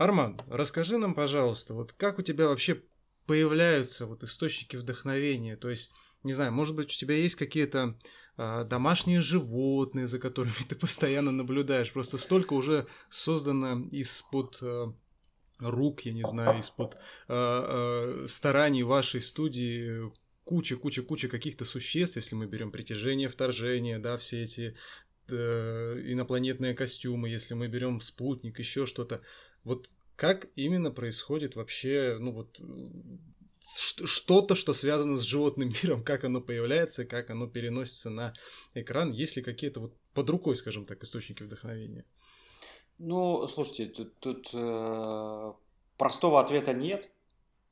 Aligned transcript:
Арман, 0.00 0.40
расскажи 0.48 0.96
нам, 0.96 1.14
пожалуйста, 1.14 1.74
вот 1.74 1.92
как 1.92 2.18
у 2.18 2.22
тебя 2.22 2.48
вообще 2.48 2.82
появляются 3.26 4.06
вот 4.06 4.22
источники 4.22 4.76
вдохновения? 4.76 5.58
То 5.58 5.68
есть, 5.68 5.92
не 6.22 6.32
знаю, 6.32 6.52
может 6.52 6.74
быть, 6.74 6.88
у 6.88 6.96
тебя 6.96 7.16
есть 7.16 7.34
какие-то 7.34 7.98
э, 8.38 8.64
домашние 8.64 9.20
животные, 9.20 10.06
за 10.06 10.18
которыми 10.18 10.54
ты 10.70 10.74
постоянно 10.74 11.32
наблюдаешь? 11.32 11.92
Просто 11.92 12.16
столько 12.16 12.54
уже 12.54 12.86
создано 13.10 13.88
из-под 13.90 14.56
э, 14.62 14.86
рук, 15.58 16.00
я 16.06 16.14
не 16.14 16.24
знаю, 16.24 16.60
из-под 16.60 16.94
э, 16.94 16.98
э, 17.28 18.26
стараний 18.26 18.84
вашей 18.84 19.20
студии 19.20 20.10
куча, 20.44 20.76
куча, 20.76 21.02
куча 21.02 21.28
каких-то 21.28 21.66
существ, 21.66 22.16
если 22.16 22.36
мы 22.36 22.46
берем 22.46 22.72
притяжение, 22.72 23.28
вторжение, 23.28 23.98
да, 23.98 24.16
все 24.16 24.44
эти 24.44 24.74
э, 25.28 26.02
инопланетные 26.06 26.72
костюмы, 26.72 27.28
если 27.28 27.52
мы 27.52 27.68
берем 27.68 28.00
спутник, 28.00 28.58
еще 28.58 28.86
что-то. 28.86 29.20
Вот 29.64 29.88
как 30.16 30.48
именно 30.56 30.90
происходит 30.90 31.56
вообще, 31.56 32.16
ну 32.20 32.32
вот 32.32 32.60
что-то, 33.74 34.54
что 34.54 34.74
связано 34.74 35.16
с 35.16 35.22
животным 35.22 35.72
миром, 35.82 36.02
как 36.02 36.24
оно 36.24 36.40
появляется, 36.40 37.04
как 37.04 37.30
оно 37.30 37.46
переносится 37.46 38.10
на 38.10 38.34
экран, 38.74 39.12
есть 39.12 39.36
ли 39.36 39.42
какие-то 39.42 39.80
вот 39.80 39.94
под 40.14 40.28
рукой, 40.30 40.56
скажем 40.56 40.86
так, 40.86 41.02
источники 41.02 41.42
вдохновения? 41.42 42.04
Ну, 42.98 43.46
слушайте, 43.48 43.86
тут, 43.86 44.18
тут 44.18 44.50
э, 44.52 45.52
простого 45.96 46.40
ответа 46.40 46.74
нет, 46.74 47.08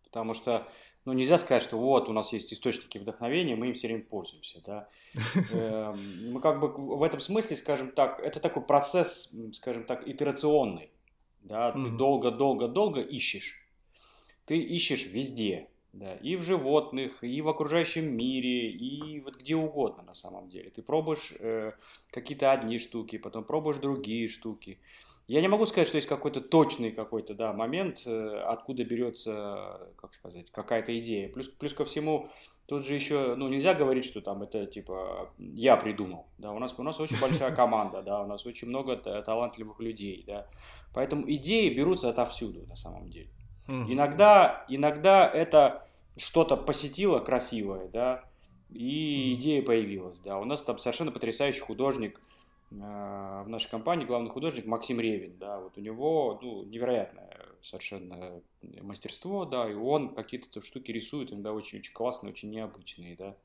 потому 0.04 0.32
что 0.32 0.66
ну, 1.04 1.12
нельзя 1.12 1.38
сказать, 1.38 1.62
что 1.62 1.78
вот 1.78 2.08
у 2.08 2.12
нас 2.12 2.32
есть 2.32 2.52
источники 2.52 2.98
вдохновения, 2.98 3.56
мы 3.56 3.68
им 3.68 3.74
все 3.74 3.88
время 3.88 4.04
пользуемся, 4.04 4.62
да. 4.64 4.88
Эм, 5.52 6.32
мы 6.32 6.40
как 6.40 6.60
бы 6.60 6.68
в 6.68 7.02
этом 7.02 7.20
смысле, 7.20 7.56
скажем 7.56 7.92
так, 7.92 8.20
это 8.20 8.40
такой 8.40 8.62
процесс, 8.62 9.34
скажем 9.52 9.84
так, 9.84 10.06
итерационный, 10.06 10.90
да, 11.42 11.72
ты 11.72 11.90
долго-долго-долго 11.90 13.00
ищешь, 13.00 13.62
ты 14.44 14.58
ищешь 14.58 15.06
везде, 15.06 15.68
да, 15.92 16.14
и 16.16 16.36
в 16.36 16.42
животных, 16.42 17.24
и 17.24 17.40
в 17.40 17.48
окружающем 17.48 18.14
мире, 18.16 18.70
и 18.70 19.20
вот 19.20 19.36
где 19.36 19.56
угодно 19.56 20.02
на 20.02 20.14
самом 20.14 20.48
деле. 20.48 20.70
Ты 20.70 20.82
пробуешь 20.82 21.32
э, 21.38 21.72
какие-то 22.10 22.52
одни 22.52 22.78
штуки, 22.78 23.18
потом 23.18 23.44
пробуешь 23.44 23.78
другие 23.78 24.28
штуки. 24.28 24.78
Я 25.28 25.42
не 25.42 25.48
могу 25.48 25.66
сказать, 25.66 25.86
что 25.86 25.98
есть 25.98 26.08
какой-то 26.08 26.40
точный 26.40 26.90
какой-то 26.90 27.34
да, 27.34 27.52
момент, 27.52 28.02
э, 28.06 28.42
откуда 28.46 28.82
берется, 28.82 29.92
как 29.98 30.14
сказать, 30.14 30.50
какая-то 30.50 30.98
идея. 31.00 31.28
Плюс, 31.28 31.48
плюс 31.48 31.74
ко 31.74 31.84
всему, 31.84 32.30
тут 32.66 32.86
же 32.86 32.94
еще, 32.94 33.34
ну, 33.34 33.46
нельзя 33.48 33.74
говорить, 33.74 34.06
что 34.06 34.22
там 34.22 34.42
это 34.42 34.64
типа 34.64 35.30
я 35.38 35.76
придумал. 35.76 36.28
Да, 36.38 36.52
у 36.52 36.58
нас, 36.58 36.74
у 36.78 36.82
нас 36.82 36.98
очень 36.98 37.20
большая 37.20 37.54
команда, 37.54 38.00
да, 38.00 38.22
у 38.22 38.26
нас 38.26 38.46
очень 38.46 38.68
много 38.68 38.96
талантливых 38.96 39.80
людей, 39.80 40.24
да. 40.26 40.46
Поэтому 40.94 41.30
идеи 41.30 41.68
берутся 41.68 42.08
отовсюду, 42.08 42.66
на 42.66 42.74
самом 42.74 43.10
деле. 43.10 43.28
Иногда, 43.66 44.64
иногда 44.70 45.28
это 45.28 45.86
что-то 46.16 46.56
посетило 46.56 47.18
красивое, 47.18 47.88
да, 47.88 48.24
и 48.70 49.34
идея 49.34 49.62
появилась, 49.62 50.20
да. 50.20 50.38
У 50.38 50.46
нас 50.46 50.62
там 50.62 50.78
совершенно 50.78 51.12
потрясающий 51.12 51.60
художник, 51.60 52.18
в 52.70 53.46
нашей 53.46 53.70
компании 53.70 54.04
главный 54.04 54.30
художник 54.30 54.66
Максим 54.66 55.00
Ревин, 55.00 55.38
да, 55.38 55.58
вот 55.58 55.78
у 55.78 55.80
него, 55.80 56.38
ну, 56.42 56.64
невероятное 56.64 57.46
совершенно 57.62 58.42
мастерство, 58.82 59.44
да, 59.44 59.70
и 59.70 59.74
он 59.74 60.14
какие-то 60.14 60.60
штуки 60.60 60.92
рисует, 60.92 61.32
иногда 61.32 61.52
очень-очень 61.52 61.92
классные, 61.92 62.32
очень 62.32 62.50
необычные, 62.50 63.16
да. 63.16 63.36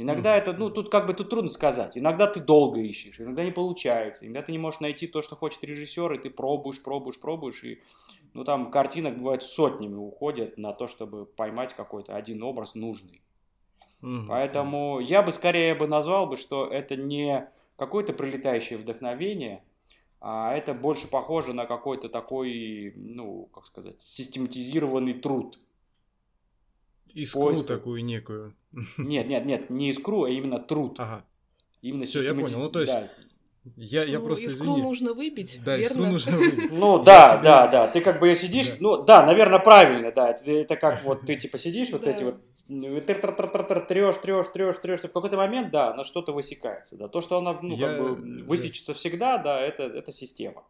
Иногда 0.00 0.36
mm-hmm. 0.36 0.40
это, 0.40 0.52
ну, 0.52 0.70
тут 0.70 0.90
как 0.90 1.06
бы 1.08 1.12
тут 1.12 1.28
трудно 1.28 1.50
сказать. 1.50 1.98
Иногда 1.98 2.28
ты 2.28 2.38
долго 2.38 2.80
ищешь, 2.80 3.20
иногда 3.20 3.44
не 3.44 3.50
получается, 3.50 4.24
иногда 4.24 4.42
ты 4.42 4.52
не 4.52 4.58
можешь 4.58 4.78
найти 4.78 5.08
то, 5.08 5.22
что 5.22 5.34
хочет 5.34 5.64
режиссер, 5.64 6.12
и 6.12 6.18
ты 6.18 6.30
пробуешь, 6.30 6.80
пробуешь, 6.80 7.18
пробуешь, 7.18 7.64
и, 7.64 7.82
ну, 8.32 8.44
там 8.44 8.70
картинок 8.70 9.18
бывает 9.18 9.42
сотнями 9.42 9.96
уходят 9.96 10.56
на 10.56 10.72
то, 10.72 10.86
чтобы 10.86 11.26
поймать 11.26 11.74
какой-то 11.74 12.14
один 12.14 12.44
образ 12.44 12.76
нужный. 12.76 13.22
Mm-hmm. 14.02 14.26
Поэтому 14.28 15.00
я 15.00 15.22
бы 15.22 15.32
скорее 15.32 15.74
бы 15.74 15.88
назвал 15.88 16.28
бы, 16.28 16.36
что 16.36 16.66
это 16.66 16.94
не 16.94 17.48
какое-то 17.78 18.12
прилетающее 18.12 18.76
вдохновение, 18.76 19.62
а 20.20 20.54
это 20.54 20.74
больше 20.74 21.08
похоже 21.08 21.52
на 21.52 21.64
какой-то 21.64 22.08
такой, 22.08 22.92
ну, 22.96 23.46
как 23.54 23.66
сказать, 23.66 24.00
систематизированный 24.00 25.14
труд. 25.14 25.58
Искру 27.14 27.42
поиска. 27.44 27.66
такую 27.66 28.04
некую. 28.04 28.54
Нет, 28.98 29.28
нет, 29.28 29.46
нет, 29.46 29.70
не 29.70 29.88
искру, 29.88 30.24
а 30.24 30.30
именно 30.30 30.58
труд. 30.58 31.00
Ага. 31.00 31.24
Именно 31.80 32.04
Все, 32.04 32.20
системати... 32.20 32.40
я 32.40 32.46
понял. 32.46 32.64
Ну, 32.64 32.70
то 32.70 32.80
есть, 32.80 32.92
да. 32.92 33.08
Я, 33.76 34.04
я 34.04 34.18
ну, 34.18 34.26
просто 34.26 34.46
искру 34.46 34.66
извини. 34.66 34.82
нужно 34.82 35.14
выбить, 35.14 35.60
да, 35.64 35.76
верно? 35.76 35.94
искру 35.94 36.12
нужно 36.12 36.36
выбить. 36.36 36.70
Ну 36.72 37.02
да, 37.02 37.38
да, 37.38 37.66
да. 37.66 37.88
Ты 37.88 38.00
как 38.00 38.20
бы 38.20 38.34
сидишь, 38.34 38.74
ну 38.80 39.02
да, 39.04 39.24
наверное, 39.24 39.58
правильно, 39.58 40.12
да. 40.12 40.36
Это 40.44 40.76
как 40.76 41.04
вот 41.04 41.22
ты 41.22 41.36
типа 41.36 41.56
сидишь, 41.56 41.90
вот 41.90 42.06
эти 42.06 42.24
вот 42.24 42.40
трешь, 43.80 44.16
трешь, 44.16 44.46
трешь, 44.48 44.76
трешь, 44.76 45.00
в 45.00 45.12
какой-то 45.12 45.36
момент, 45.36 45.70
да, 45.70 45.94
на 45.94 46.04
что-то 46.04 46.32
высекается, 46.32 46.96
да. 46.96 47.08
То, 47.08 47.20
что 47.20 47.38
она, 47.38 47.58
ну, 47.62 47.78
как 47.78 47.98
бы 47.98 48.14
высечется 48.44 48.92
всегда, 48.94 49.38
да, 49.38 49.60
это, 49.60 49.84
это 49.84 50.12
система. 50.12 50.64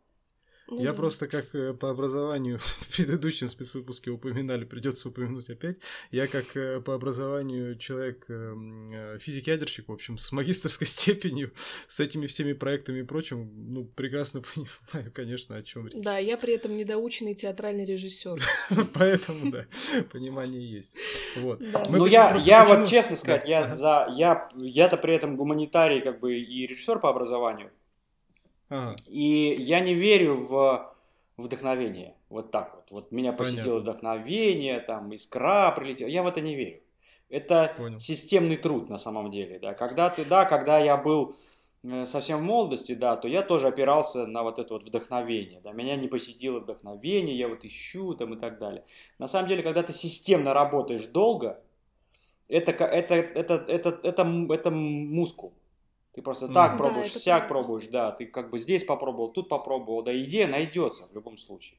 Ну, 0.71 0.83
Я 0.83 0.93
да. 0.93 0.99
просто 0.99 1.29
как 1.29 1.55
э, 1.55 1.73
по 1.73 1.91
образованию 1.91 2.59
в 2.81 2.97
предыдущем 2.97 3.49
спецвыпуске 3.49 4.11
упоминали, 4.11 4.65
придется 4.65 5.09
упомянуть 5.09 5.49
опять. 5.49 5.79
Я 6.11 6.27
как 6.27 6.57
э, 6.57 6.81
по 6.81 6.95
образованию 6.95 7.77
человек 7.79 8.27
эм, 8.29 8.93
э, 8.93 9.19
физик-ядерщик, 9.19 9.89
в 9.89 9.93
общем, 9.93 10.19
с 10.19 10.31
магистрской 10.31 10.87
степенью, 10.87 11.53
с 11.87 12.01
этими 12.01 12.27
всеми 12.27 12.53
проектами 12.53 13.01
и 13.01 13.03
прочим, 13.03 13.51
ну, 13.73 13.85
прекрасно 13.85 14.43
понимаю, 14.55 15.11
конечно, 15.13 15.57
о 15.57 15.63
чем 15.63 15.87
речь. 15.87 16.03
Да, 16.03 16.19
я 16.19 16.37
при 16.37 16.55
этом 16.55 16.77
недоученный 16.77 17.35
театральный 17.35 17.87
режиссер. 17.87 18.43
Поэтому, 18.95 19.51
да, 19.51 19.67
понимание 20.13 20.71
есть. 20.71 20.95
Вот. 21.37 21.63
Ну, 21.89 22.05
я, 22.07 22.37
я 22.37 22.67
вот 22.67 22.87
честно 22.87 23.17
сказать, 23.17 23.49
я 23.49 23.75
за, 23.75 24.09
я, 24.15 24.49
я-то 24.57 24.99
при 24.99 25.15
этом 25.15 25.37
гуманитарий, 25.37 26.03
как 26.03 26.21
бы, 26.21 26.39
и 26.39 26.67
режиссер 26.67 26.99
по 26.99 27.09
образованию. 27.09 27.71
Ага. 28.69 28.97
И 29.07 29.57
я 29.59 29.81
не 29.81 29.95
верю 29.95 30.35
в 30.35 30.95
вдохновение. 31.39 32.15
Вот 32.29 32.51
так 32.51 32.75
вот. 32.75 32.91
Вот 32.91 33.13
меня 33.13 33.33
посетило 33.33 33.79
Понятно. 33.79 33.81
вдохновение, 33.81 34.81
там 34.81 35.15
искра 35.15 35.73
прилетела. 35.73 36.09
Я 36.09 36.23
в 36.23 36.27
это 36.27 36.41
не 36.41 36.55
верю. 36.55 36.81
Это 37.31 37.75
Понял. 37.77 37.99
системный 37.99 38.57
труд 38.57 38.89
на 38.89 38.99
самом 38.99 39.31
деле. 39.31 39.59
Да. 39.59 39.75
Когда 39.75 40.11
ты, 40.11 40.25
да, 40.25 40.45
когда 40.45 40.79
я 40.79 40.97
был 40.97 41.37
э, 41.85 42.05
совсем 42.07 42.39
в 42.41 42.43
молодости, 42.43 42.95
да, 42.95 43.17
то 43.17 43.29
я 43.29 43.43
тоже 43.43 43.69
опирался 43.69 44.27
на 44.27 44.43
вот 44.43 44.59
это 44.59 44.75
вот 44.75 44.85
вдохновение. 44.85 45.61
Да. 45.63 45.73
Меня 45.73 45.97
не 45.97 46.09
посетило 46.09 46.61
вдохновение, 46.61 47.37
я 47.37 47.49
вот 47.49 47.65
ищу 47.65 48.15
там 48.15 48.35
и 48.35 48.39
так 48.39 48.59
далее. 48.59 48.85
На 49.19 49.27
самом 49.27 49.49
деле, 49.49 49.63
когда 49.63 49.83
ты 49.83 49.93
системно 49.93 50.53
работаешь 50.55 51.07
долго, 51.07 51.63
это, 52.49 52.73
это, 52.73 53.15
это, 53.15 53.15
это, 53.15 53.55
это, 53.69 54.01
это, 54.03 54.47
это 54.51 54.71
мускул. 54.71 55.53
Ты 56.13 56.23
просто 56.23 56.47
mm. 56.47 56.53
так 56.53 56.79
пробуешь, 56.79 57.13
да, 57.13 57.21
сяк 57.21 57.49
пробуешь, 57.49 57.87
да, 57.89 58.11
ты 58.13 58.27
как 58.27 58.51
бы 58.51 58.59
здесь 58.59 58.85
попробовал, 58.85 59.33
тут 59.33 59.49
попробовал, 59.49 60.03
да, 60.03 60.17
идея 60.17 60.49
найдется 60.49 61.07
в 61.07 61.15
любом 61.15 61.37
случае. 61.37 61.79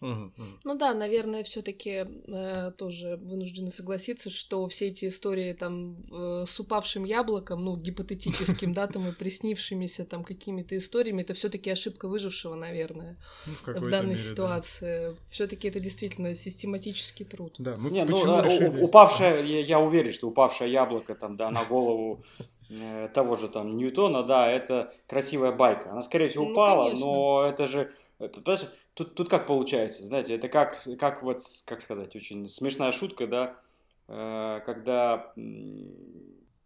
Ну 0.00 0.76
да, 0.78 0.92
наверное, 0.92 1.42
все-таки 1.42 2.06
э, 2.06 2.72
тоже 2.76 3.16
вынуждены 3.16 3.70
согласиться, 3.70 4.28
что 4.28 4.66
все 4.68 4.88
эти 4.88 5.08
истории 5.08 5.54
там 5.54 5.96
э, 6.12 6.44
с 6.46 6.60
упавшим 6.60 7.04
яблоком, 7.04 7.64
ну 7.64 7.76
гипотетическим, 7.76 8.74
да, 8.74 8.86
там 8.88 9.08
и 9.08 9.12
приснившимися 9.12 10.04
там 10.04 10.22
какими-то 10.22 10.76
историями, 10.76 11.22
это 11.22 11.32
все-таки 11.32 11.70
ошибка 11.70 12.08
выжившего, 12.08 12.54
наверное, 12.54 13.16
ну, 13.46 13.52
в, 13.72 13.80
в 13.80 13.90
данной 13.90 14.10
мере, 14.10 14.20
ситуации. 14.20 15.08
Да. 15.08 15.14
Все-таки 15.30 15.68
это 15.68 15.80
действительно 15.80 16.34
систематический 16.34 17.24
труд. 17.24 17.54
Да, 17.58 17.74
мы 17.78 17.90
Не, 17.90 18.04
ну, 18.04 18.16
а, 18.26 18.42
решили... 18.42 18.78
упавшее, 18.78 19.46
я, 19.48 19.60
я 19.60 19.80
уверен, 19.80 20.12
что 20.12 20.28
упавшее 20.28 20.70
яблоко 20.70 21.14
там, 21.14 21.36
да, 21.36 21.48
на 21.48 21.64
голову 21.64 22.22
Э, 22.38 22.44
того 23.14 23.36
же 23.36 23.48
там 23.48 23.76
Ньютона, 23.76 24.22
да, 24.22 24.50
это 24.50 24.92
красивая 25.06 25.52
байка. 25.52 25.92
Она, 25.92 26.02
скорее 26.02 26.28
всего, 26.28 26.44
ну, 26.44 26.52
упала, 26.52 26.84
конечно. 26.86 27.06
но 27.06 27.42
это 27.46 27.66
же... 27.66 27.92
Понимаешь, 28.18 28.66
тут, 28.94 29.14
тут 29.14 29.28
как 29.28 29.46
получается, 29.46 30.04
знаете, 30.04 30.34
это 30.34 30.48
как, 30.48 30.76
как 30.98 31.22
вот, 31.22 31.40
как 31.66 31.82
сказать, 31.82 32.16
очень 32.16 32.48
смешная 32.48 32.92
шутка, 32.92 33.26
да, 33.26 33.56
э, 34.08 34.60
когда 34.64 35.32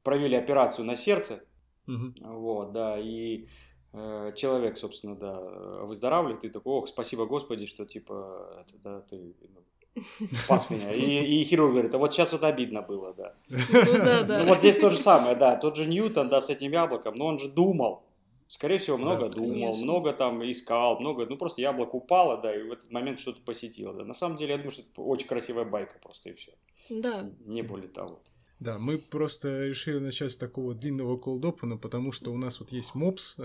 провели 0.04 0.36
операцию 0.36 0.86
на 0.86 0.94
сердце, 0.94 1.44
угу. 1.88 2.12
вот, 2.20 2.72
да, 2.72 2.98
и 2.98 3.46
э, 3.92 4.32
человек, 4.36 4.78
собственно, 4.78 5.16
да, 5.16 5.34
выздоравливает, 5.84 6.44
и 6.44 6.50
такой, 6.50 6.74
ох, 6.74 6.88
спасибо 6.88 7.26
Господи, 7.26 7.66
что, 7.66 7.84
типа, 7.84 8.64
это, 8.64 8.78
да, 8.78 9.00
ты 9.00 9.34
ну, 9.52 9.64
спас 10.44 10.70
меня. 10.70 10.92
И, 10.92 11.40
и 11.40 11.44
хирург 11.44 11.72
говорит, 11.72 11.94
а 11.94 11.98
вот 11.98 12.12
сейчас 12.12 12.32
вот 12.32 12.44
обидно 12.44 12.82
было, 12.82 13.14
да. 13.14 13.34
Ну, 13.48 13.58
да, 13.92 14.22
да. 14.22 14.38
Ну, 14.40 14.46
вот 14.46 14.58
здесь 14.58 14.78
то 14.78 14.90
же 14.90 14.98
самое, 14.98 15.36
да. 15.36 15.56
Тот 15.56 15.76
же 15.76 15.86
Ньютон, 15.86 16.28
да, 16.28 16.40
с 16.40 16.50
этим 16.50 16.72
яблоком, 16.72 17.14
но 17.16 17.26
он 17.26 17.38
же 17.38 17.48
думал. 17.48 18.04
Скорее 18.48 18.78
всего, 18.78 18.96
много 18.96 19.28
да, 19.28 19.36
думал, 19.36 19.52
конечно. 19.52 19.84
много 19.84 20.12
там 20.12 20.50
искал, 20.50 20.98
много, 20.98 21.24
ну 21.26 21.36
просто 21.36 21.60
яблоко 21.60 21.94
упало, 21.94 22.36
да, 22.36 22.52
и 22.52 22.64
в 22.64 22.72
этот 22.72 22.90
момент 22.90 23.20
что-то 23.20 23.40
посетило, 23.42 23.94
да. 23.94 24.04
На 24.04 24.14
самом 24.14 24.36
деле, 24.36 24.52
я 24.52 24.56
думаю, 24.56 24.72
что 24.72 24.82
это 24.82 25.02
очень 25.02 25.28
красивая 25.28 25.64
байка 25.64 26.00
просто, 26.02 26.30
и 26.30 26.32
все. 26.32 26.50
Да. 26.88 27.30
Не 27.46 27.62
более 27.62 27.88
того. 27.88 28.20
Да, 28.60 28.76
мы 28.78 28.98
просто 28.98 29.68
решили 29.68 29.98
начать 29.98 30.32
с 30.32 30.36
такого 30.36 30.74
длинного 30.74 31.16
колдопана, 31.16 31.78
потому 31.78 32.12
что 32.12 32.30
у 32.30 32.36
нас 32.36 32.60
вот 32.60 32.72
есть 32.72 32.94
мопс, 32.94 33.36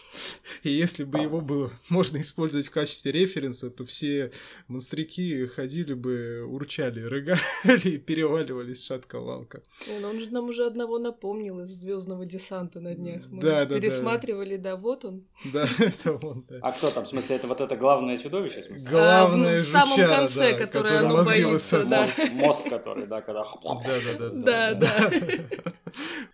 и 0.62 0.70
если 0.70 1.04
бы 1.04 1.18
его 1.18 1.42
было 1.42 1.70
можно 1.90 2.18
использовать 2.22 2.68
в 2.68 2.70
качестве 2.70 3.12
референса, 3.12 3.68
то 3.68 3.84
все 3.84 4.32
монстрики 4.66 5.44
ходили 5.48 5.92
бы, 5.92 6.46
урчали, 6.48 7.02
рыгали 7.02 7.38
и 7.84 7.98
переваливались 7.98 8.86
шатка-валка. 8.86 9.62
Ну 10.00 10.08
он 10.08 10.18
же 10.18 10.30
нам 10.30 10.48
уже 10.48 10.64
одного 10.64 10.98
напомнил 10.98 11.60
из 11.60 11.68
Звездного 11.68 12.24
десанта 12.24 12.80
на 12.80 12.94
днях. 12.94 13.24
Мы 13.28 13.42
да, 13.42 13.66
да, 13.66 13.74
пересматривали, 13.78 14.56
да. 14.56 14.70
да, 14.70 14.76
вот 14.76 15.04
он. 15.04 15.26
Да, 15.52 15.68
это 15.78 16.12
он, 16.14 16.42
да. 16.48 16.60
А 16.62 16.72
кто 16.72 16.88
там, 16.88 17.04
в 17.04 17.08
смысле, 17.08 17.36
это 17.36 17.48
вот 17.48 17.60
это 17.60 17.76
главное 17.76 18.16
чудовище? 18.16 18.64
Главное 18.88 19.58
а, 19.58 19.62
в, 19.62 19.66
жучара, 19.66 19.84
в 19.84 19.88
самом 19.90 20.08
конце, 20.08 20.52
да, 20.52 20.58
которое 20.58 20.98
оно 21.00 21.22
боится, 21.22 21.84
да. 21.84 22.08
Мозг, 22.32 22.66
который, 22.70 23.06
да, 23.06 23.20
когда... 23.20 23.44
Да, 23.44 24.00
да, 24.00 24.28
да 24.30 24.53
да, 24.53 24.53
да. 24.74 25.10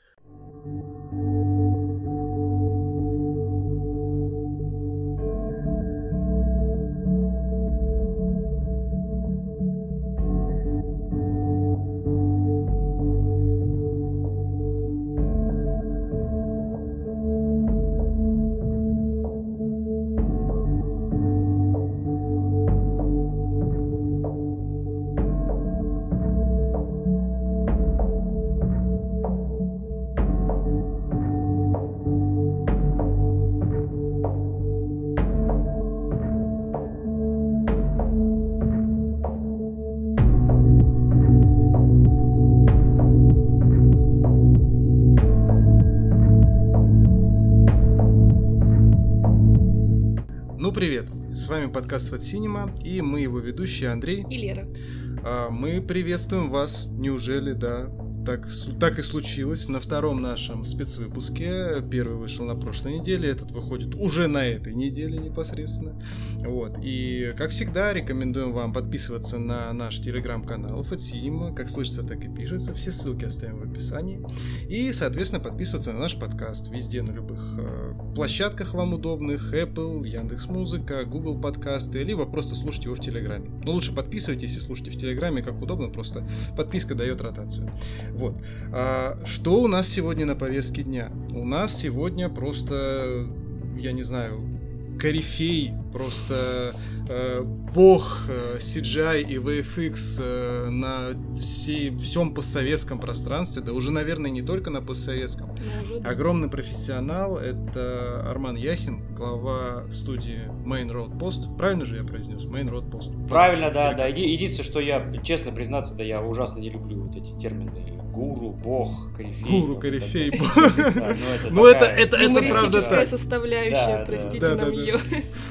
вами 51.50 51.66
подкаст 51.66 52.10
Фат 52.10 52.22
Синема, 52.22 52.72
и 52.84 53.00
мы 53.02 53.22
его 53.22 53.40
ведущие 53.40 53.90
Андрей. 53.90 54.24
И 54.30 54.38
Лера. 54.38 54.68
А, 55.24 55.50
мы 55.50 55.80
приветствуем 55.82 56.48
вас, 56.48 56.86
неужели, 56.86 57.54
да, 57.54 57.90
так, 58.30 58.48
так 58.78 58.98
и 58.98 59.02
случилось. 59.02 59.68
На 59.68 59.80
втором 59.80 60.22
нашем 60.22 60.64
спецвыпуске, 60.64 61.82
первый 61.90 62.16
вышел 62.16 62.44
на 62.44 62.54
прошлой 62.54 62.98
неделе, 62.98 63.28
этот 63.28 63.50
выходит 63.50 63.96
уже 63.96 64.28
на 64.28 64.46
этой 64.46 64.72
неделе 64.72 65.18
непосредственно. 65.18 66.00
Вот. 66.38 66.78
И, 66.80 67.34
как 67.36 67.50
всегда, 67.50 67.92
рекомендуем 67.92 68.52
вам 68.52 68.72
подписываться 68.72 69.38
на 69.38 69.72
наш 69.72 69.98
телеграм-канал 69.98 70.84
Фатсинема, 70.84 71.52
как 71.54 71.68
слышится, 71.68 72.04
так 72.04 72.22
и 72.24 72.28
пишется. 72.28 72.72
Все 72.72 72.92
ссылки 72.92 73.24
оставим 73.24 73.58
в 73.58 73.70
описании. 73.70 74.20
И, 74.68 74.92
соответственно, 74.92 75.42
подписываться 75.42 75.92
на 75.92 75.98
наш 75.98 76.16
подкаст 76.16 76.70
везде, 76.70 77.02
на 77.02 77.10
любых 77.10 77.58
э, 77.58 77.94
площадках 78.14 78.74
вам 78.74 78.94
удобных, 78.94 79.52
Apple, 79.52 80.06
Яндекс 80.06 80.46
Музыка, 80.46 81.04
Google 81.04 81.40
подкасты, 81.40 82.04
либо 82.04 82.26
просто 82.26 82.54
слушайте 82.54 82.88
его 82.88 82.96
в 82.96 83.00
Телеграме. 83.00 83.50
Но 83.64 83.72
лучше 83.72 83.92
подписывайтесь 83.92 84.56
и 84.56 84.60
слушайте 84.60 84.92
в 84.92 84.98
Телеграме, 84.98 85.42
как 85.42 85.60
удобно, 85.60 85.88
просто 85.88 86.28
подписка 86.56 86.94
дает 86.94 87.20
ротацию. 87.20 87.72
Вот. 88.20 88.34
А, 88.70 89.18
что 89.24 89.62
у 89.62 89.66
нас 89.66 89.88
сегодня 89.88 90.26
на 90.26 90.36
повестке 90.36 90.82
дня? 90.82 91.10
У 91.34 91.46
нас 91.46 91.74
сегодня 91.74 92.28
просто, 92.28 93.26
я 93.78 93.92
не 93.92 94.02
знаю, 94.02 94.42
корифей, 95.00 95.72
просто 95.90 96.74
э, 97.08 97.42
бог 97.42 98.26
э, 98.28 98.58
CGI 98.58 99.22
и 99.22 99.36
VFX 99.36 100.20
э, 100.20 100.68
на 100.68 101.16
всей, 101.38 101.96
всем 101.96 102.34
постсоветском 102.34 103.00
пространстве, 103.00 103.62
да 103.62 103.72
уже, 103.72 103.90
наверное, 103.90 104.30
не 104.30 104.42
только 104.42 104.68
на 104.68 104.82
постсоветском. 104.82 105.56
Огромный 106.04 106.50
профессионал, 106.50 107.38
это 107.38 108.28
Арман 108.30 108.56
Яхин, 108.56 109.14
глава 109.14 109.90
студии 109.90 110.40
Main 110.66 110.90
Road 110.90 111.18
Post. 111.18 111.56
Правильно 111.56 111.86
же 111.86 111.96
я 111.96 112.04
произнес? 112.04 112.44
Main 112.44 112.68
Road 112.68 112.90
Post. 112.90 113.28
Правильно, 113.28 113.70
да, 113.70 113.94
да. 113.94 114.06
Единственное, 114.06 114.68
что 114.68 114.80
я, 114.80 115.10
честно 115.22 115.52
признаться, 115.52 115.96
да, 115.96 116.04
я 116.04 116.20
ужасно 116.20 116.60
не 116.60 116.68
люблю 116.68 117.04
вот 117.04 117.16
эти 117.16 117.32
термины 117.38 117.99
гуру, 118.20 118.50
бог, 118.50 119.10
корифей. 119.16 119.60
Гуру, 119.60 119.76
корифей, 119.76 120.30
бог. 120.38 120.48
Ну, 121.50 121.64
это, 121.64 121.86
это, 121.86 122.16
это 122.16 122.42
правда 122.42 122.82
так. 122.82 123.08
составляющая, 123.08 124.04
простите 124.06 124.48
нам 124.54 124.70
ее. 124.72 124.98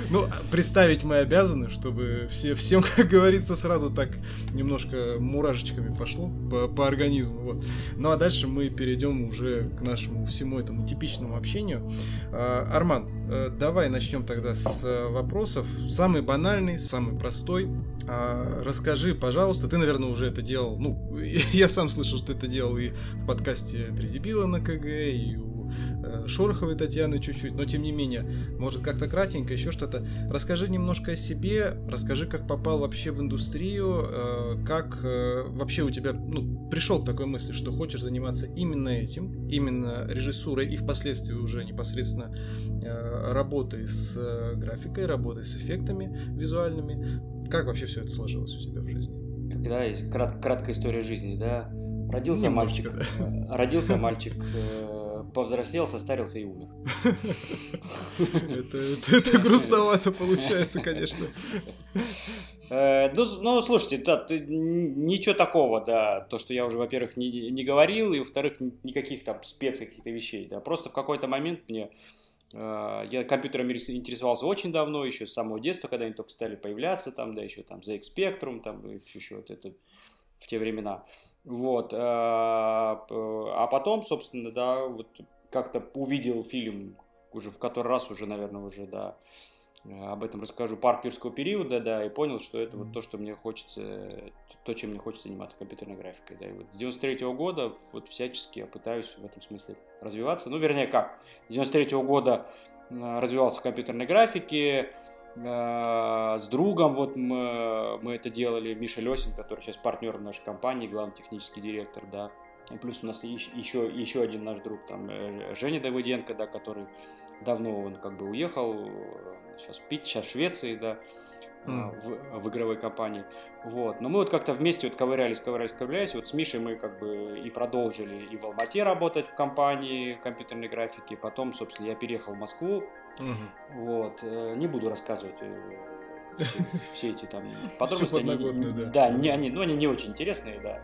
Ну, 0.10 0.28
представить 0.52 1.04
мы 1.04 1.18
обязаны, 1.18 1.70
чтобы 1.70 2.28
все, 2.30 2.54
всем, 2.54 2.84
как 2.96 3.08
говорится, 3.08 3.56
сразу 3.56 3.90
так 3.90 4.10
немножко 4.54 5.16
мурашечками 5.20 5.96
пошло 5.96 6.30
по, 6.50 6.68
по 6.68 6.88
организму. 6.88 7.40
Вот. 7.40 7.66
Ну, 7.96 8.12
а 8.12 8.18
дальше 8.18 8.48
мы 8.48 8.70
перейдем 8.70 9.30
уже 9.30 9.70
к 9.78 9.82
нашему 9.82 10.26
всему 10.26 10.60
этому 10.60 10.88
типичному 10.88 11.36
общению. 11.36 11.90
А, 12.32 12.70
Арман, 12.72 13.08
э, 13.30 13.50
давай 13.58 13.90
начнем 13.90 14.26
тогда 14.26 14.54
с 14.54 14.84
э, 14.84 15.08
вопросов. 15.10 15.66
Самый 15.90 16.22
банальный, 16.22 16.78
самый 16.78 17.18
простой. 17.18 17.70
А, 18.08 18.64
расскажи, 18.64 19.14
пожалуйста, 19.14 19.68
ты, 19.68 19.78
наверное, 19.78 20.10
уже 20.10 20.28
это 20.28 20.42
делал. 20.42 20.78
Ну, 20.80 21.18
я 21.52 21.70
сам 21.70 21.90
слышал, 21.90 22.18
что 22.18 22.28
ты 22.28 22.34
это 22.34 22.48
делал 22.48 22.59
и 22.68 22.92
в 23.14 23.26
подкасте 23.26 23.94
«Три 23.96 24.10
дебила» 24.10 24.46
на 24.46 24.60
КГ, 24.60 24.86
и 24.86 25.38
у 25.38 25.72
э, 26.04 26.28
Шороховой 26.28 26.76
Татьяны 26.76 27.20
чуть-чуть, 27.20 27.54
но 27.54 27.66
тем 27.66 27.84
не 27.84 27.92
менее, 27.92 28.26
может 28.58 28.82
как-то 28.82 29.08
кратенько, 29.08 29.54
еще 29.54 29.72
что-то. 29.72 30.06
Расскажи 30.30 30.70
немножко 30.70 31.12
о 31.12 31.16
себе, 31.16 31.78
расскажи, 31.88 32.26
как 32.26 32.48
попал 32.48 32.80
вообще 32.80 33.12
в 33.12 33.20
индустрию, 33.22 34.06
э, 34.08 34.66
как 34.66 35.04
э, 35.04 35.44
вообще 35.48 35.84
у 35.84 35.90
тебя 35.90 36.14
ну, 36.14 36.70
пришел 36.70 37.02
к 37.02 37.06
такой 37.06 37.26
мысли, 37.26 37.54
что 37.54 37.72
хочешь 37.72 38.02
заниматься 38.02 38.46
именно 38.48 38.90
этим, 38.90 39.48
именно 39.48 40.06
режиссурой 40.08 40.72
и 40.74 40.78
впоследствии 40.78 41.36
уже 41.36 41.64
непосредственно 41.64 42.36
э, 42.84 43.32
работой 43.34 43.88
с 43.88 44.16
графикой, 44.56 45.06
работой 45.06 45.44
с 45.44 45.56
эффектами 45.56 46.34
визуальными. 46.38 47.22
Как 47.50 47.66
вообще 47.66 47.88
все 47.88 48.02
это 48.02 48.12
сложилось 48.12 48.56
у 48.56 48.62
тебя 48.62 48.82
в 48.82 48.88
жизни? 48.88 49.30
Когда 49.52 49.84
есть 49.84 50.10
крат, 50.10 50.42
краткая 50.42 50.74
история 50.74 51.02
жизни, 51.02 51.38
да? 51.38 51.72
Родился 52.12 52.46
Немножечко, 52.46 52.92
мальчик, 52.92 53.10
да. 53.20 53.58
родился 53.58 53.98
мальчик, 53.98 54.34
э, 54.56 55.24
повзрослел, 55.34 55.88
состарился 55.88 56.40
и 56.40 56.44
умер. 56.44 56.68
Это, 59.14 59.38
грустновато 59.38 60.12
получается, 60.12 60.82
конечно. 60.82 61.28
Э, 62.72 63.12
ну, 63.14 63.26
ну, 63.42 63.62
слушайте, 63.62 63.98
да, 63.98 64.26
ничего 64.30 65.36
такого, 65.36 65.82
да, 65.82 66.22
то, 66.22 66.40
что 66.40 66.54
я 66.54 66.66
уже, 66.66 66.78
во-первых, 66.78 67.16
не, 67.16 67.52
не 67.52 67.64
говорил, 67.64 68.14
и, 68.14 68.20
во-вторых, 68.20 68.58
никаких 68.84 69.24
там 69.24 69.44
спец 69.44 69.78
каких-то 69.78 70.10
вещей, 70.10 70.48
да, 70.48 70.60
просто 70.60 70.90
в 70.90 70.94
какой-то 70.94 71.28
момент 71.28 71.62
мне 71.68 71.90
э, 72.54 73.08
я 73.12 73.24
компьютером 73.24 73.72
интересовался 73.72 74.48
очень 74.48 74.72
давно, 74.72 75.06
еще 75.06 75.28
с 75.28 75.34
самого 75.34 75.60
детства, 75.60 75.88
когда 75.88 76.06
они 76.06 76.14
только 76.14 76.32
стали 76.32 76.56
появляться, 76.56 77.12
там, 77.12 77.36
да, 77.36 77.44
еще 77.44 77.62
там 77.62 77.80
ZX 77.80 78.02
Spectrum, 78.16 78.62
там, 78.62 78.84
еще 79.14 79.36
вот 79.36 79.52
это 79.52 79.74
в 80.40 80.48
те 80.48 80.58
времена. 80.58 81.04
Вот. 81.50 81.94
Э, 81.94 81.98
а 82.00 83.68
потом, 83.72 84.04
собственно, 84.04 84.52
да, 84.52 84.86
вот 84.86 85.08
как-то 85.50 85.84
увидел 85.96 86.44
фильм 86.44 86.96
уже 87.34 87.50
в 87.50 87.58
который 87.58 87.88
раз 87.88 88.12
уже, 88.12 88.28
наверное, 88.28 88.62
уже, 88.62 88.86
да, 88.86 89.18
об 89.84 90.24
этом 90.24 90.42
расскажу, 90.42 90.78
парк 90.78 91.06
юрского 91.06 91.32
периода, 91.32 91.80
да, 91.80 92.06
и 92.06 92.10
понял, 92.10 92.40
что 92.40 92.60
это 92.60 92.78
вот 92.78 92.94
то, 92.94 93.02
что 93.02 93.18
мне 93.18 93.34
хочется, 93.34 94.32
то, 94.64 94.74
чем 94.74 94.92
мне 94.92 95.00
хочется 95.00 95.28
заниматься 95.28 95.58
компьютерной 95.58 95.96
графикой, 95.96 96.38
да, 96.40 96.48
и 96.48 96.52
вот 96.52 96.68
с 96.72 96.78
93 96.78 97.16
-го 97.16 97.34
года 97.34 97.74
вот 97.94 98.10
всячески 98.10 98.60
я 98.60 98.68
пытаюсь 98.68 99.16
в 99.18 99.26
этом 99.26 99.42
смысле 99.42 99.76
развиваться, 100.02 100.50
ну, 100.50 100.58
вернее, 100.58 100.88
как, 100.88 101.20
с 101.48 101.54
93 101.54 101.98
-го 101.98 102.04
года 102.04 102.46
развивался 102.90 103.60
в 103.60 103.64
компьютерной 103.64 104.06
графике, 104.06 104.94
с 105.42 106.48
другом 106.48 106.96
вот 106.96 107.16
мы, 107.16 107.98
мы 108.02 108.16
это 108.16 108.30
делали, 108.30 108.74
Миша 108.74 109.02
Лесин, 109.02 109.34
который 109.34 109.62
сейчас 109.62 109.78
партнер 109.78 110.20
нашей 110.20 110.44
компании, 110.44 110.88
главный 110.88 111.16
технический 111.16 111.62
директор, 111.62 112.04
да. 112.12 112.32
И 112.72 112.78
плюс 112.78 113.04
у 113.04 113.08
нас 113.08 113.24
еще, 113.24 113.88
еще 113.88 114.22
один 114.22 114.44
наш 114.44 114.60
друг, 114.60 114.86
там, 114.86 115.10
э, 115.10 115.56
Женя 115.56 115.80
Давыденко, 115.80 116.34
да, 116.36 116.46
который 116.46 116.86
давно 117.42 117.82
он 117.82 117.96
как 117.96 118.18
бы 118.18 118.30
уехал, 118.30 118.90
сейчас 119.58 119.78
в 119.78 119.84
Пит, 119.84 120.06
сейчас 120.06 120.26
в 120.26 120.32
Швеции, 120.32 120.76
да, 120.76 121.00
mm. 121.66 122.02
в, 122.02 122.40
в 122.40 122.50
игровой 122.50 122.78
компании. 122.78 123.24
Вот. 123.64 124.02
Но 124.02 124.10
мы 124.10 124.20
вот 124.20 124.30
как-то 124.30 124.54
вместе 124.54 124.88
вот 124.88 124.98
ковырялись, 124.98 125.40
ковырялись, 125.40 125.74
ковырялись. 125.74 126.16
Вот 126.16 126.28
с 126.28 126.34
Мишей 126.34 126.60
мы 126.60 126.76
как 126.76 127.00
бы 127.00 127.40
и 127.40 127.50
продолжили 127.50 128.26
и 128.26 128.38
в 128.38 128.46
Алмате 128.46 128.84
работать 128.84 129.28
в 129.28 129.36
компании 129.36 130.20
компьютерной 130.22 130.68
графики. 130.68 131.16
Потом, 131.16 131.54
собственно, 131.54 131.88
я 131.88 131.96
переехал 131.96 132.34
в 132.34 132.38
Москву, 132.38 132.84
Угу. 133.20 133.82
Вот. 133.82 134.20
Э, 134.24 134.54
не 134.56 134.68
буду 134.68 134.90
рассказывать 134.90 135.36
э, 135.42 135.78
все, 136.38 136.60
все 136.94 137.10
эти 137.10 137.26
там 137.26 137.44
подробности. 137.80 138.18
Они, 138.18 138.66
да. 138.72 138.86
Да, 138.86 139.10
не, 139.10 139.30
они, 139.30 139.50
ну, 139.50 139.62
они 139.62 139.76
не 139.76 139.88
очень 139.88 140.10
интересные, 140.10 140.60
да. 140.60 140.82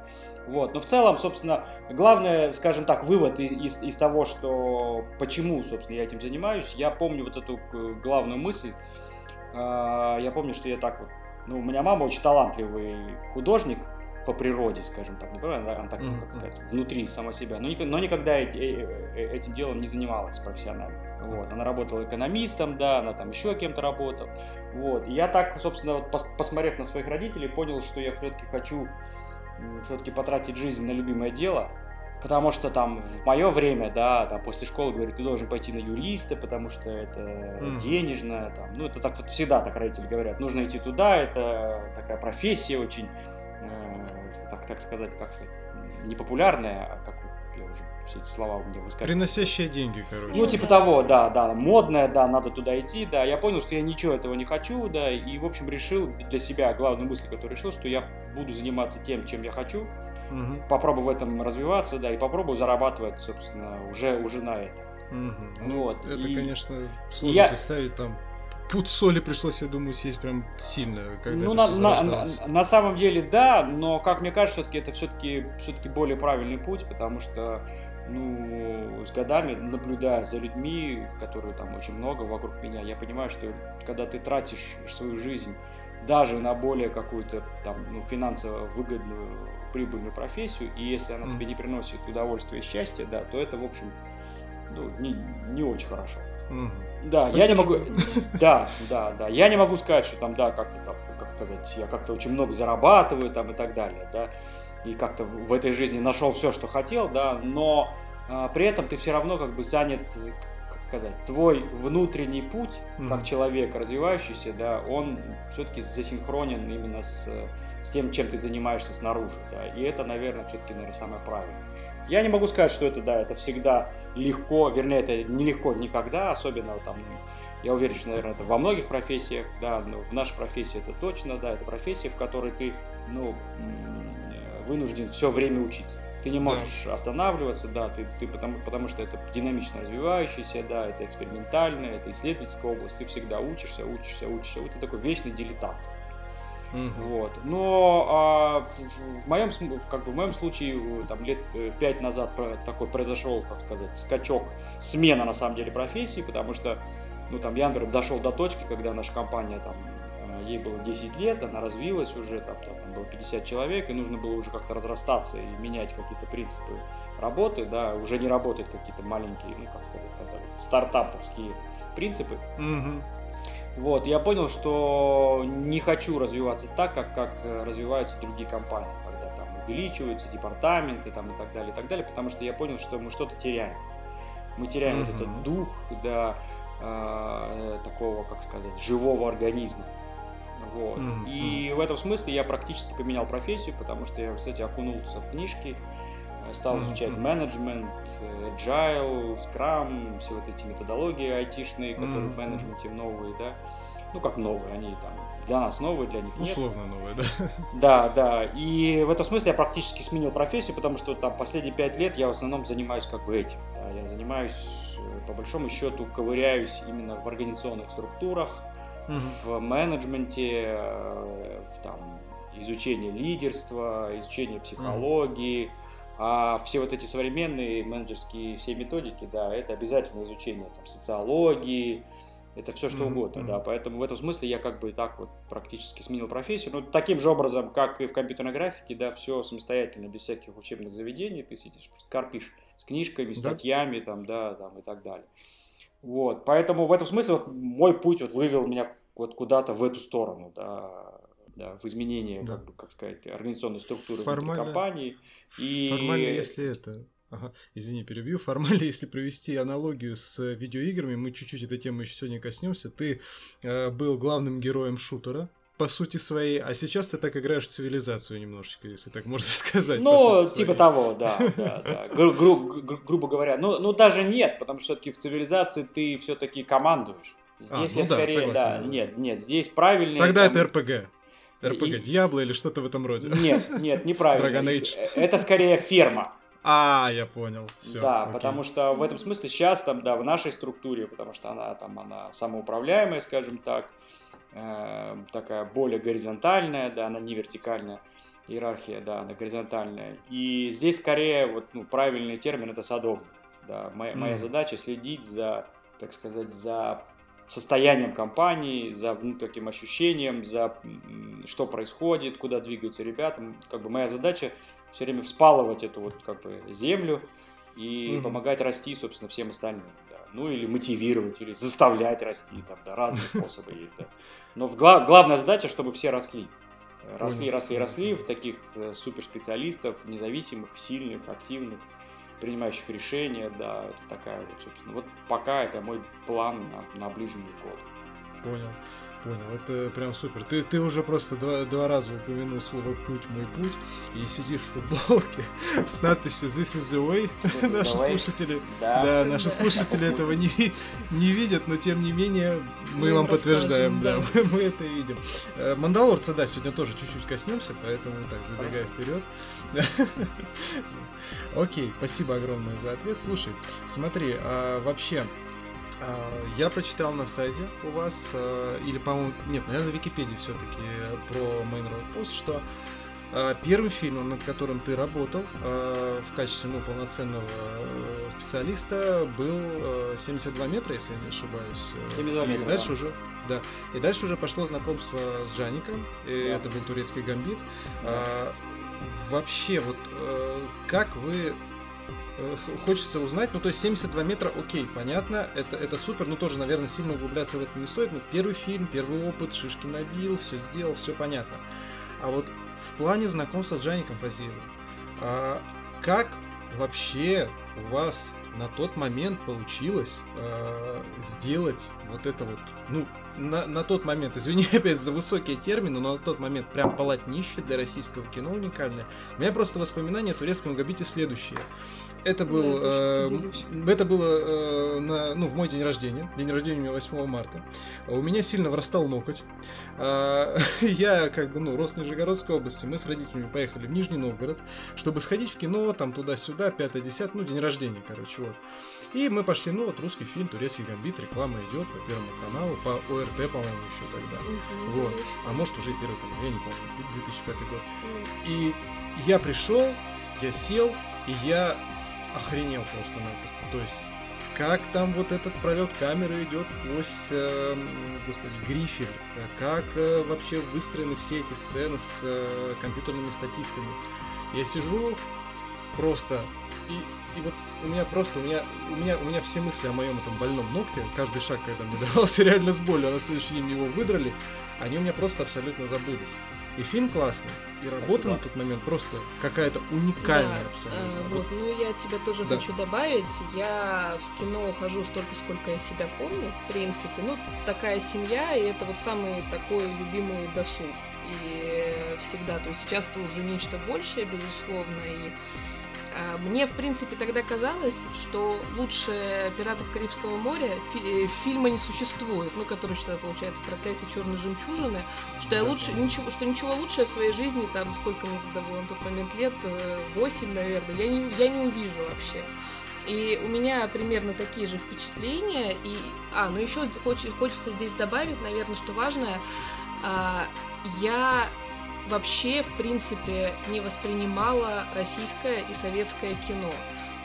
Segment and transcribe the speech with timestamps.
[0.47, 0.73] Вот.
[0.73, 6.03] Но в целом, собственно, главное, скажем так, вывод из, из того, что почему, собственно, я
[6.03, 7.59] этим занимаюсь, я помню вот эту
[8.03, 8.73] главную мысль.
[9.55, 11.09] А, я помню, что я так вот
[11.47, 12.95] ну, у меня мама очень талантливый
[13.33, 13.77] художник,
[14.25, 16.19] по природе, скажем так, не по она, так, mm-hmm.
[16.19, 20.39] как сказать, внутри сама себя, но, но никогда эти, э, э, этим делом не занималась
[20.39, 20.97] профессионально.
[21.21, 21.51] Вот.
[21.53, 24.29] Она работала экономистом, да, она там еще кем-то работала.
[24.73, 25.07] Вот.
[25.07, 28.87] И я так, собственно, вот, пос посмотрев на своих родителей, понял, что я все-таки хочу
[29.85, 31.69] все-таки потратить жизнь на любимое дело,
[32.21, 35.77] потому что там в мое время, да, там после школы говорят, ты должен пойти на
[35.77, 37.79] юриста, потому что это mm.
[37.79, 42.17] денежно, там, ну это так вот всегда так родители говорят, нужно идти туда, это такая
[42.17, 43.07] профессия очень
[44.49, 45.51] так, так сказать, как сказать,
[46.05, 47.15] непопулярная, а как
[47.57, 49.07] я уже все эти слова у меня выскакивают.
[49.07, 50.33] Приносящие деньги, короче.
[50.35, 53.23] Ну, типа того, да, да, модная, да, надо туда идти, да.
[53.23, 56.73] Я понял, что я ничего этого не хочу, да, и, в общем, решил для себя,
[56.73, 59.87] главную мысль, которую решил, что я буду заниматься тем, чем я хочу,
[60.31, 60.61] угу.
[60.69, 64.81] попробую в этом развиваться, да, и попробую зарабатывать, собственно, уже, уже на это.
[65.11, 65.67] Угу.
[65.67, 66.05] Ну, вот.
[66.05, 66.35] Это, и...
[66.35, 67.47] конечно, сложно я...
[67.47, 68.15] представить там
[68.69, 72.95] пуд соли пришлось, я думаю, съесть прям сильно, когда Ну, на, на, на, на самом
[72.95, 77.61] деле, да, но, как мне кажется, все-таки это все-таки все-таки более правильный путь, потому что,
[78.09, 83.53] ну, с годами, наблюдая за людьми, которые там очень много вокруг меня, я понимаю, что
[83.85, 85.55] когда ты тратишь свою жизнь
[86.07, 89.29] даже на более какую-то там, ну, финансово выгодную,
[89.75, 91.31] прибыльную профессию, и если она mm.
[91.31, 93.91] тебе не приносит удовольствия и счастья, да, то это, в общем,
[94.73, 95.17] ну, не,
[95.49, 96.17] не очень хорошо.
[96.49, 96.71] Mm.
[97.05, 97.75] Да, я не могу.
[98.39, 99.27] Да, да, да.
[99.27, 102.53] Я не могу сказать, что там, да, как-то там, как сказать, я как-то очень много
[102.53, 104.29] зарабатываю там и так далее, да.
[104.85, 107.93] И как-то в этой жизни нашел все, что хотел, да, но
[108.29, 110.17] а, при этом ты все равно как бы занят,
[110.71, 112.77] как сказать, твой внутренний путь,
[113.09, 115.19] как человек развивающийся, да, он
[115.51, 117.27] все-таки засинхронен именно с,
[117.85, 119.67] с тем, чем ты занимаешься снаружи, да.
[119.67, 121.63] И это, наверное, все-таки, наверное, самое правильное.
[122.09, 126.77] Я не могу сказать, что это, да, это всегда легко, вернее, это нелегко никогда, особенно
[126.83, 126.95] там,
[127.63, 131.37] я уверен, что, наверное, это во многих профессиях, да, но в нашей профессии это точно,
[131.37, 132.73] да, это профессия, в которой ты,
[133.09, 133.35] ну,
[134.67, 135.99] вынужден все время учиться.
[136.23, 136.95] Ты не можешь да.
[136.95, 142.71] останавливаться, да, ты, ты потому, потому что это динамично развивающийся, да, это экспериментальная, это исследовательская
[142.71, 145.77] область, ты всегда учишься, учишься, учишься, вот ты такой вечный дилетант.
[146.73, 147.03] Mm-hmm.
[147.07, 147.31] Вот.
[147.43, 149.49] Но а, в, в моем
[149.89, 152.31] как бы в моем случае там лет э, пять назад
[152.65, 154.43] такой произошел, как сказать, скачок,
[154.79, 156.79] смена на самом деле профессии, потому что
[157.31, 159.75] ну там я, например, дошел до точки, когда наша компания там
[160.19, 164.17] э, ей было 10 лет, она развилась уже, там, там было 50 человек, и нужно
[164.17, 166.73] было уже как-то разрастаться и менять какие-то принципы
[167.19, 170.01] работы, да, уже не работают какие-то маленькие, ну, как сказать,
[170.59, 171.51] стартаповские
[171.95, 172.37] принципы.
[172.57, 173.01] Mm-hmm.
[173.77, 179.35] Вот, я понял, что не хочу развиваться так, как, как э, развиваются другие компании, когда
[179.35, 182.97] там увеличиваются департаменты там, и так далее, и так далее, потому что я понял, что
[182.99, 183.75] мы что-то теряем.
[184.57, 185.05] Мы теряем mm-hmm.
[185.05, 185.67] вот этот дух,
[186.03, 186.35] да,
[186.81, 189.83] э, такого, как сказать, живого организма.
[190.73, 190.97] Вот.
[190.97, 191.29] Mm-hmm.
[191.29, 195.75] И в этом смысле я практически поменял профессию, потому что я, кстати, окунулся в книжки,
[196.53, 197.19] стал изучать mm-hmm.
[197.19, 197.91] менеджмент,
[198.57, 202.33] agile, scrum, все вот эти методологии айтишные, которые mm-hmm.
[202.33, 203.55] в менеджменте новые, да.
[204.13, 205.11] Ну, как новые, они там
[205.45, 206.49] для нас новые, для них нет.
[206.49, 207.23] Условно новые, да.
[207.73, 208.43] Да, да.
[208.45, 212.27] И в этом смысле я практически сменил профессию, потому что там последние пять лет я
[212.27, 213.57] в основном занимаюсь как бы этим.
[213.95, 214.97] Я занимаюсь,
[215.27, 218.49] по большому счету, ковыряюсь именно в организационных структурах,
[219.07, 219.21] mm-hmm.
[219.43, 221.99] в менеджменте, э, в там
[222.57, 229.73] изучении лидерства, изучение психологии, mm-hmm а все вот эти современные менеджерские все методики, да, это
[229.73, 232.03] обязательно изучение там, социологии,
[232.55, 233.11] это все что mm-hmm.
[233.11, 233.59] угодно, да.
[233.59, 236.73] Поэтому в этом смысле я как бы так вот практически сменил профессию.
[236.73, 240.93] Ну, таким же образом, как и в компьютерной графике, да, все самостоятельно, без всяких учебных
[240.95, 244.05] заведений, ты сидишь, просто карпишь с книжками, статьями, да?
[244.05, 245.27] там, да, там и так далее.
[246.01, 249.99] Вот, поэтому в этом смысле вот мой путь вот вывел меня вот куда-то в эту
[249.99, 251.14] сторону, да,
[251.55, 252.55] да, в изменении, да.
[252.55, 255.17] как бы, как сказать, организационной структуры формально, компании.
[255.57, 255.89] И...
[255.89, 257.05] Формально, если это...
[257.31, 258.37] Ага, извини, перебью.
[258.39, 262.89] Формально, если провести аналогию с видеоиграми, мы чуть-чуть этой темы еще сегодня коснемся.
[262.89, 263.21] Ты
[263.61, 268.39] э, был главным героем шутера, по сути своей, а сейчас ты так играешь в цивилизацию
[268.39, 269.99] немножечко, если так можно сказать.
[269.99, 270.77] Ну, типа своей.
[270.77, 272.07] того, да, да, да.
[272.15, 273.57] Гру- гру- гру- грубо говоря.
[273.57, 277.35] Ну, ну, даже нет, потому что все-таки в цивилизации ты все-таки командуешь.
[277.59, 280.19] Здесь а, ну я да, скорее, согласен, да, да, нет, нет, здесь правильный.
[280.19, 280.51] Тогда там...
[280.51, 281.09] это РПГ.
[281.63, 283.29] РПГ Диабло или что-то в этом роде.
[283.29, 284.59] Нет, нет, неправильно.
[284.59, 284.95] Dragon Age.
[285.15, 286.33] Это скорее ферма.
[286.67, 287.69] А, я понял.
[287.77, 288.01] Все.
[288.01, 288.33] Да, окей.
[288.33, 291.99] потому что в этом смысле сейчас там, да, в нашей структуре, потому что она там,
[291.99, 293.91] она самоуправляемая, скажем так,
[294.53, 297.99] э, такая более горизонтальная, да, она не вертикальная
[298.47, 300.17] иерархия, да, она горизонтальная.
[300.31, 303.27] И здесь скорее вот ну, правильный термин это садовник.
[303.67, 304.17] Да, моя, mm.
[304.17, 305.67] моя задача следить за,
[305.99, 307.03] так сказать, за
[307.47, 310.77] состоянием компании, за внутренним ощущением, за
[311.45, 313.41] что происходит, куда двигаются ребята.
[313.69, 314.51] Как бы моя задача
[314.91, 317.21] все время вспалывать эту вот как бы землю
[317.75, 318.21] и mm-hmm.
[318.21, 319.83] помогать расти, собственно, всем остальным.
[320.09, 320.17] Да.
[320.33, 324.05] Ну или мотивировать, или заставлять расти, там, да, разные способы есть, да.
[324.55, 326.47] Но гла- главная задача, чтобы все росли.
[327.19, 331.79] Росли, росли, росли в таких э, суперспециалистов, независимых, сильных, активных,
[332.41, 336.63] принимающих решения, да, это такая вот, собственно, вот пока это мой план
[336.95, 337.79] на, на ближний год.
[338.43, 338.69] Понял.
[339.23, 340.43] Понял, это прям супер.
[340.43, 343.73] Ты, ты уже просто два, два раза упомянул слово «путь, мой путь»
[344.13, 345.43] и сидишь в футболке
[345.87, 347.27] с надписью «This is the way».
[347.43, 348.07] Is наши the way.
[348.19, 349.01] слушатели, Да.
[349.03, 350.51] да, наши слушатели этого не,
[351.09, 352.61] не видят, но тем не менее
[352.93, 355.17] мы, Мы вам подтверждаем, да, мы, мы это видим.
[355.55, 359.23] Э, Мандалорца, да, сегодня тоже чуть-чуть коснемся, поэтому так, забегая вперед.
[361.55, 363.17] Окей, спасибо огромное за ответ.
[363.23, 363.53] Слушай,
[363.87, 365.25] смотри, а, вообще,
[366.01, 370.81] а, я прочитал на сайте у вас, а, или, по-моему, нет, наверное, в Википедии все-таки
[371.29, 372.61] про Main Road Post, что
[373.31, 380.15] а, первым фильмом, над которым ты работал в качестве ну, полноценного э, специалиста, был э,
[380.17, 381.93] 72 метра, если я не ошибаюсь.
[382.11, 382.93] Э, 72 и метра, дальше да.
[382.93, 383.13] уже,
[383.49, 383.61] да.
[383.93, 386.55] И дальше уже пошло знакомство с Джаником, и Да.
[386.55, 387.57] это был турецкий гамбит.
[388.03, 388.53] Да.
[389.29, 391.53] Вообще, вот э, как вы
[392.37, 396.57] э, хочется узнать, ну то есть 72 метра, окей, понятно, это, это супер, но тоже,
[396.57, 400.59] наверное, сильно углубляться в это не стоит, но первый фильм, первый опыт, шишки набил, все
[400.59, 401.57] сделал, все понятно.
[402.21, 402.45] А вот
[402.81, 404.61] в плане знакомства с Джаником Фазиевым,
[405.21, 405.61] а,
[406.01, 406.29] как
[406.77, 412.59] вообще у вас на тот момент получилось а, сделать вот это вот,
[412.89, 416.95] ну, на, на тот момент, извини опять за высокие термины, но на тот момент прям
[416.95, 419.05] полотнище для российского кино уникальное.
[419.37, 421.57] У меня просто воспоминания о турецком габите следующие.
[422.23, 423.27] Это был, Да, э,
[423.87, 426.27] это было э, на, ну, в мой день рождения.
[426.35, 427.63] День рождения у меня 8 марта.
[428.07, 429.43] У меня сильно врастал ноготь.
[429.99, 432.87] А, Я как бы, ну, рос в Нижегородской области.
[432.87, 434.57] Мы с родителями поехали в Нижний Новгород,
[434.95, 438.55] чтобы сходить в кино, там туда-сюда, 5-10, ну, день рождения, короче, вот.
[439.15, 442.95] И мы пошли, ну, вот русский фильм, турецкий гамбит, реклама идет по Первому каналу, по
[443.13, 444.41] ОРТ, по-моему, еще тогда.
[444.41, 445.11] Мгм, Вот.
[445.11, 445.31] конечно.
[445.47, 447.79] А может уже и первый канал, я не помню, 2005 год.
[448.03, 448.51] М.
[448.51, 448.75] И
[449.25, 449.95] я пришел,
[450.41, 450.93] я сел,
[451.27, 451.77] и я
[452.35, 453.57] охренел просто-напросто.
[453.71, 454.01] То есть,
[454.57, 457.77] как там вот этот пролет камеры идет сквозь, э,
[458.27, 459.07] господи, грифель,
[459.59, 463.87] как э, вообще выстроены все эти сцены с э, компьютерными статистами.
[464.53, 465.15] Я сижу
[465.95, 466.41] просто,
[466.89, 466.93] и,
[467.39, 467.53] и вот
[467.85, 470.71] у меня просто, у меня, у меня, у меня все мысли о моем этом больном
[470.73, 474.33] ногте, каждый шаг, когда мне давался реально с болью, а на следующий день его выдрали,
[474.79, 476.19] они у меня просто абсолютно забылись.
[476.77, 477.49] И фильм классный,
[477.83, 478.31] и работа Спасибо.
[478.33, 481.05] на тот момент просто какая-то уникальная Да, абсолютно.
[481.05, 482.57] э, Вот ну я от себя тоже Да.
[482.57, 483.23] хочу добавить.
[483.55, 487.21] Я в кино хожу столько, сколько я себя помню, в принципе.
[487.25, 490.91] Ну, такая семья, и это вот самый такой любимый досуг.
[491.31, 495.31] И всегда, то есть сейчас это уже нечто большее, безусловно, и
[496.47, 502.51] мне, в принципе, тогда казалось, что лучше «Пиратов Карибского моря» фи- э, фильма не существует,
[502.55, 505.01] ну, который что получается «Проклятие черной жемчужины»,
[505.41, 508.67] что я лучше, ничего, что ничего лучше я в своей жизни, там, сколько мне тогда
[508.69, 512.43] было на тот момент лет, э, 8, наверное, я не, я не увижу вообще.
[513.07, 515.75] И у меня примерно такие же впечатления.
[515.83, 515.97] И,
[516.33, 516.87] а, ну еще
[517.37, 519.39] хочется здесь добавить, наверное, что важное,
[520.01, 520.47] а,
[521.01, 521.49] я
[522.09, 526.71] вообще, в принципе, не воспринимала российское и советское кино.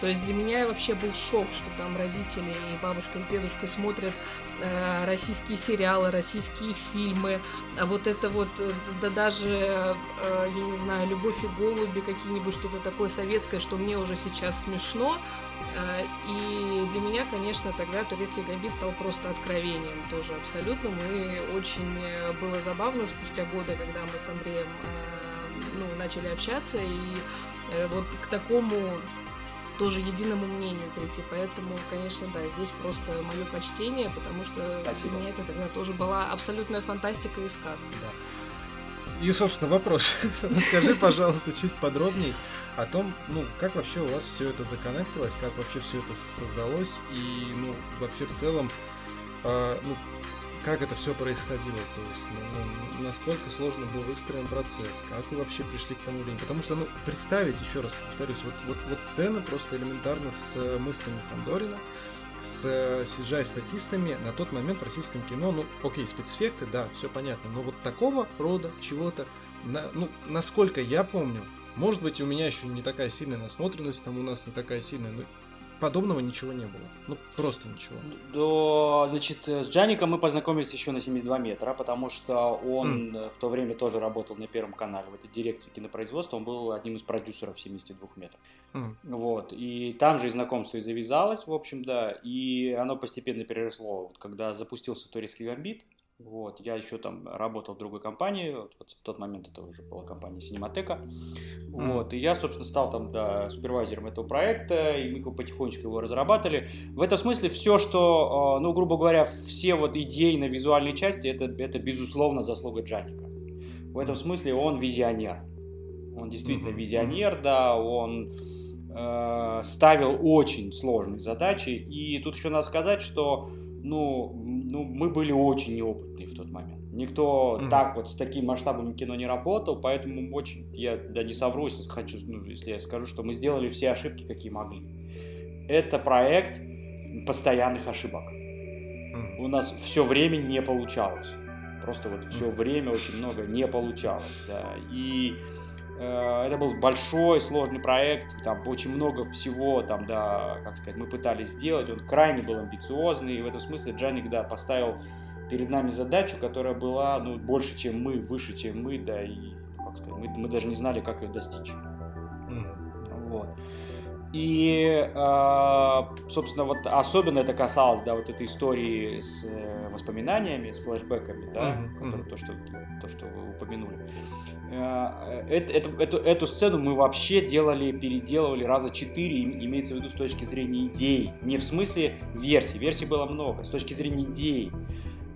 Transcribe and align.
То 0.01 0.07
есть 0.07 0.25
для 0.25 0.33
меня 0.33 0.66
вообще 0.66 0.95
был 0.95 1.12
шок, 1.12 1.47
что 1.53 1.64
там 1.77 1.95
родители 1.97 2.51
и 2.51 2.83
бабушка 2.83 3.19
с 3.19 3.31
дедушкой 3.31 3.69
смотрят 3.69 4.12
э, 4.61 5.05
российские 5.05 5.59
сериалы, 5.59 6.11
российские 6.11 6.75
фильмы, 6.93 7.38
а 7.79 7.85
вот 7.85 8.07
это 8.07 8.31
вот, 8.31 8.49
э, 8.61 8.71
да 9.03 9.11
даже, 9.11 9.47
э, 9.47 9.95
я 10.25 10.64
не 10.64 10.79
знаю, 10.79 11.07
«Любовь 11.07 11.37
и 11.45 11.49
голуби», 11.61 12.01
какие-нибудь 12.01 12.55
что-то 12.55 12.79
такое 12.79 13.11
советское, 13.11 13.61
что 13.61 13.77
мне 13.77 13.99
уже 13.99 14.16
сейчас 14.16 14.62
смешно. 14.64 15.19
Э, 15.77 16.03
И 16.29 16.87
для 16.92 17.01
меня, 17.01 17.27
конечно, 17.31 17.73
тогда 17.77 18.05
турецкий 18.05 18.42
гамбит 18.42 18.73
стал 18.75 18.92
просто 18.92 19.31
откровением 19.31 20.03
тоже 20.11 20.33
абсолютно. 20.35 20.90
Мы 20.90 21.40
очень 21.57 21.99
э, 22.03 22.33
было 22.40 22.61
забавно 22.62 23.07
спустя 23.07 23.44
годы, 23.46 23.77
когда 23.77 24.01
мы 24.03 24.18
с 24.18 24.29
Андреем 24.29 24.66
э, 24.66 25.20
ну, 25.79 25.87
начали 25.99 26.29
общаться, 26.29 26.77
и 26.77 26.99
э, 27.73 27.87
вот 27.88 28.05
к 28.23 28.27
такому 28.29 28.77
тоже 29.79 30.01
единому 30.01 30.46
мнению 30.46 30.90
прийти. 30.94 31.23
Поэтому, 31.31 31.70
конечно, 31.90 32.27
да, 32.35 32.40
здесь 32.57 32.68
просто 32.83 33.12
мое 33.33 33.44
почтение, 33.46 34.11
потому 34.14 34.44
что 34.44 34.81
Спасибо. 34.83 35.09
для 35.11 35.18
меня 35.20 35.31
это 35.31 35.42
тогда 35.44 35.66
тоже 35.68 35.92
была 35.94 36.31
абсолютная 36.33 36.83
фантастика 36.83 37.40
и 37.40 37.49
сказка. 37.49 37.87
И, 39.23 39.33
собственно, 39.33 39.70
вопрос. 39.70 40.12
Расскажи, 40.42 40.94
пожалуйста, 40.94 41.53
чуть 41.53 41.73
подробней 41.75 42.35
о 42.77 42.87
том, 42.87 43.13
ну, 43.29 43.45
как 43.59 43.75
вообще 43.75 44.01
у 44.01 44.07
вас 44.07 44.25
все 44.25 44.51
это 44.51 44.65
законнектилось, 44.65 45.35
как 45.41 45.57
вообще 45.57 45.81
все 45.81 45.99
это 45.99 46.15
создалось, 46.15 47.01
и, 47.15 47.53
ну, 47.57 47.75
вообще 47.99 48.27
в 48.27 48.35
целом, 48.35 48.71
а, 49.45 49.79
ну, 49.83 49.97
как 50.65 50.83
это 50.83 50.95
все 50.95 51.15
происходило, 51.15 51.59
то 51.95 52.01
есть 52.13 52.27
ну, 52.31 52.99
ну, 52.99 53.05
насколько 53.05 53.49
сложно 53.51 53.87
был 53.87 54.03
выстроен 54.03 54.47
процесс, 54.47 55.05
как 55.09 55.25
вы 55.31 55.39
вообще 55.39 55.63
пришли 55.65 55.95
к 55.95 56.01
тому 56.01 56.19
времени. 56.19 56.39
Потому 56.39 56.63
что, 56.63 56.77
ну, 56.77 56.87
представить, 57.07 57.57
еще 57.61 57.81
раз 57.81 57.93
повторюсь, 58.09 58.43
вот, 58.45 58.55
вот, 58.67 58.77
вот 58.89 59.03
сцена 59.03 59.41
просто 59.41 59.77
элементарно 59.77 60.31
с 60.33 60.57
э, 60.57 60.79
мыслями 60.79 61.19
Фандорина, 61.31 61.79
с 62.43 62.65
CGI-статистами 62.65 64.17
на 64.25 64.33
тот 64.33 64.53
момент 64.53 64.81
в 64.81 64.85
российском 64.85 65.23
кино, 65.23 65.53
ну, 65.53 65.65
окей, 65.83 66.07
спецэффекты, 66.07 66.67
да, 66.67 66.89
все 66.95 67.09
понятно, 67.09 67.51
но 67.51 67.63
вот 67.63 67.75
такого 67.83 68.27
рода 68.39 68.71
чего-то, 68.81 69.27
на, 69.65 69.91
ну, 69.95 70.09
насколько 70.27 70.81
я 70.81 71.05
помню, 71.05 71.43
может 71.77 72.03
быть, 72.03 72.21
у 72.21 72.27
меня 72.27 72.47
еще 72.47 72.67
не 72.67 72.83
такая 72.83 73.11
сильная 73.11 73.39
насмотренность, 73.39 74.03
там 74.03 74.19
у 74.19 74.23
нас 74.23 74.47
не 74.47 74.53
такая 74.53 74.81
сильная, 74.81 75.13
но 75.13 75.23
подобного 75.81 76.21
ничего 76.21 76.53
не 76.53 76.67
было. 76.67 76.83
Ну, 77.09 77.17
просто 77.37 77.67
ничего. 77.67 77.97
До, 78.33 79.07
значит, 79.11 79.49
с 79.49 79.69
Джаником 79.69 80.11
мы 80.11 80.19
познакомились 80.19 80.73
еще 80.73 80.93
на 80.93 81.01
72 81.01 81.39
метра, 81.39 81.75
потому 81.75 82.11
что 82.11 82.55
он 82.55 83.17
mm. 83.17 83.31
в 83.31 83.41
то 83.41 83.49
время 83.49 83.75
тоже 83.75 83.99
работал 83.99 84.37
на 84.37 84.47
Первом 84.47 84.75
канале 84.75 85.09
в 85.11 85.15
этой 85.15 85.29
дирекции 85.29 85.71
кинопроизводства. 85.71 86.37
Он 86.37 86.45
был 86.45 86.73
одним 86.73 86.97
из 86.97 87.03
продюсеров 87.03 87.59
72 87.59 88.09
метров. 88.17 88.41
Mm. 88.75 88.95
Вот. 89.03 89.53
И 89.53 89.97
там 89.99 90.19
же 90.19 90.29
и 90.29 90.31
знакомство 90.31 90.77
и 90.77 90.81
завязалось, 90.81 91.47
в 91.47 91.53
общем, 91.53 91.83
да. 91.85 92.11
И 92.23 92.73
оно 92.79 92.97
постепенно 92.97 93.45
переросло. 93.45 94.03
Вот, 94.03 94.19
когда 94.19 94.53
запустился 94.53 95.11
турецкий 95.11 95.47
гамбит, 95.47 95.83
вот, 96.25 96.61
я 96.61 96.75
еще 96.75 96.99
там 96.99 97.27
работал 97.27 97.75
в 97.75 97.79
другой 97.79 98.01
компании, 98.01 98.55
вот, 98.55 98.75
вот 98.79 98.91
в 98.91 99.03
тот 99.03 99.19
момент 99.19 99.49
это 99.49 99.63
уже 99.63 99.83
была 99.83 100.05
компания 100.05 100.41
Синематека, 100.41 101.01
вот, 101.69 102.13
и 102.13 102.19
я, 102.19 102.35
собственно, 102.35 102.65
стал 102.65 102.91
там, 102.91 103.11
да, 103.11 103.51
супервайзером 103.51 104.07
этого 104.07 104.27
проекта, 104.27 104.97
и 104.97 105.11
мы 105.11 105.33
потихонечку 105.33 105.89
его 105.89 106.01
разрабатывали. 106.01 106.69
В 106.91 107.01
этом 107.01 107.19
смысле 107.19 107.49
все, 107.49 107.79
что, 107.79 108.57
а, 108.57 108.61
ну, 108.61 108.73
грубо 108.73 108.97
говоря, 108.97 109.25
все 109.25 109.75
вот 109.75 109.97
идейно-визуальные 109.97 110.95
части, 110.95 111.29
это, 111.29 111.45
это 111.45 111.79
безусловно 111.79 112.43
заслуга 112.43 112.83
Джаника. 112.83 113.25
В 113.93 113.99
этом 113.99 114.15
смысле 114.15 114.55
он 114.55 114.79
визионер. 114.79 115.43
Он 116.17 116.29
действительно 116.29 116.69
визионер, 116.69 117.41
да, 117.43 117.77
он 117.77 118.35
э, 118.95 119.61
ставил 119.65 120.19
очень 120.21 120.73
сложные 120.73 121.21
задачи, 121.21 121.71
и 121.71 122.19
тут 122.19 122.37
еще 122.37 122.51
надо 122.51 122.67
сказать, 122.67 123.01
что 123.01 123.51
ну, 123.83 124.33
ну, 124.35 124.85
мы 124.85 125.11
были 125.11 125.33
очень 125.33 125.77
неопытные 125.77 126.29
в 126.29 126.35
тот 126.35 126.51
момент. 126.51 126.93
Никто 126.93 127.59
mm-hmm. 127.61 127.69
так 127.69 127.97
вот 127.97 128.09
с 128.09 128.14
таким 128.14 128.47
масштабом 128.47 128.95
кино 128.95 129.14
не 129.14 129.27
работал, 129.27 129.81
поэтому 129.81 130.35
очень, 130.35 130.69
я 130.75 130.97
да 130.97 131.23
не 131.23 131.33
совру, 131.33 131.66
если 131.66 131.88
хочу, 131.88 132.19
ну, 132.27 132.45
если 132.45 132.71
я 132.71 132.79
скажу, 132.79 133.07
что 133.07 133.23
мы 133.23 133.33
сделали 133.33 133.69
все 133.69 133.90
ошибки, 133.90 134.25
какие 134.25 134.51
могли. 134.51 134.83
Это 135.69 135.99
проект 135.99 136.61
постоянных 137.27 137.87
ошибок. 137.87 138.23
Mm-hmm. 138.23 139.38
У 139.38 139.49
нас 139.49 139.73
все 139.83 140.05
время 140.05 140.37
не 140.37 140.61
получалось. 140.62 141.33
Просто 141.83 142.09
вот 142.09 142.25
все 142.25 142.47
mm-hmm. 142.47 142.55
время 142.55 142.90
очень 142.90 143.16
много 143.19 143.43
не 143.43 143.66
получалось, 143.66 144.45
да. 144.47 144.75
И 144.93 145.35
это 146.03 146.57
был 146.57 146.75
большой, 146.75 147.41
сложный 147.41 147.81
проект, 147.81 148.43
там 148.43 148.67
очень 148.67 148.95
много 148.95 149.25
всего, 149.31 149.83
там, 149.83 150.07
да, 150.07 150.59
как 150.65 150.77
сказать, 150.77 150.97
мы 150.97 151.07
пытались 151.07 151.51
сделать, 151.51 151.91
он 151.91 152.01
крайне 152.01 152.43
был 152.43 152.59
амбициозный, 152.59 153.35
и 153.35 153.43
в 153.43 153.47
этом 153.47 153.61
смысле 153.61 153.93
Джаник, 153.93 154.31
да, 154.31 154.43
поставил 154.43 154.97
перед 155.51 155.69
нами 155.69 155.91
задачу, 155.91 156.37
которая 156.41 156.75
была, 156.75 157.19
ну, 157.19 157.37
больше, 157.37 157.77
чем 157.77 158.03
мы, 158.03 158.19
выше, 158.19 158.57
чем 158.57 158.83
мы, 158.83 158.99
да, 158.99 159.23
и, 159.23 159.53
ну, 159.77 159.85
как 159.85 159.97
сказать, 159.99 160.19
мы, 160.19 160.29
мы 160.39 160.49
даже 160.49 160.69
не 160.69 160.75
знали, 160.75 161.01
как 161.01 161.23
ее 161.23 161.29
достичь. 161.29 161.73
Mm. 162.49 163.29
Вот. 163.29 163.49
И, 164.33 165.11
э, 165.13 166.29
собственно, 166.29 166.65
вот 166.65 166.79
особенно 166.85 167.41
это 167.41 167.53
касалось, 167.53 168.03
да, 168.03 168.15
вот 168.15 168.31
этой 168.31 168.47
истории 168.47 169.19
с 169.19 169.45
э, 169.45 169.89
воспоминаниями, 169.91 170.71
с 170.71 170.79
флешбеками, 170.79 171.53
да, 171.53 171.75
mm-hmm. 171.75 172.05
которые, 172.05 172.25
то, 172.25 172.37
что, 172.37 172.53
то, 173.01 173.09
что 173.09 173.27
вы 173.27 173.51
упомянули. 173.51 174.09
Э, 174.71 175.45
эту, 175.49 175.91
эту, 175.99 176.17
эту 176.19 176.47
сцену 176.47 176.79
мы 176.79 176.95
вообще 176.95 177.41
делали, 177.41 177.91
переделывали 177.91 178.65
раза 178.65 178.91
четыре, 178.91 179.43
имеется 179.43 179.95
в 179.95 179.97
виду 179.97 180.09
с 180.09 180.13
точки 180.13 180.45
зрения 180.45 180.87
идей. 180.87 181.33
Не 181.43 181.59
в 181.59 181.65
смысле 181.65 182.15
версий, 182.35 182.79
версий 182.79 183.05
было 183.05 183.27
много, 183.27 183.65
с 183.65 183.71
точки 183.71 183.95
зрения 183.95 184.25
идей. 184.25 184.71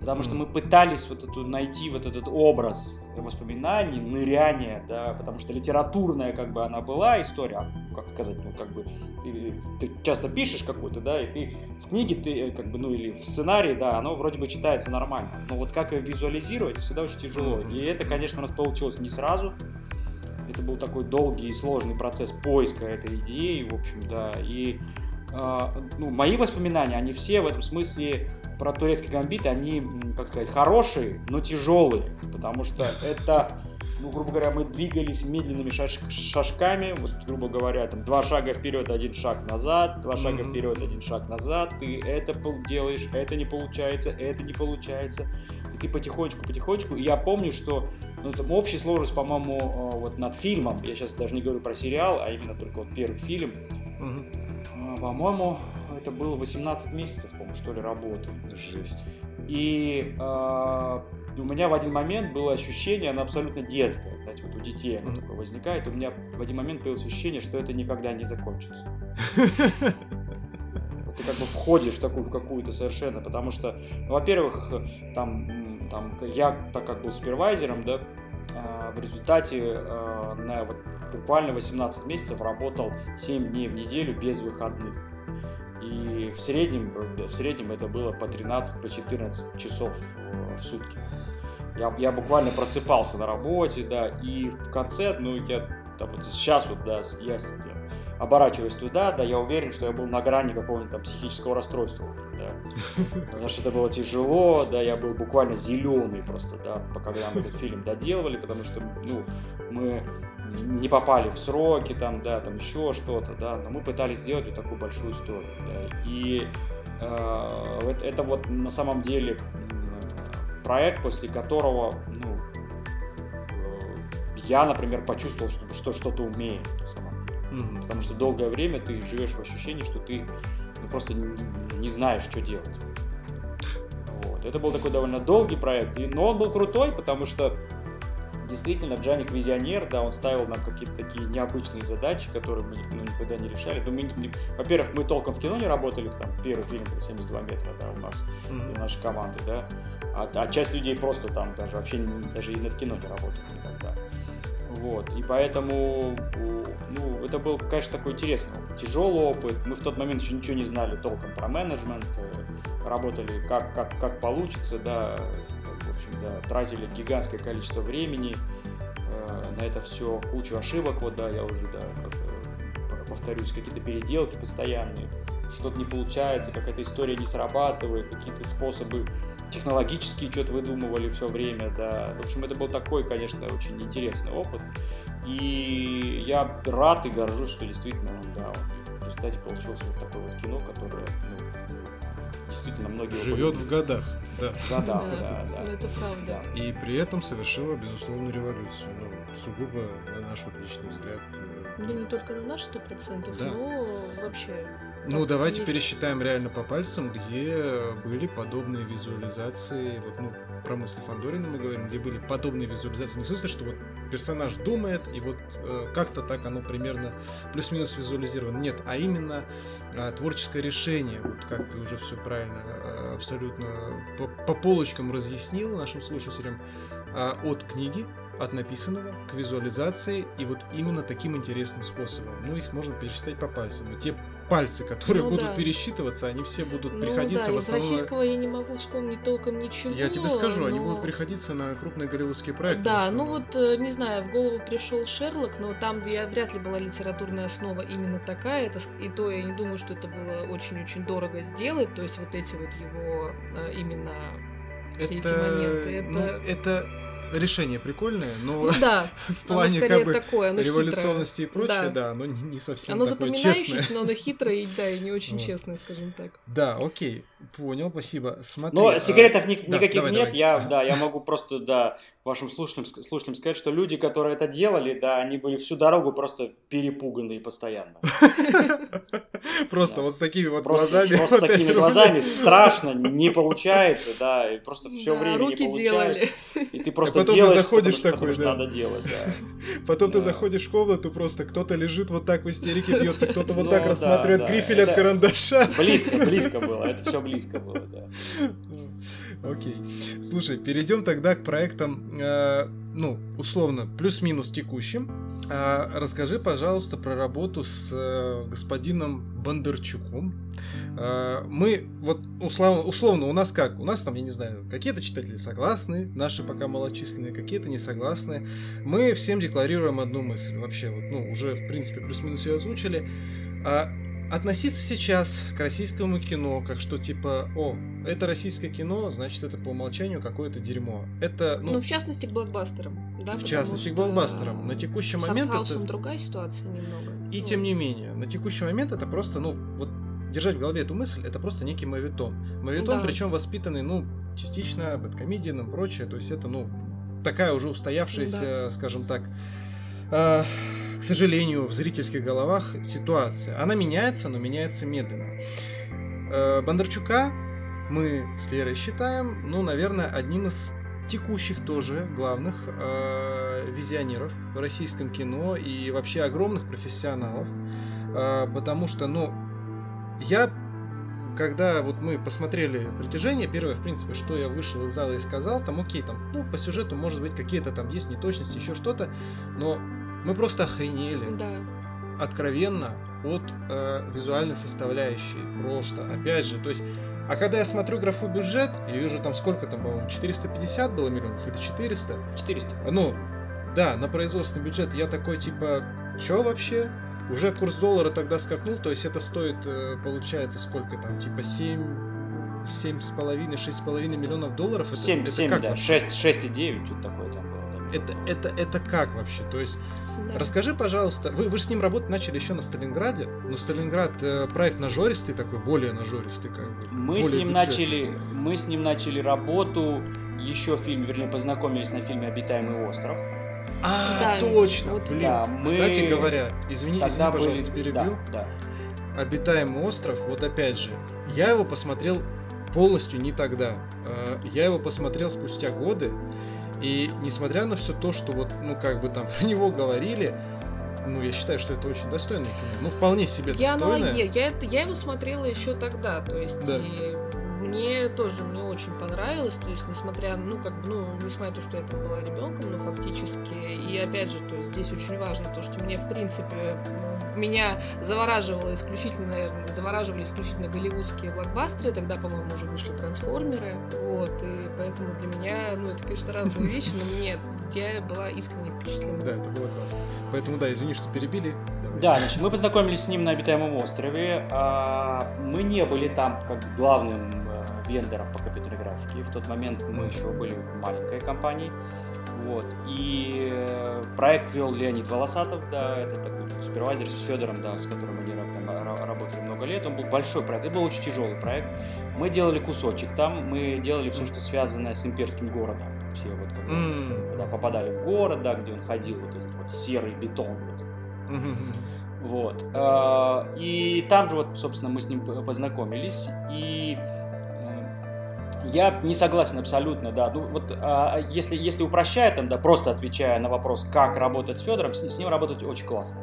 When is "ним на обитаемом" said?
473.07-473.75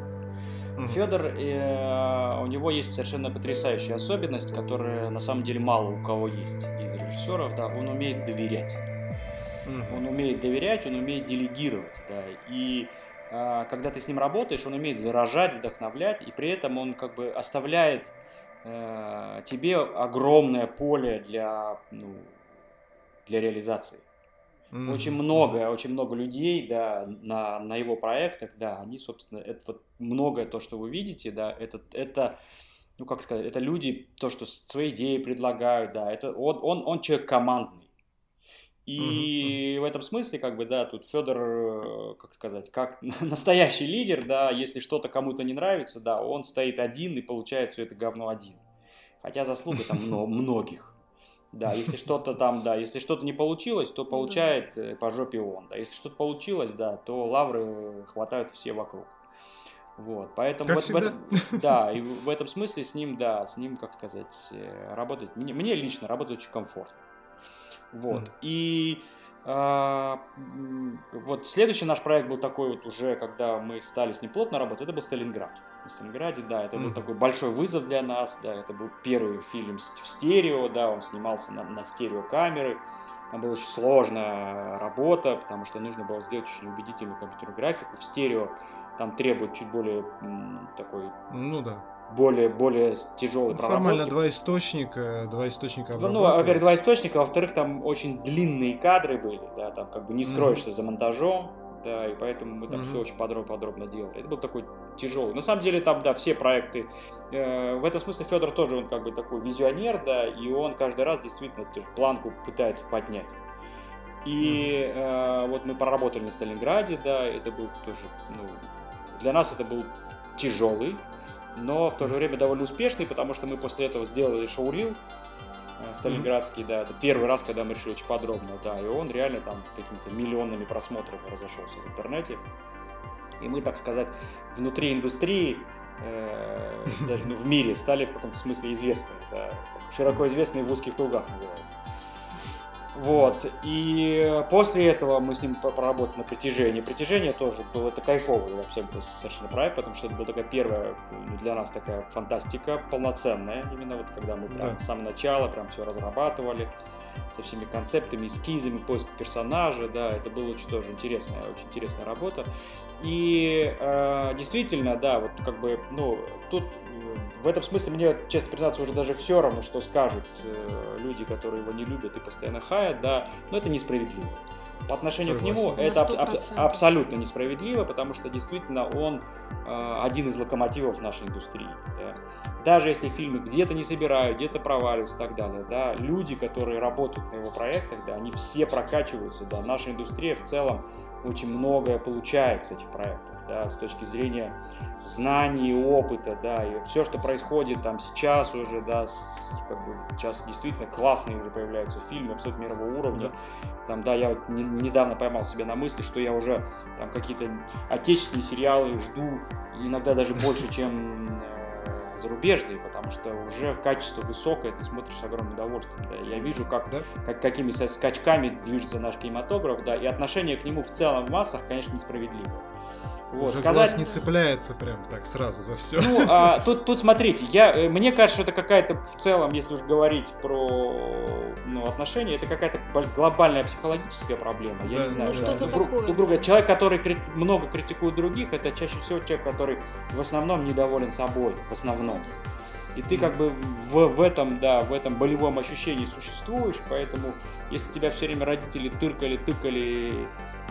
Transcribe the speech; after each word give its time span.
Mm-hmm. 0.77 0.87
Федор, 0.87 1.25
э, 1.25 2.41
у 2.41 2.47
него 2.47 2.71
есть 2.71 2.93
совершенно 2.93 3.29
потрясающая 3.29 3.95
особенность, 3.95 4.53
которая 4.53 5.09
на 5.09 5.19
самом 5.19 5.43
деле 5.43 5.59
мало 5.59 5.91
у 5.91 6.03
кого 6.03 6.27
есть 6.27 6.57
из 6.57 6.93
режиссеров, 6.93 7.55
да, 7.55 7.67
он 7.67 7.87
умеет 7.87 8.25
доверять. 8.25 8.75
Mm-hmm. 9.67 9.97
Он 9.97 10.07
умеет 10.07 10.41
доверять, 10.41 10.85
он 10.87 10.95
умеет 10.95 11.25
делегировать, 11.25 11.95
да, 12.09 12.23
и 12.49 12.87
э, 13.29 13.65
когда 13.69 13.91
ты 13.91 13.99
с 13.99 14.07
ним 14.07 14.17
работаешь, 14.17 14.65
он 14.65 14.73
умеет 14.73 14.99
заражать, 14.99 15.53
вдохновлять, 15.53 16.23
и 16.27 16.31
при 16.31 16.49
этом 16.49 16.77
он 16.79 16.95
как 16.95 17.13
бы 17.13 17.29
оставляет 17.29 18.11
э, 18.63 19.41
тебе 19.45 19.77
огромное 19.77 20.65
поле 20.65 21.23
для, 21.27 21.77
ну, 21.91 22.15
для 23.27 23.41
реализации. 23.41 23.99
Mm-hmm. 24.73 24.91
Очень 24.91 25.11
много, 25.11 25.69
очень 25.69 25.91
много 25.91 26.15
людей, 26.15 26.67
да, 26.67 27.05
на, 27.21 27.59
на 27.59 27.75
его 27.75 27.95
проектах, 27.95 28.51
да, 28.57 28.81
они, 28.81 28.97
собственно, 28.97 29.37
это 29.37 29.61
вот 29.67 29.83
многое 29.99 30.45
то, 30.45 30.59
что 30.59 30.79
вы 30.79 30.89
видите, 30.89 31.29
да, 31.29 31.51
это, 31.51 31.79
это, 31.91 32.39
ну, 32.97 33.05
как 33.05 33.21
сказать, 33.21 33.45
это 33.45 33.59
люди, 33.59 34.07
то, 34.19 34.29
что 34.29 34.47
свои 34.47 34.89
идеи 34.89 35.19
предлагают, 35.19 35.93
да, 35.93 36.11
это 36.11 36.31
он, 36.31 36.57
он, 36.63 36.87
он 36.87 37.01
человек 37.01 37.27
командный. 37.27 37.83
И 38.87 38.97
mm-hmm. 38.97 39.79
в 39.79 39.83
этом 39.83 40.01
смысле, 40.01 40.39
как 40.39 40.57
бы, 40.57 40.65
да, 40.65 40.85
тут 40.85 41.05
Федор, 41.05 41.37
э, 41.37 42.15
как 42.15 42.33
сказать, 42.33 42.71
как 42.71 42.99
настоящий 43.21 43.85
лидер, 43.85 44.25
да, 44.25 44.49
если 44.49 44.79
что-то 44.79 45.07
кому-то 45.07 45.43
не 45.43 45.53
нравится, 45.53 46.01
да, 46.01 46.21
он 46.21 46.43
стоит 46.43 46.79
один 46.79 47.13
и 47.13 47.21
получает 47.21 47.71
все 47.73 47.83
это 47.83 47.93
говно 47.93 48.27
один. 48.27 48.55
Хотя 49.21 49.45
заслуга 49.45 49.83
там 49.83 49.99
многих. 50.09 50.92
Да, 51.53 51.71
если 51.73 51.95
что-то 51.97 52.33
там, 52.33 52.63
да, 52.63 52.75
если 52.75 52.99
что-то 52.99 53.23
не 53.23 53.31
получилось, 53.33 53.89
то 53.89 54.03
получает 54.03 54.77
э, 54.77 54.95
по 54.95 55.11
жопе 55.11 55.39
он. 55.39 55.67
Да, 55.69 55.77
если 55.77 55.93
что-то 55.93 56.15
получилось, 56.15 56.71
да, 56.71 56.97
то 56.97 57.25
лавры 57.25 58.03
хватают 58.07 58.49
все 58.49 58.73
вокруг. 58.73 59.05
Вот, 59.97 60.31
поэтому 60.35 60.67
как 60.69 60.83
в, 60.83 60.89
в 60.89 60.95
этом, 60.95 61.13
да, 61.51 61.91
и 61.91 62.01
в 62.01 62.27
этом 62.27 62.47
смысле 62.47 62.83
с 62.83 62.95
ним, 62.95 63.15
да, 63.15 63.45
с 63.45 63.57
ним, 63.57 63.77
как 63.77 63.93
сказать, 63.93 64.49
э, 64.51 64.95
работать, 64.95 65.35
мне, 65.35 65.53
мне 65.53 65.75
лично 65.75 66.07
работать 66.07 66.39
очень 66.39 66.51
комфортно. 66.51 66.97
Вот, 67.93 68.23
mm. 68.23 68.31
и 68.41 69.03
а, 69.45 70.19
вот 71.11 71.47
следующий 71.47 71.85
наш 71.85 72.01
проект 72.01 72.27
был 72.27 72.37
такой 72.37 72.69
вот 72.69 72.87
уже, 72.87 73.15
когда 73.15 73.59
мы 73.59 73.81
стали 73.81 74.13
с 74.13 74.21
ним 74.21 74.31
плотно 74.31 74.57
работать, 74.57 74.83
это 74.83 74.93
был 74.93 75.01
Сталинград. 75.01 75.51
В 75.85 75.89
Сталинграде, 75.89 76.41
да, 76.43 76.63
это 76.63 76.77
mm. 76.77 76.83
был 76.83 76.93
такой 76.93 77.15
большой 77.15 77.51
вызов 77.51 77.85
для 77.85 78.01
нас, 78.01 78.39
да, 78.41 78.53
это 78.53 78.73
был 78.73 78.89
первый 79.03 79.41
фильм 79.41 79.77
в 79.77 79.81
стерео, 79.81 80.69
да, 80.69 80.89
он 80.89 81.01
снимался 81.01 81.53
на, 81.53 81.63
на 81.63 81.83
стереокамеры, 81.83 82.77
там 83.31 83.41
была 83.41 83.53
очень 83.53 83.65
сложная 83.65 84.77
работа, 84.79 85.35
потому 85.37 85.65
что 85.65 85.79
нужно 85.79 86.05
было 86.05 86.21
сделать 86.21 86.45
очень 86.47 86.71
убедительную 86.71 87.19
компьютерную 87.19 87.57
графику 87.57 87.97
в 87.97 88.03
стерео, 88.03 88.49
там 88.97 89.15
требует 89.15 89.53
чуть 89.53 89.71
более 89.71 90.05
такой... 90.77 91.03
Ну 91.33 91.61
да. 91.61 91.83
более, 92.15 92.47
более 92.47 92.95
тяжелый 93.17 93.53
ну, 93.53 93.57
Формально 93.57 94.05
два 94.05 94.27
источника, 94.27 95.27
два 95.31 95.47
источника 95.47 95.93
Ну, 95.97 96.21
во-первых, 96.21 96.59
два 96.61 96.75
источника, 96.75 97.17
во-вторых, 97.17 97.53
там 97.53 97.83
очень 97.83 98.21
длинные 98.21 98.77
кадры 98.77 99.17
были, 99.17 99.41
да, 99.57 99.71
там 99.71 99.87
как 99.87 100.05
бы 100.05 100.13
не 100.13 100.23
скроешься 100.23 100.69
mm-hmm. 100.69 100.73
за 100.73 100.83
монтажом, 100.83 101.51
да, 101.83 102.07
и 102.07 102.15
поэтому 102.15 102.55
мы 102.55 102.67
там 102.67 102.81
mm-hmm. 102.81 102.83
все 102.83 102.99
очень 102.99 103.17
подробно-подробно 103.17 103.87
делали. 103.87 104.19
Это 104.19 104.29
был 104.29 104.37
такой 104.37 104.65
тяжелый. 104.97 105.33
На 105.33 105.41
самом 105.41 105.61
деле 105.61 105.81
там, 105.81 106.01
да, 106.01 106.13
все 106.13 106.33
проекты. 106.33 106.87
Э, 107.31 107.75
в 107.75 107.85
этом 107.85 108.01
смысле 108.01 108.25
Федор 108.25 108.51
тоже, 108.51 108.77
он 108.77 108.87
как 108.87 109.03
бы 109.03 109.11
такой 109.11 109.41
визионер, 109.41 110.03
да, 110.05 110.27
и 110.27 110.51
он 110.51 110.75
каждый 110.75 111.05
раз 111.05 111.19
действительно 111.19 111.65
тоже 111.65 111.87
планку 111.95 112.33
пытается 112.45 112.85
поднять. 112.85 113.29
И 114.25 114.91
э, 114.93 115.47
вот 115.47 115.65
мы 115.65 115.75
проработали 115.75 116.23
на 116.23 116.31
Сталинграде, 116.31 116.99
да, 117.03 117.25
это 117.25 117.51
был 117.51 117.67
тоже, 117.85 117.97
ну, 118.29 118.47
для 119.21 119.33
нас 119.33 119.51
это 119.51 119.63
был 119.65 119.83
тяжелый 120.37 120.95
но 121.57 121.89
в 121.89 121.97
то 121.97 122.07
же 122.07 122.15
время 122.15 122.37
довольно 122.37 122.63
успешный, 122.63 123.05
потому 123.05 123.33
что 123.33 123.47
мы 123.47 123.57
после 123.57 123.85
этого 123.85 124.05
сделали 124.05 124.47
шоурил 124.47 124.95
сталинградский, 125.93 126.63
mm-hmm. 126.63 126.67
да, 126.67 126.81
это 126.81 126.93
первый 126.93 127.27
раз, 127.27 127.43
когда 127.43 127.63
мы 127.63 127.73
решили 127.73 127.91
очень 127.91 128.05
подробно, 128.05 128.59
да, 128.63 128.79
и 128.79 128.85
он 128.85 129.09
реально 129.09 129.41
там 129.41 129.63
какими-то 129.75 130.09
миллионными 130.09 130.65
просмотрами 130.65 131.21
разошелся 131.29 131.79
в 131.79 131.87
интернете. 131.87 132.37
И 133.41 133.47
мы, 133.49 133.61
так 133.61 133.77
сказать, 133.77 134.07
внутри 134.55 134.93
индустрии, 134.93 135.57
э, 136.01 136.85
даже 137.07 137.25
ну, 137.25 137.35
в 137.35 137.45
мире 137.45 137.75
стали 137.75 138.05
в 138.05 138.13
каком-то 138.13 138.37
смысле 138.37 138.73
известны, 138.73 139.13
да, 139.31 139.53
широко 139.95 140.27
известные 140.27 140.63
в 140.63 140.71
узких 140.71 140.95
кругах 140.95 141.25
называется. 141.29 141.73
Вот. 142.95 143.51
И 143.63 144.43
после 144.49 144.87
этого 144.87 145.19
мы 145.19 145.33
с 145.35 145.41
ним 145.41 145.55
поработали 145.55 146.19
на 146.19 146.23
притяжении. 146.23 146.81
Притяжение 146.81 147.33
тоже 147.33 147.63
было 147.73 147.89
это 147.89 148.01
кайфовый 148.01 148.53
вообще 148.53 148.83
был 148.83 149.01
совершенно 149.01 149.47
проект, 149.47 149.75
потому 149.75 149.95
что 149.95 150.07
это 150.07 150.15
была 150.15 150.25
такая 150.25 150.43
первая 150.43 150.93
ну, 151.11 151.37
для 151.37 151.55
нас 151.55 151.71
такая 151.71 152.03
фантастика 152.11 152.81
полноценная. 152.91 153.65
Именно 153.71 153.97
вот 153.97 154.07
когда 154.13 154.35
мы 154.35 154.47
прям 154.47 154.75
да. 154.75 154.79
с 154.79 154.85
самого 154.85 155.05
начала 155.05 155.47
прям 155.47 155.67
все 155.69 155.83
разрабатывали 155.83 156.69
со 157.35 157.41
всеми 157.41 157.65
концептами, 157.65 158.27
эскизами, 158.27 158.77
поиск 158.77 159.07
персонажа, 159.17 159.87
да, 159.87 160.11
это 160.11 160.29
было 160.29 160.51
очень 160.51 160.67
тоже 160.67 160.91
интересная, 160.91 161.41
очень 161.43 161.67
интересная 161.69 162.05
работа. 162.05 162.45
И 163.03 163.75
э, 163.79 164.33
действительно, 164.37 164.95
да, 164.95 165.19
вот 165.19 165.31
как 165.43 165.59
бы, 165.59 165.79
ну, 165.91 166.19
тут 166.49 166.63
в 167.41 167.47
этом 167.47 167.61
смысле 167.61 167.91
мне, 167.91 168.15
честно 168.29 168.49
признаться, 168.49 168.81
уже 168.81 168.93
даже 168.93 169.13
все 169.13 169.41
равно, 169.41 169.61
что 169.61 169.81
скажут 169.81 170.23
э, 170.43 170.97
люди, 170.99 171.25
которые 171.25 171.61
его 171.61 171.73
не 171.73 171.83
любят 171.83 172.15
и 172.15 172.19
постоянно 172.19 172.61
хаят, 172.61 173.01
да, 173.01 173.27
но 173.51 173.57
это 173.57 173.69
несправедливо. 173.69 174.29
По 174.87 174.95
отношению 174.95 175.35
Согласен. 175.35 175.55
к 175.55 175.57
нему 175.57 175.73
это 175.75 176.01
аб- 176.01 176.11
аб- 176.11 176.41
абсолютно 176.57 177.15
несправедливо, 177.15 177.85
потому 177.85 178.13
что 178.13 178.29
действительно 178.29 178.85
он 178.85 179.21
э, 179.65 179.99
один 180.01 180.29
из 180.29 180.37
локомотивов 180.37 181.01
нашей 181.01 181.27
индустрии. 181.27 181.69
Да. 181.97 182.15
Даже 182.65 182.89
если 182.89 183.09
фильмы 183.09 183.39
где-то 183.39 183.73
не 183.73 183.83
собирают, 183.83 184.37
где-то 184.37 184.59
проваливаются 184.59 185.15
и 185.15 185.19
так 185.19 185.35
далее, 185.35 185.65
да, 185.69 185.93
люди, 185.93 186.35
которые 186.35 186.79
работают 186.79 187.31
на 187.31 187.37
его 187.37 187.51
проектах, 187.51 187.99
да, 188.05 188.15
они 188.15 188.31
все 188.31 188.65
прокачиваются, 188.65 189.45
да, 189.45 189.61
наша 189.61 189.91
индустрия 189.91 190.35
в 190.35 190.43
целом 190.43 190.85
очень 191.25 191.55
многое 191.55 191.97
получает 191.97 192.63
с 192.63 192.71
этих 192.71 192.87
проектов, 192.87 193.35
да, 193.47 193.67
с 193.69 193.75
точки 193.75 194.05
зрения 194.05 194.53
знаний, 195.03 195.73
опыта, 195.73 196.37
да, 196.41 196.63
и 196.63 196.83
все, 196.85 197.03
что 197.03 197.17
происходит 197.17 197.81
там 197.81 197.99
сейчас 197.99 198.53
уже, 198.55 198.81
да, 198.81 199.07
с, 199.07 199.53
как 199.67 199.85
бы 199.85 199.95
сейчас 200.17 200.43
действительно 200.45 200.87
классные 200.87 201.37
уже 201.37 201.49
появляются 201.49 201.99
фильмы 202.09 202.33
абсолютно 202.33 202.63
мирового 202.63 202.99
уровня, 202.99 203.29
да. 203.29 203.67
там, 203.87 204.03
да, 204.03 204.13
я 204.13 204.29
вот 204.29 204.49
не, 204.49 204.63
недавно 204.63 205.15
поймал 205.15 205.43
себя 205.43 205.65
на 205.65 205.75
мысли, 205.75 206.01
что 206.01 206.19
я 206.19 206.31
уже 206.33 206.65
там 206.97 207.09
какие-то 207.09 207.49
отечественные 207.89 208.43
сериалы 208.43 208.99
жду, 208.99 209.39
иногда 209.79 210.13
даже 210.13 210.33
больше, 210.33 210.71
чем 210.71 211.27
э, 211.27 211.62
зарубежные, 212.23 212.77
потому 212.79 213.11
что 213.11 213.33
уже 213.33 213.75
качество 213.83 214.21
высокое, 214.21 214.71
ты 214.71 214.83
смотришь 214.83 215.15
с 215.15 215.23
огромным 215.23 215.53
удовольствием. 215.53 216.03
Да. 216.09 216.15
Я 216.27 216.39
вижу, 216.39 216.65
как, 216.65 216.89
да? 216.89 217.01
как 217.25 217.41
какими 217.41 217.71
скачками 217.71 218.57
движется 218.63 218.99
наш 218.99 219.17
кинематограф, 219.17 219.83
да, 219.83 219.95
и 219.95 220.05
отношение 220.05 220.57
к 220.57 220.63
нему 220.63 220.81
в 220.83 220.91
целом 220.91 221.25
в 221.25 221.29
массах, 221.29 221.61
конечно, 221.67 221.93
несправедливо. 221.93 222.51
Вот, 223.33 223.49
Уже 223.49 223.59
сказать... 223.59 223.73
глаз 223.73 223.97
не 223.97 224.05
цепляется 224.05 224.75
прям 224.75 225.03
так 225.09 225.25
сразу 225.25 225.63
за 225.63 225.75
все. 225.75 225.99
Ну, 226.01 226.23
а, 226.29 226.59
тут, 226.59 226.85
тут 226.85 226.99
смотрите, 226.99 227.43
я, 227.45 227.71
э, 227.71 227.89
мне 227.89 228.11
кажется, 228.11 228.41
что 228.41 228.51
это 228.51 228.61
какая-то 228.61 228.95
в 228.95 229.15
целом, 229.17 229.53
если 229.53 229.73
уж 229.73 229.81
говорить 229.81 230.31
про 230.41 230.93
ну, 231.65 231.85
отношения, 231.85 232.35
это 232.35 232.45
какая-то 232.45 232.79
глобальная 233.15 233.63
психологическая 233.63 234.37
проблема. 234.37 234.77
Я 234.87 234.99
да, 234.99 235.03
не 235.05 235.09
знаю, 235.09 235.29
ну, 235.29 235.33
что 235.33 235.45
да. 235.45 235.57
Такое, 235.65 235.87
друг, 236.01 236.15
друга. 236.15 236.37
Человек, 236.37 236.67
который 236.67 236.99
крит, 236.99 237.17
много 237.33 237.67
критикует 237.67 238.13
других, 238.15 238.53
это 238.53 238.71
чаще 238.71 238.97
всего 238.99 239.19
человек, 239.19 239.43
который 239.43 239.79
в 240.11 240.21
основном 240.21 240.65
недоволен 240.65 241.11
собой, 241.11 241.55
в 241.69 241.71
основном. 241.71 242.19
И 242.95 243.01
ты 243.01 243.17
как 243.17 243.37
бы 243.37 243.49
в, 243.49 244.07
в 244.07 244.21
этом, 244.21 244.59
да, 244.59 244.81
в 244.81 244.93
этом 244.93 245.15
болевом 245.15 245.57
ощущении 245.57 246.05
существуешь, 246.05 246.75
поэтому 246.89 247.33
если 247.71 247.91
тебя 247.91 248.09
все 248.09 248.27
время 248.27 248.45
родители 248.45 248.89
тыркали, 248.89 249.37
тыкали, 249.37 250.27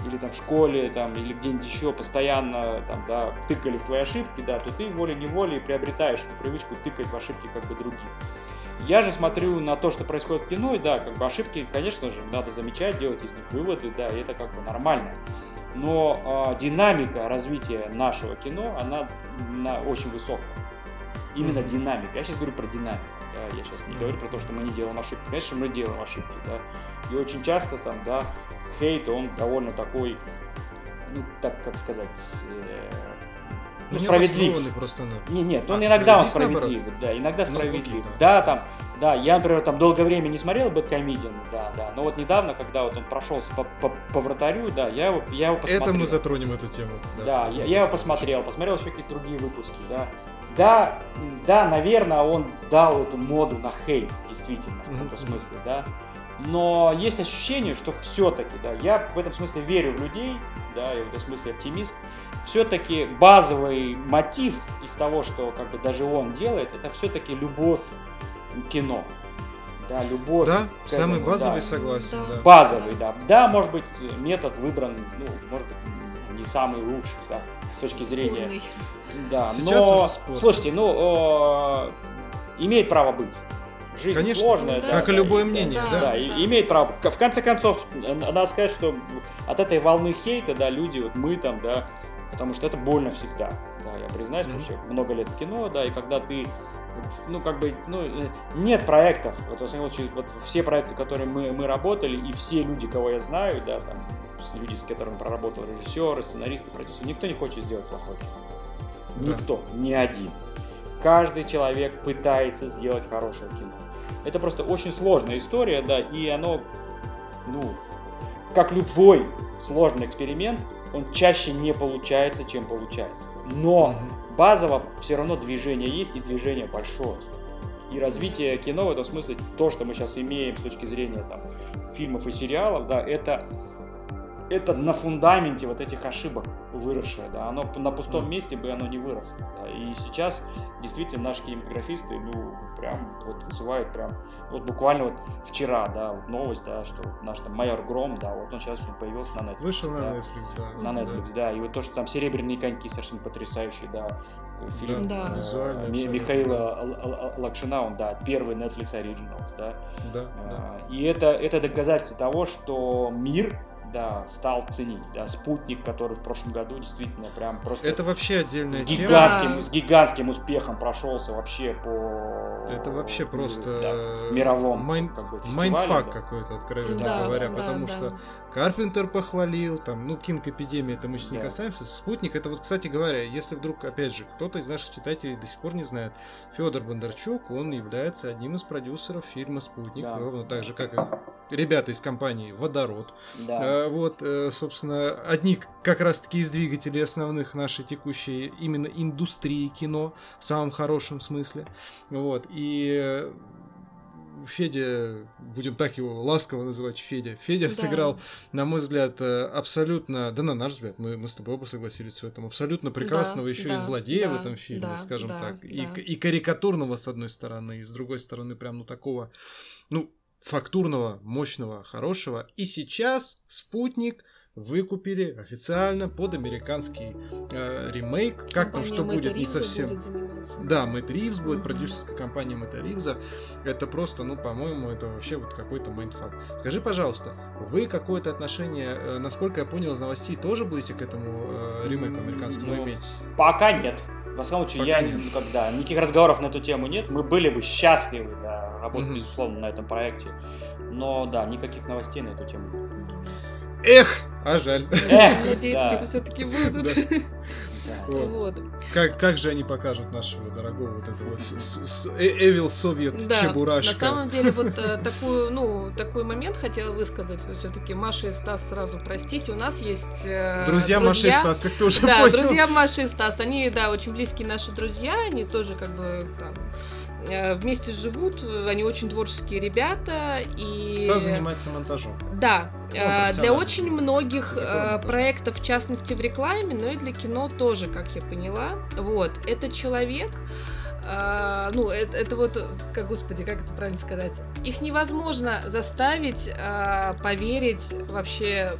или 0.07 0.19
там 0.19 0.31
в 0.31 0.37
школе, 0.37 0.91
там, 0.91 1.13
или 1.15 1.33
где-нибудь 1.33 1.67
еще 1.67 1.93
постоянно, 1.93 2.83
там, 2.87 3.05
да, 3.09 3.33
тыкали 3.49 3.79
в 3.79 3.85
твои 3.85 4.01
ошибки, 4.01 4.41
да, 4.47 4.61
то 4.61 4.71
ты 4.73 4.89
волей-неволей 4.89 5.61
приобретаешь 5.61 6.21
эту 6.21 6.43
привычку 6.43 6.77
тыкать 6.85 7.07
в 7.07 7.17
ошибки 7.17 7.49
как 7.53 7.67
бы 7.67 7.75
других. 7.75 8.01
Я 8.87 9.03
же 9.03 9.13
смотрю 9.13 9.61
на 9.61 9.77
то, 9.77 9.91
что 9.91 10.05
происходит 10.05 10.43
в 10.43 10.49
кино, 10.49 10.75
и 10.75 10.79
да, 10.79 10.99
как 10.99 11.17
бы 11.17 11.27
ошибки, 11.27 11.67
конечно 11.73 12.11
же, 12.11 12.23
надо 12.33 12.51
замечать, 12.51 12.99
делать 12.99 13.23
из 13.23 13.33
них 13.33 13.45
выводы, 13.51 13.93
да, 13.97 14.09
и 14.09 14.21
это 14.21 14.35
как 14.35 14.55
бы 14.55 14.63
нормально. 14.63 15.13
Но 15.75 16.49
э, 16.51 16.59
динамика 16.59 17.29
развития 17.29 17.91
нашего 17.93 18.37
кино, 18.37 18.77
она 18.81 19.09
на, 19.51 19.81
очень 19.81 20.11
высокая. 20.11 20.45
Именно 21.35 21.59
mm-hmm. 21.59 21.69
динамика. 21.69 22.11
Я 22.15 22.25
сейчас 22.25 22.37
говорю 22.37 22.53
про 22.53 22.67
динамику. 22.67 23.05
Да, 23.35 23.57
я 23.57 23.65
сейчас 23.65 23.87
не 23.89 23.95
говорю 23.95 24.17
про 24.19 24.29
то, 24.29 24.39
что 24.39 24.53
мы 24.53 24.63
не 24.63 24.71
делаем 24.71 24.99
ошибки. 24.99 25.25
Конечно, 25.27 25.57
мы 25.57 25.69
делаем 25.69 26.01
ошибки, 26.01 26.35
да. 26.47 26.59
И 27.11 27.17
очень 27.17 27.43
часто 27.43 27.79
там, 27.79 27.95
да, 28.05 28.25
хейт, 28.79 29.09
он 29.09 29.35
довольно 29.37 29.73
такой, 29.73 30.19
ну, 31.15 31.25
так 31.41 31.63
как 31.65 31.77
сказать, 31.77 32.09
э, 32.51 32.91
ну, 33.93 33.99
справедлив. 33.99 34.75
просто 34.75 35.05
на... 35.05 35.15
Не, 35.29 35.43
нет, 35.43 35.71
он 35.71 35.83
а, 35.83 35.87
иногда 35.87 36.21
он 36.21 36.27
справедлив, 36.27 36.83
да, 37.01 37.17
иногда 37.17 37.45
ну, 37.47 37.55
справедлив. 37.55 38.05
Ну, 38.05 38.11
да. 38.19 38.41
да, 38.41 38.43
там, 38.43 38.65
да, 39.01 39.15
я, 39.15 39.37
например, 39.37 39.61
там 39.61 39.79
долгое 39.79 40.05
время 40.05 40.29
не 40.29 40.39
смотрел 40.39 40.71
Бэткомедиан, 40.71 41.35
да, 41.51 41.73
да, 41.77 41.93
но 41.95 42.03
вот 42.03 42.17
недавно, 42.17 42.55
когда 42.55 42.85
вот 42.85 42.97
он 42.97 43.05
прошелся 43.05 43.53
по, 43.55 43.65
по, 43.81 43.91
по 44.13 44.21
вратарю, 44.21 44.71
да, 44.71 44.89
я 44.89 45.09
его, 45.09 45.23
я 45.31 45.49
его 45.49 45.57
посмотрел. 45.57 45.83
Это 45.83 45.99
мы 45.99 46.07
затронем 46.07 46.53
эту 46.53 46.69
тему. 46.69 46.93
Да, 47.19 47.25
да 47.25 47.49
я, 47.49 47.65
я 47.65 47.81
его 47.81 47.91
посмотрел, 47.91 48.43
посмотрел 48.43 48.77
еще 48.77 48.91
какие-то 48.91 49.11
другие 49.11 49.39
выпуски, 49.39 49.77
да. 49.89 50.09
Да, 50.57 50.99
да, 51.47 51.69
наверное, 51.69 52.23
он 52.23 52.51
дал 52.71 53.03
эту 53.03 53.17
моду 53.17 53.59
на 53.59 53.73
хейт, 53.87 54.11
действительно, 54.29 54.77
в 54.85 54.91
каком-то 54.91 55.17
смысле, 55.17 55.59
да. 55.65 55.85
Но 56.47 56.93
есть 56.97 57.21
ощущение, 57.21 57.75
что 57.75 57.93
все-таки, 58.01 58.57
да, 58.63 58.73
я 58.83 59.09
в 59.15 59.19
этом 59.19 59.33
смысле 59.33 59.63
верю 59.63 59.97
в 59.97 60.03
людей, 60.03 60.37
да, 60.75 60.93
я 60.93 61.05
в 61.05 61.09
этом 61.09 61.21
смысле 61.21 61.53
оптимист. 61.53 61.97
Все-таки 62.45 63.07
базовый 63.07 63.95
мотив 63.95 64.57
из 64.83 64.93
того, 64.93 65.23
что 65.23 65.53
как 65.57 65.71
бы 65.71 65.79
даже 65.79 66.05
он 66.05 66.33
делает, 66.33 66.75
это 66.75 66.91
все-таки 66.91 67.35
любовь 67.35 67.81
к 68.55 68.69
кино. 68.69 69.05
Да, 69.89 70.03
любовь. 70.05 70.49
Да, 70.49 70.69
самый 70.87 71.17
этому, 71.17 71.31
базовый 71.31 71.61
да. 71.61 71.67
согласен. 71.67 72.19
Да. 72.29 72.37
Базовый, 72.43 72.95
да. 72.95 73.15
Да, 73.29 73.49
может 73.49 73.71
быть, 73.71 73.85
метод 74.19 74.57
выбран, 74.59 74.97
ну, 75.19 75.27
может 75.51 75.67
быть, 75.67 75.77
не 76.33 76.45
самый 76.45 76.83
лучший, 76.83 77.17
да, 77.29 77.41
с 77.73 77.77
точки 77.77 78.03
зрения. 78.03 78.47
Спорный. 78.47 78.63
Да, 79.31 79.53
Сейчас 79.53 80.21
но, 80.29 80.37
слушайте, 80.37 80.73
ну, 80.73 81.87
э, 81.87 81.91
имеет 82.59 82.89
право 82.89 83.13
быть. 83.13 83.35
Жизнь 84.03 84.19
Конечно, 84.19 84.43
сложная, 84.43 84.81
да, 84.81 84.89
как 84.89 85.07
да, 85.07 85.13
и 85.13 85.17
любое 85.17 85.45
мнение, 85.45 85.81
да. 85.83 85.91
Да, 85.91 86.01
да, 86.01 86.17
и 86.17 86.45
имеет 86.47 86.67
право. 86.67 86.93
В, 86.93 86.99
в 86.99 87.19
конце 87.19 87.43
концов, 87.43 87.87
надо 87.95 88.47
сказать, 88.47 88.71
что 88.71 88.95
от 89.47 89.61
этой 89.61 89.81
волны 89.81 90.13
хейта, 90.13 90.55
да, 90.55 90.71
люди, 90.71 91.01
вот 91.01 91.15
мы 91.15 91.37
там, 91.37 91.61
да, 91.61 91.85
потому 92.31 92.55
что 92.55 92.67
это 92.67 92.77
больно 92.77 93.11
всегда. 93.11 93.51
Да, 93.85 93.97
я 93.99 94.09
признаюсь, 94.09 94.47
mm-hmm. 94.47 94.59
потому 94.59 94.79
что 94.79 94.93
много 94.93 95.15
лет 95.15 95.29
в 95.29 95.37
кино, 95.37 95.69
да, 95.69 95.85
и 95.85 95.91
когда 95.91 96.21
ты, 96.21 96.47
ну, 97.29 97.41
как 97.41 97.61
бы, 97.61 97.75
ну, 97.87 98.03
нет 98.55 98.87
проектов, 98.87 99.37
вот, 99.51 99.61
в 99.61 99.65
основном, 99.65 99.91
вот 100.15 100.27
все 100.43 100.63
проекты, 100.63 100.95
которые 100.95 101.29
мы, 101.29 101.53
мы 101.53 101.67
работали, 101.67 102.17
и 102.17 102.33
все 102.33 102.63
люди, 102.63 102.87
кого 102.87 103.11
я 103.11 103.19
знаю, 103.19 103.63
да, 103.67 103.81
там, 103.81 103.97
люди, 104.55 104.75
с 104.75 104.83
которыми 104.83 105.17
проработал 105.17 105.65
режиссеры, 105.65 106.23
сценаристы, 106.23 106.71
продюсеры, 106.71 107.07
никто 107.07 107.27
не 107.27 107.35
хочет 107.35 107.65
сделать 107.65 107.87
плохое 107.87 108.17
кино. 108.19 109.31
Никто, 109.33 109.61
ни 109.75 109.93
один. 109.93 110.31
Каждый 111.03 111.45
человек 111.45 112.03
пытается 112.03 112.67
сделать 112.67 113.09
хорошее 113.09 113.51
кино. 113.51 113.73
Это 114.25 114.39
просто 114.39 114.63
очень 114.63 114.93
сложная 114.93 115.39
история, 115.39 115.83
да, 115.83 115.99
и 115.99 116.29
оно, 116.29 116.61
ну, 117.47 117.75
как 118.55 118.73
любой 118.73 119.27
сложный 119.61 120.07
эксперимент, 120.07 120.61
он 120.93 121.11
чаще 121.13 121.53
не 121.53 121.73
получается, 121.73 122.45
чем 122.45 122.67
получается. 122.67 123.29
Но 123.53 123.95
базово 124.37 124.83
все 125.01 125.17
равно 125.17 125.37
движение 125.37 125.89
есть, 125.89 126.15
и 126.15 126.21
движение 126.21 126.67
большое. 126.67 127.17
И 127.91 127.99
развитие 127.99 128.57
кино 128.57 128.87
в 128.87 128.91
этом 128.91 129.05
смысле, 129.05 129.37
то, 129.59 129.71
что 129.71 129.85
мы 129.85 129.95
сейчас 129.95 130.17
имеем 130.17 130.57
с 130.57 130.61
точки 130.61 130.87
зрения 130.87 131.25
там, 131.29 131.41
фильмов 131.93 132.27
и 132.27 132.31
сериалов, 132.31 132.87
да, 132.87 133.01
это 133.01 133.47
это 134.53 134.75
на 134.75 134.93
фундаменте 134.93 135.67
вот 135.67 135.81
этих 135.81 136.05
ошибок 136.05 136.45
выросшее, 136.73 137.29
да, 137.33 137.49
оно 137.49 137.65
на 137.77 137.91
пустом 137.91 138.29
месте 138.29 138.57
бы 138.57 138.71
оно 138.71 138.87
не 138.87 138.99
выросло, 138.99 139.39
да, 139.59 139.69
и 139.69 139.95
сейчас 139.95 140.47
действительно 140.83 141.25
наши 141.25 141.43
кинематографисты, 141.43 142.19
ну, 142.19 142.55
прям 142.79 143.19
вот 143.25 143.43
вызывают 143.45 143.93
прям, 143.93 144.13
вот 144.51 144.65
буквально 144.65 145.05
вот 145.05 145.15
вчера, 145.47 145.89
да, 145.89 146.13
вот 146.13 146.29
новость, 146.29 146.65
да, 146.65 146.85
что 146.85 147.03
наш 147.23 147.39
там 147.41 147.55
майор 147.55 147.83
Гром, 147.83 148.19
да, 148.19 148.35
вот 148.35 148.53
он 148.53 148.61
сейчас 148.61 148.81
появился 149.01 149.35
на 149.35 149.51
Netflix. 149.51 149.63
Вышел 149.63 149.91
да, 149.91 149.99
на 149.99 150.17
Netflix, 150.17 150.57
да. 150.57 150.83
На 150.83 150.99
Netflix, 150.99 151.29
да. 151.29 151.35
да, 151.35 151.53
и 151.53 151.61
вот 151.61 151.73
то, 151.73 151.83
что 151.83 151.95
там 151.95 152.07
серебряные 152.07 152.59
коньки 152.59 152.89
совершенно 152.89 153.21
потрясающие, 153.21 153.89
да, 153.93 154.21
фильм 154.81 155.09
да. 155.09 155.35
э, 155.53 155.89
Михаила 155.89 157.35
Лакшина, 157.37 157.83
он, 157.83 157.97
да, 157.97 158.15
первый 158.25 158.55
Netflix 158.55 158.93
Originals, 158.93 159.55
да. 159.57 159.75
Да, 160.13 160.27
да. 160.47 160.79
И 160.91 161.03
это, 161.05 161.27
это 161.27 161.61
доказательство 161.61 162.17
того, 162.17 162.45
что 162.45 163.11
мир 163.11 163.59
да, 163.93 164.25
стал 164.29 164.67
ценить. 164.71 165.03
Да, 165.15 165.27
спутник, 165.27 165.85
который 165.85 166.17
в 166.17 166.21
прошлом 166.21 166.53
году 166.53 166.79
действительно 166.79 167.29
прям 167.29 167.61
просто... 167.61 167.87
Это 167.87 168.03
вообще 168.03 168.41
отдельная 168.41 168.79
с 168.79 168.85
гигантским, 168.85 169.49
тема. 169.49 169.63
С 169.63 169.71
гигантским 169.71 170.29
успехом 170.29 170.79
прошелся 170.79 171.33
вообще 171.33 171.75
по... 171.75 172.69
Это 172.71 172.91
вообще 172.91 173.27
просто... 173.27 173.81
Да, 173.81 174.29
в 174.29 174.33
мировом 174.33 174.85
Mind... 174.85 175.09
как 175.09 175.31
бы, 175.31 175.41
фестивале. 175.41 175.71
Mindfuck 175.71 176.07
да. 176.07 176.13
какой-то, 176.13 176.57
откровенно 176.57 177.01
да, 177.01 177.25
говоря, 177.25 177.49
да, 177.49 177.57
потому 177.57 177.87
да. 177.87 177.93
что 177.93 178.19
Карпентер 178.55 179.07
похвалил, 179.07 179.79
там, 179.79 180.07
ну, 180.07 180.17
Кинг 180.17 180.47
Эпидемия, 180.47 180.95
это 180.95 181.09
мы 181.09 181.19
сейчас 181.19 181.31
да. 181.31 181.37
не 181.37 181.43
касаемся. 181.43 181.85
Спутник, 181.85 182.37
это 182.37 182.51
вот, 182.51 182.61
кстати 182.61 182.87
говоря, 182.89 183.23
если 183.23 183.55
вдруг, 183.55 183.83
опять 183.85 184.15
же, 184.15 184.25
кто-то 184.37 184.59
из 184.59 184.67
наших 184.67 184.95
читателей 184.95 185.37
до 185.37 185.47
сих 185.47 185.59
пор 185.61 185.75
не 185.75 185.85
знает, 185.85 186.13
Федор 186.57 186.83
Бондарчук, 186.83 187.51
он 187.51 187.71
является 187.71 188.29
одним 188.29 188.57
из 188.57 188.63
продюсеров 188.63 189.25
фильма 189.25 189.61
Спутник, 189.61 190.05
да. 190.05 190.19
ровно 190.19 190.45
так 190.45 190.65
же, 190.65 190.75
как 190.75 190.93
и 190.93 191.57
ребята 191.57 191.93
из 191.93 192.01
компании 192.01 192.53
Водород. 192.53 193.15
Да. 193.39 193.59
А, 193.61 193.89
вот, 193.89 194.21
э, 194.21 194.51
собственно, 194.53 195.13
одни 195.13 195.59
как 195.83 196.01
раз-таки 196.01 196.41
из 196.41 196.51
двигателей 196.51 197.03
основных 197.03 197.55
нашей 197.55 197.85
текущей 197.85 198.53
именно 198.61 198.87
индустрии 198.87 199.69
кино 199.69 200.15
в 200.39 200.45
самом 200.45 200.71
хорошем 200.71 201.21
смысле. 201.21 201.67
Вот, 202.11 202.47
и 202.51 203.31
Федя, 204.47 205.27
будем 205.39 205.75
так 205.75 205.99
его 205.99 206.23
ласково 206.23 206.65
называть 206.65 206.99
Федя, 206.99 207.37
Федя 207.37 207.69
да. 207.69 207.75
сыграл, 207.75 208.21
на 208.53 208.65
мой 208.65 208.81
взгляд, 208.81 209.21
э, 209.21 209.45
абсолютно, 209.45 210.33
да 210.33 210.43
на 210.43 210.55
наш 210.55 210.75
взгляд, 210.75 210.99
мы, 210.99 211.17
мы 211.17 211.29
с 211.29 211.35
тобой 211.35 211.55
оба 211.55 211.65
согласились 211.65 212.23
в 212.23 212.25
этом, 212.25 212.47
абсолютно 212.47 212.91
прекрасного 212.91 213.47
да, 213.47 213.51
еще 213.51 213.69
да, 213.69 213.75
и 213.75 213.79
злодея 213.79 214.29
да, 214.29 214.33
в 214.33 214.41
этом 214.41 214.57
фильме, 214.57 214.83
да, 214.83 214.99
скажем 214.99 215.29
да, 215.29 215.39
так, 215.39 215.61
да. 215.61 215.69
И, 215.69 216.01
и 216.01 216.17
карикатурного 216.17 216.97
с 216.97 217.09
одной 217.09 217.29
стороны, 217.29 217.79
и 217.79 217.83
с 217.83 217.91
другой 217.91 218.19
стороны 218.19 218.57
прям 218.57 218.79
ну 218.79 218.85
такого, 218.85 219.31
ну 219.91 220.13
фактурного, 220.43 221.21
мощного, 221.23 221.85
хорошего. 221.85 222.49
И 222.57 222.65
сейчас 222.65 223.41
спутник 223.49 224.25
выкупили 224.55 225.35
официально 225.39 226.09
под 226.09 226.35
американский 226.35 227.17
э, 227.53 227.91
ремейк. 227.93 228.45
Как 228.53 228.73
компания 228.73 228.73
там 228.73 228.85
что 228.85 229.05
Мэтта 229.05 229.15
будет, 229.15 229.37
не 229.37 229.47
совсем. 229.47 229.89
Будет 229.89 230.33
да, 230.65 230.87
Мэтт 230.87 231.11
Ривз 231.11 231.41
будет, 231.41 231.61
mm-hmm. 231.61 231.63
продюсерская 231.63 232.17
компания 232.17 232.57
Мэтта 232.57 232.81
Ривза. 232.81 233.19
Это 233.65 233.87
просто, 233.87 234.25
ну, 234.25 234.37
по-моему, 234.37 234.91
это 234.91 235.07
вообще 235.07 235.37
вот 235.37 235.55
какой-то 235.55 235.91
mindfuck. 235.91 236.35
Скажи, 236.59 236.81
пожалуйста, 236.81 237.35
вы 237.71 237.87
какое-то 237.87 238.31
отношение, 238.31 238.91
э, 238.91 239.19
насколько 239.19 239.61
я 239.61 239.67
понял 239.67 239.93
из 239.93 240.01
новостей, 240.01 240.37
тоже 240.37 240.65
будете 240.65 240.95
к 240.95 241.03
этому 241.03 241.45
э, 241.49 241.89
ремейку 241.89 242.19
американскому 242.19 242.75
ну, 242.75 242.85
иметь? 242.85 243.05
Пока 243.37 243.73
нет. 243.73 244.03
В 244.27 244.41
основном 244.41 244.69
случае, 244.69 244.89
я 244.89 245.03
нет. 245.03 245.21
Ну, 245.25 245.31
когда 245.33 245.71
никаких 245.71 245.99
разговоров 245.99 246.41
на 246.41 246.47
эту 246.47 246.61
тему 246.61 246.87
нет. 246.87 247.11
Мы 247.11 247.23
были 247.23 247.51
бы 247.51 247.61
счастливы, 247.61 248.35
да, 248.43 248.79
работать, 248.81 249.11
mm-hmm. 249.11 249.15
безусловно, 249.15 249.61
на 249.61 249.69
этом 249.69 249.87
проекте. 249.87 250.29
Но 250.91 251.27
да, 251.27 251.45
никаких 251.47 251.87
новостей 251.89 252.23
на 252.23 252.31
эту 252.31 252.47
тему 252.47 252.65
нет. 252.73 253.02
Эх, 253.85 254.21
а 254.45 254.59
жаль. 254.59 254.87
Эх, 254.91 255.47
Надеяться, 255.47 255.91
да. 255.91 255.97
что 255.97 256.07
все-таки 256.07 256.45
будут. 256.45 256.85
Да. 257.85 257.93
Вот. 258.07 258.29
вот. 258.29 258.63
Как, 258.93 259.19
как 259.19 259.39
же 259.39 259.51
они 259.51 259.65
покажут 259.65 260.13
нашего 260.13 260.49
дорогого 260.51 261.01
вот 261.01 261.09
этого 261.09 261.37
Evil 262.17 262.69
Soviet 262.69 263.27
да, 263.27 263.43
Чебурашка? 263.43 263.93
На 263.95 263.99
самом 263.99 264.29
деле, 264.29 264.53
вот 264.53 264.79
э, 264.79 264.99
такую, 265.03 265.51
ну, 265.51 265.93
такой 265.97 266.23
момент 266.23 266.57
хотела 266.57 266.93
высказать. 266.93 267.41
Все-таки 267.59 267.95
Маша 267.95 268.29
и 268.29 268.33
Стас 268.33 268.69
сразу 268.69 268.99
простите. 269.05 269.53
У 269.53 269.57
нас 269.57 269.81
есть 269.81 270.23
э, 270.25 270.65
друзья, 270.67 271.01
друзья 271.01 271.01
Маша 271.01 271.29
и 271.29 271.33
Стас, 271.33 271.61
как 271.61 271.73
ты 271.73 271.85
уже 271.85 272.01
да, 272.03 272.21
понял. 272.21 272.31
Да, 272.31 272.43
друзья 272.43 272.67
Маша 272.69 273.03
и 273.03 273.09
Стас. 273.09 273.41
Они, 273.41 273.69
да, 273.71 273.91
очень 273.91 274.13
близкие 274.13 274.47
наши 274.47 274.71
друзья. 274.71 275.17
Они 275.27 275.45
тоже 275.45 275.75
как 275.75 275.89
бы 275.97 276.21
там 276.39 276.55
Э, 276.55 277.02
вместе 277.27 277.93
живут, 277.93 278.45
они 278.69 278.85
очень 278.85 279.09
творческие 279.09 279.61
ребята 279.61 280.39
и... 280.57 281.05
Сас 281.07 281.23
занимается 281.23 281.71
монтажом. 281.71 282.17
Да, 282.35 282.71
ну, 282.93 283.41
для 283.41 283.53
очень 283.53 283.91
многих 283.91 284.57
э, 284.57 285.01
проектов, 285.03 285.59
в 285.61 285.65
частности 285.65 286.15
в 286.15 286.21
рекламе, 286.21 286.77
но 286.81 286.91
и 286.91 286.97
для 286.97 287.13
кино 287.13 287.49
тоже, 287.49 287.87
как 287.87 288.09
я 288.15 288.21
поняла. 288.23 288.79
Вот, 288.97 289.33
это 289.47 289.71
человек, 289.71 290.31
Uh, 291.05 291.69
ну, 291.75 291.89
это, 291.89 292.17
это 292.17 292.37
вот, 292.37 292.65
как, 292.95 293.09
господи, 293.09 293.43
как 293.43 293.63
это 293.63 293.73
правильно 293.73 293.99
сказать? 293.99 294.41
Их 294.63 294.81
невозможно 294.81 295.61
заставить 295.67 296.47
uh, 296.47 297.21
поверить 297.21 297.83
вообще 298.09 298.77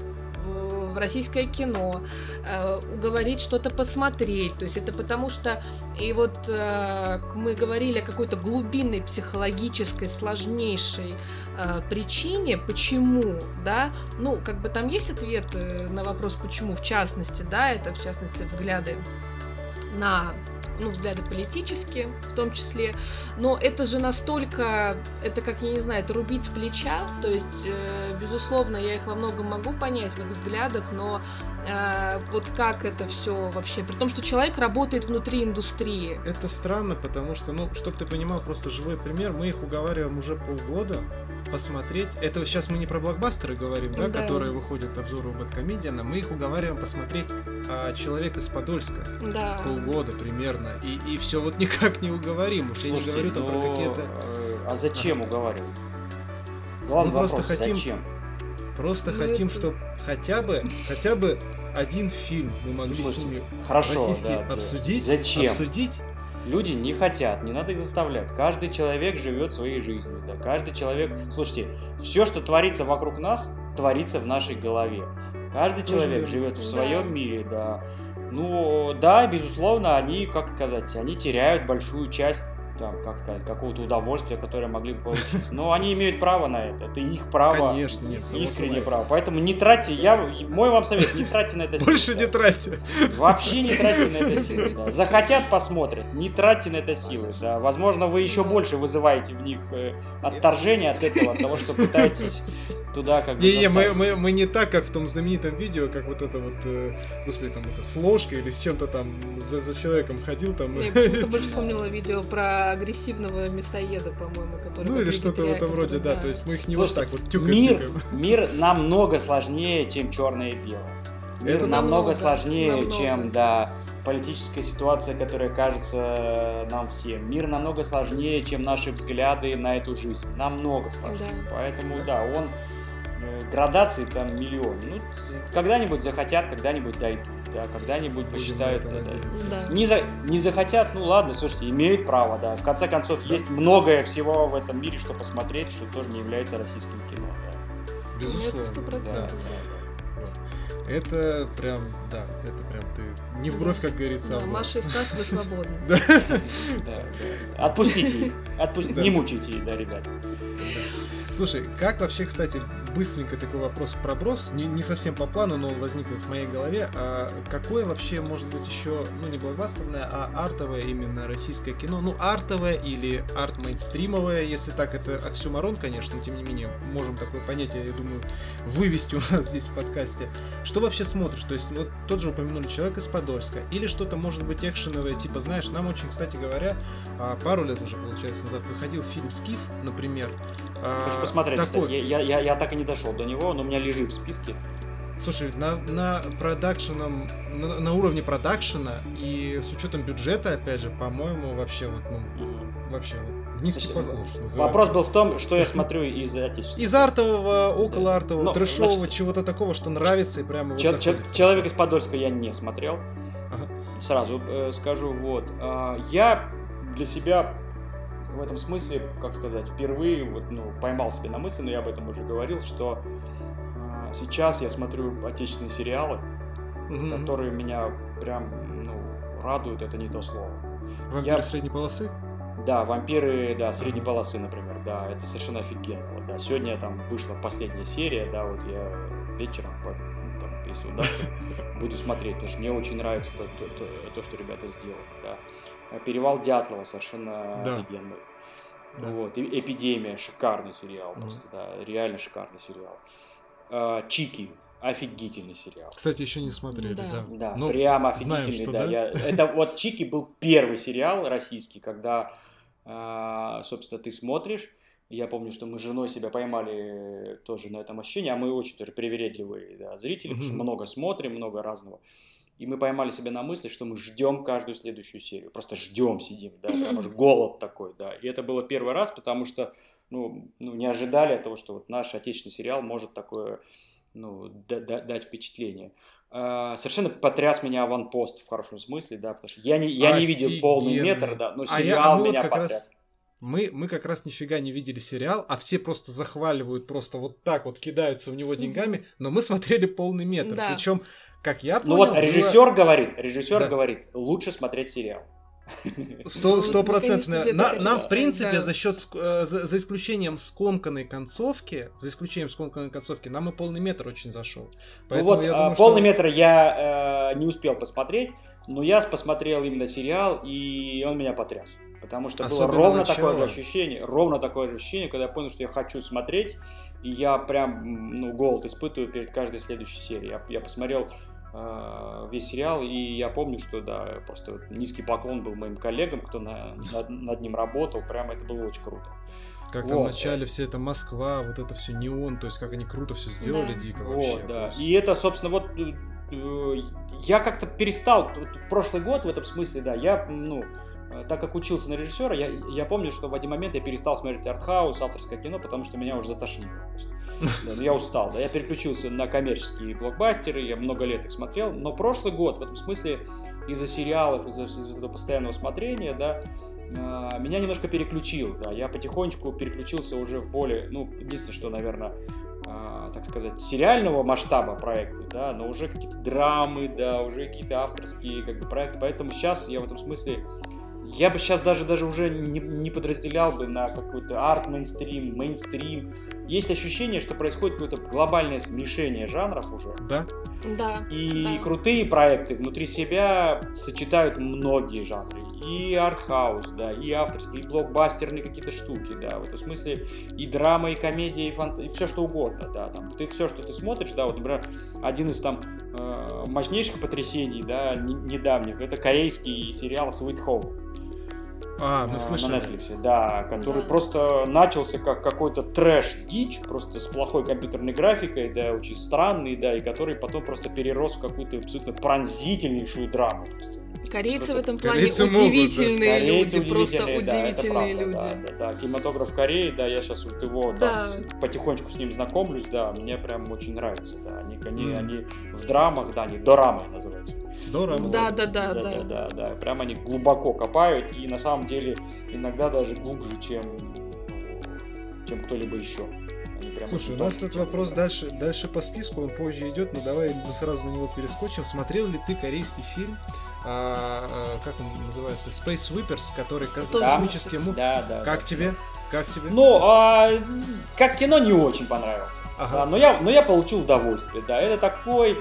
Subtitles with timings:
[0.93, 2.03] в российское кино,
[2.47, 4.55] э, уговорить что-то посмотреть.
[4.57, 5.63] То есть это потому что
[5.99, 11.15] и вот э, мы говорили о какой-то глубинной психологической сложнейшей
[11.59, 15.47] э, причине, почему, да, ну как бы там есть ответ
[15.91, 18.97] на вопрос почему, в частности, да, это в частности взгляды
[19.99, 20.35] на
[20.83, 22.95] ну, взгляды политические в том числе,
[23.39, 27.65] но это же настолько, это как, я не знаю, это рубить с плеча, то есть,
[27.65, 31.21] э, безусловно, я их во многом могу понять в их взглядах, но
[32.33, 36.19] вот как это все вообще, при том, что человек работает внутри индустрии.
[36.25, 40.37] Это странно, потому что, ну, чтобы ты понимал, просто живой пример, мы их уговариваем уже
[40.37, 41.01] полгода
[41.51, 44.23] посмотреть, это сейчас мы не про блокбастеры говорим, да, да.
[44.23, 47.27] которые выходят обзоры у Бэткомедиана, мы их уговариваем посмотреть
[47.69, 49.61] а, «Человек из Подольска» да.
[49.65, 53.43] полгода примерно, и, и все вот никак не уговорим, уж Слушайте, я не говорю там
[53.43, 53.51] но...
[53.51, 54.01] про какие-то...
[54.01, 55.27] Э, а зачем а.
[55.27, 55.71] уговаривать?
[56.87, 58.05] Главный мы вопрос, просто хотим, зачем?
[58.77, 59.57] Просто ну, хотим, это...
[59.57, 61.39] чтобы хотя бы, хотя бы
[61.77, 65.17] один фильм мы могли Слушайте, с ними хорошо, российский да, обсудить, да.
[65.17, 65.51] Зачем?
[65.53, 66.01] обсудить.
[66.45, 68.35] Люди не хотят, не надо их заставлять.
[68.35, 70.21] Каждый человек живет своей жизнью.
[70.27, 70.35] Да?
[70.35, 71.13] Каждый человек...
[71.31, 71.69] Слушайте,
[72.01, 75.05] все, что творится вокруг нас, творится в нашей голове.
[75.53, 77.09] Каждый человек живет в своем да.
[77.09, 77.85] мире, да.
[78.33, 82.43] Ну, да, безусловно, они, как сказать, они теряют большую часть
[82.83, 85.25] там, как сказать, какого-то удовольствия, которое могли бы получить.
[85.53, 86.87] Но они имеют право на это.
[86.87, 87.69] Это их право.
[87.69, 88.23] Конечно, нет.
[88.33, 89.07] Искреннее право.
[89.09, 90.17] Поэтому не тратьте, я,
[90.49, 91.93] мой вам совет, не тратьте на это силы.
[91.93, 92.79] Больше не тратьте.
[93.17, 94.71] Вообще не тратьте на это силы.
[94.71, 94.91] Да.
[94.91, 96.13] Захотят, посмотрят.
[96.13, 97.33] Не тратьте на это силы.
[97.41, 97.61] Да.
[97.61, 102.43] Возможно, вы еще больше вызываете в них э, отторжение от этого, от того, что пытаетесь
[102.93, 105.89] туда как бы Не, не, мы, мы, мы не так, как в том знаменитом видео,
[105.89, 106.93] как вот это вот, э,
[107.27, 110.79] господи, там это с ложкой или с чем-то там за, за человеком ходил там.
[110.79, 114.89] Я почему-то больше вспомнила видео про агрессивного мясоеда, по-моему, который...
[114.89, 116.17] Ну или что-то в этом роде, да.
[116.17, 117.91] То есть мы их не Слушайте, вот так вот тюкаем, мир.
[118.13, 121.03] Мир намного сложнее, чем черное и белое.
[121.43, 122.97] Мир Это намного, намного сложнее, намного.
[122.97, 123.73] чем, да,
[124.05, 127.29] политическая ситуация, которая кажется нам всем.
[127.29, 130.27] Мир намного сложнее, чем наши взгляды на эту жизнь.
[130.37, 131.31] Намного сложнее.
[131.45, 131.51] Да.
[131.57, 132.49] Поэтому, да, он
[133.23, 134.77] э, градаций там миллион.
[134.89, 135.01] Ну,
[135.53, 139.17] когда-нибудь захотят, когда-нибудь дойдут да, когда-нибудь посчитают это.
[139.51, 139.67] Да.
[139.73, 142.57] Не, за, не захотят, ну ладно, слушайте, имеют право, да.
[142.57, 146.59] В конце концов, есть многое всего в этом мире, что посмотреть, что тоже не является
[146.59, 147.27] российским кино.
[147.51, 147.59] Да.
[148.19, 148.65] Безусловно.
[149.13, 149.29] Да,
[150.89, 151.79] Это прям,
[152.11, 153.03] да, это прям ты
[153.41, 154.31] не в бровь, как говорится.
[154.31, 155.73] Да, а Маша и Стас, вы свободны.
[157.59, 158.33] Отпустите их.
[158.97, 160.07] Не мучайте их, да, ребят.
[161.33, 162.61] Слушай, как вообще, кстати,
[162.95, 166.91] быстренько такой вопрос проброс, не, не совсем по плану, но он возникнет в моей голове.
[166.95, 172.01] А какое вообще может быть еще, ну не блокбастерное, а артовое именно российское кино?
[172.01, 177.41] Ну артовое или арт-мейнстримовое, если так, это оксюмарон, конечно, но тем не менее можем такое
[177.47, 178.21] понятие, я думаю,
[178.67, 180.29] вывести у нас здесь в подкасте.
[180.65, 181.45] Что вообще смотришь?
[181.45, 185.41] То есть вот тот же упомянули человек из Подольска, или что-то может быть экшеновое, типа,
[185.41, 186.77] знаешь, нам очень, кстати говоря,
[187.19, 190.29] а, пару лет уже, получается, назад выходил фильм «Скиф», например.
[190.83, 191.83] Хочу посмотреть, такой...
[191.83, 194.15] кстати, я, я, я так и не дошел до него, но у меня лежит в
[194.15, 194.55] списке.
[195.23, 201.55] Слушай, на, на продакшеном, на, на уровне продакшена и с учетом бюджета, опять же, по-моему,
[201.55, 202.91] вообще вот, ну, mm-hmm.
[202.91, 204.27] вообще вот, низкий значит, поклон,
[204.57, 206.81] Вопрос был в том, что я смотрю из отечественного.
[206.81, 211.01] Из артового, около артового, ну, трэшового, значит, чего-то такого, что нравится и прямо чел- вот
[211.01, 212.99] чел- Человек из Подольска я не смотрел.
[213.53, 213.69] Ага.
[214.01, 215.45] Сразу э, скажу, вот.
[215.61, 216.49] Э, я
[216.97, 217.55] для себя
[218.35, 221.89] в этом смысле, как сказать, впервые вот, ну, поймал себе на мысли, но я об
[221.89, 226.19] этом уже говорил, что э, сейчас я смотрю отечественные сериалы,
[226.89, 227.21] mm-hmm.
[227.21, 228.51] которые меня прям
[228.85, 228.95] ну,
[229.43, 230.51] радуют, это не то слово.
[231.11, 231.43] Вампиры я...
[231.43, 232.11] средней полосы?
[232.67, 236.07] Да, вампиры, да, средней полосы, например, да, это совершенно офигенно.
[236.15, 238.89] Вот, да, сегодня там вышла последняя серия, да, вот я
[239.37, 241.25] вечером, ну, там, если удастся,
[241.81, 245.37] буду смотреть, потому что мне очень нравится то, то, то, то что ребята сделали, да.
[246.01, 247.77] Перевал Дятлова совершенно да.
[247.79, 248.17] офигенный.
[248.99, 249.09] Да.
[249.09, 249.39] Вот.
[249.39, 252.99] Эпидемия, шикарный сериал mm просто, да, реально шикарный сериал.
[253.71, 255.91] А, Чики, офигительный сериал.
[255.97, 257.11] Кстати, еще не смотрели, да.
[257.11, 257.27] Да.
[257.29, 258.87] Да, Ну, прям знаем, офигительный, что да.
[258.87, 258.91] да.
[258.91, 262.35] Я- Это вот Чики был первый сериал российский, когда,
[262.85, 264.69] а, собственно, ты смотришь.
[265.09, 268.77] Я помню, что мы с женой себя поймали тоже на этом ощущении, а мы очень
[268.79, 272.01] тоже привередливые да, зрители, потому что много смотрим, много разного.
[272.63, 275.51] И мы поймали себя на мысли, что мы ждем каждую следующую серию.
[275.51, 278.13] Просто ждем, сидим, да, прям аж голод такой, да.
[278.15, 279.75] И это было первый раз, потому что,
[280.11, 283.59] ну, ну не ожидали того, что вот наш отечественный сериал может такое,
[284.15, 285.91] ну, да- да- дать впечатление.
[286.31, 290.25] А, Совершенно потряс меня аванпост в хорошем смысле, да, потому что я не, я не
[290.25, 292.71] видел полный метр, да, но А я- сериал а мы вот меня как потряс.
[292.71, 292.91] раз-
[293.41, 297.65] Мы, мы как раз нифига не видели сериал, а все просто захваливают, просто вот так
[297.67, 300.55] вот кидаются в него деньгами, но мы смотрели полный метр.
[300.55, 300.73] Да.
[300.73, 301.03] Причем,
[301.43, 303.67] как я Ну понял, вот режиссер говорит, режиссер Да.
[303.69, 305.23] говорит, лучше смотреть сериал.
[306.27, 307.41] Сто, Ну, стопроцентно.
[307.43, 308.61] конечно, На- нам, в принципе, да.
[308.61, 313.81] за счет, э, за, за исключением скомканной концовки, за исключением скомканной концовки, нам и полный
[313.81, 314.69] метр очень зашел.
[315.09, 318.33] Ну вот, я а, думаю, полный что- метр я э, не успел посмотреть,
[318.67, 321.71] но я посмотрел именно сериал, и он меня потряс.
[322.01, 323.17] Потому что было ровно начало.
[323.17, 326.57] такое же ощущение, ровно такое же ощущение, когда я понял, что я хочу смотреть,
[327.05, 330.31] и я прям, ну, голод испытываю перед каждой следующей серией.
[330.33, 331.09] Я, я посмотрел
[332.31, 336.75] весь сериал, и я помню, что, да, просто низкий поклон был моим коллегам, кто на-
[336.93, 339.05] над, над ним работал, прям это было очень круто.
[339.71, 340.03] Как там Вот.
[340.05, 343.75] вначале все это Москва, вот это все неон, то есть как они круто все сделали,
[343.75, 343.81] Да.
[343.81, 344.33] дико вообще.
[344.33, 344.67] Вот, да.
[344.67, 345.93] есть- И это, собственно, вот э,
[346.31, 346.77] э,
[347.23, 350.65] я как-то перестал, вот прошлый год в этом смысле, да, я, ну,
[351.29, 354.47] так как учился на режиссера, я, я помню, что в один момент я перестал смотреть
[354.47, 356.71] артхаус, авторское кино, потому что меня уже затошнило.
[357.67, 361.73] Да, ну, я устал, да, я переключился на коммерческие блокбастеры, я много лет их смотрел,
[361.73, 363.27] но прошлый год в этом смысле
[363.67, 366.41] из-за сериалов, из-за из-за этого постоянного смотрения, да,
[366.97, 372.13] а, меня немножко переключил, да, я потихонечку переключился уже в более, ну, единственное, что, наверное,
[372.67, 378.45] а, так сказать, сериального масштаба проекты, да, но уже какие-то драмы, да, уже какие-то авторские
[378.45, 380.45] как бы, проекты, поэтому сейчас я в этом смысле,
[381.13, 386.15] я бы сейчас даже, даже уже не, не подразделял бы на какой-то арт-мейнстрим, мейнстрим.
[386.49, 390.27] Есть ощущение, что происходит какое-то глобальное смешение жанров уже, Да?
[390.77, 391.07] Да.
[391.11, 391.63] и Да.
[391.63, 395.41] крутые проекты внутри себя сочетают многие жанры.
[395.67, 399.39] И артхаус, да, и авторские, и блокбастерные какие-то штуки, да.
[399.39, 400.07] В этом смысле
[400.37, 401.79] и драма, и комедия, и, фант...
[401.79, 402.89] и все что угодно, да.
[402.89, 404.63] Там, ты все, что ты смотришь, да, вот, например,
[405.03, 405.61] один из там
[405.95, 410.79] э, мощнейших потрясений, да, не- недавних, это корейский сериал Sweet Home.
[411.85, 412.53] А, мы слышали.
[412.53, 413.89] На Netflix, да, который Да.
[413.89, 419.81] просто начался как какой-то трэш-дичь, просто с плохой компьютерной графикой, да, очень странный, да, и
[419.81, 423.47] который потом просто перерос в какую-то абсолютно пронзительнейшую драму.
[424.11, 425.45] Корейцы в этом плане корейцы могут, да.
[425.47, 428.13] удивительные Корейцы люди, просто удивительные, да, это удивительные правда, люди.
[428.47, 428.75] Да, да, да.
[428.79, 431.07] Кинематограф Кореи, да, я сейчас вот его Да.
[431.09, 434.99] там, потихонечку с ним знакомлюсь, да, мне прям очень нравится, да, они, они, Мгм.
[434.99, 437.35] они в драмах, да, они дорамы называются.
[437.71, 438.09] Дорого.
[438.09, 439.03] Да, да, да, да, да.
[439.03, 439.47] да, да.
[439.57, 441.97] Прям они глубоко копают и на самом деле
[442.31, 443.63] иногда даже глубже, чем,
[445.27, 446.07] чем кто-либо еще.
[446.89, 447.97] Слушай, у нас тонкие этот вопрос да.
[447.97, 451.65] дальше, дальше по списку, он позже идет, но давай мы сразу на него перескочим.
[451.65, 453.17] Смотрел ли ты корейский фильм,
[453.65, 457.65] а, а, как он называется, Space Sweepers, который ко- Тоже космические Sweepers.
[457.65, 457.73] му...
[457.73, 458.25] Да, да.
[458.25, 458.47] Как да.
[458.47, 458.75] тебе?
[459.11, 459.51] Как тебе?
[459.51, 460.31] Ну, а,
[460.97, 462.37] как кино не очень понравился.
[462.59, 462.79] Ага.
[462.79, 464.61] Да, но, я, но я получил удовольствие, да.
[464.61, 465.37] Это такой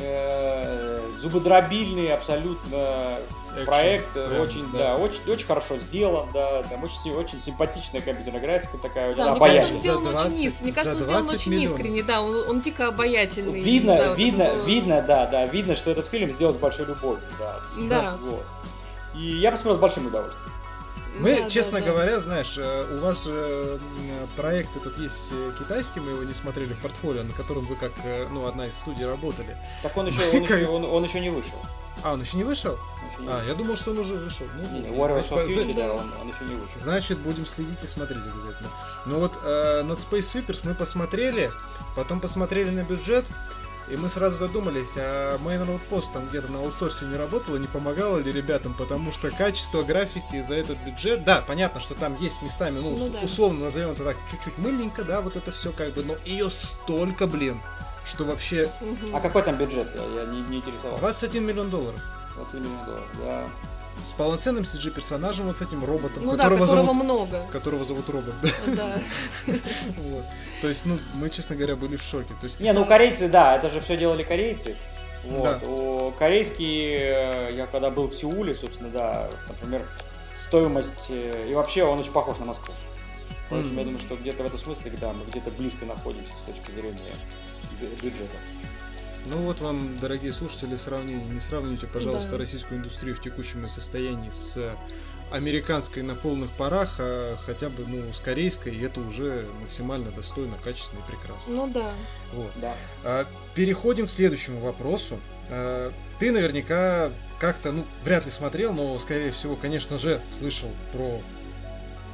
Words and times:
э, 0.00 1.00
зубодробильный 1.18 2.12
абсолютно 2.12 3.18
Экшен, 3.52 3.64
проект, 3.66 4.16
э, 4.16 4.28
прям, 4.28 4.40
очень, 4.40 4.72
да. 4.72 4.78
да, 4.78 4.96
очень, 4.96 5.20
очень 5.30 5.46
хорошо 5.46 5.76
сделан, 5.76 6.28
да, 6.34 6.62
там 6.64 6.82
очень, 6.82 7.12
очень 7.12 7.40
симпатичная 7.40 8.00
компьютерная 8.00 8.40
графика 8.40 8.78
такая, 8.78 9.14
Да, 9.14 9.26
да, 9.26 9.30
мне 9.32 9.40
кажется, 9.40 9.44
он 9.44 9.50
обаятельная. 9.50 9.80
сделан 9.80 10.04
За 10.04 10.10
очень 10.10 10.20
20 10.20 10.38
искренне. 10.40 10.64
Мне 10.64 10.72
кажется, 10.72 10.98
он 10.98 11.04
сделан 11.04 11.24
20 11.24 11.40
очень 11.40 11.52
миллионов. 11.52 11.70
искренне, 11.78 12.02
да, 12.02 12.22
он, 12.22 12.50
он 12.50 12.60
дико 12.60 12.88
обаятельный. 12.88 13.60
Видно, 13.60 13.96
да, 13.96 14.08
вот 14.08 14.18
видно, 14.18 14.42
это 14.42 14.54
вот. 14.54 14.66
видно, 14.66 15.02
да, 15.02 15.26
да, 15.26 15.46
видно, 15.46 15.74
что 15.76 15.90
этот 15.90 16.06
фильм 16.06 16.30
сделан 16.30 16.54
с 16.54 16.58
большой 16.58 16.86
любовью, 16.86 17.22
да. 17.38 17.60
Да. 17.88 18.16
Вот. 18.20 18.44
И 19.14 19.20
я 19.20 19.50
посмотрел 19.52 19.76
с 19.76 19.80
большим 19.80 20.06
удовольствием. 20.06 20.53
Мы, 21.14 21.42
Да, 21.42 21.50
честно 21.50 21.78
да, 21.80 21.86
да. 21.86 21.92
говоря, 21.92 22.20
знаешь, 22.20 22.54
э, 22.56 22.96
у 22.98 23.00
вас 23.00 23.22
же 23.24 23.78
проекты 24.36 24.80
тут 24.80 24.98
есть 24.98 25.28
э, 25.30 25.52
китайский, 25.58 26.00
мы 26.00 26.10
его 26.12 26.24
не 26.24 26.34
смотрели 26.34 26.72
в 26.74 26.80
портфолио, 26.80 27.22
на 27.22 27.32
котором 27.32 27.64
вы 27.66 27.76
как, 27.76 27.92
э, 28.04 28.26
ну, 28.30 28.46
одна 28.46 28.66
из 28.66 28.74
студий 28.74 29.06
работали. 29.06 29.56
Так 29.82 29.96
он 29.96 30.06
еще, 30.06 30.28
он 30.32 30.42
еще, 30.42 30.66
он, 30.66 30.84
он 30.84 31.04
еще 31.04 31.20
не 31.20 31.30
вышел. 31.30 31.58
А, 32.02 32.12
он 32.12 32.20
еще 32.22 32.36
не 32.36 32.42
вышел? 32.44 32.76
Еще 33.12 33.22
не 33.22 33.28
А, 33.28 33.36
вышел. 33.36 33.48
я 33.48 33.54
думал, 33.54 33.76
что 33.76 33.90
он 33.92 33.98
уже 33.98 34.14
вышел. 34.14 34.46
Ну, 34.56 34.68
Не, 34.72 34.80
не, 34.80 34.88
значит, 34.88 34.98
Warriors 34.98 35.30
of 35.30 35.46
Future, 35.48 35.74
да. 35.74 35.86
да, 35.86 35.92
он, 35.94 36.12
он 36.20 36.28
еще 36.28 36.44
не 36.44 36.54
вышел. 36.56 36.80
Значит, 36.82 37.18
будем 37.20 37.46
следить 37.46 37.82
и 37.82 37.86
смотреть 37.86 38.18
обязательно. 38.22 38.68
Ну 39.06 39.20
вот 39.20 39.32
э, 39.44 39.82
над 39.84 39.98
Space 40.00 40.32
Sweepers 40.34 40.60
мы 40.64 40.74
посмотрели, 40.74 41.50
потом 41.94 42.18
посмотрели 42.20 42.70
на 42.70 42.82
бюджет, 42.82 43.24
и 43.90 43.96
мы 43.96 44.08
сразу 44.08 44.36
задумались, 44.38 44.88
а 44.96 45.36
Main 45.38 45.66
Road 45.66 45.80
Post 45.90 46.12
там 46.12 46.26
где-то 46.28 46.50
на 46.50 46.60
аутсорсе 46.60 47.04
не 47.04 47.16
работало, 47.16 47.56
не 47.56 47.66
помогало 47.66 48.18
ли 48.18 48.32
ребятам, 48.32 48.74
потому 48.74 49.12
что 49.12 49.30
качество 49.30 49.82
графики 49.82 50.44
за 50.46 50.54
этот 50.54 50.78
бюджет, 50.78 51.24
да, 51.24 51.42
понятно, 51.46 51.80
что 51.80 51.94
там 51.94 52.16
есть 52.20 52.40
местами, 52.42 52.78
ну, 52.78 52.96
Ну 52.96 53.08
да. 53.10 53.20
условно 53.20 53.66
назовем 53.66 53.90
это 53.90 54.04
так, 54.04 54.16
чуть-чуть 54.30 54.56
мыльненько, 54.58 55.04
да, 55.04 55.20
вот 55.20 55.36
это 55.36 55.52
все 55.52 55.72
как 55.72 55.92
бы, 55.92 56.02
но 56.02 56.14
ее 56.24 56.50
столько, 56.50 57.26
блин, 57.26 57.60
что 58.06 58.24
вообще. 58.24 58.70
А 59.12 59.20
какой 59.20 59.42
там 59.42 59.56
бюджет? 59.56 59.88
Я, 59.94 60.22
я 60.22 60.26
не, 60.30 60.40
не 60.42 60.56
интересовался. 60.58 61.00
21 61.00 61.44
миллион 61.44 61.70
долларов. 61.70 62.00
20 62.36 62.54
миллионов 62.54 62.84
долларов, 62.86 63.06
да. 63.22 63.42
С 64.10 64.12
полноценным 64.16 64.64
CG-персонажем, 64.64 65.46
вот 65.46 65.56
с 65.58 65.60
этим 65.62 65.84
роботом, 65.84 66.24
Ну 66.24 66.32
да, 66.36 66.44
которого, 66.44 66.60
которого 66.66 66.84
зовут, 66.84 67.04
много. 67.04 67.46
которого 67.52 67.84
зовут 67.84 68.08
робот, 68.10 68.34
да. 68.42 68.50
Да. 68.66 68.98
Вот. 69.98 70.24
То 70.64 70.68
есть, 70.68 70.86
ну, 70.86 70.98
мы, 71.12 71.28
честно 71.28 71.56
говоря, 71.56 71.76
были 71.76 71.96
в 71.96 72.02
шоке. 72.02 72.32
То 72.40 72.44
есть, 72.44 72.58
Не, 72.58 72.72
ну 72.72 72.86
корейцы, 72.86 73.28
да, 73.28 73.54
это 73.56 73.68
же 73.68 73.80
все 73.80 73.98
делали 73.98 74.22
корейцы. 74.22 74.76
Вот. 75.22 75.42
Да. 75.60 75.60
Корейские, 76.18 77.50
э, 77.50 77.54
я 77.54 77.66
когда 77.66 77.90
был 77.90 78.06
в 78.08 78.14
Сеуле, 78.14 78.54
собственно, 78.54 78.88
да, 78.88 79.28
например, 79.46 79.82
стоимость, 80.38 81.08
э, 81.10 81.48
и 81.50 81.52
вообще 81.54 81.84
он 81.84 81.98
очень 82.00 82.12
похож 82.12 82.38
на 82.38 82.46
Москву. 82.46 82.72
Поэтому 83.50 83.72
Мгм. 83.72 83.78
я 83.78 83.84
думаю, 83.84 84.00
что 84.00 84.16
где-то 84.16 84.42
в 84.42 84.46
этом 84.46 84.58
смысле, 84.58 84.90
да, 84.98 85.12
мы 85.12 85.26
где-то 85.30 85.50
близко 85.50 85.84
находимся 85.84 86.32
с 86.32 86.50
точки 86.50 86.70
зрения 86.70 87.12
бю- 87.78 88.02
бюджета. 88.02 88.38
Ну 89.26 89.36
вот 89.42 89.60
вам, 89.60 89.98
дорогие 89.98 90.32
слушатели, 90.32 90.76
сравнение. 90.76 91.26
Не 91.26 91.40
сравните, 91.40 91.86
пожалуйста, 91.86 92.30
Да. 92.30 92.38
российскую 92.38 92.80
индустрию 92.80 93.14
в 93.16 93.20
текущем 93.20 93.68
состоянии 93.68 94.30
с 94.30 94.74
американской 95.30 96.02
на 96.02 96.14
полных 96.14 96.50
парах, 96.50 96.96
а 96.98 97.36
хотя 97.44 97.68
бы, 97.68 97.84
ну, 97.86 98.12
с 98.12 98.18
корейской, 98.18 98.74
и 98.74 98.84
это 98.84 99.00
уже 99.00 99.48
максимально 99.60 100.10
достойно, 100.10 100.54
качественно 100.62 101.00
и 101.00 101.10
прекрасно. 101.10 101.54
Ну 101.54 101.68
да. 101.68 101.90
Вот. 102.32 102.50
Да. 102.56 102.74
А, 103.02 103.26
Переходим 103.54 104.06
к 104.06 104.10
следующему 104.10 104.60
вопросу. 104.60 105.18
А, 105.50 105.92
Ты 106.18 106.30
наверняка 106.30 107.10
как-то, 107.40 107.72
ну, 107.72 107.84
вряд 108.04 108.24
ли 108.24 108.30
смотрел, 108.30 108.72
но, 108.72 108.98
скорее 108.98 109.32
всего, 109.32 109.56
конечно 109.56 109.98
же, 109.98 110.20
слышал 110.38 110.70
про 110.92 111.20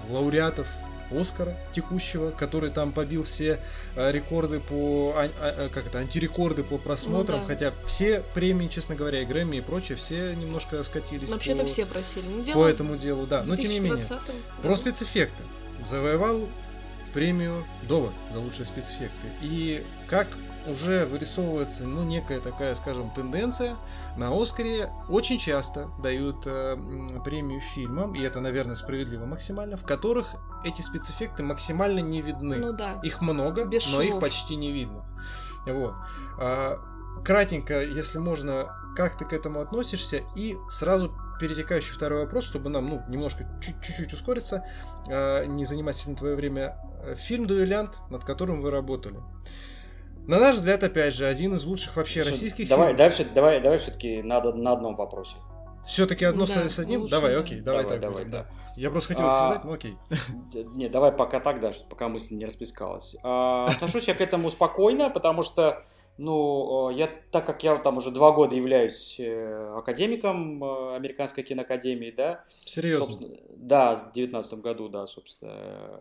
лауреатов 0.09 0.67
Оскара 1.11 1.57
текущего, 1.75 2.31
который 2.31 2.71
там 2.71 2.93
побил 2.93 3.25
все 3.25 3.61
а, 3.97 4.11
рекорды 4.11 4.61
по... 4.61 5.13
а- 5.17 5.25
а- 5.41 5.55
а, 5.67 5.69
как 5.69 5.87
это, 5.87 5.99
антирекорды 5.99 6.63
по 6.63 6.79
просмотрам, 6.79 7.41
Ну 7.41 7.47
да. 7.47 7.55
хотя 7.55 7.73
все 7.87 8.23
премии, 8.35 8.69
честно 8.69 8.95
говоря, 8.95 9.23
и 9.23 9.25
Грэмми 9.25 9.57
и 9.57 9.61
прочее, 9.61 9.97
все 9.97 10.35
немножко 10.35 10.83
скатились 10.85 11.29
Вообще-то 11.29 11.65
по, 11.65 11.69
все 11.69 11.87
просили. 11.87 12.25
Ну, 12.29 12.39
по 12.41 12.45
дело 12.47 12.67
этому 12.69 12.97
делу, 12.97 13.27
да. 13.27 13.43
Но 13.45 13.57
тем 13.57 13.71
не 13.71 13.81
менее. 13.81 14.05
2020-м, 14.05 14.37
Про 14.63 14.77
спецэффекты. 14.77 15.43
Завоевал 15.89 16.49
премию 17.15 17.65
Довод 17.89 18.13
за 18.33 18.39
лучшие 18.39 18.67
спецэффекты. 18.67 19.29
И 19.43 19.85
как 20.09 20.29
уже 20.67 21.05
вырисовывается, 21.07 21.85
ну, 21.85 22.03
некая 22.03 22.41
такая, 22.41 22.75
скажем, 22.75 23.11
тенденция, 23.11 23.77
на 24.17 24.31
Оскаре 24.31 24.91
очень 25.09 25.39
часто 25.39 25.91
дают 26.03 26.43
э, 26.47 26.77
премию 27.25 27.61
фильмам, 27.75 28.15
и 28.15 28.21
это, 28.23 28.41
наверное, 28.41 28.75
справедливо 28.75 29.25
максимально, 29.27 29.77
в 29.77 29.85
которых 29.85 30.35
эти 30.65 30.83
спецэффекты 30.83 31.43
максимально 31.43 32.01
не 32.01 32.21
видны. 32.23 32.57
Ну 32.57 32.73
да. 32.73 32.99
Их 33.03 33.21
много, 33.21 33.65
Без 33.65 33.91
но 33.93 34.03
их 34.03 34.11
швов. 34.11 34.21
почти 34.23 34.57
не 34.57 34.73
видно. 34.73 35.05
Вот. 35.67 35.95
А, 36.39 36.79
кратенько, 37.25 37.83
если 37.83 38.19
можно, 38.19 38.75
как 38.97 39.17
ты 39.17 39.25
к 39.25 39.33
этому 39.33 39.61
относишься? 39.61 40.23
И 40.35 40.57
сразу 40.71 41.15
перетекающий 41.39 41.95
второй 41.95 42.25
вопрос, 42.25 42.45
чтобы 42.45 42.69
нам 42.71 42.89
ну, 42.89 43.03
немножко 43.09 43.47
чуть- 43.63 43.81
чуть-чуть 43.83 44.13
ускориться, 44.13 44.65
а, 45.09 45.45
не 45.47 45.65
занимать 45.65 45.97
сильно 45.97 46.17
твое 46.17 46.37
время. 46.37 46.77
Э, 47.03 47.15
Фильм 47.17 47.47
«Дуэлянт», 47.47 47.97
над 48.11 48.25
которым 48.25 48.61
вы 48.61 48.71
работали. 48.71 49.19
На 50.27 50.39
наш 50.39 50.57
взгляд, 50.57 50.83
опять 50.85 51.15
же, 51.15 51.27
один 51.27 51.55
из 51.55 51.65
лучших 51.65 51.97
вообще 51.97 52.23
Слушай, 52.23 52.35
российских 52.35 52.69
давай, 52.69 52.89
фильмов. 52.89 52.99
дальше, 52.99 53.27
давай, 53.35 53.61
давай 53.61 53.79
все-таки 53.79 54.23
надо 54.23 54.53
на 54.53 54.73
одном 54.73 54.95
вопросе. 54.95 55.37
Все-таки 55.87 56.25
одно 56.25 56.47
Да, 56.47 56.69
с 56.69 56.79
одним? 56.79 57.01
лучше, 57.03 57.11
давай, 57.11 57.35
да. 57.35 57.41
окей, 57.41 57.61
давай, 57.61 57.83
Давай, 57.83 57.97
так 57.99 58.01
давай, 58.03 58.25
будем, 58.25 58.31
да. 58.31 58.47
Я 58.77 58.91
просто 58.91 59.15
хотел 59.15 59.27
А, 59.29 59.47
связать, 59.47 59.65
но 59.65 59.73
окей. 59.73 59.97
Не, 60.75 60.89
давай 60.89 61.11
пока 61.11 61.41
так, 61.41 61.59
да, 61.61 61.73
пока 61.89 62.09
мысль 62.09 62.35
не 62.35 62.45
расплескалась. 62.45 63.17
А, 63.25 63.67
отношусь 63.71 64.07
я 64.07 64.15
к 64.15 64.21
этому 64.21 64.51
спокойно, 64.51 65.11
потому 65.11 65.43
что, 65.43 65.83
ну, 66.19 66.91
я, 66.91 67.09
так 67.33 67.47
как 67.47 67.65
я 67.65 67.77
там 67.79 67.97
уже 67.97 68.11
два 68.13 68.31
года 68.31 68.55
являюсь 68.55 69.17
э, 69.19 69.75
академиком 69.79 70.63
э, 70.63 70.97
Американской 70.97 71.43
киноакадемии, 71.43 72.11
да, 72.17 72.45
Серьезно. 72.49 73.29
да, 73.57 73.97
в 73.97 74.13
девятнадцатом 74.13 74.61
году, 74.61 74.89
да, 74.91 75.07
собственно, 75.07 75.99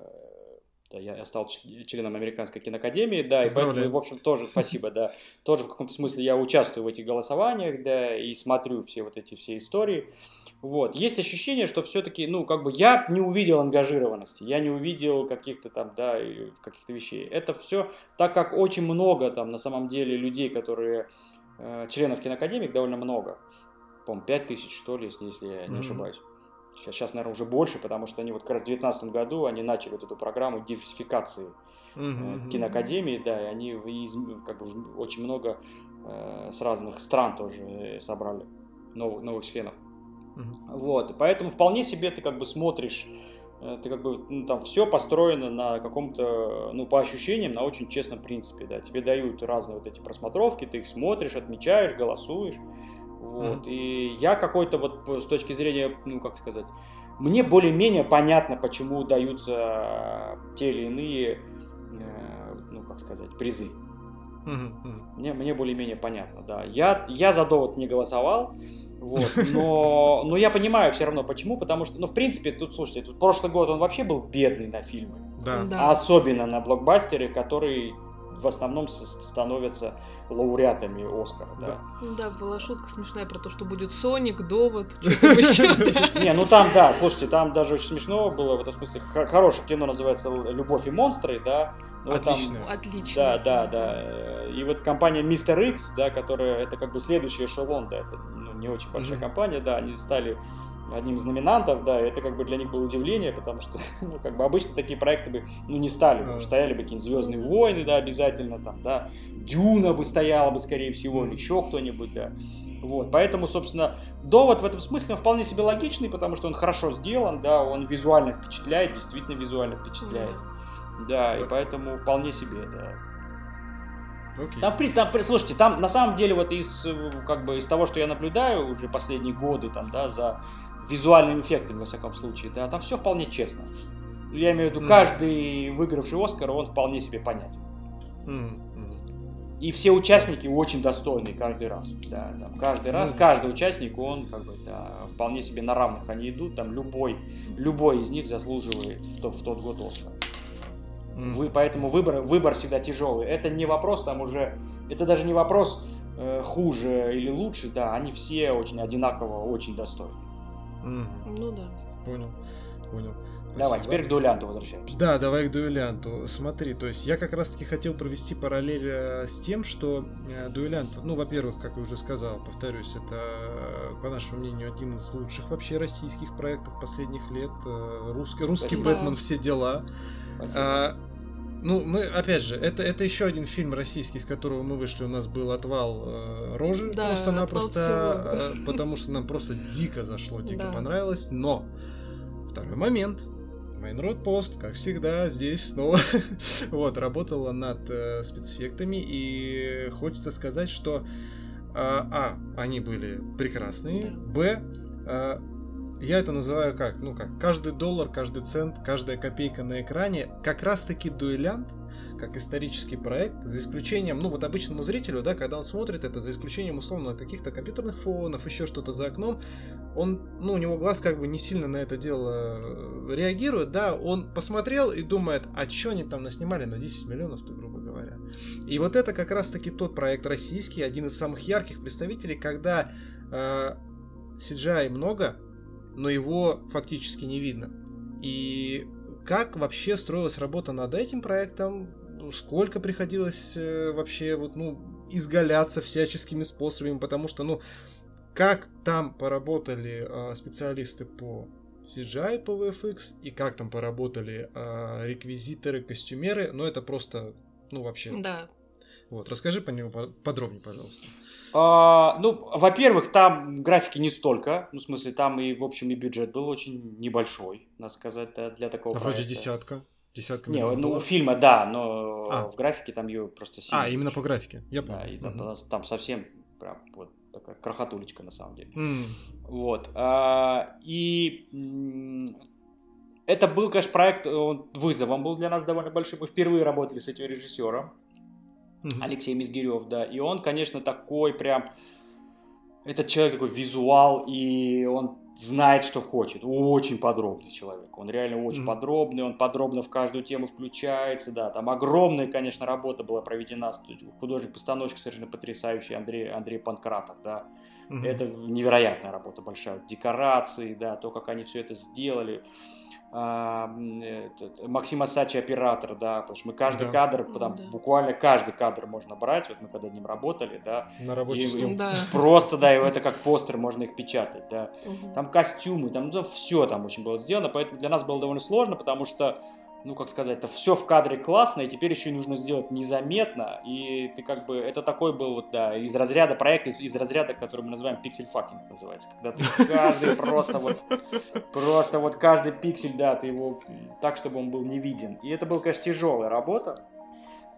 да, 0.91 0.97
я, 0.97 1.15
я 1.15 1.25
стал 1.25 1.47
членом 1.47 2.15
Американской 2.15 2.61
киноакадемии, 2.61 3.21
да, 3.21 3.43
и 3.43 3.49
поэтому, 3.53 3.89
в 3.89 3.97
общем, 3.97 4.17
тоже, 4.17 4.47
спасибо, 4.47 4.89
да, 4.89 5.13
тоже 5.43 5.65
в 5.65 5.67
каком-то 5.67 5.93
смысле 5.93 6.23
я 6.23 6.35
участвую 6.35 6.83
в 6.83 6.87
этих 6.87 7.05
голосованиях, 7.05 7.83
да, 7.83 8.15
и 8.15 8.33
смотрю 8.33 8.81
все 8.83 9.03
вот 9.03 9.17
эти 9.17 9.35
все 9.35 9.57
истории. 9.57 10.11
Вот. 10.61 10.95
Есть 10.95 11.19
ощущение, 11.19 11.67
что 11.67 11.81
все-таки, 11.83 12.27
ну, 12.27 12.45
как 12.45 12.63
бы 12.63 12.71
я 12.73 13.05
не 13.09 13.21
увидел 13.21 13.59
ангажированности, 13.59 14.43
я 14.43 14.59
не 14.59 14.69
увидел 14.69 15.27
каких-то 15.27 15.69
там, 15.69 15.93
да, 15.95 16.19
каких-то 16.61 16.91
вещей. 16.91 17.23
Это 17.25 17.53
все, 17.53 17.89
так 18.17 18.33
как 18.33 18.53
очень 18.53 18.83
много 18.83 19.31
там 19.31 19.49
на 19.49 19.57
самом 19.57 19.87
деле 19.87 20.17
людей, 20.17 20.49
которые 20.49 21.07
э, 21.59 21.87
членов 21.89 22.19
киноакадемии, 22.19 22.65
их 22.65 22.73
довольно 22.73 22.97
много. 22.97 23.37
По-моему, 24.05 24.25
5 24.25 24.47
тысяч, 24.47 24.75
что 24.75 24.97
ли, 24.97 25.05
если, 25.05 25.25
если 25.25 25.47
я 25.47 25.67
не 25.67 25.79
ошибаюсь. 25.79 26.19
Сейчас, 26.79 26.95
сейчас, 26.95 27.13
наверное, 27.13 27.33
уже 27.33 27.45
больше, 27.45 27.77
потому 27.79 28.07
что 28.07 28.21
они 28.21 28.31
вот 28.31 28.43
как 28.43 28.51
раз 28.51 28.61
в 28.61 28.65
2019 28.65 29.11
году 29.11 29.45
они 29.45 29.63
начали 29.63 29.91
вот 29.91 30.03
эту 30.03 30.15
программу 30.15 30.61
диверсификации 30.61 31.47
мгм. 31.95 32.49
киноакадемии, 32.49 33.21
да, 33.23 33.41
и 33.41 33.45
они 33.45 33.71
из, 33.71 34.15
как 34.45 34.59
бы, 34.59 34.95
очень 34.95 35.23
много 35.23 35.57
э, 36.05 36.51
с 36.51 36.61
разных 36.61 36.99
стран 36.99 37.35
тоже 37.35 37.61
э, 37.61 37.99
собрали 37.99 38.45
новых, 38.95 39.23
новых 39.23 39.45
членов. 39.45 39.73
Мгм. 40.35 40.77
Вот, 40.77 41.15
поэтому 41.17 41.49
вполне 41.49 41.83
себе 41.83 42.11
ты 42.11 42.21
как 42.21 42.39
бы 42.39 42.45
смотришь, 42.45 43.07
э, 43.61 43.77
ты 43.83 43.89
как 43.89 44.01
бы, 44.01 44.25
ну, 44.29 44.45
там 44.45 44.61
все 44.61 44.85
построено 44.85 45.49
на 45.49 45.79
каком-то, 45.79 46.71
ну, 46.73 46.85
по 46.85 46.99
ощущениям, 46.99 47.51
на 47.51 47.63
очень 47.63 47.89
честном 47.89 48.21
принципе, 48.21 48.65
да, 48.67 48.79
тебе 48.79 49.01
дают 49.01 49.43
разные 49.43 49.79
вот 49.79 49.87
эти 49.87 49.99
просмотровки, 49.99 50.65
ты 50.65 50.77
их 50.77 50.87
смотришь, 50.87 51.35
отмечаешь, 51.35 51.93
голосуешь, 51.93 52.55
вот, 53.29 53.67
и 53.67 54.07
я 54.19 54.35
какой-то 54.35 54.77
вот 54.77 55.07
с 55.23 55.25
точки 55.25 55.53
зрения, 55.53 55.95
ну, 56.05 56.19
как 56.19 56.37
сказать, 56.37 56.65
мне 57.19 57.43
более-менее 57.43 58.03
понятно, 58.03 58.55
почему 58.55 59.03
даются 59.03 60.37
те 60.55 60.69
или 60.71 60.85
иные, 60.87 61.39
э, 61.91 62.55
ну, 62.71 62.83
как 62.83 62.99
сказать, 62.99 63.37
призы. 63.37 63.67
Мне, 65.17 65.33
мне 65.33 65.53
более-менее 65.53 65.95
понятно, 65.95 66.41
да. 66.41 66.63
Я, 66.63 67.05
я 67.07 67.31
за 67.31 67.45
довод 67.45 67.77
не 67.77 67.87
голосовал, 67.87 68.53
вот, 68.99 69.29
но, 69.53 70.23
но 70.25 70.37
я 70.37 70.49
понимаю 70.49 70.91
все 70.91 71.05
равно 71.05 71.23
почему, 71.23 71.57
потому 71.57 71.85
что, 71.85 71.99
ну, 71.99 72.07
в 72.07 72.13
принципе, 72.13 72.51
тут, 72.51 72.73
слушайте, 72.73 73.03
тут 73.03 73.19
прошлый 73.19 73.51
год 73.51 73.69
он 73.69 73.79
вообще 73.79 74.03
был 74.03 74.21
бедный 74.21 74.67
на 74.67 74.81
фильмы, 74.81 75.19
Да. 75.45 75.65
Да. 75.65 75.91
особенно 75.91 76.47
на 76.47 76.61
блокбастеры, 76.61 77.27
которые 77.29 77.93
в 78.41 78.47
основном 78.47 78.87
становятся 78.87 79.93
лауреатами 80.29 81.21
Оскара, 81.21 81.49
да. 81.59 81.77
Ну 82.01 82.15
да, 82.15 82.29
была 82.39 82.59
шутка 82.59 82.89
смешная 82.89 83.25
про 83.25 83.39
то, 83.39 83.49
что 83.49 83.65
будет 83.65 83.91
Соник, 83.91 84.41
Довод. 84.47 84.87
Не, 85.01 86.33
ну 86.33 86.45
там, 86.45 86.67
да, 86.73 86.93
слушайте, 86.93 87.27
там 87.27 87.53
даже 87.53 87.75
очень 87.75 87.87
смешно 87.89 88.29
было, 88.29 88.57
в 88.57 88.61
этом 88.61 88.73
смысле, 88.73 89.01
хорошее 89.01 89.67
кино 89.67 89.85
называется 89.85 90.29
«Любовь 90.29 90.87
и 90.87 90.91
монстры», 90.91 91.39
да. 91.43 91.73
но 92.05 92.17
там- 92.17 92.33
Отличное. 92.33 92.65
Отлично. 92.65 93.15
Да, 93.15 93.37
да, 93.37 93.67
да. 93.67 94.45
И 94.47 94.63
вот 94.63 94.81
компания 94.81 95.23
Мистер 95.23 95.59
X, 95.59 95.93
да, 95.95 96.09
которая 96.09 96.59
это 96.63 96.77
как 96.77 96.91
бы 96.93 96.99
следующий 96.99 97.45
эшелон, 97.45 97.87
да, 97.89 97.97
это 97.97 98.17
ну, 98.17 98.53
не 98.53 98.67
очень 98.69 98.91
большая 98.91 99.19
компания, 99.19 99.59
да, 99.59 99.77
они 99.77 99.93
стали 99.93 100.37
одним 100.93 101.17
из 101.17 101.23
номинантов, 101.23 101.83
да, 101.83 101.99
и 102.01 102.07
это 102.07 102.21
как 102.21 102.35
бы 102.35 102.45
для 102.45 102.57
них 102.57 102.71
было 102.71 102.83
удивление, 102.83 103.31
потому 103.31 103.61
что, 103.61 103.77
ну, 104.01 104.19
как 104.21 104.35
бы 104.35 104.43
обычно 104.43 104.73
такие 104.75 104.97
проекты 104.97 105.29
бы, 105.29 105.43
ну, 105.67 105.77
не 105.77 105.89
стали, 105.89 106.23
бы, 106.23 106.39
стояли 106.39 106.73
бы 106.73 106.83
какие-нибудь 106.83 107.03
Звездные 107.03 107.39
войны, 107.39 107.83
да, 107.85 107.95
обязательно 107.97 108.59
там, 108.59 108.81
да, 108.81 109.09
Дюна 109.29 109.93
бы 109.93 110.03
стояла 110.19 110.51
бы, 110.51 110.59
скорее 110.59 110.91
всего, 110.91 111.25
или 111.25 111.33
еще 111.33 111.61
кто-нибудь, 111.63 112.13
да. 112.13 112.31
Вот, 112.81 113.11
поэтому, 113.11 113.47
собственно, 113.47 113.97
довод 114.23 114.61
в 114.61 114.65
этом 114.65 114.79
смысле 114.79 115.15
он 115.15 115.21
вполне 115.21 115.43
себе 115.43 115.63
логичный, 115.63 116.09
потому 116.09 116.35
что 116.35 116.47
он 116.47 116.53
хорошо 116.53 116.91
сделан, 116.91 117.41
да, 117.41 117.63
он 117.63 117.85
визуально 117.85 118.33
впечатляет, 118.33 118.93
действительно 118.93 119.35
визуально 119.35 119.75
впечатляет. 119.75 120.35
Да, 121.07 121.37
и 121.37 121.45
поэтому 121.47 121.97
вполне 121.97 122.31
себе, 122.31 122.61
да. 122.73 122.93
Окей. 124.43 124.61
Там, 124.61 124.77
при, 124.77 124.89
там, 124.89 125.11
при- 125.11 125.21
слушайте, 125.21 125.55
там 125.55 125.81
на 125.81 125.89
самом 125.89 126.15
деле 126.15 126.33
вот 126.33 126.51
из, 126.51 126.87
как 127.27 127.45
бы, 127.45 127.57
из 127.57 127.67
того, 127.67 127.85
что 127.85 127.99
я 127.99 128.07
наблюдаю 128.07 128.71
уже 128.73 128.87
последние 128.87 129.33
годы, 129.33 129.69
там, 129.69 129.91
да, 129.91 130.07
за 130.09 130.41
визуальными 130.89 131.41
эффектами, 131.41 131.79
во 131.79 131.85
всяком 131.85 132.13
случае, 132.13 132.51
да, 132.53 132.67
там 132.67 132.79
все 132.79 132.97
вполне 132.97 133.25
честно. 133.25 133.65
Я 134.31 134.51
имею 134.51 134.69
в 134.71 134.75
виду, 134.75 134.87
каждый 134.87 135.71
выигравший 135.71 136.23
Оскар, 136.23 136.51
он 136.51 136.67
вполне 136.67 137.01
себе 137.01 137.19
понятен. 137.19 137.61
Мгм. 138.25 138.68
И 139.59 139.71
все 139.71 139.91
участники 139.91 140.47
очень 140.47 140.81
достойные 140.81 141.33
каждый 141.33 141.67
раз. 141.67 141.89
Да, 142.09 142.33
там, 142.39 142.53
каждый 142.55 142.91
раз, 142.93 143.11
Ну. 143.11 143.17
каждый 143.17 143.49
участник, 143.51 143.97
он 143.97 144.25
как 144.27 144.45
бы, 144.45 144.55
да, 144.65 145.05
вполне 145.13 145.41
себе 145.41 145.61
на 145.61 145.73
равных 145.73 146.07
они 146.09 146.29
идут, 146.29 146.55
там 146.55 146.71
любой, 146.73 147.17
любой 147.57 147.99
из 147.99 148.09
них 148.09 148.27
заслуживает 148.27 149.05
в, 149.05 149.21
то- 149.21 149.31
в 149.31 149.41
тот 149.43 149.61
год 149.61 149.75
Оскар. 149.85 150.13
Вы, 151.15 151.49
поэтому 151.49 151.89
выбор, 151.89 152.21
выбор 152.21 152.53
всегда 152.53 152.79
тяжелый. 152.79 153.27
Это 153.27 153.49
не 153.49 153.65
вопрос 153.65 154.05
там 154.05 154.21
уже, 154.21 154.57
это 154.89 155.05
даже 155.05 155.25
не 155.25 155.33
вопрос 155.33 155.85
э, 156.17 156.41
хуже 156.43 157.13
или 157.13 157.29
лучше, 157.29 157.69
да, 157.69 157.93
они 157.93 158.11
все 158.13 158.51
очень 158.51 158.79
одинаково, 158.79 159.43
очень 159.43 159.75
достойны. 159.75 160.13
Мгм. 160.83 161.07
Ну 161.37 161.51
да. 161.51 161.63
Понял, 162.05 162.29
понял. 162.89 163.11
Давай, 163.57 163.79
Спасибо. 163.79 163.83
теперь 163.83 164.05
к 164.05 164.09
дуэлянту 164.09 164.47
возвращаемся. 164.47 164.97
Да, 164.97 165.17
давай 165.17 165.47
к 165.47 165.51
дуэлянту. 165.51 166.27
Смотри, 166.27 166.73
то 166.73 166.87
есть 166.87 167.05
я 167.05 167.17
как 167.17 167.33
раз 167.33 167.49
таки 167.49 167.65
хотел 167.65 167.93
провести 167.93 168.35
параллель 168.35 168.87
э, 168.87 169.27
с 169.27 169.41
тем, 169.41 169.63
что 169.63 170.05
э, 170.29 170.49
дуэлянт, 170.49 170.89
ну, 171.03 171.15
во-первых, 171.15 171.59
как 171.61 171.75
я 171.75 171.81
уже 171.81 171.97
сказал, 171.97 172.39
повторюсь, 172.43 172.91
это, 172.95 173.15
э, 173.15 174.01
по 174.01 174.09
нашему 174.09 174.41
мнению, 174.41 174.73
один 174.73 174.93
из 174.95 175.11
лучших 175.13 175.49
вообще 175.49 175.77
российских 175.77 176.35
проектов 176.37 176.79
последних 176.79 177.29
лет. 177.31 177.51
Русский, 177.65 178.45
русский 178.45 178.75
Спасибо. 178.75 178.91
Бэтмен, 178.91 179.15
все 179.15 179.37
дела. 179.37 179.83
Спасибо. 180.37 180.59
А, 180.59 180.97
ну, 181.61 181.83
мы, 181.83 182.03
опять 182.03 182.43
же, 182.43 182.55
это, 182.55 182.83
это 182.83 183.03
еще 183.03 183.25
один 183.25 183.45
фильм 183.45 183.73
российский, 183.73 184.19
с 184.19 184.25
которого 184.25 184.63
мы 184.63 184.77
вышли. 184.77 185.03
У 185.03 185.09
нас 185.09 185.27
был 185.27 185.51
отвал 185.51 186.03
э, 186.05 186.57
рожи 186.57 186.91
Да, 186.93 187.09
просто-напросто, 187.09 188.53
э, 188.55 188.65
потому 188.65 188.95
что 188.95 189.11
нам 189.11 189.27
просто 189.27 189.55
дико 189.55 190.03
зашло, 190.03 190.39
дико 190.39 190.63
Да. 190.67 190.71
понравилось. 190.71 191.27
Но 191.31 191.65
второй 192.49 192.75
момент. 192.75 193.23
Майнрод 193.79 194.23
Пост, 194.23 194.59
как 194.59 194.73
всегда, 194.73 195.29
здесь 195.29 195.69
снова. 195.69 195.99
Вот, 196.71 196.97
работала 196.97 197.51
над 197.51 197.89
э, 197.89 198.23
спецэффектами, 198.23 198.97
и 198.97 199.89
хочется 199.89 200.31
сказать, 200.31 200.69
что 200.69 201.05
а, 201.73 202.07
а, 202.11 202.61
они 202.61 202.79
были 202.79 203.21
прекрасные, 203.37 204.11
б, 204.11 204.61
а, 205.05 205.41
я 206.01 206.19
это 206.19 206.31
называю 206.31 206.75
как, 206.75 206.97
ну 206.99 207.15
как, 207.15 207.39
каждый 207.39 207.73
доллар, 207.73 208.09
каждый 208.09 208.43
цент, 208.43 208.77
каждая 208.85 209.17
копейка 209.17 209.63
на 209.63 209.81
экране, 209.81 210.29
как 210.43 210.63
раз-таки 210.63 211.09
дуэлянт, 211.09 211.73
как 212.19 212.35
исторический 212.37 212.97
проект, 212.97 213.43
за 213.43 213.59
исключением, 213.59 214.19
ну 214.19 214.29
вот 214.29 214.43
обычному 214.43 214.83
зрителю, 214.83 215.23
да, 215.23 215.35
когда 215.35 215.57
он 215.57 215.63
смотрит 215.63 216.03
это, 216.03 216.19
за 216.21 216.31
исключением 216.31 216.77
условно 216.77 217.15
каких-то 217.15 217.51
компьютерных 217.51 217.97
фонов, 217.97 218.45
еще 218.45 218.67
что-то 218.67 218.91
за 218.91 219.07
окном, 219.07 219.41
он, 219.95 220.21
ну 220.39 220.53
у 220.53 220.57
него 220.57 220.77
глаз 220.77 220.99
как 220.99 221.19
бы 221.19 221.27
не 221.27 221.39
сильно 221.39 221.67
на 221.67 221.77
это 221.77 221.97
дело 221.97 222.59
э, 222.59 223.15
реагирует, 223.15 223.71
да, 223.71 223.95
он 223.95 224.31
посмотрел 224.33 224.91
и 224.91 225.01
думает, 225.01 225.43
а 225.55 225.67
что 225.67 225.91
они 225.91 226.03
там 226.03 226.23
наснимали 226.23 226.65
на 226.65 226.77
10 226.77 227.07
миллионов-то, 227.07 227.53
грубо 227.53 227.79
говоря. 227.79 228.17
И 228.67 228.77
вот 228.79 228.95
это 228.95 229.13
как 229.13 229.31
раз-таки 229.31 229.71
тот 229.71 229.95
проект 229.95 230.25
российский, 230.25 230.81
один 230.81 231.07
из 231.07 231.17
самых 231.17 231.39
ярких 231.39 231.81
представителей, 231.81 232.35
когда 232.35 232.91
э, 233.31 233.75
CGI 234.39 234.89
много, 234.89 235.37
но 235.95 236.09
его 236.09 236.61
фактически 236.71 237.25
не 237.25 237.39
видно. 237.39 237.71
И 238.21 238.87
как 239.25 239.57
вообще 239.57 239.97
строилась 239.97 240.37
работа 240.37 240.71
над 240.71 240.93
этим 240.93 241.21
проектом, 241.21 241.89
сколько 242.31 242.79
приходилось 242.79 243.53
э, 243.55 243.91
вообще 243.91 244.35
вот, 244.35 244.55
ну, 244.55 244.79
изгаляться 245.11 245.81
всяческими 245.81 246.43
способами, 246.43 246.97
потому 246.97 247.27
что, 247.27 247.43
ну, 247.43 247.61
как 248.33 248.67
там 248.85 249.13
поработали 249.13 250.07
э, 250.07 250.35
специалисты 250.35 251.05
по 251.05 251.47
CGI, 251.95 252.39
по 252.39 252.51
VFX, 252.51 253.19
и 253.21 253.31
как 253.31 253.55
там 253.55 253.69
поработали 253.69 254.49
э, 254.53 255.07
реквизиторы, 255.07 255.81
костюмеры, 255.81 256.51
ну, 256.51 256.63
это 256.63 256.81
просто, 256.81 257.33
ну, 257.71 257.83
вообще... 257.83 258.15
Да. 258.21 258.49
Вот, 259.09 259.27
расскажи 259.27 259.59
по 259.59 259.71
нему 259.71 259.89
подробнее, 259.89 260.61
пожалуйста. 260.61 261.07
А, 261.51 262.19
ну, 262.19 262.47
во-первых, 262.53 263.11
там 263.11 263.63
графики 263.63 263.97
не 263.97 264.11
столько, 264.11 264.69
ну, 264.71 264.79
в 264.79 264.83
смысле, 264.83 265.13
там 265.13 265.39
и, 265.39 265.53
в 265.55 265.63
общем, 265.63 265.89
и 265.89 265.95
бюджет 265.95 266.31
был 266.31 266.47
очень 266.47 266.99
небольшой, 266.99 267.67
надо 267.79 267.93
сказать, 267.93 268.29
для 268.55 268.69
такого 268.69 268.95
а 268.95 268.99
проекта. 268.99 269.21
Вроде 269.23 269.35
десятка. 269.35 269.83
Десятка 270.15 270.49
Не, 270.49 270.63
ну 270.75 270.93
у 270.93 270.99
фильма, 270.99 271.35
да, 271.35 271.65
но 271.65 272.27
а. 272.29 272.49
в 272.49 272.55
графике 272.55 272.91
там 272.91 273.07
ее 273.07 273.27
просто 273.27 273.61
сильно. 273.61 273.83
А, 273.83 273.89
именно 273.89 274.11
по 274.11 274.21
графике, 274.21 274.63
я 274.69 274.81
понял. 274.81 274.99
Да, 274.99 275.07
и 275.07 275.17
там, 275.17 275.39
угу. 275.39 275.55
там 275.69 275.83
совсем 275.83 276.25
прям 276.59 276.77
вот 276.95 277.11
такая 277.31 277.55
крохотулечка 277.55 278.23
на 278.23 278.31
самом 278.31 278.55
деле. 278.55 278.71
Mm. 278.75 279.03
Вот. 279.43 279.89
А, 279.95 280.77
и 280.83 281.47
это 283.25 283.47
был, 283.47 283.69
конечно, 283.69 283.91
проект, 283.91 284.25
он 284.25 284.69
вызовом 284.73 285.23
был 285.23 285.35
для 285.35 285.49
нас 285.49 285.63
довольно 285.63 285.91
большой. 285.91 286.19
Мы 286.19 286.27
впервые 286.27 286.63
работали 286.63 286.99
с 286.99 287.07
этим 287.07 287.25
режиссером, 287.25 287.93
mm-hmm. 288.83 288.97
Алексей 289.01 289.33
Мизгирев, 289.35 289.87
да. 289.87 290.03
И 290.03 290.19
он, 290.19 290.41
конечно, 290.41 290.81
такой 290.81 291.33
прям... 291.33 291.71
Этот 292.85 293.07
человек 293.07 293.33
такой 293.33 293.49
визуал, 293.49 294.25
и 294.27 294.85
он 294.85 295.17
знает, 295.39 295.85
что 295.85 296.01
хочет. 296.01 296.41
Очень 296.43 296.97
подробный 296.97 297.49
человек. 297.49 297.97
Он 297.97 298.09
реально 298.09 298.43
очень 298.43 298.63
mm-hmm. 298.63 298.65
подробный, 298.65 299.23
он 299.23 299.37
подробно 299.37 299.81
в 299.81 299.89
каждую 299.89 300.23
тему 300.23 300.47
включается, 300.47 301.31
да. 301.31 301.49
Там 301.49 301.69
огромная, 301.69 302.27
конечно, 302.27 302.65
работа 302.65 303.03
была 303.03 303.21
проведена. 303.21 303.71
Художник-постановщик 304.19 304.97
совершенно 304.97 305.27
потрясающий 305.27 305.93
Андрей, 305.93 306.29
Андрей 306.29 306.59
Панкратов, 306.59 307.17
да. 307.23 307.45
Mm-hmm. 307.89 308.05
Это 308.05 308.27
невероятная 308.27 309.11
работа 309.11 309.41
большая. 309.41 309.79
Декорации, 309.89 310.73
да, 310.73 310.97
то, 310.97 311.09
как 311.09 311.29
они 311.29 311.45
все 311.45 311.61
это 311.61 311.73
сделали. 311.73 312.43
Этот, 313.11 314.67
Максим 314.67 315.01
Асачи 315.01 315.37
оператор, 315.37 315.95
да, 315.95 316.21
потому 316.21 316.37
что 316.37 316.47
мы 316.49 316.53
каждый 316.53 316.85
да. 316.85 316.91
кадр, 316.91 317.23
там, 317.39 317.55
да. 317.55 317.63
буквально 317.71 318.13
каждый 318.13 318.51
кадр 318.51 318.85
можно 318.85 319.15
брать, 319.15 319.49
вот 319.49 319.57
мы 319.61 319.67
когда 319.67 319.89
ним 319.89 320.05
работали, 320.05 320.61
да, 320.63 320.89
на 320.99 321.15
рабочий 321.15 321.71
и, 321.71 321.75
да. 321.75 322.05
просто, 322.11 322.57
да, 322.57 322.75
и 322.75 322.77
это 322.77 323.01
как 323.01 323.15
постер 323.15 323.57
можно 323.57 323.81
их 323.81 323.95
печатать, 323.95 324.43
да, 324.51 324.69
угу. 324.85 325.13
там 325.15 325.31
костюмы, 325.31 325.89
там 325.89 326.09
ну, 326.09 326.21
все 326.23 326.67
там 326.67 326.85
очень 326.85 327.03
было 327.03 327.17
сделано, 327.17 327.49
поэтому 327.49 327.79
для 327.79 327.89
нас 327.89 328.03
было 328.03 328.19
довольно 328.19 328.41
сложно, 328.41 328.75
потому 328.75 329.05
что 329.05 329.41
ну, 329.85 329.95
как 329.95 330.09
сказать, 330.09 330.39
это 330.39 330.47
все 330.47 330.75
в 330.75 330.85
кадре 330.85 331.17
классно, 331.17 331.61
и 331.61 331.67
теперь 331.67 331.91
еще 331.91 332.11
нужно 332.11 332.35
сделать 332.35 332.69
незаметно, 332.69 333.61
и 333.65 334.11
ты 334.15 334.23
как 334.23 334.45
бы, 334.45 334.57
это 334.57 334.81
такой 334.81 335.13
был 335.13 335.35
вот, 335.35 335.51
да, 335.51 335.77
из 335.77 335.95
разряда 335.95 336.35
проект, 336.35 336.67
из, 336.67 336.81
из 336.81 336.95
разряда, 336.95 337.33
который 337.33 337.61
мы 337.61 337.71
называем 337.71 338.01
pixel 338.01 338.25
fucking 338.25 338.69
называется, 338.69 339.07
когда 339.15 339.31
ты 339.31 339.65
каждый 339.65 340.15
просто 340.15 340.59
вот, 340.59 340.81
просто 341.53 341.99
вот 341.99 342.17
каждый 342.17 342.51
пиксель, 342.51 342.93
да, 342.95 343.15
ты 343.15 343.27
его 343.27 343.61
так, 344.01 344.17
чтобы 344.17 344.39
он 344.39 344.49
был 344.49 344.63
не 344.63 344.79
виден. 344.79 345.15
И 345.23 345.29
это 345.29 345.45
была, 345.45 345.61
конечно, 345.61 345.83
тяжелая 345.83 346.29
работа, 346.29 346.75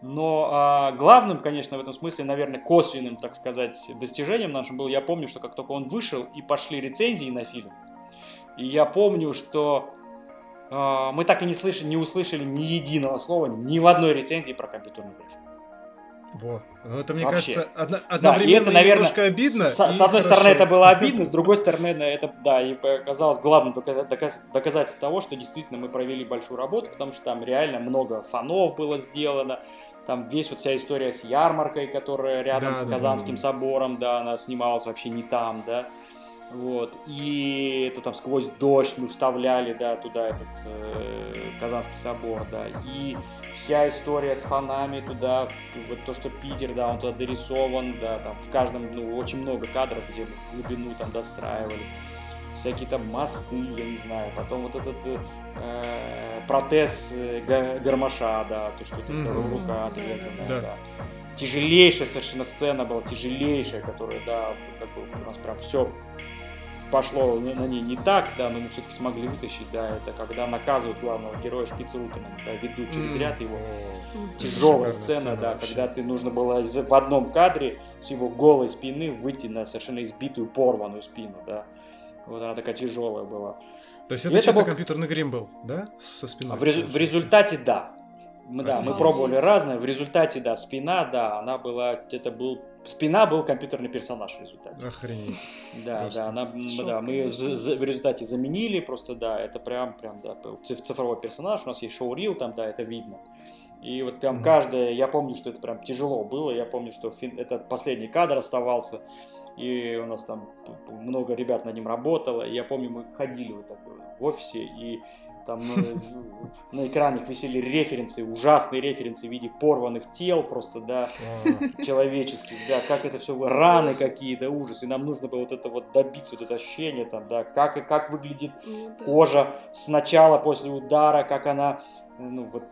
но 0.01 0.49
а, 0.51 0.91
главным, 0.91 1.39
конечно, 1.39 1.77
в 1.77 1.81
этом 1.81 1.93
смысле, 1.93 2.25
наверное, 2.25 2.59
косвенным, 2.59 3.17
так 3.17 3.35
сказать, 3.35 3.77
достижением 3.99 4.51
нашим 4.51 4.77
был, 4.77 4.87
я 4.87 5.01
помню, 5.01 5.27
что 5.27 5.39
как 5.39 5.55
только 5.55 5.71
он 5.71 5.87
вышел 5.87 6.27
и 6.35 6.41
пошли 6.41 6.81
рецензии 6.81 7.31
на 7.31 7.45
фильм, 7.45 7.71
и 8.57 8.65
я 8.65 8.85
помню, 8.85 9.33
что 9.33 9.91
мы 10.71 11.25
так 11.25 11.41
и 11.41 11.45
не, 11.45 11.53
слышали, 11.53 11.87
не 11.87 11.97
услышали 11.97 12.45
ни 12.45 12.61
единого 12.61 13.17
слова 13.17 13.47
ни 13.47 13.77
в 13.79 13.87
одной 13.87 14.13
рецензии 14.13 14.53
про 14.53 14.67
компьютерную 14.67 15.15
графику. 15.17 15.51
Вот. 16.33 16.61
Ну, 16.85 16.97
это, 16.97 17.13
мне 17.13 17.25
Вообще. 17.25 17.53
кажется, 17.53 17.71
одно, 17.75 17.99
одновременно 18.07 18.45
да, 18.45 18.51
и 18.51 18.61
это, 18.61 18.71
наверное, 18.71 18.95
немножко 18.95 19.23
обидно. 19.23 19.65
С, 19.65 19.75
с 19.75 19.79
одной 19.81 20.07
хорошо. 20.07 20.27
стороны, 20.27 20.47
это 20.47 20.65
было 20.65 20.89
обидно, 20.91 21.25
с 21.25 21.29
другой 21.29 21.57
стороны, 21.57 21.87
это, 21.87 22.33
да, 22.43 22.61
и 22.61 22.73
показалось 22.73 23.39
главным 23.39 23.73
доказательством 23.73 24.99
того, 24.99 25.19
что 25.19 25.35
действительно 25.35 25.77
мы 25.77 25.89
провели 25.89 26.23
большую 26.23 26.57
работу, 26.57 26.89
потому 26.89 27.11
что 27.11 27.21
там 27.23 27.43
реально 27.43 27.79
много 27.79 28.23
фанов 28.23 28.77
было 28.77 28.97
сделано, 28.97 29.59
там 30.07 30.27
весь 30.29 30.49
вот 30.49 30.59
вся 30.59 30.75
история 30.75 31.11
с 31.11 31.25
ярмаркой, 31.25 31.87
которая 31.87 32.41
рядом 32.43 32.75
да, 32.75 32.79
с 32.79 32.89
Казанским 32.89 33.35
да, 33.35 33.41
да. 33.41 33.49
собором, 33.49 33.97
да, 33.97 34.19
она 34.19 34.37
снималась 34.37 34.85
вообще 34.85 35.09
не 35.09 35.23
там, 35.23 35.63
да, 35.67 35.89
вот, 36.53 36.97
и 37.07 37.89
это 37.91 38.01
там 38.01 38.13
сквозь 38.13 38.47
дождь 38.59 38.95
мы 38.97 39.07
вставляли, 39.07 39.73
да, 39.73 39.95
туда 39.95 40.29
этот 40.29 40.47
э, 40.65 41.51
Казанский 41.59 41.95
собор, 41.95 42.45
да, 42.51 42.65
и 42.85 43.17
вся 43.55 43.87
история 43.89 44.35
с 44.35 44.41
фанами 44.41 45.01
туда, 45.01 45.49
вот 45.89 45.99
то, 46.05 46.13
что 46.13 46.29
Питер, 46.29 46.73
да, 46.73 46.89
он 46.89 46.99
туда 46.99 47.13
дорисован, 47.13 47.95
да, 47.99 48.19
там 48.19 48.35
в 48.47 48.51
каждом, 48.51 48.93
ну, 48.93 49.17
очень 49.17 49.41
много 49.41 49.67
кадров, 49.67 50.03
где 50.11 50.25
мы 50.25 50.61
глубину 50.61 50.93
там 50.97 51.11
достраивали, 51.11 51.83
всякие 52.55 52.87
там 52.87 53.07
мосты, 53.07 53.55
я 53.55 53.85
не 53.85 53.97
знаю, 53.97 54.31
потом 54.35 54.63
вот 54.63 54.75
этот 54.75 54.95
э, 55.05 56.41
протез 56.47 57.11
э, 57.13 57.79
гармоша, 57.83 58.45
да, 58.49 58.71
то, 58.77 58.85
что 58.85 58.95
это 58.97 59.11
mm-hmm. 59.11 59.51
рука 59.51 59.87
отрезанная, 59.87 60.47
да. 60.47 60.61
да. 60.61 60.75
Тяжелейшая 61.35 62.07
совершенно 62.07 62.43
сцена 62.43 62.85
была, 62.85 63.01
тяжелейшая, 63.01 63.81
которая, 63.81 64.19
да, 64.25 64.53
как 64.79 64.89
бы 64.89 65.01
у 65.01 65.27
нас 65.27 65.37
прям 65.37 65.57
все 65.59 65.89
пошло 66.91 67.39
на 67.39 67.67
ней 67.67 67.81
не 67.81 67.95
так, 67.95 68.29
да, 68.37 68.49
но 68.49 68.59
мы 68.59 68.67
все-таки 68.69 68.93
смогли 68.93 69.27
вытащить, 69.27 69.67
да, 69.71 69.97
это 69.97 70.11
когда 70.11 70.45
наказывают 70.45 70.99
главного 70.99 71.35
героя 71.37 71.65
Шпицрутена, 71.65 72.27
да, 72.45 72.51
ведут 72.61 72.91
через 72.91 73.15
ряд 73.15 73.39
его. 73.39 73.57
Тяжелая 74.37 74.91
сцена, 74.91 75.35
да, 75.35 75.53
вообще. 75.53 75.67
когда 75.67 75.87
ты 75.87 76.03
нужно 76.03 76.29
было 76.29 76.63
в 76.63 76.93
одном 76.93 77.31
кадре 77.31 77.79
с 77.99 78.11
его 78.11 78.29
голой 78.29 78.69
спины 78.69 79.11
выйти 79.11 79.47
на 79.47 79.65
совершенно 79.65 80.03
избитую, 80.03 80.47
порванную 80.47 81.01
спину, 81.01 81.35
да. 81.47 81.65
Вот 82.27 82.41
она 82.41 82.53
такая 82.53 82.75
тяжелая 82.75 83.23
была. 83.23 83.57
То 84.07 84.13
есть 84.13 84.25
это 84.25 84.37
И 84.37 84.41
чисто 84.41 84.59
был... 84.59 84.65
компьютерный 84.65 85.07
грим 85.07 85.31
был, 85.31 85.49
да? 85.63 85.89
Со 85.99 86.27
спиной? 86.27 86.57
В, 86.57 86.63
резу... 86.63 86.85
в 86.85 86.97
результате 86.97 87.57
да. 87.57 87.93
Мы, 88.47 88.63
да, 88.63 88.81
мы 88.81 88.95
пробовали 88.95 89.35
разное. 89.35 89.77
В 89.77 89.85
результате, 89.85 90.41
да, 90.41 90.55
спина, 90.57 91.05
да, 91.05 91.39
она 91.39 91.57
была, 91.57 92.01
это 92.11 92.31
был 92.31 92.61
Спина 92.83 93.27
был 93.27 93.43
компьютерный 93.43 93.89
персонаж 93.89 94.35
в 94.35 94.41
результате. 94.41 94.85
Охренеть. 94.85 95.37
Да, 95.85 96.01
просто. 96.01 96.19
да, 96.19 96.29
она, 96.29 96.69
Шок, 96.69 96.85
да, 96.87 97.01
мы 97.01 97.27
за, 97.27 97.55
за, 97.55 97.75
в 97.75 97.83
результате 97.83 98.25
заменили 98.25 98.79
просто, 98.79 99.13
да, 99.13 99.39
это 99.39 99.59
прям, 99.59 99.93
прям, 99.93 100.19
да, 100.21 100.33
был 100.33 100.57
цифровой 100.57 101.21
персонаж, 101.21 101.61
у 101.65 101.67
нас 101.67 101.81
есть 101.83 101.95
шоу-рил 101.95 102.33
там, 102.33 102.53
да, 102.55 102.67
это 102.67 102.81
видно. 102.81 103.19
И 103.83 104.01
вот 104.01 104.19
там 104.19 104.37
mm-hmm. 104.37 104.43
каждое, 104.43 104.91
я 104.91 105.07
помню, 105.07 105.35
что 105.35 105.51
это 105.51 105.59
прям 105.59 105.83
тяжело 105.83 106.23
было, 106.23 106.51
я 106.51 106.65
помню, 106.65 106.91
что 106.91 107.11
фин, 107.11 107.37
этот 107.37 107.69
последний 107.69 108.07
кадр 108.07 108.37
оставался, 108.37 109.01
и 109.57 109.99
у 110.01 110.05
нас 110.07 110.23
там 110.23 110.49
много 110.89 111.35
ребят 111.35 111.65
над 111.65 111.75
ним 111.75 111.87
работало, 111.87 112.43
и 112.43 112.53
я 112.53 112.63
помню, 112.63 112.89
мы 112.89 113.05
ходили 113.15 113.53
вот 113.53 113.67
так 113.67 113.79
в 114.19 114.23
офисе, 114.23 114.59
и 114.59 115.01
там 115.45 115.61
э, 115.61 115.95
на 116.71 116.87
экранах 116.87 117.27
висели 117.27 117.59
референсы, 117.59 118.23
ужасные 118.23 118.81
референсы 118.81 119.27
в 119.27 119.31
виде 119.31 119.49
порванных 119.59 120.11
тел 120.13 120.43
просто, 120.43 120.79
да, 120.79 121.09
человеческих, 121.85 122.57
да, 122.67 122.81
как 122.81 123.05
это 123.05 123.19
все, 123.19 123.37
раны 123.47 123.95
какие-то, 123.95 124.49
ужас. 124.49 124.83
И 124.83 124.87
нам 124.87 125.05
нужно 125.05 125.27
было 125.27 125.41
вот 125.41 125.51
это 125.51 125.69
вот 125.69 125.91
добиться, 125.93 126.35
вот 126.35 126.41
это 126.41 126.55
ощущение 126.55 127.05
там, 127.05 127.27
да, 127.27 127.43
как, 127.43 127.87
как 127.87 128.09
выглядит 128.11 128.51
ну 128.65 128.91
кожа 129.05 129.55
сначала 129.73 130.37
после 130.37 130.71
удара, 130.71 131.23
как 131.23 131.47
она 131.47 131.79
ну 132.29 132.43
вот 132.45 132.63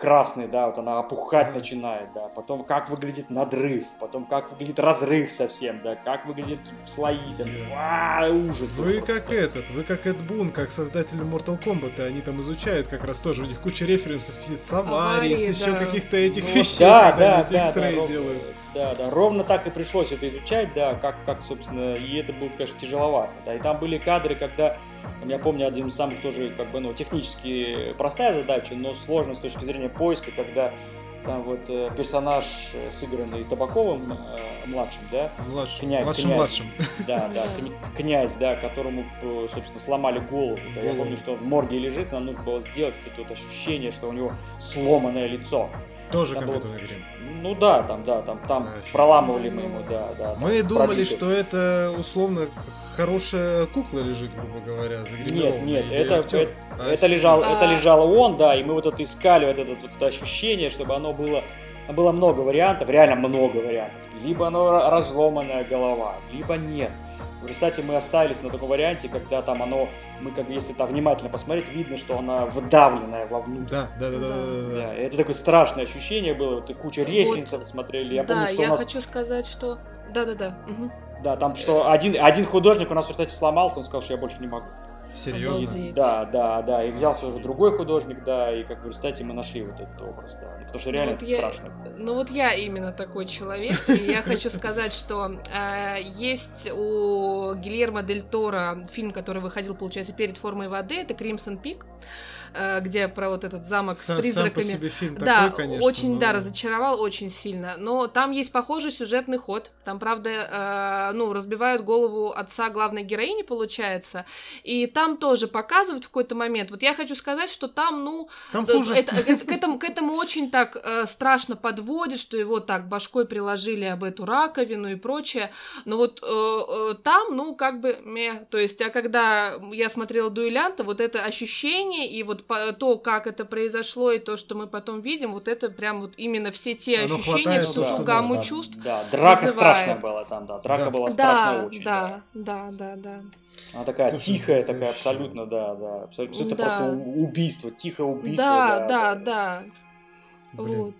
красный, 0.00 0.46
да, 0.48 0.66
вот 0.66 0.78
она 0.78 0.98
опухать 0.98 1.54
начинает, 1.54 2.12
да, 2.14 2.28
потом 2.28 2.64
как 2.64 2.88
выглядит 2.88 3.30
надрыв, 3.30 3.84
потом 4.00 4.24
как 4.24 4.50
выглядит 4.50 4.78
разрыв 4.78 5.32
совсем, 5.32 5.80
да, 5.82 5.96
как 5.96 6.26
выглядит 6.26 6.58
слои, 6.86 7.34
там, 7.36 7.48
а, 7.76 8.28
ужас. 8.28 8.70
Вы 8.70 9.00
как 9.00 9.28
да. 9.28 9.34
этот, 9.34 9.70
вы 9.70 9.82
как 9.82 10.06
Эд 10.06 10.18
Бун, 10.18 10.50
как 10.50 10.70
создатель 10.70 11.18
Mortal 11.18 11.62
Kombat, 11.62 12.00
а 12.00 12.04
они 12.04 12.20
там 12.20 12.40
изучают 12.40 12.88
как 12.88 13.04
раз 13.04 13.20
тоже, 13.20 13.42
у 13.42 13.46
них 13.46 13.60
куча 13.60 13.84
референсов 13.84 14.34
с 14.44 14.72
аварии, 14.72 15.52
с 15.52 15.58
еще 15.58 15.72
да. 15.72 15.84
каких-то 15.84 16.16
этих 16.16 16.54
вещей, 16.54 16.78
да, 16.78 17.10
когда 17.10 17.42
да, 17.44 17.48
да, 17.50 17.72
да, 17.72 18.06
делают. 18.06 18.42
Да, 18.74 18.94
да, 18.94 19.10
ровно 19.10 19.44
так 19.44 19.66
и 19.66 19.70
пришлось 19.70 20.12
это 20.12 20.28
изучать, 20.28 20.72
да, 20.74 20.94
как, 20.94 21.16
как, 21.26 21.42
собственно, 21.42 21.94
и 21.94 22.16
это 22.16 22.32
было, 22.32 22.48
конечно, 22.56 22.78
тяжеловато, 22.78 23.32
да, 23.44 23.54
и 23.54 23.58
там 23.58 23.78
были 23.78 23.98
кадры, 23.98 24.34
когда, 24.34 24.78
я 25.26 25.38
помню, 25.38 25.66
один 25.66 25.88
из 25.88 25.94
самых 25.94 26.22
тоже, 26.22 26.50
как 26.56 26.70
бы, 26.70 26.80
ну, 26.80 26.94
технически 26.94 27.94
простая 27.98 28.32
задача, 28.32 28.74
но 28.74 28.94
сложная 28.94 29.34
с 29.34 29.40
точки 29.40 29.64
зрения 29.64 29.90
поиска, 29.90 30.30
когда 30.30 30.72
там 31.24 31.42
вот 31.42 31.60
э, 31.68 31.90
персонаж, 31.96 32.44
э, 32.74 32.90
сыгранный 32.90 33.44
Табаковым 33.44 34.12
э, 34.12 34.66
младшим, 34.66 35.02
да? 35.10 35.30
Младшим, 35.46 35.80
князь, 35.80 36.04
младшим, 36.04 36.24
князь, 36.24 36.36
младшим. 36.36 36.66
Да, 37.06 37.30
да, 37.32 37.44
князь, 37.96 38.34
да, 38.34 38.56
которому, 38.56 39.04
собственно, 39.52 39.78
сломали 39.78 40.20
голову. 40.30 40.58
Да, 40.74 40.80
я 40.80 40.94
помню, 40.94 41.16
что 41.16 41.32
он 41.32 41.38
в 41.38 41.46
морге 41.46 41.78
лежит, 41.78 42.12
нам 42.12 42.26
нужно 42.26 42.42
было 42.42 42.60
сделать 42.60 42.94
это 43.06 43.22
вот 43.22 43.30
ощущение, 43.30 43.92
что 43.92 44.08
у 44.08 44.12
него 44.12 44.32
сломанное 44.58 45.26
лицо. 45.26 45.68
Тоже 46.12 46.34
там 46.34 46.44
компьютерный 46.44 46.78
было... 46.78 46.86
грим. 46.86 47.02
Ну 47.42 47.54
да, 47.54 47.82
там, 47.82 48.04
да, 48.04 48.22
там, 48.22 48.38
там 48.46 48.68
а, 48.68 48.92
проламывали 48.92 49.50
мы 49.50 49.62
ему, 49.62 49.78
да, 49.88 50.08
да. 50.18 50.34
Мы 50.38 50.62
думали, 50.62 50.86
пробитый. 50.86 51.16
что 51.16 51.30
это 51.30 51.92
условно 51.98 52.48
хорошая 52.96 53.66
кукла 53.66 54.00
лежит, 54.00 54.30
грубо 54.34 54.60
говоря, 54.64 55.00
Нет, 55.28 55.62
нет, 55.62 55.86
это, 55.90 56.14
это, 56.36 56.48
а, 56.78 56.92
это, 56.92 57.06
лежал, 57.06 57.42
а... 57.42 57.56
это 57.56 57.66
лежало 57.66 58.04
он, 58.04 58.36
да, 58.36 58.54
и 58.54 58.62
мы 58.62 58.74
вот 58.74 58.86
это 58.86 59.02
искали, 59.02 59.46
вот 59.46 59.58
это, 59.58 59.70
вот 59.70 59.90
это 59.90 60.06
ощущение, 60.06 60.70
чтобы 60.70 60.94
оно 60.94 61.12
было 61.12 61.42
было 61.90 62.12
много 62.12 62.40
вариантов, 62.40 62.88
реально 62.88 63.16
много 63.16 63.56
вариантов. 63.56 63.98
Либо 64.24 64.46
оно 64.46 64.88
разломанная 64.88 65.64
голова, 65.64 66.14
либо 66.32 66.56
нет. 66.56 66.92
В 67.42 67.46
результате 67.46 67.82
мы 67.82 67.96
остались 67.96 68.40
на 68.40 68.50
таком 68.50 68.68
варианте, 68.68 69.08
когда 69.08 69.42
там 69.42 69.62
оно, 69.62 69.88
мы 70.20 70.30
как 70.30 70.46
бы, 70.46 70.52
если 70.52 70.72
там 70.72 70.88
внимательно 70.88 71.28
посмотреть, 71.28 71.68
видно, 71.68 71.96
что 71.96 72.16
она 72.18 72.46
выдавленная 72.46 73.26
вовнутрь. 73.26 73.68
Да, 73.68 73.88
да, 73.98 74.10
да, 74.10 74.18
да. 74.18 74.28
да, 74.28 74.36
да. 74.36 74.74
да. 74.74 74.94
Это 74.94 75.16
такое 75.16 75.34
страшное 75.34 75.84
ощущение 75.84 76.34
было, 76.34 76.60
вот, 76.60 76.72
куча 76.76 77.02
референсов 77.02 77.60
вот, 77.60 77.68
смотрели. 77.68 78.14
Я 78.14 78.22
да, 78.22 78.34
помню, 78.34 78.46
что 78.46 78.62
я 78.62 78.68
у 78.68 78.70
нас... 78.70 78.84
хочу 78.84 79.00
сказать, 79.00 79.46
что... 79.46 79.78
Да, 80.14 80.24
да, 80.24 80.34
да. 80.34 80.54
Угу. 80.68 80.90
Да, 81.24 81.36
там 81.36 81.56
что 81.56 81.90
один, 81.90 82.16
один 82.20 82.46
художник 82.46 82.90
у 82.90 82.94
нас, 82.94 83.06
кстати, 83.06 83.32
сломался, 83.32 83.78
он 83.78 83.84
сказал, 83.84 84.02
что 84.02 84.14
я 84.14 84.20
больше 84.20 84.36
не 84.38 84.46
могу. 84.46 84.66
Серьезно? 85.14 85.68
Обалдеть. 85.68 85.94
Да, 85.94 86.24
да, 86.24 86.62
да. 86.62 86.84
И 86.84 86.90
взялся 86.90 87.26
уже 87.26 87.38
другой 87.38 87.76
художник, 87.76 88.24
да, 88.24 88.54
и 88.54 88.64
как 88.64 88.82
в 88.82 88.88
результате 88.88 89.24
мы 89.24 89.34
нашли 89.34 89.62
вот 89.62 89.74
этот 89.74 90.00
образ, 90.00 90.36
да. 90.40 90.52
Потому 90.66 90.80
что 90.80 90.90
реально 90.90 91.12
ну, 91.12 91.16
это 91.16 91.26
я, 91.26 91.36
страшно. 91.36 91.72
Ну 91.98 92.14
вот 92.14 92.30
я 92.30 92.54
именно 92.54 92.92
такой 92.92 93.26
человек, 93.26 93.88
и 93.88 94.06
я 94.06 94.22
хочу 94.22 94.48
сказать, 94.48 94.94
что 94.94 95.38
э, 95.52 95.96
есть 96.16 96.70
у 96.70 97.54
Гильермо 97.54 98.02
Дель 98.02 98.22
Торо 98.22 98.88
фильм, 98.92 99.10
который 99.10 99.42
выходил, 99.42 99.74
получается, 99.74 100.14
перед 100.14 100.38
формой 100.38 100.68
воды, 100.68 100.96
это 100.96 101.12
Crimson 101.12 101.60
Peak. 101.62 101.84
Э, 102.54 102.80
где 102.80 103.08
про 103.08 103.30
вот 103.30 103.44
этот 103.44 103.64
замок 103.64 103.98
сам, 103.98 104.18
с 104.18 104.20
призраками. 104.20 104.62
Сам 104.62 104.72
по 104.72 104.78
себе 104.78 104.88
фильм 104.88 105.14
да, 105.16 105.44
такой, 105.44 105.64
конечно, 105.64 105.86
очень, 105.86 106.14
но... 106.14 106.18
да, 106.18 106.32
разочаровал 106.32 107.00
очень 107.00 107.30
сильно. 107.30 107.76
Но 107.78 108.06
там 108.08 108.30
есть 108.32 108.52
похожий 108.52 108.90
сюжетный 108.90 109.38
ход. 109.38 109.70
Там, 109.84 109.98
правда, 109.98 111.10
э, 111.10 111.16
ну, 111.16 111.32
разбивают 111.32 111.82
голову 111.82 112.32
отца 112.32 112.68
главной 112.68 113.04
героини, 113.04 113.42
получается. 113.42 114.26
И 114.64 114.86
там 114.86 115.16
тоже 115.16 115.46
показывают 115.46 116.04
в 116.04 116.08
какой-то 116.08 116.34
момент. 116.34 116.70
Вот 116.70 116.82
я 116.82 116.94
хочу 116.94 117.14
сказать, 117.14 117.50
что 117.50 117.68
там, 117.68 118.04
ну, 118.04 118.28
там 118.52 118.66
хуже. 118.66 118.94
Это, 118.94 119.16
это, 119.16 119.46
к, 119.46 119.50
этому, 119.50 119.78
к 119.78 119.84
этому 119.84 120.14
очень 120.14 120.50
так 120.50 120.76
э, 120.82 121.06
страшно 121.06 121.56
подводит, 121.56 122.20
что 122.20 122.36
его 122.36 122.60
так 122.60 122.88
башкой 122.88 123.26
приложили 123.26 123.84
об 123.84 124.04
эту 124.04 124.24
раковину 124.26 124.90
и 124.90 124.96
прочее. 124.96 125.50
Но 125.84 125.96
вот 125.96 126.22
э, 126.22 126.26
э, 126.26 126.94
там, 127.02 127.34
ну, 127.36 127.54
как 127.54 127.80
бы, 127.80 127.98
мeh. 128.04 128.44
то 128.50 128.58
есть, 128.58 128.80
а 128.82 128.90
когда 128.90 129.58
я 129.72 129.88
смотрела 129.88 130.28
дуэлянта, 130.28 130.84
вот 130.84 131.00
это 131.00 131.22
ощущение 131.22 132.10
и 132.10 132.22
вот 132.22 132.41
то, 132.78 132.98
как 132.98 133.26
это 133.26 133.44
произошло, 133.44 134.12
и 134.12 134.18
то, 134.18 134.36
что 134.36 134.54
мы 134.54 134.66
потом 134.66 135.00
видим, 135.00 135.32
вот 135.32 135.48
это 135.48 135.70
прям 135.70 136.00
вот 136.00 136.12
именно 136.16 136.50
все 136.50 136.74
те 136.74 137.04
Оно 137.04 137.16
ощущения, 137.16 137.60
всю 137.60 137.82
да, 137.82 137.96
ту 137.96 138.02
гамму 138.02 138.36
да, 138.36 138.42
чувств. 138.42 138.76
Да, 138.82 139.04
драка 139.10 139.42
вызывает. 139.42 139.76
страшная 139.76 140.00
была 140.00 140.24
там, 140.24 140.46
да. 140.46 140.58
Драка 140.58 140.84
да. 140.84 140.90
была 140.90 141.10
страшная 141.10 141.60
да, 141.60 141.66
очень. 141.66 141.84
Да, 141.84 142.22
да, 142.34 142.68
да, 142.72 142.96
да. 142.96 143.20
Она 143.74 143.84
такая 143.84 144.10
Слушай, 144.10 144.24
тихая, 144.24 144.64
такая 144.64 144.90
абсолютно, 144.90 145.46
да, 145.46 145.74
да. 145.74 146.02
Абсолютно, 146.04 146.42
это 146.42 146.56
да. 146.56 146.56
просто 146.56 146.90
убийство, 146.92 147.70
тихое 147.70 148.08
убийство. 148.08 148.44
Да, 148.44 148.86
да, 148.86 149.14
да. 149.14 149.14
да. 149.14 149.62
Вот. 150.52 150.94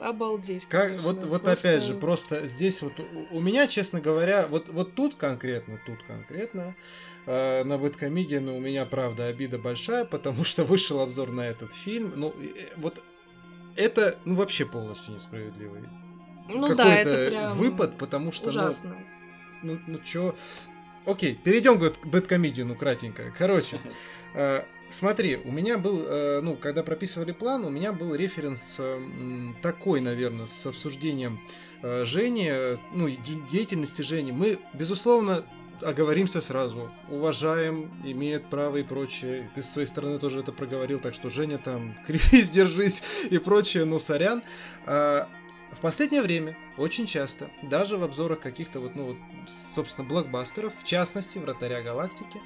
Обалдеть. 0.00 0.66
Как, 0.66 0.88
конечно, 0.88 1.12
вот, 1.12 1.24
вот 1.24 1.42
просто... 1.42 1.52
опять 1.52 1.82
же, 1.84 1.94
просто 1.94 2.46
здесь 2.48 2.82
вот 2.82 2.94
у, 2.98 3.36
у 3.36 3.40
меня, 3.40 3.68
честно 3.68 4.00
говоря, 4.00 4.46
вот, 4.48 4.68
вот 4.68 4.94
тут 4.94 5.14
конкретно, 5.14 5.78
тут 5.86 6.02
конкретно, 6.02 6.74
э, 7.26 7.64
на 7.64 7.78
Бэткомедиан 7.78 8.48
у 8.48 8.60
меня, 8.60 8.84
правда, 8.84 9.26
обида 9.26 9.58
большая, 9.58 10.04
потому 10.04 10.44
что 10.44 10.64
вышел 10.64 11.00
обзор 11.00 11.30
на 11.30 11.42
этот 11.42 11.72
фильм. 11.72 12.12
Ну, 12.16 12.34
э, 12.40 12.68
вот 12.76 13.02
это, 13.76 14.18
ну, 14.24 14.34
вообще 14.34 14.64
полностью 14.64 15.14
несправедливый. 15.14 15.82
Ну 16.48 16.62
Какой-то 16.62 16.74
да, 16.76 16.94
это 16.96 17.28
прям 17.28 17.52
выпад, 17.54 17.98
потому 17.98 18.32
что... 18.32 18.46
Ну, 18.46 18.50
ужасно. 18.50 18.96
Ну, 19.62 19.74
ну, 19.74 19.80
ну 19.86 19.98
чё... 20.00 20.34
Окей, 21.04 21.34
перейдем 21.34 21.78
к 21.78 22.06
Бэткомедиану 22.06 22.76
кратенько. 22.76 23.32
Короче, 23.36 23.80
э, 24.34 24.62
Смотри, 24.92 25.36
у 25.36 25.50
меня 25.50 25.78
был, 25.78 26.04
э, 26.06 26.40
ну, 26.42 26.54
когда 26.54 26.82
прописывали 26.82 27.32
план, 27.32 27.64
у 27.64 27.70
меня 27.70 27.94
был 27.94 28.14
референс 28.14 28.76
э, 28.78 29.00
такой, 29.62 30.02
наверное, 30.02 30.46
с 30.46 30.66
обсуждением 30.66 31.40
э, 31.82 32.04
Жени, 32.04 32.52
ну, 32.92 33.08
деятельности 33.48 34.02
Жени. 34.02 34.32
Мы, 34.32 34.58
безусловно, 34.74 35.46
оговоримся 35.82 36.40
сразу. 36.40 36.90
Уважаем, 37.08 37.90
имеет 38.04 38.46
право 38.46 38.78
и 38.78 38.82
прочее. 38.82 39.50
Ты 39.54 39.62
с 39.62 39.70
своей 39.70 39.86
стороны 39.86 40.18
тоже 40.18 40.40
это 40.40 40.52
проговорил, 40.52 40.98
так 40.98 41.14
что 41.14 41.30
Женя 41.30 41.58
там, 41.58 41.94
кривись, 42.06 42.50
держись 42.50 43.02
и 43.30 43.38
прочее, 43.38 43.84
ну, 43.84 43.98
сорян. 43.98 44.42
А, 44.86 45.28
в 45.72 45.80
последнее 45.80 46.22
время 46.22 46.56
очень 46.76 47.06
часто, 47.06 47.50
даже 47.62 47.96
в 47.96 48.02
обзорах 48.02 48.40
каких-то 48.40 48.80
вот, 48.80 48.94
ну, 48.94 49.04
вот, 49.06 49.16
собственно, 49.74 50.06
блокбастеров, 50.06 50.72
в 50.78 50.84
частности, 50.84 51.38
«Вратаря 51.38 51.82
галактики», 51.82 52.40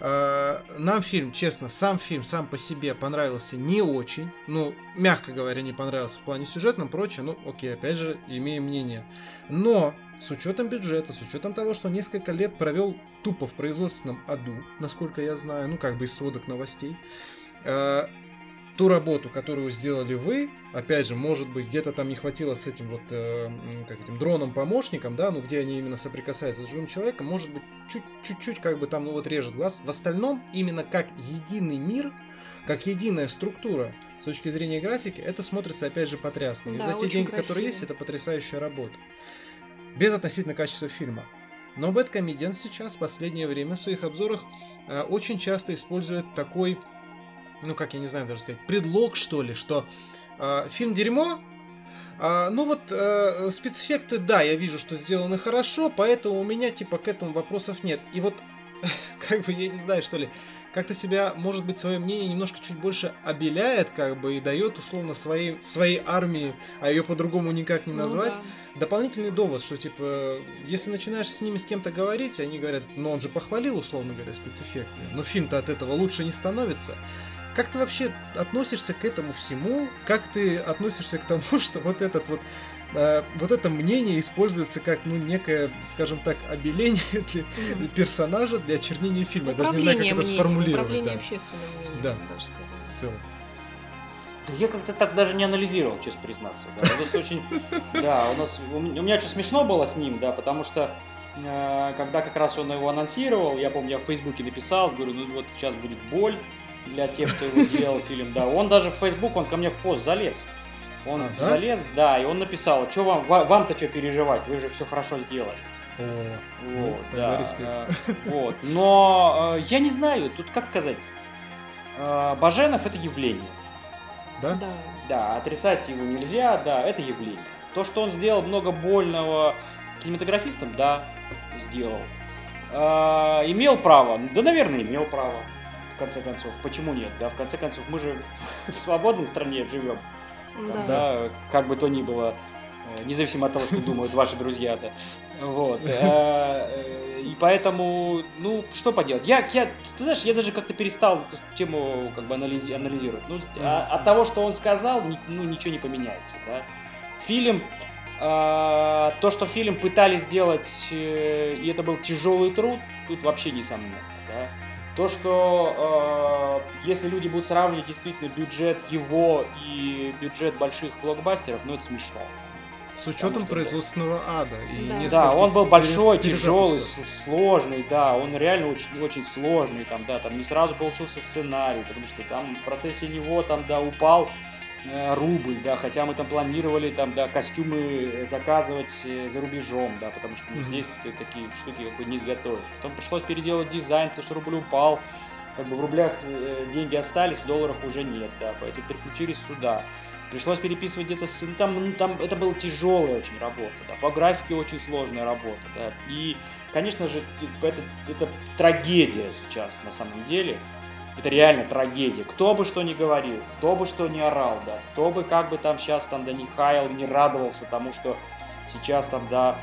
э, 0.00 0.60
нам 0.78 1.02
фильм, 1.02 1.32
честно, 1.32 1.68
сам 1.68 1.98
фильм 1.98 2.22
сам 2.22 2.46
по 2.46 2.58
себе 2.58 2.94
понравился 2.94 3.56
не 3.56 3.80
очень, 3.80 4.30
ну, 4.46 4.74
мягко 4.94 5.32
говоря, 5.32 5.62
не 5.62 5.72
понравился 5.72 6.18
в 6.18 6.22
плане 6.22 6.44
сюжетном, 6.44 6.88
прочее, 6.88 7.24
ну, 7.24 7.38
окей, 7.46 7.72
опять 7.72 7.96
же, 7.96 8.18
имеем 8.28 8.64
мнение. 8.64 9.06
Но 9.48 9.94
с 10.20 10.30
учетом 10.30 10.68
бюджета, 10.68 11.12
с 11.12 11.22
учетом 11.22 11.54
того, 11.54 11.72
что 11.72 11.88
несколько 11.88 12.32
лет 12.32 12.56
провел 12.58 12.96
тупо 13.22 13.46
в 13.46 13.52
производственном 13.54 14.20
аду, 14.26 14.62
насколько 14.80 15.22
я 15.22 15.36
знаю, 15.36 15.68
ну, 15.68 15.78
как 15.78 15.96
бы 15.96 16.04
из 16.04 16.12
сводок 16.12 16.46
новостей, 16.46 16.96
э, 17.64 18.06
ту 18.76 18.88
работу, 18.88 19.28
которую 19.28 19.70
сделали 19.70 20.14
вы, 20.14 20.50
опять 20.72 21.06
же, 21.06 21.16
может 21.16 21.48
быть, 21.48 21.66
где-то 21.66 21.92
там 21.92 22.08
не 22.08 22.14
хватило 22.14 22.54
с 22.54 22.66
этим 22.66 22.88
вот, 22.88 23.00
э, 23.10 23.50
как 23.88 24.00
этим 24.00 24.18
дроном-помощником, 24.18 25.16
да, 25.16 25.30
ну, 25.30 25.40
где 25.40 25.60
они 25.60 25.78
именно 25.78 25.96
соприкасаются 25.96 26.62
с 26.62 26.68
живым 26.68 26.86
человеком, 26.86 27.26
может 27.26 27.50
быть, 27.50 27.62
чуть-чуть 28.22 28.60
как 28.60 28.78
бы 28.78 28.86
там, 28.86 29.04
ну, 29.04 29.12
вот 29.12 29.26
режет 29.26 29.54
глаз. 29.54 29.80
В 29.84 29.90
остальном, 29.90 30.42
именно 30.52 30.84
как 30.84 31.06
единый 31.18 31.78
мир, 31.78 32.12
как 32.66 32.86
единая 32.86 33.28
структура, 33.28 33.92
с 34.20 34.24
точки 34.24 34.50
зрения 34.50 34.80
графики, 34.80 35.20
это 35.20 35.42
смотрится, 35.42 35.86
опять 35.86 36.08
же, 36.08 36.18
потрясно. 36.18 36.70
И 36.70 36.78
да, 36.78 36.92
за 36.92 36.98
те 36.98 37.08
деньги, 37.08 37.28
красиво. 37.28 37.42
которые 37.42 37.66
есть, 37.66 37.82
это 37.82 37.94
потрясающая 37.94 38.58
работа. 38.58 38.94
Без 39.96 40.12
относительно 40.12 40.54
качества 40.54 40.88
фильма. 40.88 41.24
Но 41.76 41.92
Comedian 41.92 42.54
сейчас, 42.54 42.94
в 42.94 42.98
последнее 42.98 43.46
время, 43.46 43.76
в 43.76 43.78
своих 43.78 44.02
обзорах 44.02 44.44
э, 44.88 45.02
очень 45.02 45.38
часто 45.38 45.74
использует 45.74 46.24
такой 46.34 46.78
ну 47.66 47.74
как 47.74 47.94
я 47.94 48.00
не 48.00 48.06
знаю 48.06 48.26
даже 48.26 48.40
сказать, 48.40 48.60
предлог 48.66 49.16
что 49.16 49.42
ли, 49.42 49.54
что 49.54 49.86
э, 50.38 50.68
фильм 50.70 50.94
дерьмо, 50.94 51.38
а, 52.18 52.50
ну 52.50 52.64
вот 52.64 52.80
э, 52.90 53.50
спецэффекты, 53.50 54.18
да, 54.18 54.40
я 54.40 54.56
вижу, 54.56 54.78
что 54.78 54.96
сделаны 54.96 55.36
хорошо, 55.38 55.92
поэтому 55.94 56.40
у 56.40 56.44
меня 56.44 56.70
типа 56.70 56.98
к 56.98 57.08
этому 57.08 57.32
вопросов 57.32 57.84
нет. 57.84 58.00
И 58.14 58.20
вот 58.20 58.34
как 59.28 59.44
бы 59.44 59.52
я 59.52 59.68
не 59.68 59.78
знаю 59.78 60.02
что 60.02 60.16
ли, 60.16 60.30
как-то 60.76 60.94
себя, 60.94 61.32
может 61.34 61.64
быть, 61.64 61.78
свое 61.78 61.98
мнение 61.98 62.28
немножко 62.28 62.58
чуть 62.60 62.76
больше 62.76 63.14
обеляет, 63.24 63.88
как 63.96 64.20
бы, 64.20 64.36
и 64.36 64.42
дает, 64.42 64.78
условно, 64.78 65.14
своей, 65.14 65.58
своей 65.62 66.02
армии, 66.04 66.54
а 66.82 66.90
ее 66.90 67.02
по-другому 67.02 67.50
никак 67.50 67.86
не 67.86 67.94
ну 67.94 68.02
назвать, 68.02 68.34
ну, 68.36 68.42
да. 68.74 68.80
дополнительный 68.80 69.30
довод, 69.30 69.62
что, 69.62 69.78
типа, 69.78 70.36
если 70.66 70.90
начинаешь 70.90 71.30
с 71.30 71.40
ними 71.40 71.56
с 71.56 71.64
кем-то 71.64 71.90
говорить, 71.90 72.40
они 72.40 72.58
говорят, 72.58 72.82
ну, 72.94 73.10
он 73.10 73.22
же 73.22 73.30
похвалил, 73.30 73.78
условно 73.78 74.12
говоря, 74.12 74.34
спецэффекты, 74.34 75.00
но 75.14 75.22
фильм-то 75.22 75.56
от 75.56 75.70
этого 75.70 75.94
лучше 75.94 76.24
не 76.24 76.32
становится. 76.32 76.94
Как 77.56 77.68
ты 77.68 77.78
вообще 77.78 78.12
относишься 78.34 78.92
к 78.92 79.02
этому 79.06 79.32
всему? 79.32 79.88
Как 80.04 80.22
ты 80.34 80.58
относишься 80.58 81.16
к 81.16 81.24
тому, 81.24 81.42
что 81.58 81.80
вот 81.80 82.02
этот 82.02 82.28
вот 82.28 82.40
э, 82.94 83.22
вот 83.36 83.50
это 83.50 83.70
мнение 83.70 84.20
используется 84.20 84.78
как, 84.78 85.00
ну, 85.06 85.16
некое, 85.16 85.70
скажем 85.88 86.18
так, 86.18 86.36
обеление 86.50 87.00
для 87.12 87.42
mm-hmm. 87.42 87.88
персонажа 87.94 88.58
для 88.58 88.76
очернения 88.76 89.24
фильма. 89.24 89.52
Я 89.52 89.56
даже 89.56 89.72
не 89.72 89.78
знаю, 89.82 89.98
как 89.98 90.06
это 90.06 90.22
сформулировать. 90.22 90.84
Управление 90.84 91.14
да. 91.14 91.18
общественным 91.18 91.70
мнением, 91.78 92.02
да. 92.02 92.14
даже 92.30 92.44
сказать. 92.44 92.66
В 92.88 92.92
целом. 92.92 93.14
Да 94.48 94.52
я 94.58 94.68
как-то 94.68 94.92
так 94.92 95.14
даже 95.14 95.34
не 95.34 95.44
анализировал, 95.44 95.98
честно 96.04 96.20
признаться. 96.22 96.66
Да. 96.78 96.88
У 96.94 97.00
нас 97.00 97.14
очень, 97.14 97.42
да, 97.94 98.26
у 98.34 98.38
нас, 98.38 98.60
у 98.70 98.80
меня 98.80 99.18
что 99.18 99.30
смешно 99.30 99.64
было 99.64 99.86
с 99.86 99.96
ним, 99.96 100.18
да, 100.18 100.32
потому 100.32 100.62
что 100.62 100.94
э, 101.36 101.94
когда 101.96 102.20
как 102.20 102.36
раз 102.36 102.58
он 102.58 102.70
его 102.70 102.90
анонсировал, 102.90 103.56
я 103.56 103.70
помню, 103.70 103.92
я 103.92 103.98
в 103.98 104.02
Фейсбуке 104.02 104.44
написал, 104.44 104.90
говорю, 104.90 105.14
ну 105.14 105.32
вот 105.32 105.46
сейчас 105.56 105.74
будет 105.74 105.98
боль, 106.10 106.36
для 106.86 107.08
тех, 107.08 107.34
кто 107.36 107.44
его 107.44 107.62
делал 107.68 108.00
фильм, 108.00 108.32
да. 108.32 108.46
Он 108.46 108.68
даже 108.68 108.90
в 108.90 108.94
Facebook, 108.94 109.36
он 109.36 109.44
ко 109.46 109.56
мне 109.56 109.70
в 109.70 109.76
пост 109.76 110.04
залез. 110.04 110.36
Он 111.06 111.22
А, 111.22 111.28
да? 111.38 111.44
залез, 111.50 111.86
да, 111.94 112.18
и 112.18 112.24
он 112.24 112.38
написал, 112.40 112.90
что 112.90 113.04
вам, 113.04 113.22
ва- 113.24 113.44
вам-то 113.44 113.76
что 113.76 113.86
переживать, 113.88 114.42
вы 114.48 114.58
же 114.58 114.68
все 114.68 114.84
хорошо 114.84 115.18
сделали. 115.18 115.56
О, 115.98 116.02
Вот, 116.76 117.00
тогда 117.10 117.30
да. 117.32 117.38
респект. 117.38 117.60
э, 117.62 117.86
Вот. 118.26 118.54
Но 118.62 119.54
э, 119.56 119.60
я 119.68 119.78
не 119.78 119.90
знаю, 119.90 120.30
тут 120.30 120.50
как 120.50 120.64
сказать. 120.66 120.96
Э, 121.98 122.34
Баженов 122.40 122.84
это 122.86 122.98
явление. 122.98 123.48
да? 124.42 124.52
Да. 124.54 124.66
Да, 125.08 125.36
отрицать 125.36 125.88
его 125.88 126.04
нельзя, 126.04 126.56
да, 126.58 126.82
это 126.82 127.00
явление. 127.00 127.38
То, 127.74 127.84
что 127.84 128.02
он 128.02 128.10
сделал 128.10 128.42
много 128.42 128.72
больного 128.72 129.54
кинематографистам, 130.02 130.72
да, 130.76 131.04
сделал. 131.60 132.00
А, 132.72 133.42
имел 133.46 133.76
право? 133.76 134.18
Да, 134.34 134.42
наверное, 134.42 134.82
имел 134.82 135.04
право. 135.04 135.34
В 135.96 135.98
конце 135.98 136.20
концов, 136.20 136.50
почему 136.62 136.92
нет? 136.92 137.08
Да, 137.18 137.30
в 137.30 137.34
конце 137.34 137.56
концов, 137.56 137.82
мы 137.88 137.98
же 137.98 138.20
в 138.68 138.72
свободной 138.74 139.26
стране 139.26 139.66
живем. 139.70 139.98
Там, 140.54 140.66
Да. 140.72 140.86
да, 140.86 141.18
как 141.52 141.66
бы 141.68 141.76
то 141.76 141.88
ни 141.88 142.02
было, 142.02 142.34
э, 142.98 143.04
независимо 143.04 143.46
от 143.46 143.52
того, 143.54 143.66
что 143.66 143.78
думают 143.78 144.12
ваши 144.14 144.36
друзья-то. 144.36 144.92
Вот. 145.40 145.80
э, 145.84 145.90
э, 146.00 147.20
И 147.22 147.34
поэтому, 147.40 148.22
ну, 148.38 148.64
что 148.74 148.92
поделать? 148.92 149.26
Я, 149.26 149.38
я, 149.52 149.66
ты 149.98 150.04
знаешь, 150.04 150.22
я 150.22 150.32
даже 150.34 150.52
как-то 150.52 150.72
перестал 150.74 151.16
эту 151.16 151.36
тему 151.56 152.12
как 152.14 152.24
бы 152.24 152.34
анализи- 152.36 152.72
анализировать. 152.74 153.24
Ну, 153.28 153.38
а- 153.62 153.88
от 153.90 154.04
того, 154.04 154.24
что 154.24 154.42
он 154.44 154.52
сказал, 154.52 155.02
ну, 155.28 155.42
ничего 155.44 155.72
не 155.72 155.78
поменяется, 155.78 156.36
да. 156.46 156.62
Фильм, 157.26 157.62
а, 158.20 159.12
то, 159.20 159.30
что 159.30 159.44
фильм 159.46 159.74
пытались 159.76 160.22
сделать, 160.22 160.68
и 160.90 161.70
это 161.72 161.82
был 161.82 161.96
тяжелый 161.96 162.50
труд, 162.52 162.78
тут 163.08 163.22
вообще 163.24 163.50
несомненно, 163.50 163.96
да. 164.08 164.15
То, 164.96 165.08
что 165.08 166.62
э, 166.82 166.86
если 166.86 167.08
люди 167.08 167.28
будут 167.28 167.46
сравнивать 167.46 167.86
действительно 167.86 168.28
бюджет 168.28 168.78
его 168.90 169.44
и 169.66 170.14
бюджет 170.20 170.56
больших 170.56 170.92
блокбастеров, 171.02 171.60
ну 171.64 171.74
это 171.74 171.84
смешно. 171.84 172.22
С 172.94 173.06
учетом 173.06 173.42
что, 173.42 173.46
производственного 173.46 174.22
ада. 174.26 174.56
И 174.72 175.08
Да. 175.10 175.10
Да, 175.10 175.32
он 175.34 175.52
был 175.52 175.66
большой, 175.66 176.18
тяжелый, 176.18 176.80
сложный, 177.24 177.84
да, 177.90 178.16
он 178.16 178.34
реально 178.34 178.68
очень, 178.68 179.02
очень 179.02 179.22
сложный, 179.34 179.84
там, 179.84 180.06
да, 180.06 180.18
там 180.18 180.36
не 180.36 180.42
сразу 180.42 180.74
получился 180.74 181.20
сценарий, 181.20 181.82
потому 181.86 182.06
что 182.06 182.22
там 182.22 182.56
в 182.56 182.62
процессе 182.62 183.06
него, 183.06 183.42
там, 183.42 183.64
да, 183.68 183.82
упал 183.82 184.30
рубль, 185.14 185.56
да, 185.62 185.76
хотя 185.76 186.06
мы 186.06 186.14
там 186.14 186.26
планировали, 186.26 186.90
там, 186.90 187.12
да, 187.14 187.28
костюмы 187.28 188.26
заказывать 188.30 188.92
э, 189.04 189.28
за 189.28 189.40
рубежом, 189.40 189.92
да, 190.00 190.10
потому 190.10 190.36
что 190.36 190.44
ну, 190.54 190.62
здесь 190.62 190.86
ты 191.02 191.12
такие 191.12 191.48
штуки 191.62 191.84
как 191.84 191.96
бы 191.96 192.04
не 192.04 192.18
изготовить. 192.18 192.60
Потом 192.76 192.92
пришлось 192.96 193.22
переделать 193.22 193.68
дизайн, 193.68 194.10
потому 194.10 194.24
что 194.24 194.34
рубль 194.34 194.54
упал, 194.56 195.00
как 195.56 195.66
бы 195.66 195.76
в 195.76 195.80
рублях 195.80 196.12
э, 196.22 196.66
деньги 196.72 196.96
остались, 196.96 197.38
в 197.38 197.46
долларах 197.46 197.76
уже 197.84 198.04
нет, 198.04 198.30
да, 198.40 198.54
поэтому 198.60 198.86
переключились 198.86 199.38
сюда. 199.46 199.82
Пришлось 200.30 200.58
переписывать 200.58 201.06
где-то 201.06 201.26
сын. 201.26 201.54
Там, 201.54 201.74
ну, 201.74 201.92
там 201.92 202.20
это 202.20 202.34
была 202.34 202.52
тяжелая 202.54 203.18
очень 203.18 203.38
работа, 203.40 203.72
да. 203.86 203.94
По 204.00 204.10
графике 204.10 204.54
очень 204.54 204.80
сложная 204.80 205.24
работа, 205.24 205.60
да. 205.76 205.92
И, 206.08 206.36
конечно 206.72 207.06
же, 207.06 207.22
это, 207.62 207.80
это 208.08 208.28
трагедия 208.56 209.30
сейчас 209.32 209.70
на 209.84 209.92
самом 209.92 210.24
деле. 210.24 210.58
Это 211.18 211.28
реально 211.28 211.64
трагедия. 211.64 212.24
Кто 212.24 212.54
бы 212.54 212.64
что 212.64 212.82
ни 212.82 212.94
говорил, 212.94 213.40
кто 213.58 213.74
бы 213.74 213.86
что 213.86 214.06
ни 214.08 214.20
орал, 214.20 214.58
да, 214.66 214.78
кто 214.92 215.10
бы 215.10 215.24
как 215.24 215.48
бы 215.48 215.56
там 215.56 215.78
сейчас 215.78 216.04
там 216.04 216.24
да 216.24 216.32
не 216.32 216.46
хаял, 216.56 216.88
не 216.88 217.06
радовался 217.06 217.64
тому, 217.64 217.92
что 217.92 218.16
сейчас 218.72 219.06
там, 219.06 219.26
да, 219.30 219.56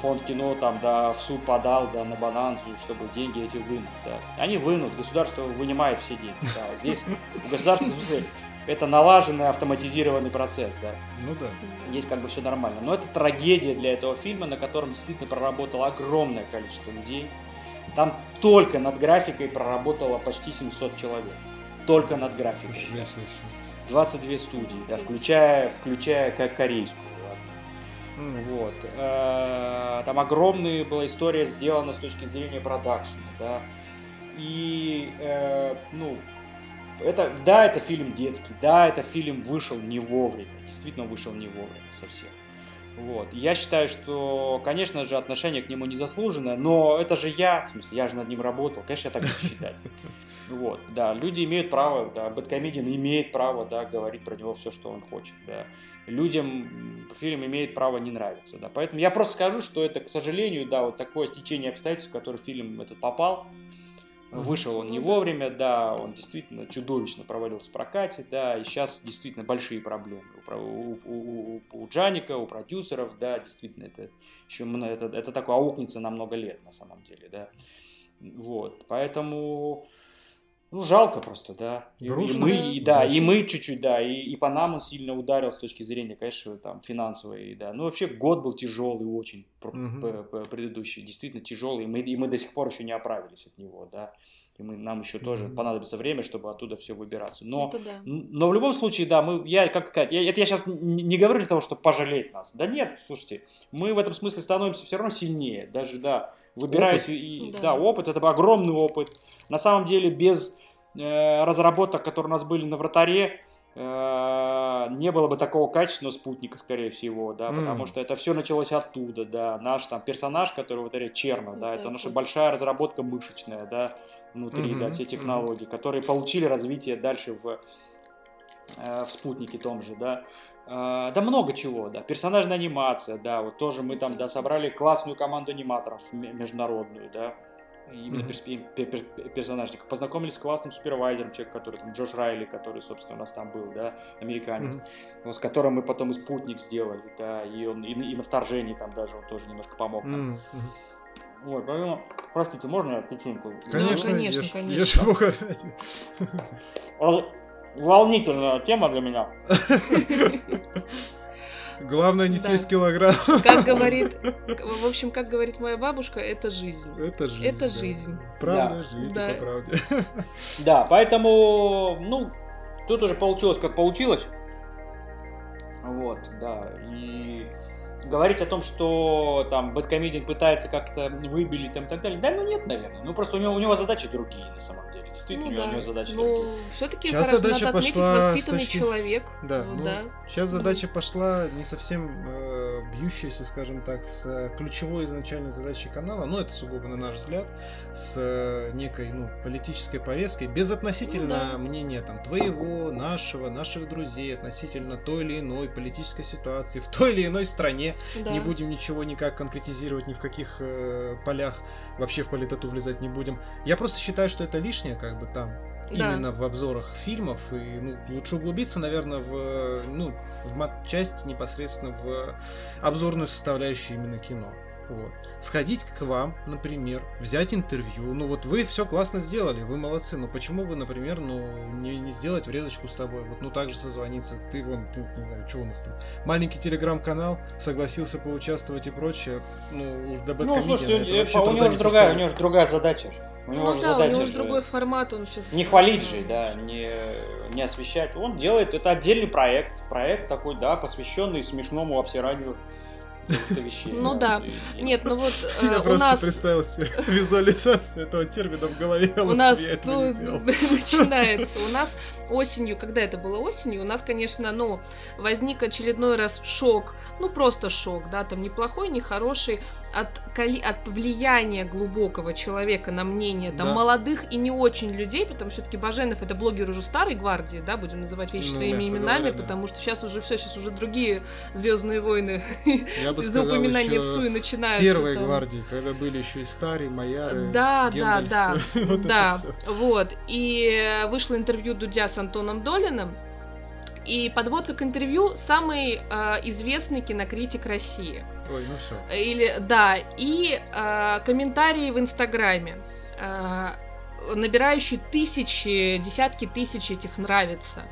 фонд 0.00 0.22
кино 0.22 0.54
там, 0.54 0.78
да, 0.80 1.12
в 1.12 1.20
суд 1.20 1.44
подал, 1.44 1.88
да, 1.92 2.04
на 2.04 2.14
Бананзу, 2.14 2.62
чтобы 2.82 3.06
деньги 3.14 3.42
эти 3.42 3.56
вынуть, 3.56 3.88
да. 4.04 4.18
Они 4.38 4.56
вынут, 4.56 4.96
государство 4.96 5.42
вынимает 5.42 6.00
все 6.00 6.14
деньги, 6.14 6.36
да. 6.54 6.66
Здесь 6.80 7.02
у 7.44 7.48
государства, 7.48 7.86
в 7.86 7.92
смысле, 7.92 8.24
это 8.66 8.86
налаженный 8.86 9.48
автоматизированный 9.48 10.30
процесс, 10.30 10.74
да. 10.80 10.94
Ну 11.26 11.34
да. 11.34 11.46
Здесь 11.88 12.06
как 12.06 12.20
бы 12.20 12.28
все 12.28 12.40
нормально. 12.40 12.80
Но 12.82 12.94
это 12.94 13.08
трагедия 13.08 13.74
для 13.74 13.94
этого 13.94 14.14
фильма, 14.14 14.46
на 14.46 14.56
котором 14.56 14.90
действительно 14.90 15.28
проработало 15.28 15.86
огромное 15.86 16.44
количество 16.52 16.90
людей. 16.90 17.28
Там 17.96 18.14
только 18.40 18.78
над 18.78 18.98
графикой 18.98 19.48
проработало 19.48 20.18
почти 20.18 20.52
700 20.52 20.96
человек. 20.96 21.32
Только 21.86 22.16
над 22.16 22.36
графикой. 22.36 22.76
Ничего 22.76 22.98
да. 22.98 23.04
себе. 23.04 23.22
22 23.88 24.38
студии, 24.38 24.76
да, 24.88 24.96
включая, 24.96 25.68
включая 25.70 26.30
как 26.30 26.56
корейскую. 26.56 27.04
М, 28.18 28.42
Вот. 28.44 28.74
Э, 28.96 30.02
Там 30.04 30.18
огромная 30.18 30.84
была 30.84 31.06
история 31.06 31.44
сделана 31.44 31.92
с 31.92 31.96
точки 31.96 32.24
зрения 32.24 32.60
продакшена, 32.60 33.22
да. 33.38 33.62
И, 34.36 35.12
э, 35.20 35.74
ну, 35.92 36.16
это, 37.00 37.32
да, 37.44 37.64
это 37.64 37.80
фильм 37.80 38.12
детский, 38.12 38.52
да, 38.60 38.86
это 38.86 39.02
фильм 39.02 39.42
вышел 39.42 39.76
не 39.78 39.98
вовремя, 39.98 40.48
действительно 40.66 41.06
вышел 41.06 41.32
не 41.32 41.46
вовремя 41.48 41.90
совсем. 41.92 42.28
Вот. 42.98 43.32
Я 43.32 43.54
считаю, 43.54 43.88
что, 43.88 44.60
конечно 44.64 45.04
же, 45.04 45.16
отношение 45.16 45.62
к 45.62 45.68
нему 45.68 45.86
незаслуженное, 45.86 46.56
но 46.56 46.98
это 46.98 47.16
же 47.16 47.28
я, 47.28 47.64
в 47.66 47.70
смысле, 47.70 47.96
я 47.96 48.08
же 48.08 48.16
над 48.16 48.28
ним 48.28 48.40
работал, 48.40 48.82
конечно, 48.86 49.08
я 49.08 49.12
так 49.12 49.22
буду 49.22 49.34
считать. 49.40 49.74
Вот, 50.50 50.80
да, 50.94 51.14
люди 51.14 51.44
имеют 51.44 51.70
право, 51.70 52.10
да, 52.12 52.28
Бэткомедиан 52.28 52.84
имеет 52.84 53.30
право, 53.30 53.64
да, 53.64 53.84
говорить 53.84 54.24
про 54.24 54.34
него 54.34 54.52
все, 54.54 54.72
что 54.72 54.90
он 54.90 55.00
хочет, 55.00 55.34
да. 55.46 55.64
Людям 56.06 57.06
фильм 57.14 57.44
имеет 57.46 57.72
право 57.74 57.98
не 57.98 58.10
нравиться, 58.10 58.58
да. 58.58 58.68
Поэтому 58.68 59.00
я 59.00 59.10
просто 59.10 59.34
скажу, 59.34 59.62
что 59.62 59.84
это, 59.84 60.00
к 60.00 60.08
сожалению, 60.08 60.66
да, 60.66 60.82
вот 60.82 60.96
такое 60.96 61.28
стечение 61.28 61.70
обстоятельств, 61.70 62.10
в 62.10 62.12
которое 62.12 62.38
фильм 62.38 62.80
этот 62.80 62.98
попал. 62.98 63.46
Вышел 64.30 64.76
он 64.78 64.90
не 64.90 65.00
Ну 65.00 65.06
вовремя, 65.06 65.50
да, 65.50 65.94
он 65.94 66.12
действительно 66.12 66.66
чудовищно 66.66 67.24
провалился 67.24 67.68
в 67.68 67.72
прокате, 67.72 68.24
да, 68.30 68.56
и 68.56 68.64
сейчас 68.64 69.00
действительно 69.02 69.44
большие 69.44 69.80
проблемы. 69.80 70.22
У, 70.46 70.52
у, 70.54 70.98
у- 71.04 71.62
у- 71.72 71.88
Джаника, 71.88 72.36
у 72.36 72.46
продюсеров, 72.46 73.18
да, 73.18 73.40
действительно, 73.40 73.84
это 73.84 74.10
еще 74.48 74.64
это, 74.64 75.06
это 75.06 75.32
такое 75.32 75.56
аукнется 75.56 75.98
на 75.98 76.10
много 76.10 76.36
лет 76.36 76.64
на 76.64 76.70
самом 76.72 77.02
деле, 77.02 77.28
да. 77.28 77.50
Вот, 78.20 78.86
поэтому, 78.86 79.88
ну, 80.70 80.82
жалко 80.84 81.20
просто, 81.20 81.54
да. 81.54 81.88
И, 81.98 82.06
и 82.06 82.08
Грустно, 82.08 82.38
мы, 82.38 82.50
и, 82.50 82.80
да, 82.80 83.04
и 83.04 83.18
Грустно. 83.20 83.26
мы 83.26 83.42
чуть-чуть, 83.46 83.80
да, 83.80 84.00
и, 84.00 84.12
и 84.14 84.36
по 84.36 84.48
нам 84.48 84.74
он 84.74 84.80
сильно 84.80 85.14
ударил 85.18 85.50
с 85.50 85.58
точки 85.58 85.82
зрения, 85.82 86.16
конечно, 86.16 86.56
там, 86.58 86.80
финансовой, 86.80 87.54
да. 87.54 87.72
Ну, 87.72 87.84
вообще, 87.84 88.06
год 88.06 88.42
был 88.42 88.52
тяжелый 88.52 89.06
очень, 89.06 89.46
п- 89.60 90.44
предыдущий, 90.50 91.02
действительно 91.02 91.42
тяжелый, 91.42 91.84
и 91.84 91.86
мы, 91.86 92.00
и 92.00 92.16
мы 92.16 92.28
до 92.28 92.38
сих 92.38 92.52
пор 92.54 92.68
еще 92.68 92.84
не 92.84 92.92
оправились 92.92 93.46
от 93.46 93.58
него, 93.58 93.88
да. 93.90 94.12
И 94.58 94.62
мы, 94.62 94.76
нам 94.76 95.00
еще 95.00 95.18
тоже 95.18 95.44
Мгм. 95.44 95.56
понадобится 95.56 95.96
время, 95.96 96.22
чтобы 96.22 96.50
оттуда 96.50 96.76
все 96.76 96.92
выбираться. 96.94 97.46
Но, 97.46 97.70
Это 97.72 97.78
да. 97.82 98.00
но 98.04 98.48
в 98.48 98.52
любом 98.54 98.72
случае, 98.74 99.06
да, 99.06 99.22
мы, 99.22 99.48
я, 99.48 99.68
как 99.68 99.88
сказать, 99.88 100.12
я, 100.12 100.28
это 100.28 100.38
я 100.38 100.44
сейчас 100.46 100.62
не 100.66 101.16
говорю 101.16 101.38
для 101.40 101.48
того, 101.48 101.62
чтобы 101.62 101.80
пожалеть 101.80 102.32
нас. 102.34 102.54
Да 102.54 102.66
нет, 102.66 103.00
слушайте, 103.06 103.42
мы 103.72 103.94
в 103.94 103.98
этом 103.98 104.12
смысле 104.12 104.42
становимся 104.42 104.84
все 104.84 104.98
равно 104.98 105.10
сильнее. 105.10 105.66
Даже, 105.66 105.98
да, 105.98 106.34
выбираясь, 106.56 107.04
Опыт. 107.08 107.14
и, 107.16 107.50
Да. 107.52 107.58
да. 107.60 107.74
опыт, 107.74 108.08
это 108.08 108.20
огромный 108.28 108.74
опыт. 108.74 109.08
На 109.48 109.56
самом 109.58 109.86
деле, 109.86 110.10
без 110.10 110.59
разработок, 110.94 112.02
которые 112.02 112.28
у 112.30 112.32
нас 112.32 112.44
были 112.44 112.64
на 112.66 112.76
вратаре, 112.76 113.40
э, 113.76 114.86
не 114.90 115.12
было 115.12 115.28
бы 115.28 115.36
такого 115.36 115.70
качественного 115.70 116.12
спутника, 116.12 116.58
скорее 116.58 116.90
всего, 116.90 117.32
да, 117.32 117.48
М. 117.50 117.56
потому 117.56 117.86
что 117.86 118.00
это 118.00 118.16
все 118.16 118.34
началось 118.34 118.72
оттуда, 118.72 119.24
да. 119.24 119.58
Наш 119.58 119.86
там 119.86 120.00
персонаж, 120.00 120.50
который 120.52 120.80
в 120.80 120.82
вратаре 120.82 121.10
Черно, 121.10 121.52
да, 121.54 121.68
Да, 121.68 121.74
это 121.76 121.90
наша 121.90 122.08
вот. 122.08 122.14
большая 122.14 122.50
разработка 122.50 123.02
мышечная, 123.02 123.66
да, 123.66 123.90
внутри, 124.34 124.74
да, 124.74 124.86
Мгм, 124.86 124.92
все 124.92 125.04
технологии, 125.04 125.64
которые 125.64 126.02
получили 126.02 126.44
развитие 126.46 126.96
дальше 126.96 127.34
в, 127.34 127.58
э, 128.78 129.04
в 129.04 129.08
спутнике 129.10 129.58
том 129.58 129.82
же, 129.82 129.94
да. 129.96 130.24
Э, 130.66 131.10
Да 131.14 131.20
много 131.20 131.52
чего, 131.52 131.88
да. 131.88 132.00
Персонажная 132.00 132.56
анимация, 132.56 133.18
да, 133.18 133.42
вот 133.42 133.58
тоже 133.58 133.82
мы 133.82 133.96
там, 133.96 134.16
да, 134.16 134.28
собрали 134.28 134.68
классную 134.70 135.16
команду 135.16 135.50
аниматоров 135.52 136.02
международную, 136.12 137.10
да, 137.12 137.34
именно 137.92 138.20
Мгм. 138.20 138.28
перс- 138.28 138.42
пер- 138.46 138.90
пер- 138.90 139.28
персонажников. 139.30 139.86
Познакомились 139.88 140.34
с 140.34 140.38
классным 140.38 140.72
супервайзером, 140.72 141.32
человек, 141.32 141.52
который 141.52 141.76
там, 141.76 141.92
Джош 141.92 142.14
Райли, 142.14 142.44
который, 142.44 142.82
собственно, 142.82 143.16
у 143.16 143.20
нас 143.20 143.32
там 143.32 143.50
был, 143.50 143.72
да, 143.72 143.94
американец, 144.20 144.74
Мгм. 144.74 144.84
вот, 145.24 145.34
с 145.36 145.38
которым 145.38 145.74
мы 145.74 145.82
потом 145.82 146.10
и 146.10 146.12
спутник 146.14 146.60
сделали, 146.60 147.02
да, 147.18 147.42
и 147.44 147.66
он 147.66 147.82
и, 147.84 147.94
на- 147.94 148.02
и 148.04 148.14
на 148.16 148.22
вторжении 148.22 148.74
там 148.74 148.92
даже 148.92 149.16
он 149.16 149.24
тоже 149.28 149.46
немножко 149.48 149.76
помог 149.76 150.04
нам. 150.04 150.20
Мгм. 150.28 150.38
Вот, 151.44 151.64
поэтому, 151.66 152.02
простите, 152.34 152.68
можно 152.68 152.92
я 152.96 153.02
печеньку? 153.02 153.52
Конечно, 153.70 154.10
конечно, 154.10 154.40
ешь, 154.40 154.50
конечно. 154.50 154.72
ешь 154.74 154.96
ради. 156.98 157.24
Волнительная 157.76 158.58
тема 158.60 158.88
для 158.88 159.00
меня. 159.00 159.30
Главное 161.88 162.28
не 162.28 162.38
Да. 162.38 162.44
съесть 162.44 162.68
килограмм. 162.68 163.14
Как 163.42 163.64
говорит, 163.64 164.16
в 164.22 164.86
общем, 164.86 165.10
как 165.10 165.28
говорит 165.28 165.60
моя 165.60 165.76
бабушка, 165.76 166.20
это 166.20 166.50
жизнь. 166.50 166.90
Это 166.98 167.26
жизнь. 167.28 167.46
Это 167.46 167.58
да. 167.60 167.68
жизнь. 167.68 168.18
Правда, 168.40 168.76
Да. 168.76 168.82
жизнь, 168.98 169.12
Да. 169.14 169.28
по 169.28 169.34
правде. 169.34 169.78
Да, 170.58 170.86
поэтому, 170.88 171.96
ну, 172.00 172.30
тут 172.88 173.02
уже 173.02 173.14
получилось, 173.14 173.58
как 173.58 173.74
получилось. 173.74 174.26
Вот, 175.82 176.18
да, 176.40 176.68
и 176.92 177.46
говорить 178.06 178.40
о 178.40 178.46
том, 178.46 178.62
что 178.62 179.46
там 179.50 179.74
Бэткомедиан 179.74 180.24
пытается 180.24 180.68
как-то 180.68 181.08
выбелить 181.10 181.72
там 181.72 181.84
и 181.84 181.88
так 181.88 182.00
далее, 182.00 182.18
да, 182.18 182.30
ну 182.30 182.46
нет, 182.46 182.66
наверное. 182.66 183.02
Ну 183.02 183.14
просто 183.14 183.36
у 183.36 183.40
него, 183.40 183.54
у 183.54 183.58
него 183.58 183.76
задачи 183.76 184.08
другие, 184.08 184.46
на 184.46 184.60
самом 184.60 184.90
деле. 184.92 185.06
Действительно, 185.10 185.50
ну, 185.50 185.56
да. 185.56 185.64
у 185.64 185.70
него 185.70 185.80
задачи 185.80 186.12
ну, 186.14 186.22
другие. 186.22 186.64
все-таки 186.74 187.08
сейчас 187.08 187.30
задача 187.30 187.64
надо 187.64 187.78
отметить, 187.78 187.94
пошла 187.94 188.32
воспитанный 188.32 188.58
точки... 188.60 188.78
человек. 188.78 189.22
Да, 189.42 189.64
ну, 189.64 189.84
да. 189.84 190.02
Сейчас 190.28 190.48
задача 190.50 190.86
пошла 190.86 191.48
не 191.56 191.64
совсем 191.64 192.10
э, 192.28 192.82
бьющаяся, 192.94 193.44
скажем 193.44 193.82
так, 193.82 194.04
с 194.04 194.22
э, 194.24 194.50
ключевой 194.56 195.04
изначальной 195.04 195.50
задачей 195.50 195.88
канала, 195.88 196.26
но 196.26 196.40
это 196.40 196.52
сугубо 196.52 196.86
на 196.86 196.96
наш 196.96 197.16
взгляд, 197.16 197.46
с 197.92 198.14
э, 198.16 198.70
некой 198.74 199.12
ну, 199.12 199.28
политической 199.42 199.98
повесткой, 199.98 200.46
без 200.46 200.70
относительно 200.70 201.46
ну, 201.46 201.52
да. 201.52 201.58
мнения 201.58 202.02
там 202.02 202.22
твоего, 202.22 202.92
нашего, 202.92 203.50
наших 203.50 203.88
друзей, 203.88 204.34
относительно 204.34 204.96
той 204.96 205.24
или 205.24 205.40
иной 205.40 205.68
политической 205.68 206.22
ситуации 206.22 206.78
в 206.78 206.86
той 206.86 207.12
или 207.12 207.26
иной 207.26 207.44
стране. 207.44 207.89
Да. 208.24 208.32
Не 208.32 208.40
будем 208.40 208.68
ничего 208.68 209.04
никак 209.04 209.36
конкретизировать 209.36 210.06
ни 210.06 210.12
в 210.12 210.18
каких 210.18 210.56
э, 210.60 211.16
полях, 211.24 211.60
вообще 211.98 212.22
в 212.22 212.28
политоту 212.28 212.68
влезать 212.68 213.00
не 213.00 213.08
будем. 213.08 213.38
Я 213.64 213.76
просто 213.76 213.98
считаю, 213.98 214.28
что 214.28 214.44
это 214.44 214.58
лишнее, 214.58 214.96
как 214.96 215.18
бы 215.18 215.26
там 215.26 215.52
да. 215.90 216.12
именно 216.12 216.32
в 216.32 216.42
обзорах 216.42 216.90
фильмов. 217.04 217.40
И 217.52 217.56
ну, 217.56 217.96
лучше 218.08 218.36
углубиться, 218.36 218.78
наверное, 218.78 219.18
в, 219.18 219.82
ну, 219.88 220.14
в 220.44 220.86
часть 220.86 221.24
непосредственно 221.26 221.92
в 221.92 222.34
обзорную 222.82 223.28
составляющую 223.28 223.98
именно 223.98 224.18
кино. 224.18 224.52
Вот. 224.90 225.12
Сходить 225.40 225.84
к 225.84 226.02
вам, 226.02 226.34
например, 226.46 227.02
взять 227.20 227.54
интервью. 227.54 228.12
Ну 228.12 228.26
вот 228.26 228.44
вы 228.44 228.64
все 228.64 228.84
классно 228.84 229.20
сделали, 229.20 229.62
вы 229.62 229.76
молодцы. 229.76 230.16
Но 230.16 230.26
почему 230.26 230.64
вы, 230.64 230.74
например, 230.74 231.20
ну 231.20 231.40
не, 231.74 231.98
не 231.98 232.10
сделать 232.10 232.46
врезочку 232.46 232.88
с 232.88 232.94
тобой? 232.94 233.22
Вот 233.22 233.40
ну 233.40 233.50
так 233.50 233.70
же 233.70 233.76
созвониться. 233.76 234.34
Ты 234.50 234.64
вон, 234.64 234.86
тут, 234.92 235.06
не 235.16 235.24
знаю, 235.24 235.48
что 235.48 235.58
у 235.58 235.64
нас 235.64 235.80
там. 235.80 235.94
Маленький 236.26 236.58
телеграм-канал, 236.58 237.38
согласился 237.58 238.18
поучаствовать 238.18 238.88
и 238.88 238.90
прочее. 238.90 239.40
Ну, 239.70 240.12
уж 240.12 240.18
до 240.20 240.34
Ну, 240.34 240.60
слушайте, 240.60 240.94
у, 240.94 241.42
у 241.42 241.52
него 241.52 241.70
же 241.70 241.78
другая, 241.78 242.12
у 242.12 242.18
него 242.18 242.28
же 242.28 242.34
другая 242.34 242.66
задача. 242.66 243.08
У 243.46 243.52
него 243.52 243.68
ну, 243.68 243.74
же 243.74 243.80
да, 243.80 243.92
задача 243.94 244.10
у 244.10 244.14
него 244.14 244.26
же 244.26 244.32
другой 244.32 244.62
формат, 244.62 245.12
он 245.12 245.26
сейчас... 245.26 245.44
Не 245.52 245.64
хвалить 245.64 246.08
же, 246.08 246.22
да, 246.28 246.54
не, 246.54 246.90
не 247.54 247.62
освещать. 247.62 248.14
Он 248.16 248.36
делает, 248.36 248.74
это 248.74 248.90
отдельный 248.90 249.26
проект, 249.26 249.88
проект 249.88 250.28
такой, 250.28 250.56
да, 250.56 250.76
посвященный 250.76 251.42
смешному 251.42 251.98
обсиранию 251.98 252.56
вещей. 253.28 253.92
Ну 253.92 254.14
да. 254.14 254.42
Нет, 254.78 255.04
ну 255.04 255.16
вот 255.16 255.32
Я 255.62 255.76
э, 255.76 255.80
просто 255.82 256.16
представил 256.20 256.64
себе 256.64 256.90
визуализацию 257.06 258.06
этого 258.06 258.24
термина 258.24 258.68
в 258.68 258.78
голове, 258.78 259.12
у 259.16 259.32
нас 259.32 259.58
ну, 259.84 260.12
начинается. 260.70 261.58
У 261.68 261.72
нас 261.72 261.90
осенью, 262.30 262.76
когда 262.76 263.00
это 263.00 263.18
было 263.18 263.38
осенью, 263.38 263.82
у 263.82 263.86
нас, 263.86 264.02
конечно, 264.02 264.52
ну, 264.52 264.80
возник 265.18 265.62
очередной 265.62 266.16
раз 266.16 266.40
шок, 266.44 266.94
ну, 267.18 267.28
просто 267.28 267.70
шок, 267.70 268.10
да, 268.10 268.24
там 268.24 268.42
неплохой, 268.42 268.88
не 268.88 269.00
хороший, 269.00 269.60
от, 269.92 270.20
от 270.36 270.88
влияния 270.88 271.64
глубокого 271.64 272.34
человека 272.34 272.90
на 272.92 273.04
мнение 273.04 273.50
там 273.50 273.68
да. 273.68 273.74
молодых 273.74 274.32
и 274.32 274.36
не 274.36 274.50
очень 274.50 274.92
людей, 274.92 275.26
потому 275.26 275.50
что 275.50 275.60
все-таки 275.60 275.76
Баженов 275.76 276.22
это 276.22 276.34
блогер 276.34 276.70
уже 276.70 276.82
старой 276.82 277.14
гвардии, 277.14 277.62
да, 277.64 277.76
будем 277.76 278.00
называть 278.00 278.32
вещи 278.32 278.48
ну, 278.48 278.54
своими 278.54 278.88
именами, 278.88 279.30
говоря, 279.30 279.42
потому 279.42 279.62
да. 279.62 279.68
что 279.68 279.82
сейчас 279.82 280.04
уже 280.04 280.20
все, 280.20 280.38
сейчас 280.38 280.56
уже 280.56 280.70
другие 280.70 281.22
Звездные 281.54 282.00
войны 282.00 282.42
за 283.16 283.42
упоминание 283.42 284.00
в 284.00 284.04
Суе 284.04 284.30
начинаются. 284.30 284.84
Первой 284.84 285.14
там. 285.14 285.24
гвардии, 285.24 285.64
когда 285.68 285.92
были 285.92 286.18
еще 286.18 286.42
и 286.42 286.44
старые, 286.44 286.90
Майяры, 286.90 287.50
Да, 287.52 287.90
Гендальф, 287.90 288.28
да, 288.28 288.54
да, 288.74 288.84
вот 288.86 289.00
да, 289.02 289.40
вот. 289.66 290.16
И 290.28 291.04
вышло 291.08 291.36
интервью 291.36 291.74
Дудя 291.74 292.08
с 292.08 292.16
Антоном 292.18 292.62
Долиным, 292.62 293.14
и 294.06 294.30
подводка 294.34 294.74
к 294.74 294.82
интервью 294.82 295.36
самый 295.36 296.00
э, 296.10 296.40
известный 296.44 297.00
кинокритик 297.00 297.66
России. 297.66 298.24
Ой, 298.52 298.66
ну 298.66 298.76
все. 298.78 299.14
Или 299.14 299.58
да, 299.60 299.96
и 300.16 300.60
э, 300.60 301.20
комментарии 301.24 301.90
в 301.90 301.98
Инстаграме, 301.98 302.78
э, 303.18 303.68
набирающие 304.34 305.00
тысячи, 305.12 305.98
десятки 305.98 306.46
тысяч 306.46 306.90
этих 306.90 307.18
нравится. 307.18 307.82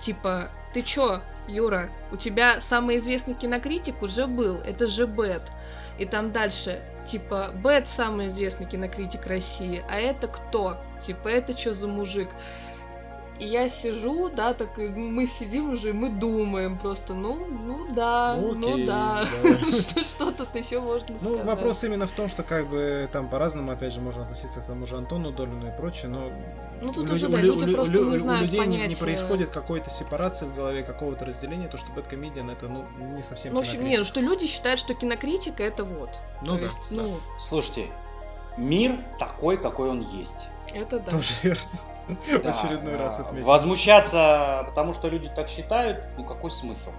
Типа, 0.00 0.50
ты 0.72 0.82
чё, 0.82 1.22
Юра, 1.46 1.88
у 2.10 2.16
тебя 2.16 2.60
самый 2.60 2.98
известный 2.98 3.34
кинокритик 3.34 4.02
уже 4.02 4.26
был, 4.26 4.56
это 4.58 4.86
же 4.86 5.06
Бет. 5.06 5.50
И 5.98 6.06
там 6.06 6.32
дальше, 6.32 6.82
типа, 7.06 7.52
Бет 7.54 7.86
самый 7.86 8.26
известный 8.26 8.66
кинокритик 8.66 9.26
России, 9.26 9.84
а 9.88 9.96
это 9.96 10.26
кто? 10.26 10.78
Типа, 11.06 11.28
это 11.28 11.56
что 11.56 11.72
за 11.72 11.86
мужик? 11.86 12.28
И 13.38 13.46
я 13.46 13.68
сижу, 13.68 14.28
да, 14.28 14.54
так 14.54 14.78
и 14.78 14.88
мы 14.88 15.26
сидим 15.26 15.72
уже, 15.72 15.92
мы 15.92 16.08
думаем 16.08 16.78
просто, 16.78 17.14
ну, 17.14 17.44
ну 17.46 17.86
да, 17.92 18.36
ну 18.36 18.52
Окей, 18.52 18.60
ну 18.60 18.86
да, 18.86 19.26
да. 19.42 19.72
что, 19.72 20.04
что 20.04 20.30
тут 20.30 20.54
еще 20.54 20.78
можно 20.78 21.08
ну, 21.10 21.18
сказать. 21.18 21.38
Ну, 21.38 21.44
вопрос 21.44 21.82
именно 21.82 22.06
в 22.06 22.12
том, 22.12 22.28
что 22.28 22.44
как 22.44 22.68
бы 22.68 23.08
там 23.12 23.28
по-разному, 23.28 23.72
опять 23.72 23.92
же, 23.92 24.00
можно 24.00 24.22
относиться 24.22 24.60
к 24.60 24.64
тому 24.64 24.86
же 24.86 24.96
Антону 24.96 25.32
Долину 25.32 25.66
и 25.66 25.76
прочее, 25.76 26.08
но 26.10 26.30
ну, 26.80 26.92
тут 26.92 27.10
у, 27.10 27.14
уже, 27.14 27.28
да, 27.28 27.40
люди 27.40 27.70
у, 27.70 27.74
просто 27.74 28.00
у, 28.00 28.10
не 28.10 28.16
знают 28.18 28.42
у 28.42 28.44
людей 28.44 28.58
понятия. 28.60 28.88
не, 28.88 28.94
происходит 28.94 29.50
какой-то 29.50 29.90
сепарации 29.90 30.46
в 30.46 30.54
голове, 30.54 30.84
какого-то 30.84 31.24
разделения, 31.24 31.66
то, 31.66 31.76
что 31.76 31.90
Бэткомедиан 31.90 32.50
это, 32.50 32.68
ну, 32.68 32.84
не 33.16 33.22
совсем 33.22 33.52
Ну, 33.52 33.60
в 33.60 33.64
общем, 33.64 33.84
нет, 33.84 33.98
ну, 34.00 34.04
что 34.04 34.20
люди 34.20 34.46
считают, 34.46 34.78
что 34.78 34.94
кинокритика 34.94 35.64
это 35.64 35.82
вот. 35.82 36.10
Ну, 36.42 36.52
то 36.52 36.58
да, 36.58 36.64
есть, 36.66 36.78
да. 36.90 37.02
Ну... 37.02 37.16
Слушайте, 37.40 37.86
мир 38.56 38.98
такой, 39.18 39.56
какой 39.56 39.88
он 39.90 40.02
есть. 40.02 40.46
Это 40.72 41.00
да. 41.00 41.10
Тоже 41.10 41.32
верно. 41.42 41.93
Да, 42.42 42.50
очередной 42.50 42.96
раз 42.96 43.18
отметил. 43.18 43.46
Возмущаться, 43.46 44.64
потому 44.66 44.92
что 44.92 45.08
люди 45.08 45.30
так 45.34 45.48
считают, 45.48 46.04
ну 46.16 46.24
какой 46.24 46.50
смысл? 46.50 46.90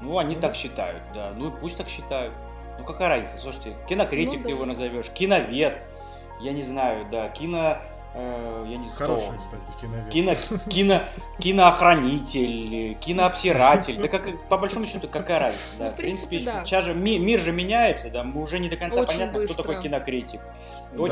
Ну, 0.00 0.18
они 0.18 0.34
mm 0.34 0.40
так 0.40 0.56
считают, 0.56 1.02
да. 1.14 1.32
Ну 1.36 1.48
и 1.48 1.50
пусть 1.60 1.76
так 1.76 1.88
считают. 1.88 2.34
Ну 2.78 2.84
какая 2.84 3.08
разница? 3.08 3.38
Слушайте, 3.38 3.76
кинокритик 3.88 4.38
ну, 4.38 4.44
ты 4.44 4.48
да. 4.48 4.50
его 4.50 4.64
назовешь, 4.64 5.08
киновед, 5.10 5.86
я 6.40 6.52
не 6.52 6.62
знаю, 6.62 7.06
да, 7.10 7.28
кино... 7.28 7.78
Э, 8.14 8.66
я 8.68 8.76
не 8.76 8.88
знаю, 8.88 8.98
Хороший, 8.98 9.28
кто. 9.28 9.38
кстати, 9.38 9.80
киновед. 9.80 10.12
Кино, 10.12 10.34
кино, 10.68 11.02
киноохранитель, 11.38 12.94
кинообсиратель. 12.96 13.96
Да 13.96 14.08
как, 14.08 14.48
по 14.48 14.58
большому 14.58 14.86
счету, 14.86 15.08
какая 15.08 15.38
разница? 15.38 15.78
Да? 15.78 15.84
Ну, 15.86 15.90
в 15.92 15.94
принципе, 15.94 16.40
да. 16.40 16.64
сейчас 16.64 16.84
же 16.84 16.94
ми, 16.94 17.18
мир 17.18 17.40
же 17.40 17.52
меняется, 17.52 18.10
да, 18.10 18.24
мы 18.24 18.42
уже 18.42 18.58
не 18.58 18.68
до 18.68 18.76
конца 18.76 19.00
Очень 19.00 19.12
понятно, 19.12 19.38
быстро. 19.38 19.54
кто 19.54 19.62
такой 19.62 19.82
кинокритик. 19.82 20.40
Да? 20.92 21.02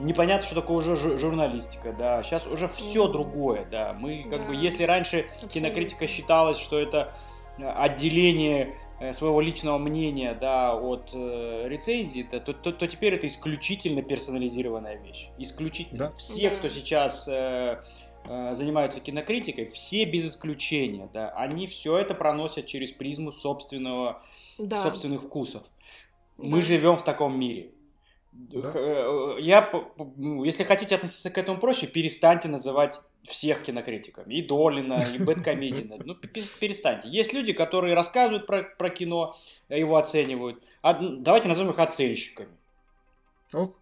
Непонятно, 0.00 0.46
что 0.46 0.54
такое 0.54 0.78
уже 0.78 1.18
журналистика, 1.18 1.92
да, 1.92 2.22
сейчас 2.22 2.46
уже 2.46 2.68
все 2.68 3.06
другое, 3.06 3.66
да, 3.70 3.92
мы 3.92 4.26
как 4.28 4.42
да, 4.42 4.48
бы, 4.48 4.54
если 4.54 4.84
раньше 4.84 5.20
абсолютно. 5.20 5.48
кинокритика 5.48 6.06
считалась, 6.06 6.58
что 6.58 6.78
это 6.78 7.12
э, 7.58 7.68
отделение 7.68 8.76
э, 8.98 9.12
своего 9.12 9.42
личного 9.42 9.76
мнения, 9.76 10.34
да, 10.34 10.74
от 10.74 11.10
э, 11.12 11.66
рецензии, 11.68 12.26
да, 12.30 12.40
то, 12.40 12.54
то, 12.54 12.72
то 12.72 12.86
теперь 12.88 13.14
это 13.14 13.26
исключительно 13.26 14.00
персонализированная 14.00 14.96
вещь, 14.96 15.28
исключительно. 15.36 15.98
Да? 15.98 16.10
Все, 16.16 16.48
да. 16.48 16.56
кто 16.56 16.68
сейчас 16.70 17.28
э, 17.28 17.80
э, 18.24 18.54
занимаются 18.54 19.00
кинокритикой, 19.00 19.66
все 19.66 20.06
без 20.06 20.24
исключения, 20.24 21.10
да, 21.12 21.28
они 21.30 21.66
все 21.66 21.98
это 21.98 22.14
проносят 22.14 22.64
через 22.64 22.90
призму 22.90 23.32
собственного, 23.32 24.22
да. 24.58 24.78
собственных 24.78 25.24
вкусов. 25.24 25.62
Мы 26.38 26.62
живем 26.62 26.96
в 26.96 27.04
таком 27.04 27.38
мире. 27.38 27.72
Да? 28.32 28.72
Э, 28.74 29.36
я, 29.40 29.70
ну, 30.16 30.44
если 30.44 30.62
хотите 30.62 30.94
относиться 30.94 31.30
к 31.30 31.38
этому 31.38 31.58
проще, 31.58 31.86
перестаньте 31.86 32.48
называть 32.48 33.00
всех 33.24 33.62
кинокритиками. 33.62 34.34
И 34.34 34.42
Долина, 34.42 35.06
и 35.14 35.18
Бэткомедина. 35.18 35.98
Ну, 36.04 36.14
перестаньте. 36.14 37.08
Есть 37.08 37.32
люди, 37.32 37.52
которые 37.52 37.94
рассказывают 37.94 38.46
про, 38.46 38.62
про 38.62 38.90
кино, 38.90 39.34
его 39.68 39.96
оценивают. 39.96 40.62
А, 40.82 40.94
давайте 40.94 41.48
назовем 41.48 41.70
их 41.70 41.78
оценщиками. 41.78 42.56
Ок. 43.52 43.76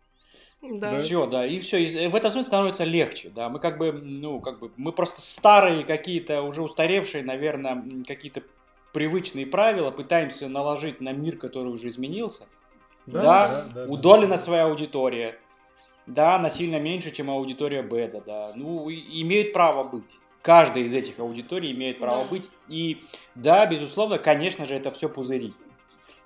Да. 0.60 0.98
Все, 0.98 1.26
да, 1.26 1.46
и 1.46 1.60
все. 1.60 1.78
И 1.78 2.08
в 2.08 2.16
этом 2.16 2.32
смысле 2.32 2.48
становится 2.48 2.84
легче, 2.84 3.30
да. 3.30 3.48
Мы 3.48 3.60
как 3.60 3.78
бы, 3.78 3.92
ну, 3.92 4.40
как 4.40 4.58
бы, 4.58 4.72
мы 4.76 4.92
просто 4.92 5.20
старые 5.20 5.84
какие-то, 5.84 6.42
уже 6.42 6.62
устаревшие, 6.62 7.22
наверное, 7.22 7.84
какие-то 8.06 8.42
привычные 8.92 9.46
правила 9.46 9.92
пытаемся 9.92 10.48
наложить 10.48 11.00
на 11.00 11.12
мир, 11.12 11.36
который 11.36 11.68
уже 11.68 11.88
изменился. 11.88 12.46
Да, 13.12 13.20
да, 13.20 13.66
да, 13.74 13.84
у 13.84 13.96
да, 13.96 14.02
Долина 14.02 14.30
да. 14.30 14.36
своя 14.36 14.64
аудитория. 14.64 15.38
Да, 16.06 16.36
она 16.36 16.50
сильно 16.50 16.80
меньше, 16.80 17.10
чем 17.10 17.30
аудитория 17.30 17.82
Беда, 17.82 18.20
да. 18.24 18.52
Ну, 18.54 18.90
имеют 18.90 19.52
право 19.52 19.84
быть. 19.84 20.16
Каждая 20.42 20.84
из 20.84 20.94
этих 20.94 21.18
аудиторий 21.18 21.72
имеет 21.72 21.98
право 21.98 22.24
да. 22.24 22.30
быть. 22.30 22.50
И 22.68 23.02
да, 23.34 23.66
безусловно, 23.66 24.18
конечно 24.18 24.64
же, 24.66 24.74
это 24.74 24.90
все 24.90 25.08
пузыри. 25.08 25.52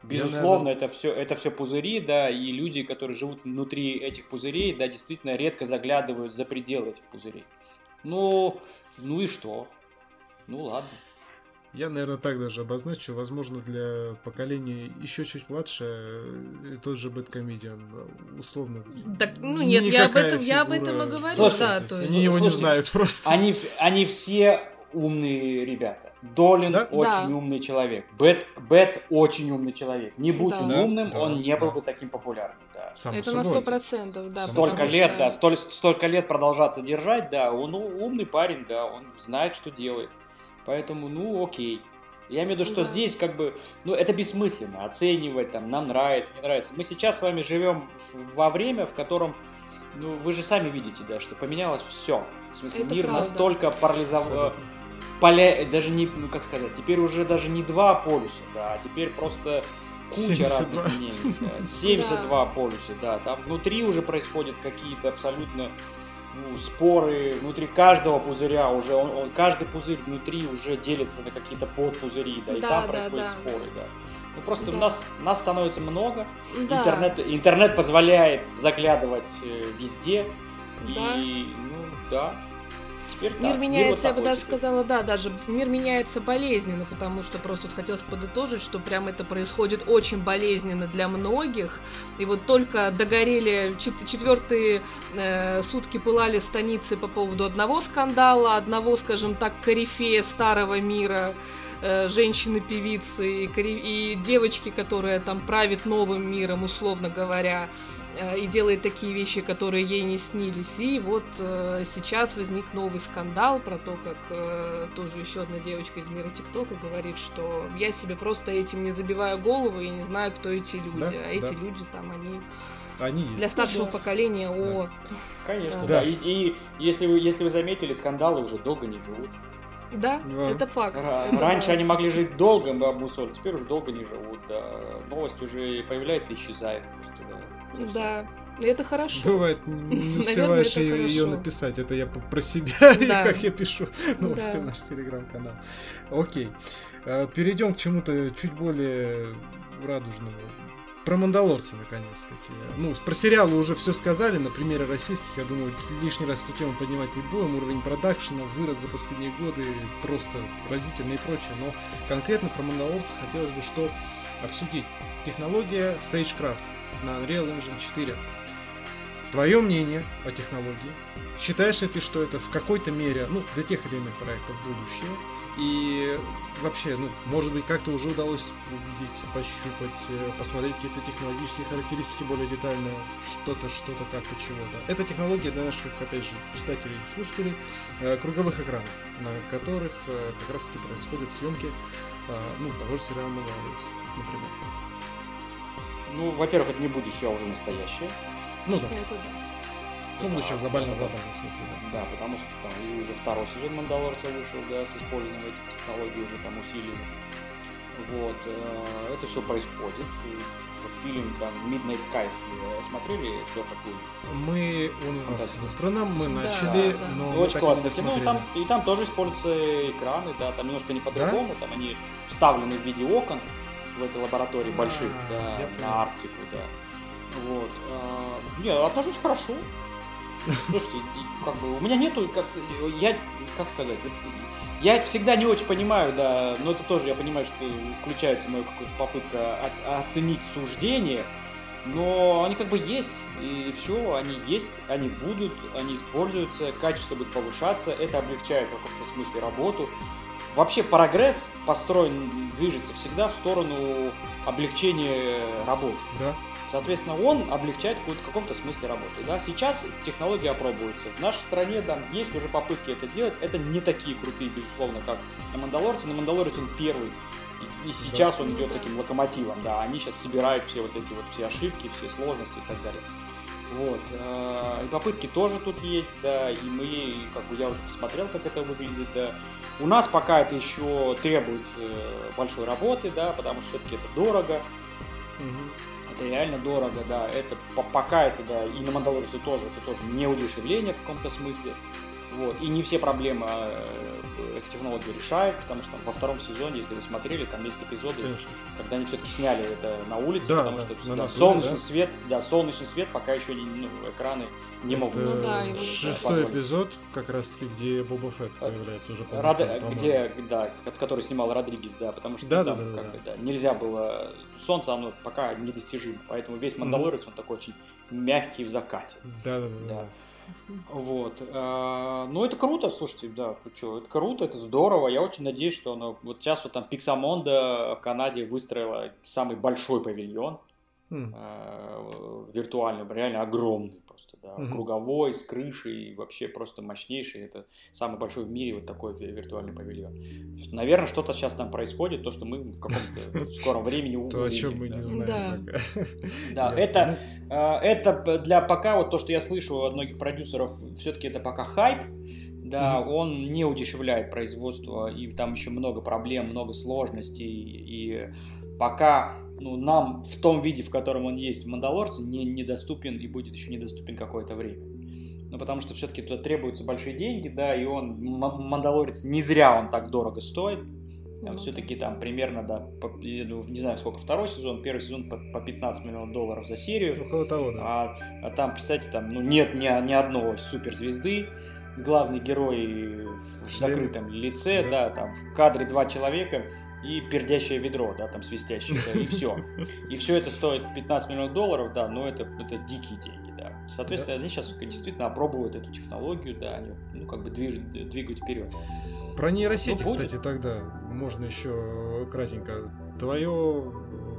Безусловно, 0.02 0.68
это 0.68 0.88
все, 0.88 1.12
это 1.12 1.36
все 1.36 1.50
пузыри, 1.50 2.00
да, 2.00 2.28
и 2.28 2.50
люди, 2.50 2.82
которые 2.82 3.16
живут 3.16 3.44
внутри 3.44 3.98
этих 3.98 4.28
пузырей, 4.28 4.74
да, 4.74 4.88
действительно 4.88 5.36
редко 5.36 5.64
заглядывают 5.64 6.32
за 6.32 6.44
пределы 6.44 6.90
этих 6.90 7.04
пузырей. 7.04 7.44
Ну, 8.02 8.60
ну 8.98 9.20
и 9.20 9.28
что? 9.28 9.68
Ну 10.48 10.64
ладно. 10.64 10.90
Я, 11.74 11.88
наверное, 11.88 12.18
так 12.18 12.38
даже 12.38 12.60
обозначу. 12.60 13.14
Возможно, 13.14 13.60
для 13.60 14.14
поколения 14.24 14.92
еще 15.00 15.24
чуть 15.24 15.48
младше 15.48 15.84
э, 15.84 16.76
тот 16.82 16.98
же 16.98 17.08
Бэткомедиан, 17.08 17.82
условно. 18.38 18.84
Так, 19.18 19.38
ну 19.38 19.62
нет, 19.62 19.82
я 19.84 20.06
об 20.06 20.16
этом, 20.16 20.42
я 20.42 20.62
об 20.62 20.70
этом 20.70 21.02
и 21.02 21.06
говорю. 21.06 21.34
Слушайте, 21.34 21.64
да, 21.64 21.80
то 21.80 22.00
есть, 22.00 22.12
они 22.12 22.22
его 22.22 22.34
слушайте, 22.34 22.56
не 22.56 22.60
знают 22.60 22.90
просто. 22.90 23.30
Они, 23.30 23.54
они 23.78 24.04
все 24.04 24.68
умные 24.92 25.64
ребята. 25.64 26.12
Долин 26.22 26.72
да? 26.72 26.88
очень 26.90 27.28
да. 27.28 27.36
умный 27.36 27.58
человек. 27.58 28.04
Бет, 28.18 28.46
Бет 28.68 29.02
очень 29.10 29.50
умный 29.50 29.72
человек. 29.72 30.16
Не 30.18 30.30
будь 30.30 30.54
да. 30.54 30.60
он 30.60 30.70
умным, 30.72 31.10
да, 31.10 31.20
он 31.20 31.40
не 31.40 31.56
был 31.56 31.70
бы 31.70 31.80
таким 31.80 32.10
популярным. 32.10 32.58
Да. 32.74 32.92
Само 32.94 33.18
Это 33.18 33.32
на 33.32 33.42
сто 33.42 33.60
процентов, 33.60 34.32
да. 34.32 34.46
Столько 34.46 34.84
лет, 34.84 35.10
что... 35.10 35.18
да, 35.18 35.30
столь, 35.30 35.56
столько 35.56 36.06
лет 36.06 36.28
продолжаться 36.28 36.82
держать, 36.82 37.30
да, 37.30 37.50
он 37.50 37.74
умный 37.74 38.26
парень, 38.26 38.64
да, 38.68 38.84
он 38.84 39.04
знает, 39.18 39.56
что 39.56 39.70
делает. 39.70 40.10
Поэтому, 40.64 41.08
ну, 41.08 41.44
окей. 41.44 41.80
Я 42.28 42.44
имею 42.44 42.56
в 42.56 42.60
виду, 42.60 42.64
что 42.64 42.82
да. 42.82 42.88
здесь 42.88 43.16
как 43.16 43.36
бы, 43.36 43.54
ну, 43.84 43.94
это 43.94 44.12
бессмысленно 44.12 44.84
оценивать, 44.84 45.50
там, 45.50 45.68
нам 45.68 45.88
нравится, 45.88 46.32
не 46.36 46.42
нравится. 46.42 46.72
Мы 46.76 46.82
сейчас 46.82 47.18
с 47.18 47.22
вами 47.22 47.42
живем 47.42 47.88
во 48.34 48.48
время, 48.48 48.86
в 48.86 48.94
котором, 48.94 49.34
ну, 49.96 50.16
вы 50.16 50.32
же 50.32 50.42
сами 50.42 50.70
видите, 50.70 51.02
да, 51.06 51.20
что 51.20 51.34
поменялось 51.34 51.82
все. 51.82 52.24
В 52.54 52.56
смысле, 52.56 52.84
это 52.84 52.94
мир 52.94 53.06
правда. 53.06 53.26
настолько 53.26 53.70
парализовал, 53.70 54.52
поля, 55.20 55.66
даже 55.70 55.90
не, 55.90 56.06
ну, 56.06 56.28
как 56.28 56.44
сказать, 56.44 56.74
теперь 56.74 57.00
уже 57.00 57.24
даже 57.24 57.48
не 57.48 57.62
два 57.62 57.94
полюса, 57.94 58.40
да, 58.54 58.74
а 58.74 58.78
теперь 58.82 59.10
просто 59.10 59.62
куча 60.10 60.34
72. 60.34 60.58
разных 60.58 60.96
мнений. 60.96 61.36
Да. 61.40 61.64
72 61.64 62.46
полюса, 62.46 62.92
да, 63.00 63.18
там 63.18 63.40
внутри 63.42 63.84
уже 63.84 64.00
происходят 64.00 64.56
какие-то 64.58 65.08
абсолютно 65.08 65.70
ну, 66.34 66.58
споры 66.58 67.34
внутри 67.40 67.66
каждого 67.66 68.18
пузыря 68.18 68.70
уже, 68.70 68.94
он, 68.94 69.10
он, 69.10 69.30
каждый 69.30 69.66
пузырь 69.66 69.98
внутри 70.06 70.46
уже 70.46 70.76
делится 70.76 71.20
на 71.22 71.30
какие-то 71.30 71.66
подпузыри, 71.66 72.42
да, 72.46 72.52
и 72.54 72.60
да, 72.60 72.68
там 72.68 72.82
да, 72.82 72.92
происходят 72.92 73.26
да. 73.26 73.30
споры, 73.30 73.64
да. 73.74 73.84
Ну 74.34 74.42
просто 74.42 74.72
да. 74.72 74.78
нас, 74.78 75.08
нас 75.22 75.38
становится 75.38 75.80
много, 75.80 76.26
да. 76.68 76.78
интернет, 76.78 77.20
интернет 77.20 77.76
позволяет 77.76 78.42
заглядывать 78.54 79.28
э, 79.44 79.64
везде, 79.78 80.24
да. 80.88 81.14
и, 81.16 81.46
ну, 81.56 81.84
да, 82.10 82.34
Теперь 83.22 83.40
мир 83.40 83.52
так, 83.52 83.60
меняется, 83.60 83.88
мир 83.88 83.96
вот 83.96 84.04
я 84.04 84.12
бы 84.12 84.22
даже 84.22 84.40
теперь. 84.40 84.58
сказала, 84.58 84.84
да, 84.84 85.02
даже 85.02 85.32
мир 85.46 85.68
меняется 85.68 86.20
болезненно, 86.20 86.84
потому 86.84 87.22
что 87.22 87.38
просто 87.38 87.68
вот 87.68 87.76
хотелось 87.76 88.02
подытожить, 88.02 88.62
что 88.62 88.80
прям 88.80 89.06
это 89.06 89.24
происходит 89.24 89.84
очень 89.86 90.18
болезненно 90.18 90.88
для 90.88 91.06
многих. 91.06 91.78
И 92.18 92.24
вот 92.24 92.46
только 92.46 92.90
догорели 92.90 93.76
четвертые 93.78 94.82
э, 95.14 95.62
сутки 95.62 95.98
пылали 95.98 96.40
станицы 96.40 96.96
по 96.96 97.06
поводу 97.06 97.44
одного 97.44 97.80
скандала, 97.80 98.56
одного, 98.56 98.96
скажем 98.96 99.36
так, 99.36 99.52
корифея 99.62 100.22
старого 100.22 100.80
мира 100.80 101.32
э, 101.82 102.08
женщины-певицы 102.08 103.44
и, 103.44 103.50
и 103.56 104.14
девочки, 104.16 104.70
которая 104.70 105.20
там 105.20 105.40
правит 105.40 105.84
новым 105.84 106.30
миром, 106.30 106.62
условно 106.62 107.10
говоря. 107.10 107.68
Э, 108.14 108.38
и 108.38 108.46
делает 108.46 108.82
такие 108.82 109.12
вещи, 109.12 109.40
которые 109.40 109.84
ей 109.84 110.02
не 110.02 110.18
снились. 110.18 110.78
И 110.78 110.98
вот 111.00 111.24
э, 111.38 111.84
сейчас 111.86 112.36
возник 112.36 112.74
новый 112.74 113.00
скандал 113.00 113.58
про 113.58 113.78
то, 113.78 113.96
как 114.04 114.16
э, 114.30 114.88
тоже 114.94 115.18
еще 115.18 115.42
одна 115.42 115.58
девочка 115.58 116.00
из 116.00 116.08
мира 116.08 116.28
ТикТока 116.28 116.74
говорит, 116.82 117.18
что 117.18 117.66
я 117.78 117.90
себе 117.90 118.16
просто 118.16 118.50
этим 118.50 118.84
не 118.84 118.90
забиваю 118.90 119.38
голову 119.38 119.80
и 119.80 119.88
не 119.88 120.02
знаю, 120.02 120.32
кто 120.32 120.50
эти 120.50 120.76
люди. 120.76 120.98
Да, 121.00 121.08
а 121.08 121.30
эти 121.30 121.54
да. 121.54 121.60
люди 121.60 121.84
там, 121.90 122.10
они 122.10 122.40
они 122.98 123.22
есть. 123.22 123.36
Для 123.36 123.50
старшего 123.50 123.86
да. 123.86 123.90
поколения, 123.90 124.48
да. 124.48 124.54
о... 124.54 124.88
Конечно, 125.46 125.80
да. 125.80 126.00
да. 126.00 126.02
И, 126.02 126.12
и 126.12 126.56
если, 126.78 127.06
вы, 127.06 127.18
если 127.18 127.44
вы 127.44 127.50
заметили, 127.50 127.94
скандалы 127.94 128.42
уже 128.42 128.58
долго 128.58 128.86
не 128.86 128.98
живут. 128.98 129.30
Да, 129.94 130.20
да. 130.24 130.50
это 130.50 130.66
факт. 130.66 130.96
Р- 130.96 131.02
это 131.32 131.38
раньше 131.38 131.70
они 131.70 131.84
могли 131.84 132.10
жить 132.10 132.36
долго, 132.36 132.72
мы 132.72 132.86
обмусолили, 132.86 133.32
теперь 133.32 133.54
уже 133.54 133.64
долго 133.64 133.92
не 133.92 134.04
живут. 134.04 134.40
Да. 134.48 134.62
Новость 135.10 135.40
уже 135.42 135.82
появляется 135.88 136.32
и 136.32 136.36
исчезает. 136.36 136.82
Просто, 137.74 137.94
да. 137.94 138.26
Да, 138.58 138.66
это 138.66 138.84
хорошо. 138.84 139.20
Бывает, 139.24 139.58
не 139.66 140.18
успеваешь 140.20 140.76
ее, 140.76 141.06
ее 141.06 141.26
написать. 141.26 141.78
Это 141.78 141.94
я 141.94 142.06
про 142.06 142.40
себя 142.40 142.72
да. 142.80 142.92
и 142.92 143.06
как 143.06 143.42
я 143.42 143.50
пишу 143.50 143.86
новости 144.20 144.52
да. 144.54 144.60
в 144.60 144.64
наш 144.64 144.80
телеграм-канал. 144.80 145.54
Окей. 146.10 146.50
Э, 147.04 147.26
Перейдем 147.34 147.74
к 147.74 147.78
чему-то 147.78 148.30
чуть 148.30 148.52
более 148.52 149.34
радужному. 149.86 150.30
Про 151.04 151.16
Мандалорца, 151.16 151.74
наконец-таки. 151.74 152.52
Ну, 152.76 152.94
про 153.04 153.14
сериалы 153.14 153.56
уже 153.58 153.74
все 153.74 153.92
сказали, 153.92 154.38
на 154.38 154.50
примере 154.50 154.84
российских, 154.84 155.26
я 155.36 155.44
думаю, 155.44 155.74
лишний 156.00 156.26
раз 156.26 156.44
эту 156.44 156.56
тему 156.56 156.74
поднимать 156.78 157.14
не 157.16 157.22
будем. 157.22 157.56
Уровень 157.56 157.82
продакшена 157.82 158.44
вырос 158.56 158.78
за 158.78 158.86
последние 158.86 159.32
годы 159.40 159.64
просто 160.02 160.30
разительно 160.70 161.14
и 161.14 161.18
прочее. 161.18 161.56
Но 161.58 161.74
конкретно 162.08 162.48
про 162.50 162.62
Мандалорца 162.62 163.12
хотелось 163.26 163.50
бы 163.50 163.62
что 163.62 163.90
обсудить. 164.44 164.84
Технология 165.26 165.98
Stagecraft 166.02 166.62
на 167.02 167.10
Unreal 167.10 167.48
Engine 167.48 167.80
4. 167.80 168.14
Твое 169.32 169.60
мнение 169.60 170.04
о 170.24 170.30
технологии? 170.30 170.92
Считаешь 171.40 171.80
ли 171.80 171.88
ты, 171.88 172.00
что 172.00 172.22
это 172.22 172.38
в 172.38 172.50
какой-то 172.50 172.90
мере, 172.90 173.26
ну, 173.28 173.42
для 173.54 173.64
тех 173.64 173.84
или 173.86 173.96
иных 173.96 174.14
проектов 174.16 174.54
будущее? 174.64 175.10
И 175.58 176.18
вообще, 176.62 176.96
ну, 176.96 177.08
может 177.26 177.52
быть, 177.52 177.66
как-то 177.66 177.90
уже 177.90 178.08
удалось 178.08 178.44
увидеть, 178.70 179.18
пощупать, 179.34 180.06
э, 180.08 180.30
посмотреть 180.38 180.74
какие-то 180.76 181.00
технологические 181.04 181.66
характеристики 181.66 182.22
более 182.24 182.46
детально, 182.46 182.90
что-то, 183.26 183.68
что-то, 183.68 184.04
как-то, 184.10 184.34
чего-то. 184.40 184.78
Это 184.86 185.04
технология 185.04 185.50
для 185.50 185.64
наших, 185.64 185.82
опять 186.00 186.24
же, 186.24 186.32
читателей 186.54 186.94
и 186.94 187.14
слушателей 187.14 187.54
э, 188.00 188.16
круговых 188.16 188.58
экранов, 188.60 188.88
на 189.20 189.30
которых 189.50 189.92
э, 190.06 190.32
как 190.40 190.54
раз-таки 190.54 190.78
происходят 190.86 191.28
съемки, 191.38 191.66
ну, 192.60 192.70
того 192.78 192.96
же 192.96 193.02
сериала 193.02 193.28
например. 193.28 194.48
Ну, 196.14 196.30
во-первых, 196.30 196.70
это 196.70 196.80
не 196.80 196.88
будущее, 196.88 197.28
а 197.28 197.30
уже 197.30 197.44
настоящее. 197.46 198.10
Ну 198.68 198.78
да. 198.78 198.86
Ну, 200.20 200.28
будущее 200.28 200.56
глобально 200.56 200.94
глобально, 200.94 201.32
в 201.34 201.40
смысле, 201.40 201.60
да. 201.81 201.81
Да, 201.92 202.04
потому 202.10 202.38
что 202.38 202.46
там 202.62 202.72
и 202.80 203.02
уже 203.02 203.12
второй 203.20 203.46
сезон 203.46 203.76
Мандалорца 203.76 204.26
вышел, 204.28 204.60
да, 204.70 204.80
с 204.86 204.96
использованием 204.96 205.42
этих 205.42 205.64
технологий 205.76 206.22
уже 206.24 206.36
там 206.42 206.54
усилили. 206.58 207.04
Вот, 208.10 208.36
э, 208.46 209.14
это 209.14 209.26
все 209.26 209.42
происходит. 209.42 210.08
И 210.24 210.32
вот 210.82 210.92
фильм 211.04 211.34
там 211.38 211.52
Midnight 211.70 212.00
Skies 212.10 212.32
вы 212.50 212.84
смотрели, 212.84 213.30
Джорджа 213.54 213.76
Клуни? 213.82 214.44
Мы, 214.46 214.90
он 215.06 215.18
у 215.18 215.38
нас 215.38 215.50
с 215.50 215.74
Браном, 215.78 216.12
мы 216.16 216.28
начали, 216.28 216.92
да, 216.92 217.08
но 217.16 217.40
Очень 217.40 217.60
классно. 217.60 217.90
Ну, 217.98 218.24
там, 218.24 218.40
и 218.54 218.64
там 218.64 218.82
тоже 218.82 219.04
используются 219.04 219.90
экраны, 219.90 220.32
да, 220.38 220.52
там 220.52 220.66
немножко 220.66 220.92
не 220.92 221.00
по-другому, 221.00 221.48
да? 221.48 221.66
там 221.66 221.72
они 221.74 221.96
вставлены 222.26 222.78
в 222.78 222.82
виде 222.82 223.04
окон, 223.04 223.38
в 223.98 224.02
этой 224.02 224.22
лаборатории 224.22 224.70
больших, 224.70 225.10
а, 225.30 225.68
да, 225.78 225.86
на 225.86 226.02
Арктику, 226.02 226.34
да. 226.50 226.62
Вот. 227.46 227.70
А, 227.90 228.62
не, 228.62 228.70
отношусь 228.70 229.18
хорошо. 229.22 229.52
Слушайте, 230.70 230.98
как 231.42 231.54
бы 231.56 231.76
у 231.76 231.80
меня 231.80 231.96
нету, 231.96 232.28
как 232.34 232.46
я, 233.00 233.16
как 233.56 233.68
сказать, 233.70 233.98
я 234.80 235.00
всегда 235.00 235.36
не 235.36 235.46
очень 235.46 235.66
понимаю, 235.66 236.12
да, 236.12 236.56
но 236.64 236.72
это 236.72 236.82
тоже 236.84 237.08
я 237.08 237.14
понимаю, 237.14 237.46
что 237.46 237.54
включается 238.00 238.48
моя 238.48 238.64
какая-то 238.64 238.98
попытка 238.98 239.56
от, 239.60 240.06
оценить 240.06 240.42
суждение, 240.42 241.22
но 241.86 242.44
они 242.44 242.54
как 242.54 242.68
бы 242.68 242.78
есть, 242.78 243.12
и 243.40 243.72
все, 243.76 244.14
они 244.14 244.38
есть, 244.46 244.70
они 244.88 245.08
будут, 245.08 245.52
они 245.76 245.96
используются, 245.96 246.72
качество 246.80 247.14
будет 247.14 247.32
повышаться, 247.32 247.90
это 247.92 248.18
облегчает 248.18 248.68
в 248.68 248.72
каком-то 248.72 249.12
смысле 249.14 249.40
работу, 249.40 249.88
Вообще 250.54 250.82
прогресс 250.82 251.46
построен, 251.66 252.30
движется 252.58 252.92
всегда 252.92 253.28
в 253.28 253.32
сторону 253.32 254.12
облегчения 254.44 255.40
работы. 255.66 255.96
Да. 256.20 256.34
Соответственно, 256.72 257.22
он 257.22 257.52
облегчает 257.52 257.98
в 257.98 258.26
каком-то 258.26 258.54
смысле 258.54 258.88
работу. 258.88 259.12
Да? 259.26 259.38
Сейчас 259.38 259.84
технологии 260.06 260.48
опробуются. 260.48 261.04
В 261.14 261.20
нашей 261.20 261.40
стране 261.40 261.82
да, 261.82 261.98
есть 262.12 262.34
уже 262.34 262.48
попытки 262.48 262.92
это 262.92 263.06
делать. 263.06 263.34
Это 263.42 263.58
не 263.58 263.80
такие 263.80 264.16
крутые, 264.16 264.48
безусловно, 264.48 265.02
как 265.04 265.18
на 265.52 265.58
Мандалорце. 265.58 266.06
Но 266.06 266.14
Мандалорец 266.14 266.56
он 266.56 266.68
первый. 266.78 267.12
И, 267.84 267.92
сейчас 267.92 268.38
да. 268.38 268.44
он 268.44 268.52
идет 268.52 268.72
таким 268.72 268.98
локомотивом. 268.98 269.62
Да, 269.62 269.82
они 269.82 269.98
сейчас 269.98 270.16
собирают 270.16 270.64
все 270.64 270.80
вот 270.80 270.96
эти 270.96 271.12
вот 271.12 271.24
все 271.32 271.46
ошибки, 271.46 271.90
все 271.98 272.08
сложности 272.08 272.56
и 272.56 272.68
так 272.68 272.82
далее. 272.82 273.02
Вот. 273.74 274.00
Э, 274.12 274.84
и 274.84 274.88
попытки 274.88 275.26
тоже 275.26 275.58
тут 275.58 275.78
есть, 275.82 276.14
да, 276.22 276.50
и 276.50 276.62
мы, 276.62 277.26
как 277.34 277.44
бы 277.44 277.56
я 277.56 277.68
уже 277.68 277.78
посмотрел, 277.86 278.28
как 278.28 278.46
это 278.46 278.62
выглядит, 278.62 279.08
да. 279.14 279.34
У 279.80 279.86
нас 279.86 280.08
пока 280.08 280.40
это 280.40 280.54
еще 280.54 281.16
требует 281.22 281.62
э, 281.78 282.30
большой 282.36 282.64
работы, 282.64 283.10
да, 283.14 283.32
потому 283.32 283.60
что 283.60 283.70
все-таки 283.78 283.96
это 283.96 284.04
дорого. 284.14 284.60
Угу. 285.38 285.91
Это 286.14 286.24
реально 286.28 286.58
дорого, 286.58 286.98
да. 287.08 287.28
Это 287.28 287.56
пока 287.92 288.24
это, 288.24 288.42
да, 288.44 288.64
и 288.64 288.80
на 288.80 288.92
Мандалорце 288.92 289.38
тоже, 289.38 289.64
это 289.64 289.86
тоже 289.86 289.98
не 290.12 290.26
удешевление 290.26 290.92
в 290.92 291.00
каком-то 291.00 291.30
смысле. 291.30 291.72
Вот. 292.36 292.56
И 292.60 292.68
не 292.68 292.82
все 292.82 292.98
проблемы 292.98 293.46
э, 293.48 293.86
эти 294.56 294.70
технологии 294.70 295.12
решают, 295.12 295.56
потому 295.56 295.82
что 295.82 295.92
там, 295.92 296.00
во 296.04 296.12
втором 296.12 296.40
сезоне, 296.40 296.78
если 296.78 296.94
вы 296.94 297.02
смотрели, 297.02 297.44
там 297.44 297.64
есть 297.64 297.78
эпизоды, 297.82 298.22
Конечно. 298.22 298.48
когда 298.76 298.96
они 298.96 299.04
все-таки 299.04 299.28
сняли 299.28 299.64
это 299.64 299.98
на 300.08 300.16
улице, 300.16 300.48
да, 300.48 300.64
потому 300.64 300.78
да, 300.78 300.84
что 300.84 301.16
да, 301.16 301.28
солнечный 301.28 301.72
да. 301.72 301.76
свет, 301.76 302.10
да, 302.28 302.40
солнечный 302.40 302.86
свет 302.86 303.08
пока 303.12 303.34
еще 303.34 303.54
не, 303.54 303.64
ну, 303.64 303.88
экраны 304.08 304.46
не 304.84 304.96
могут. 304.96 305.16
Ну, 305.16 305.42
да, 305.42 305.66
шестой 305.76 306.44
эпизод, 306.44 306.92
как 307.12 307.28
раз 307.28 307.48
таки, 307.48 307.66
где 307.66 308.02
Боба 308.02 308.30
Фетт 308.30 308.52
появляется 308.52 309.12
уже 309.12 309.24
Рад... 309.30 309.60
Где, 309.92 310.32
да, 310.48 310.70
который 310.98 311.22
снимал 311.22 311.52
Родригес, 311.52 311.96
да, 311.98 312.12
потому 312.12 312.38
что 312.38 312.46
да, 312.46 312.64
там 312.64 312.78
да, 312.78 312.84
да, 312.84 313.02
как, 313.02 313.12
да. 313.12 313.18
Да, 313.24 313.36
нельзя 313.36 313.74
было. 313.74 314.32
Солнце, 314.58 314.92
оно 314.92 315.12
пока 315.22 315.54
недостижимо, 315.54 316.18
поэтому 316.28 316.56
весь 316.56 316.76
Мандалорец, 316.76 317.22
mm-hmm. 317.22 317.28
он 317.28 317.32
такой 317.34 317.56
очень 317.56 317.74
мягкий 318.10 318.64
в 318.64 318.68
закате. 318.68 319.16
Да, 319.44 319.60
да, 319.60 319.68
да. 319.68 319.94
да. 319.94 320.06
Вот. 320.90 321.40
Ну, 321.52 322.44
это 322.44 322.56
круто, 322.56 322.90
слушайте, 322.90 323.28
да, 323.28 323.56
что, 323.74 323.98
это 323.98 324.08
круто, 324.08 324.44
это 324.44 324.56
здорово. 324.56 325.08
Я 325.08 325.22
очень 325.22 325.44
надеюсь, 325.44 325.74
что 325.74 325.92
оно... 325.92 326.16
Вот 326.22 326.40
сейчас 326.40 326.64
вот 326.64 326.72
там 326.72 326.86
Pixamonda 326.90 327.96
в 327.96 328.00
Канаде 328.00 328.44
выстроила 328.44 329.10
самый 329.22 329.56
большой 329.56 330.02
павильон 330.02 330.58
mm. 331.12 332.52
виртуальный, 332.52 333.14
реально 333.14 333.42
огромный 333.42 334.02
просто, 334.06 334.36
да, 334.42 334.56
mm-hmm. 334.56 334.70
круговой, 334.70 335.34
с 335.34 335.42
крышей, 335.42 336.14
вообще 336.14 336.48
просто 336.48 336.82
мощнейший. 336.82 337.42
Это 337.42 337.66
самый 337.92 338.18
большой 338.18 338.44
в 338.44 338.50
мире 338.50 338.74
вот 338.74 338.86
такой 338.86 339.14
виртуальный 339.14 339.72
павильон. 339.72 340.16
Наверное, 340.70 341.06
что-то 341.06 341.32
сейчас 341.32 341.54
там 341.54 341.70
происходит, 341.70 342.22
то, 342.22 342.30
что 342.30 342.44
мы 342.44 342.58
в 342.58 342.80
каком-то 342.80 343.46
скором 343.60 343.84
времени 343.84 344.16
увидим. 344.16 344.30
То, 344.30 344.44
о 344.44 344.50
чем 344.50 344.78
мы 344.78 344.88
не 344.88 345.02
знаем. 345.02 345.66
Да, 346.54 346.74
это, 346.76 347.18
а, 347.50 347.80
это 347.80 348.38
для 348.38 348.60
пока, 348.60 348.96
вот 348.96 349.10
то, 349.10 349.18
что 349.18 349.32
я 349.32 349.40
слышу 349.40 349.82
от 349.82 349.94
многих 349.94 350.18
продюсеров, 350.18 350.72
все-таки 350.98 351.28
это 351.28 351.40
пока 351.40 351.64
хайп, 351.64 352.02
да, 352.72 353.00
mm-hmm. 353.00 353.08
он 353.08 353.52
не 353.52 353.64
удешевляет 353.64 354.30
производство, 354.30 355.08
и 355.08 355.30
там 355.32 355.52
еще 355.52 355.70
много 355.70 356.00
проблем, 356.00 356.48
много 356.48 356.72
сложностей, 356.72 357.46
и 357.46 358.32
пока 358.78 359.41
ну, 359.62 359.76
нам 359.76 360.24
в 360.24 360.40
том 360.40 360.60
виде, 360.60 360.82
в 360.82 360.90
котором 360.90 361.26
он 361.26 361.36
есть 361.36 361.64
в 361.64 361.68
Мандалорце, 361.68 362.22
не, 362.22 362.44
недоступен 362.44 363.16
и 363.16 363.26
будет 363.26 363.54
еще 363.54 363.70
недоступен 363.70 364.16
какое-то 364.16 364.54
время. 364.54 364.78
Ну, 365.50 365.58
потому 365.58 365.80
что 365.82 365.92
все-таки 365.92 366.22
туда 366.22 366.42
требуются 366.42 366.82
большие 366.82 367.16
деньги, 367.16 367.48
да, 367.48 367.74
и 367.74 367.84
он, 367.84 368.16
Мандалорец, 368.22 369.22
не 369.22 369.42
зря 369.42 369.78
он 369.78 369.90
так 369.90 370.10
дорого 370.10 370.40
стоит. 370.40 370.80
Там 371.44 371.56
все-таки 371.56 371.96
там 371.96 372.20
примерно, 372.20 372.62
да, 372.62 372.78
по, 373.00 373.08
ну, 373.08 373.64
не 373.64 373.80
знаю, 373.80 373.98
сколько 373.98 374.18
второй 374.18 374.48
сезон, 374.48 374.80
первый 374.80 375.00
сезон 375.00 375.28
по, 375.28 375.36
по 375.52 375.60
15 375.60 376.04
миллионов 376.04 376.32
долларов 376.32 376.66
за 376.66 376.76
серию. 376.76 377.20
Около 377.26 377.44
того, 377.44 377.72
да. 377.72 377.80
А, 377.82 378.16
а 378.42 378.50
там, 378.50 378.74
представьте, 378.74 379.10
там, 379.10 379.28
ну, 379.28 379.40
нет 379.40 379.74
ни, 379.74 379.80
ни 379.80 380.12
одной 380.12 380.56
суперзвезды. 380.56 381.48
Главный 381.98 382.38
герой 382.38 383.26
в 383.66 383.76
закрытом 383.76 384.28
лице, 384.28 384.84
да. 384.84 385.08
да, 385.08 385.10
там 385.10 385.34
в 385.34 385.54
кадре 385.54 385.84
два 385.84 386.06
человека 386.06 386.64
и 387.04 387.20
пердящее 387.20 387.78
ведро, 387.78 388.14
да, 388.16 388.28
там 388.28 388.42
свистящее, 388.42 388.98
да, 389.12 389.18
и 389.18 389.26
все. 389.26 389.58
И 390.08 390.16
все 390.16 390.36
это 390.36 390.50
стоит 390.50 390.82
15 390.94 391.30
миллионов 391.30 391.52
долларов, 391.52 391.92
да, 391.92 392.08
но 392.08 392.28
это, 392.28 392.44
это 392.60 392.78
дикие 392.78 393.18
деньги, 393.20 393.52
да. 393.56 393.72
Соответственно, 393.88 394.36
да. 394.36 394.40
они 394.40 394.48
сейчас 394.48 394.74
действительно 394.74 395.26
опробуют 395.26 395.74
эту 395.74 395.90
технологию, 395.90 396.56
да, 396.56 396.76
они, 396.76 396.92
ну, 397.12 397.26
как 397.26 397.42
бы 397.42 397.50
движут, 397.50 397.90
двигают 397.92 398.38
вперед. 398.38 398.72
Про 399.36 399.50
нейросети, 399.50 400.02
ну, 400.02 400.10
кстати, 400.10 400.38
тогда 400.38 400.82
можно 401.10 401.44
еще 401.44 402.28
кратенько. 402.30 402.92
Твое 403.18 403.92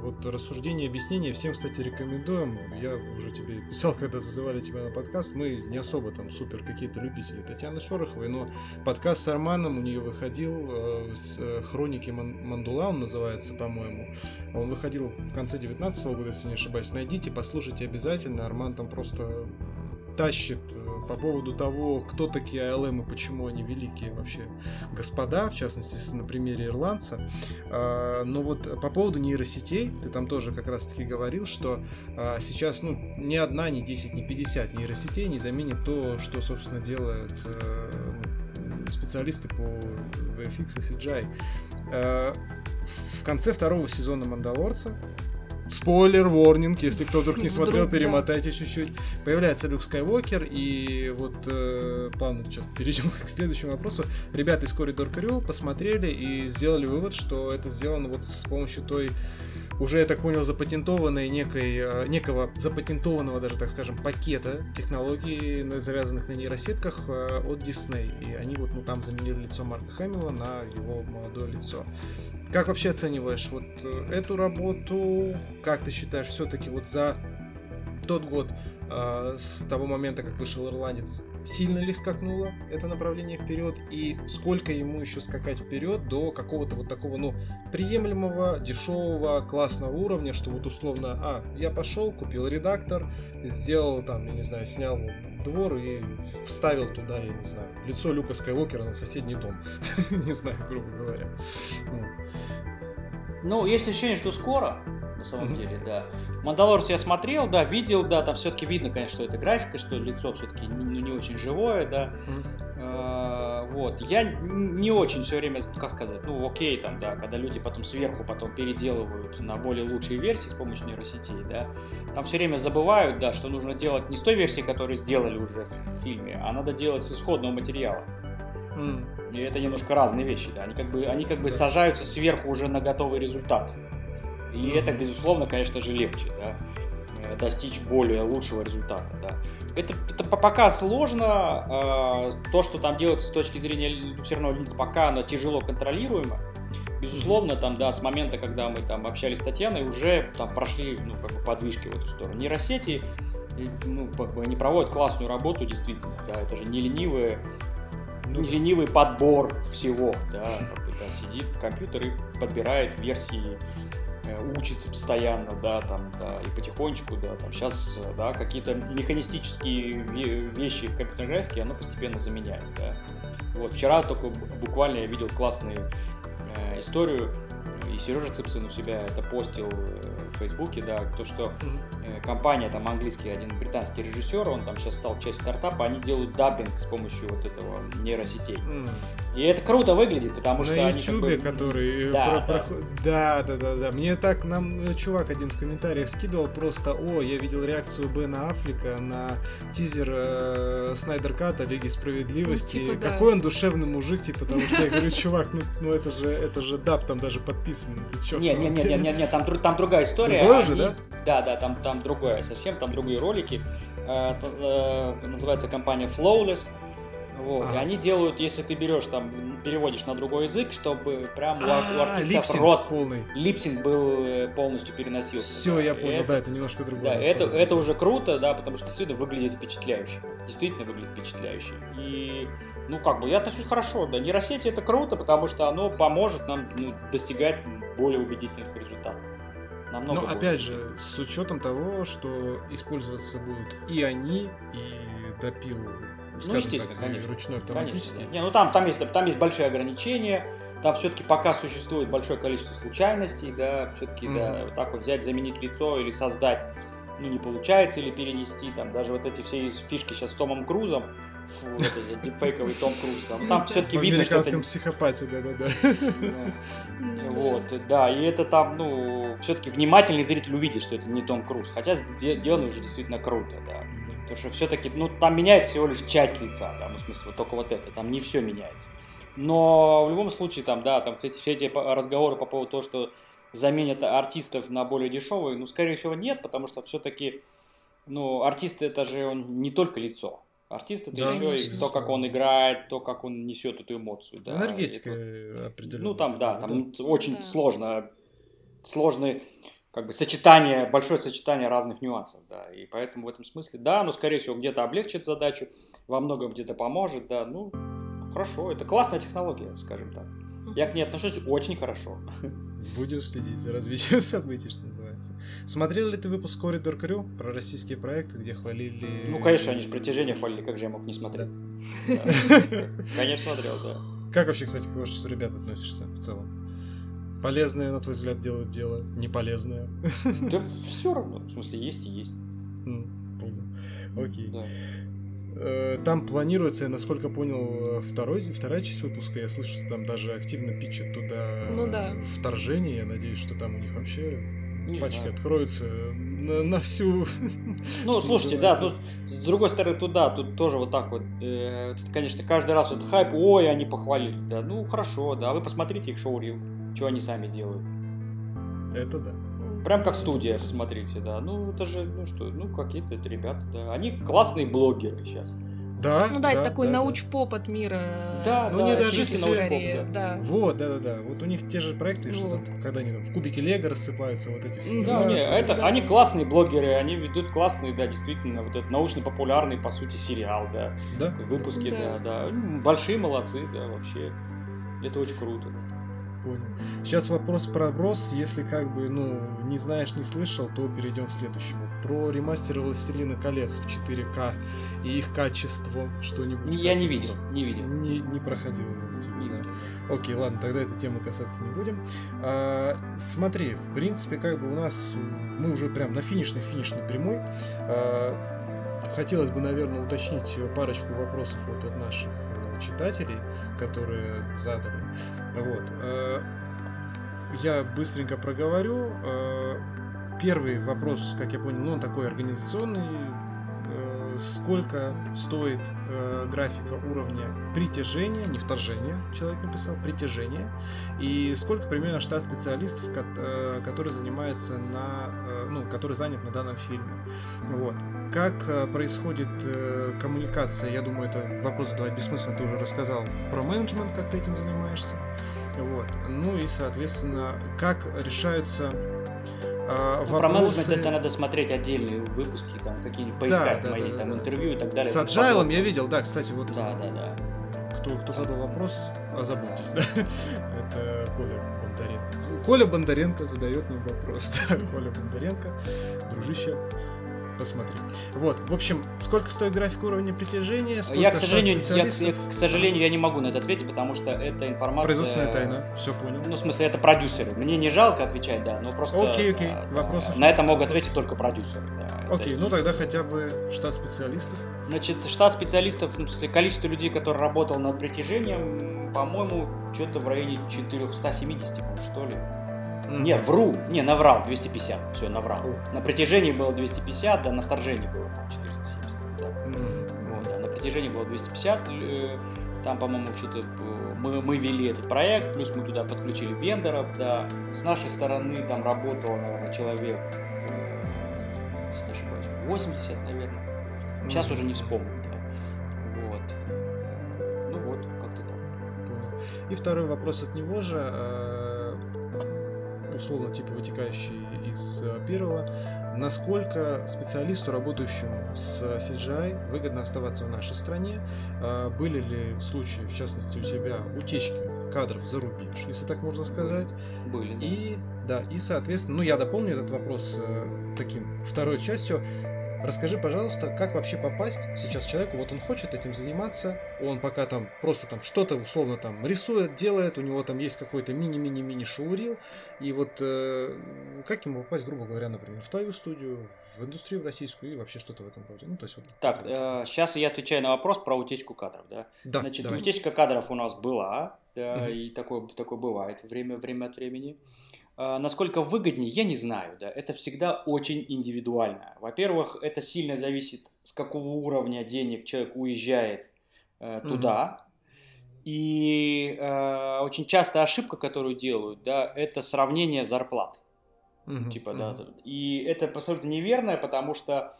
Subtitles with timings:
[0.03, 2.59] вот рассуждение, объяснение всем, кстати, рекомендуем.
[2.79, 5.33] Я уже тебе писал, когда зазывали тебя на подкаст.
[5.33, 8.49] Мы не особо там супер какие-то любители Татьяны Шороховой, но
[8.85, 14.13] подкаст с Арманом у нее выходил э, с э, хроники Мандула, он называется, по-моему.
[14.53, 16.91] Он выходил в конце 19 года, если не ошибаюсь.
[16.91, 18.45] Найдите, послушайте обязательно.
[18.45, 19.47] Арман там просто
[20.15, 24.41] тащит э, по поводу того, кто такие АЛМ и почему они великие вообще
[24.95, 27.29] господа, в частности, на примере ирландца.
[27.69, 31.83] А, но вот по поводу нейросетей, ты там тоже как раз-таки говорил, что
[32.17, 36.79] а, сейчас ну, ни одна, ни 10, ни 50 нейросетей не заменит то, что, собственно,
[36.79, 37.91] делают э,
[38.57, 41.27] ну, специалисты по VFX и CGI.
[41.91, 42.33] А,
[43.19, 44.95] в конце второго сезона Мандалорца
[45.69, 48.91] Спойлер, ворнинг, если кто вдруг не смотрел, перемотайте чуть-чуть.
[49.25, 54.05] Появляется Люк Скайуокер, и вот э, плавно сейчас перейдем к следующему вопросу.
[54.33, 59.09] Ребята из Corridor Crew посмотрели и сделали вывод, что это сделано вот с помощью той
[59.79, 66.27] уже, я так понял, запатентованной некой, э, некого запатентованного даже, так скажем, пакета технологий, завязанных
[66.27, 68.11] на нейросетках э, от Disney.
[68.23, 71.83] И они вот ну, там заменили лицо Марка Хэмилла на его молодое лицо.
[72.53, 75.35] Как вообще оцениваешь вот э, эту работу?
[75.63, 77.17] Как ты считаешь, все-таки вот за
[78.07, 78.47] тот год
[78.91, 84.71] э, с того момента, как вышел Ирландец, сильно ли скакнуло это направление вперед и сколько
[84.71, 87.33] ему еще скакать вперед до какого-то вот такого, ну,
[87.71, 93.07] приемлемого, дешевого, классного уровня, что вот условно, а, я пошел, купил редактор,
[93.43, 94.99] сделал там, я не знаю, снял
[95.43, 96.01] двор и
[96.45, 99.55] вставил туда, я не знаю, лицо Люка Скайуокера на соседний дом.
[100.11, 101.27] не знаю, грубо говоря.
[103.43, 104.77] Ну, есть ощущение, что скоро,
[105.17, 105.57] на самом mm-hmm.
[105.57, 106.05] деле, да.
[106.43, 110.33] Мандалорс я смотрел, да, видел, да, там все-таки видно, конечно, что это графика, что лицо
[110.33, 112.13] все-таки не, ну, не очень живое, да.
[112.77, 113.71] Mm-hmm.
[113.71, 114.01] вот.
[114.01, 118.23] Я не очень все время, как сказать, ну, окей, там, да, когда люди потом сверху
[118.23, 121.67] потом переделывают на более лучшие версии с помощью нейросетей, да,
[122.15, 125.65] там все время забывают, да, что нужно делать не с той версии, которую сделали уже
[125.65, 128.03] в фильме, а надо делать с исходного материала.
[128.75, 129.33] Mm.
[129.33, 130.63] И это немножко разные вещи, да.
[130.63, 131.55] Они как бы, они как бы да.
[131.55, 133.73] сажаются сверху уже на готовый результат.
[134.53, 134.79] И mm.
[134.79, 136.55] это, безусловно, конечно же, легче, да,
[137.23, 139.35] э, достичь более лучшего результата, да.
[139.75, 144.73] Это, это пока сложно, э, то, что там делается с точки зрения все равно лиц,
[144.73, 146.39] пока оно тяжело контролируемо.
[147.01, 151.15] Безусловно, там, да, с момента, когда мы там общались с Татьяной, уже там прошли, ну,
[151.15, 152.35] как бы подвижки в эту сторону.
[152.35, 153.01] Нейросети,
[153.85, 157.39] ну, как бы они проводят классную работу, действительно, да, это же не ленивые
[158.27, 163.57] ну, ленивый подбор всего, да, как бы, да, сидит компьютер и подбирает версии,
[164.25, 169.91] э, учится постоянно, да, там, да, и потихонечку, да, там, сейчас, да, какие-то механистические
[170.55, 172.95] вещи в компьютерной графике оно постепенно заменяет, да.
[173.55, 174.29] Вот, вчера только
[174.59, 175.89] буквально я видел классную
[176.55, 177.33] э, историю,
[177.91, 180.01] и Сережа Цыпсин у себя это постил э,
[180.33, 181.51] в Фейсбуке, да, то, что
[182.05, 186.33] э, компания, там английский, один британский режиссер, он там сейчас стал часть стартапа, они делают
[186.33, 188.57] dubbing с помощью вот этого нейросетей.
[188.57, 188.89] Mm.
[189.35, 191.37] И это круто выглядит, потому На что YouTube, они как бы...
[191.37, 192.11] который...
[192.11, 192.63] Да, про, да.
[192.63, 192.75] Про...
[193.03, 193.91] да, да, да, да.
[193.91, 198.49] Мне так нам э, чувак один в комментариях скидывал просто, о, я видел реакцию Бена
[198.49, 199.31] Аффлека на
[199.75, 202.77] тизер э, Snyder Cut а Лиги Справедливости.
[202.77, 203.33] Ну, типа, Какой да.
[203.33, 206.77] он душевный мужик, типа, потому что я говорю, чувак, ну, ну это же, это же
[206.77, 207.72] dub, там даже подписан.
[208.11, 210.39] Ты чё, не, не, не, не, не, не, там, там другая история.
[210.39, 210.93] Другое же, да?
[211.25, 213.61] Да, да, там, там другое совсем, там другие ролики.
[214.07, 216.67] Это, называется компания Flawless.
[217.39, 217.67] Вот.
[217.71, 217.75] А.
[217.75, 221.69] И они делают, если ты берешь там, переводишь на другой язык, чтобы прям у, у
[221.69, 223.23] А, артиста рот полный.
[223.35, 225.47] липсинг был э, полностью переносился.
[225.59, 225.81] Все, да.
[225.81, 227.05] я понял, это- да, это немножко другое.
[227.05, 230.19] Да, это, это уже круто, да, потому что действительно выглядит впечатляюще.
[230.45, 231.73] Действительно выглядит впечатляюще.
[231.97, 232.47] И,
[232.87, 234.19] ну, как бы, я отношусь хорошо, да.
[234.19, 237.59] Нейросети это круто, потому что оно поможет нам ну, достигать
[237.97, 239.21] более убедительных результатов.
[239.91, 245.77] Намного Но опять же, с учетом того, что использоваться будут и они, и допил,
[246.39, 247.29] скажем естественно, так, конечно.
[247.29, 247.75] ручной Конечно.
[247.75, 248.25] автоматический.
[248.25, 248.31] да.
[248.31, 250.47] Не, ну там, там, есть, там есть большие ограничения,
[250.81, 254.65] там все-таки пока существует большое количество случайностей, да, все-таки, да, Мгм.
[254.65, 256.75] вот так вот взять, заменить лицо или создать,
[257.19, 261.03] ну, не получается, или перенести, там, даже вот эти все фишки сейчас с Томом Крузом,
[261.47, 261.67] фу,
[262.23, 264.59] дипфейковый Том Круз, там, там все-таки видно, что это...
[264.59, 265.69] психопате, да-да-да.
[267.29, 271.69] Вот, да, и это там, ну, все-таки внимательный зритель увидит, что это не Том Круз,
[271.69, 273.83] хотя сде- сделано уже действительно круто, да.
[274.21, 277.35] Потому что все-таки, ну, там меняется всего лишь часть лица, да, ну, в смысле, вот
[277.35, 278.87] только вот это, там не все меняется.
[279.35, 283.11] Но в любом случае, там, да, там, кстати, все эти разговоры по поводу того, что
[283.51, 287.41] заменят артистов на более дешевые, ну, скорее всего, нет, потому что все-таки,
[288.05, 290.41] ну, артист это же он не только лицо.
[290.75, 294.41] Артист это Да, еще и то, как он играет, то, как он несет эту эмоцию.
[294.41, 296.03] Да, Энергетика Это- определенно.
[296.09, 297.43] ну, там, да, там очень Да.
[297.43, 298.09] сложно,
[298.83, 299.41] сложное,
[299.91, 304.11] как бы, сочетание, большое сочетание разных нюансов, да, и поэтому в этом смысле, да, ну,
[304.11, 305.67] скорее всего, где-то облегчит задачу,
[306.07, 307.71] во многом где-то поможет, да, ну,
[308.33, 310.25] хорошо, это классная технология, скажем так.
[310.75, 312.17] Я к ней отношусь очень хорошо.
[312.97, 315.02] Будем следить за развитием событий, что называется.
[315.67, 319.23] Смотрел ли ты выпуск Corridor Crew про российские проекты, где хвалили...
[319.27, 321.49] Ну, конечно, они же притяжение хвалили, как же я мог не смотреть?
[323.15, 324.01] Конечно, смотрел, да.
[324.33, 326.47] Как вообще, кстати, к творчеству ребят относишься в целом?
[327.41, 329.87] Полезное, на твой взгляд, делают дело, не полезное.
[330.49, 332.33] Да все равно, в смысле, есть и есть.
[332.83, 333.63] Понял.
[334.17, 334.47] Окей.
[334.47, 334.65] Да.
[335.55, 339.39] Э, Там планируется, я насколько понял, второй, вторая часть выпуска.
[339.39, 342.15] Я слышу, что там даже активно питчат туда Ну да.
[342.39, 342.97] вторжение.
[342.97, 344.39] Я надеюсь, что там у них вообще
[344.87, 345.33] Не пачки знаю.
[345.33, 345.85] откроются
[346.43, 347.25] на, на всю...
[348.05, 348.91] Ну, слушайте, да, ну,
[349.29, 353.09] с другой стороны, туда, тут тоже вот так вот, э, это, конечно, каждый раз этот
[353.09, 356.57] хайп, ой, они похвалили, да, ну, хорошо, да, вы посмотрите их шоурил,
[356.95, 357.83] что они сами делают.
[358.95, 359.31] Это да.
[359.85, 364.11] Прям как студия, посмотрите, да, ну, это же, ну, что, ну, какие-то ребята, да, они
[364.11, 365.51] классные блогеры сейчас.
[366.03, 366.99] Да, Ну да, это такой да, да.
[366.99, 368.01] науч-поп от мира.
[368.45, 370.37] Да, Ну, не даже чисто все- скорее, да.
[370.41, 371.17] Вот, да, да, да.
[371.21, 372.65] Вот у них те же проекты, что Вот.
[372.65, 375.05] там, когда они там в кубике Лего рассыпаются, вот эти все.
[375.05, 375.87] Да, не, то это, да.
[375.87, 380.93] они классные блогеры, они ведут классный, да, действительно, вот этот научно-популярный, по сути, сериал, да,
[381.19, 381.33] Да?
[381.47, 382.19] выпуски, да, Да.
[382.19, 384.31] да, М, большие молодцы, да, вообще,
[385.03, 385.79] это очень круто, да.
[386.43, 386.59] Понял.
[387.05, 388.33] Сейчас вопрос про брос.
[388.33, 391.87] Если как бы, ну, не знаешь, не слышал, то перейдем к следующему.
[392.03, 394.53] Про ремастер «Властелина колец» в 4К
[395.03, 396.75] и их качество что-нибудь.
[396.75, 397.85] Я не видел, не видел.
[397.87, 398.83] Не, не проходил.
[398.85, 399.55] его, Не да.
[399.55, 399.71] видел.
[400.09, 402.05] Окей, ладно, тогда этой темы касаться не будем.
[402.41, 405.13] А, смотри, в принципе, как бы у нас,
[405.57, 407.37] мы уже прям на финишной-финишной прямой.
[407.81, 408.35] А,
[409.15, 413.37] хотелось бы, наверное, уточнить парочку вопросов вот от наших э, читателей,
[413.79, 415.03] которые задали.
[415.55, 415.83] Вот.
[416.01, 416.41] э,
[417.61, 419.11] Я быстренько проговорю.
[420.41, 423.01] Первый вопрос, как я понял, ну, он такой организационный.
[423.87, 425.79] Э, Сколько стоит
[426.09, 430.69] э, графика уровня притяжения, не вторжения, человек написал, притяжения,
[431.19, 435.29] и сколько примерно штат специалистов, э, который занимается на,
[435.69, 437.13] ну, который занят на данном фильме.
[437.69, 437.93] Вот.
[438.33, 439.47] Как происходит
[440.19, 444.57] коммуникация, я думаю, это вопрос задавать бессмысленно, ты уже рассказал про менеджмент, как ты этим
[444.57, 445.15] занимаешься.
[445.77, 446.07] Вот.
[446.27, 448.89] Ну и, соответственно, как решаются
[449.87, 454.17] э, Ну, про менеджмент это надо смотреть отдельные выпуски, там какие-нибудь поискать да, мои да,
[454.17, 454.35] там да.
[454.37, 455.11] интервью и так далее.
[455.11, 457.35] С agile я видел, да, кстати, вот Да, да, да.
[457.97, 460.01] кто, кто задал вопрос, озаботьтесь, да?
[460.15, 462.65] Это Коля Бондаренко.
[462.65, 464.51] Коля Бондаренко задает нам вопрос.
[464.69, 465.69] Да, Коля Бондаренко,
[466.31, 466.77] дружище,
[467.57, 467.95] посмотри.
[468.33, 471.03] Вот, в общем, сколько стоит график уровня притяжения?
[471.13, 474.31] Я, к сожалению, я, я, к сожалению, я не могу на это ответить, потому что
[474.31, 475.03] это информация...
[475.03, 476.41] Производственная тайна, все понял.
[476.45, 477.51] Ну, в смысле, это продюсеры.
[477.55, 479.21] Мне не жалко отвечать, да, но просто...
[479.21, 482.23] Окей, окей, да, вопросов На это могут ответить только продюсеры, да.
[482.25, 484.59] Это- Окей, ну тогда хотя бы штат специалистов.
[484.89, 490.27] Значит, штат специалистов, ну, в смысле, количество людей, которые работал над притяжением, по-моему, что-то в
[490.27, 492.33] районе 470, по-моему, что ли.
[493.21, 495.61] Не, вру, не, наврал, 250, все, наврал.
[495.93, 499.45] На притяжении было 250, да, на вторжении было там, 470, да.
[500.35, 502.39] Вот, да, на притяжении было 250, э,
[502.83, 507.47] там, по-моему, что-то э, мы, мы вели этот проект, плюс мы туда подключили вендоров, да.
[507.71, 510.19] С нашей стороны там работало, наверное, человек,
[510.69, 510.99] э,
[511.91, 513.63] если не ошибаюсь, 80, наверное.
[514.27, 515.07] Сейчас уже не вспомню.
[516.29, 516.41] Вот.
[517.71, 518.41] Ну вот, как-то.
[519.07, 519.43] Понял.
[519.69, 521.52] И второй вопрос от него же, э,
[523.15, 526.15] условно типа вытекающий из э, первого.
[526.17, 531.21] Насколько специалисту, работающему с CGI, выгодно оставаться в нашей стране?
[531.61, 534.57] Э, были ли случаи, в частности, у тебя утечки
[534.93, 536.87] кадров за рубеж, если так можно сказать?
[537.31, 537.65] Были, да.
[537.65, 542.21] И да, и соответственно, ну я дополню этот вопрос э, таким второй частью.
[542.83, 547.69] Расскажи, пожалуйста, как вообще попасть сейчас человеку, вот он хочет этим заниматься, он пока там
[547.81, 552.37] просто там что-то условно там рисует, делает, у него там есть какой-то мини-мини-мини шоурил,
[552.81, 553.79] и вот э,
[554.25, 557.99] как ему попасть, грубо говоря, например, в твою студию, в индустрию в российскую и вообще
[557.99, 558.65] что-то в этом роде.
[558.67, 562.07] Ну, то есть, вот, так, э, сейчас я отвечаю на вопрос про утечку кадров, да?
[562.25, 562.79] Да, Значит, давай.
[562.79, 564.89] утечка кадров у нас была, да, Мгм.
[564.89, 567.37] и такое, такое бывает время, время от времени.
[567.95, 571.95] А, Насколько выгоднее, я не знаю, да, это всегда очень индивидуально.
[571.99, 576.29] Во-первых, это сильно зависит, с какого уровня денег человек уезжает
[576.79, 577.65] э, туда.
[578.45, 583.59] И э, очень часто ошибка, которую делают, да, это сравнение зарплат.
[584.25, 584.79] Мгм, Типа, мгм.
[584.79, 585.05] да.
[585.23, 587.53] И это абсолютно неверно, потому что э,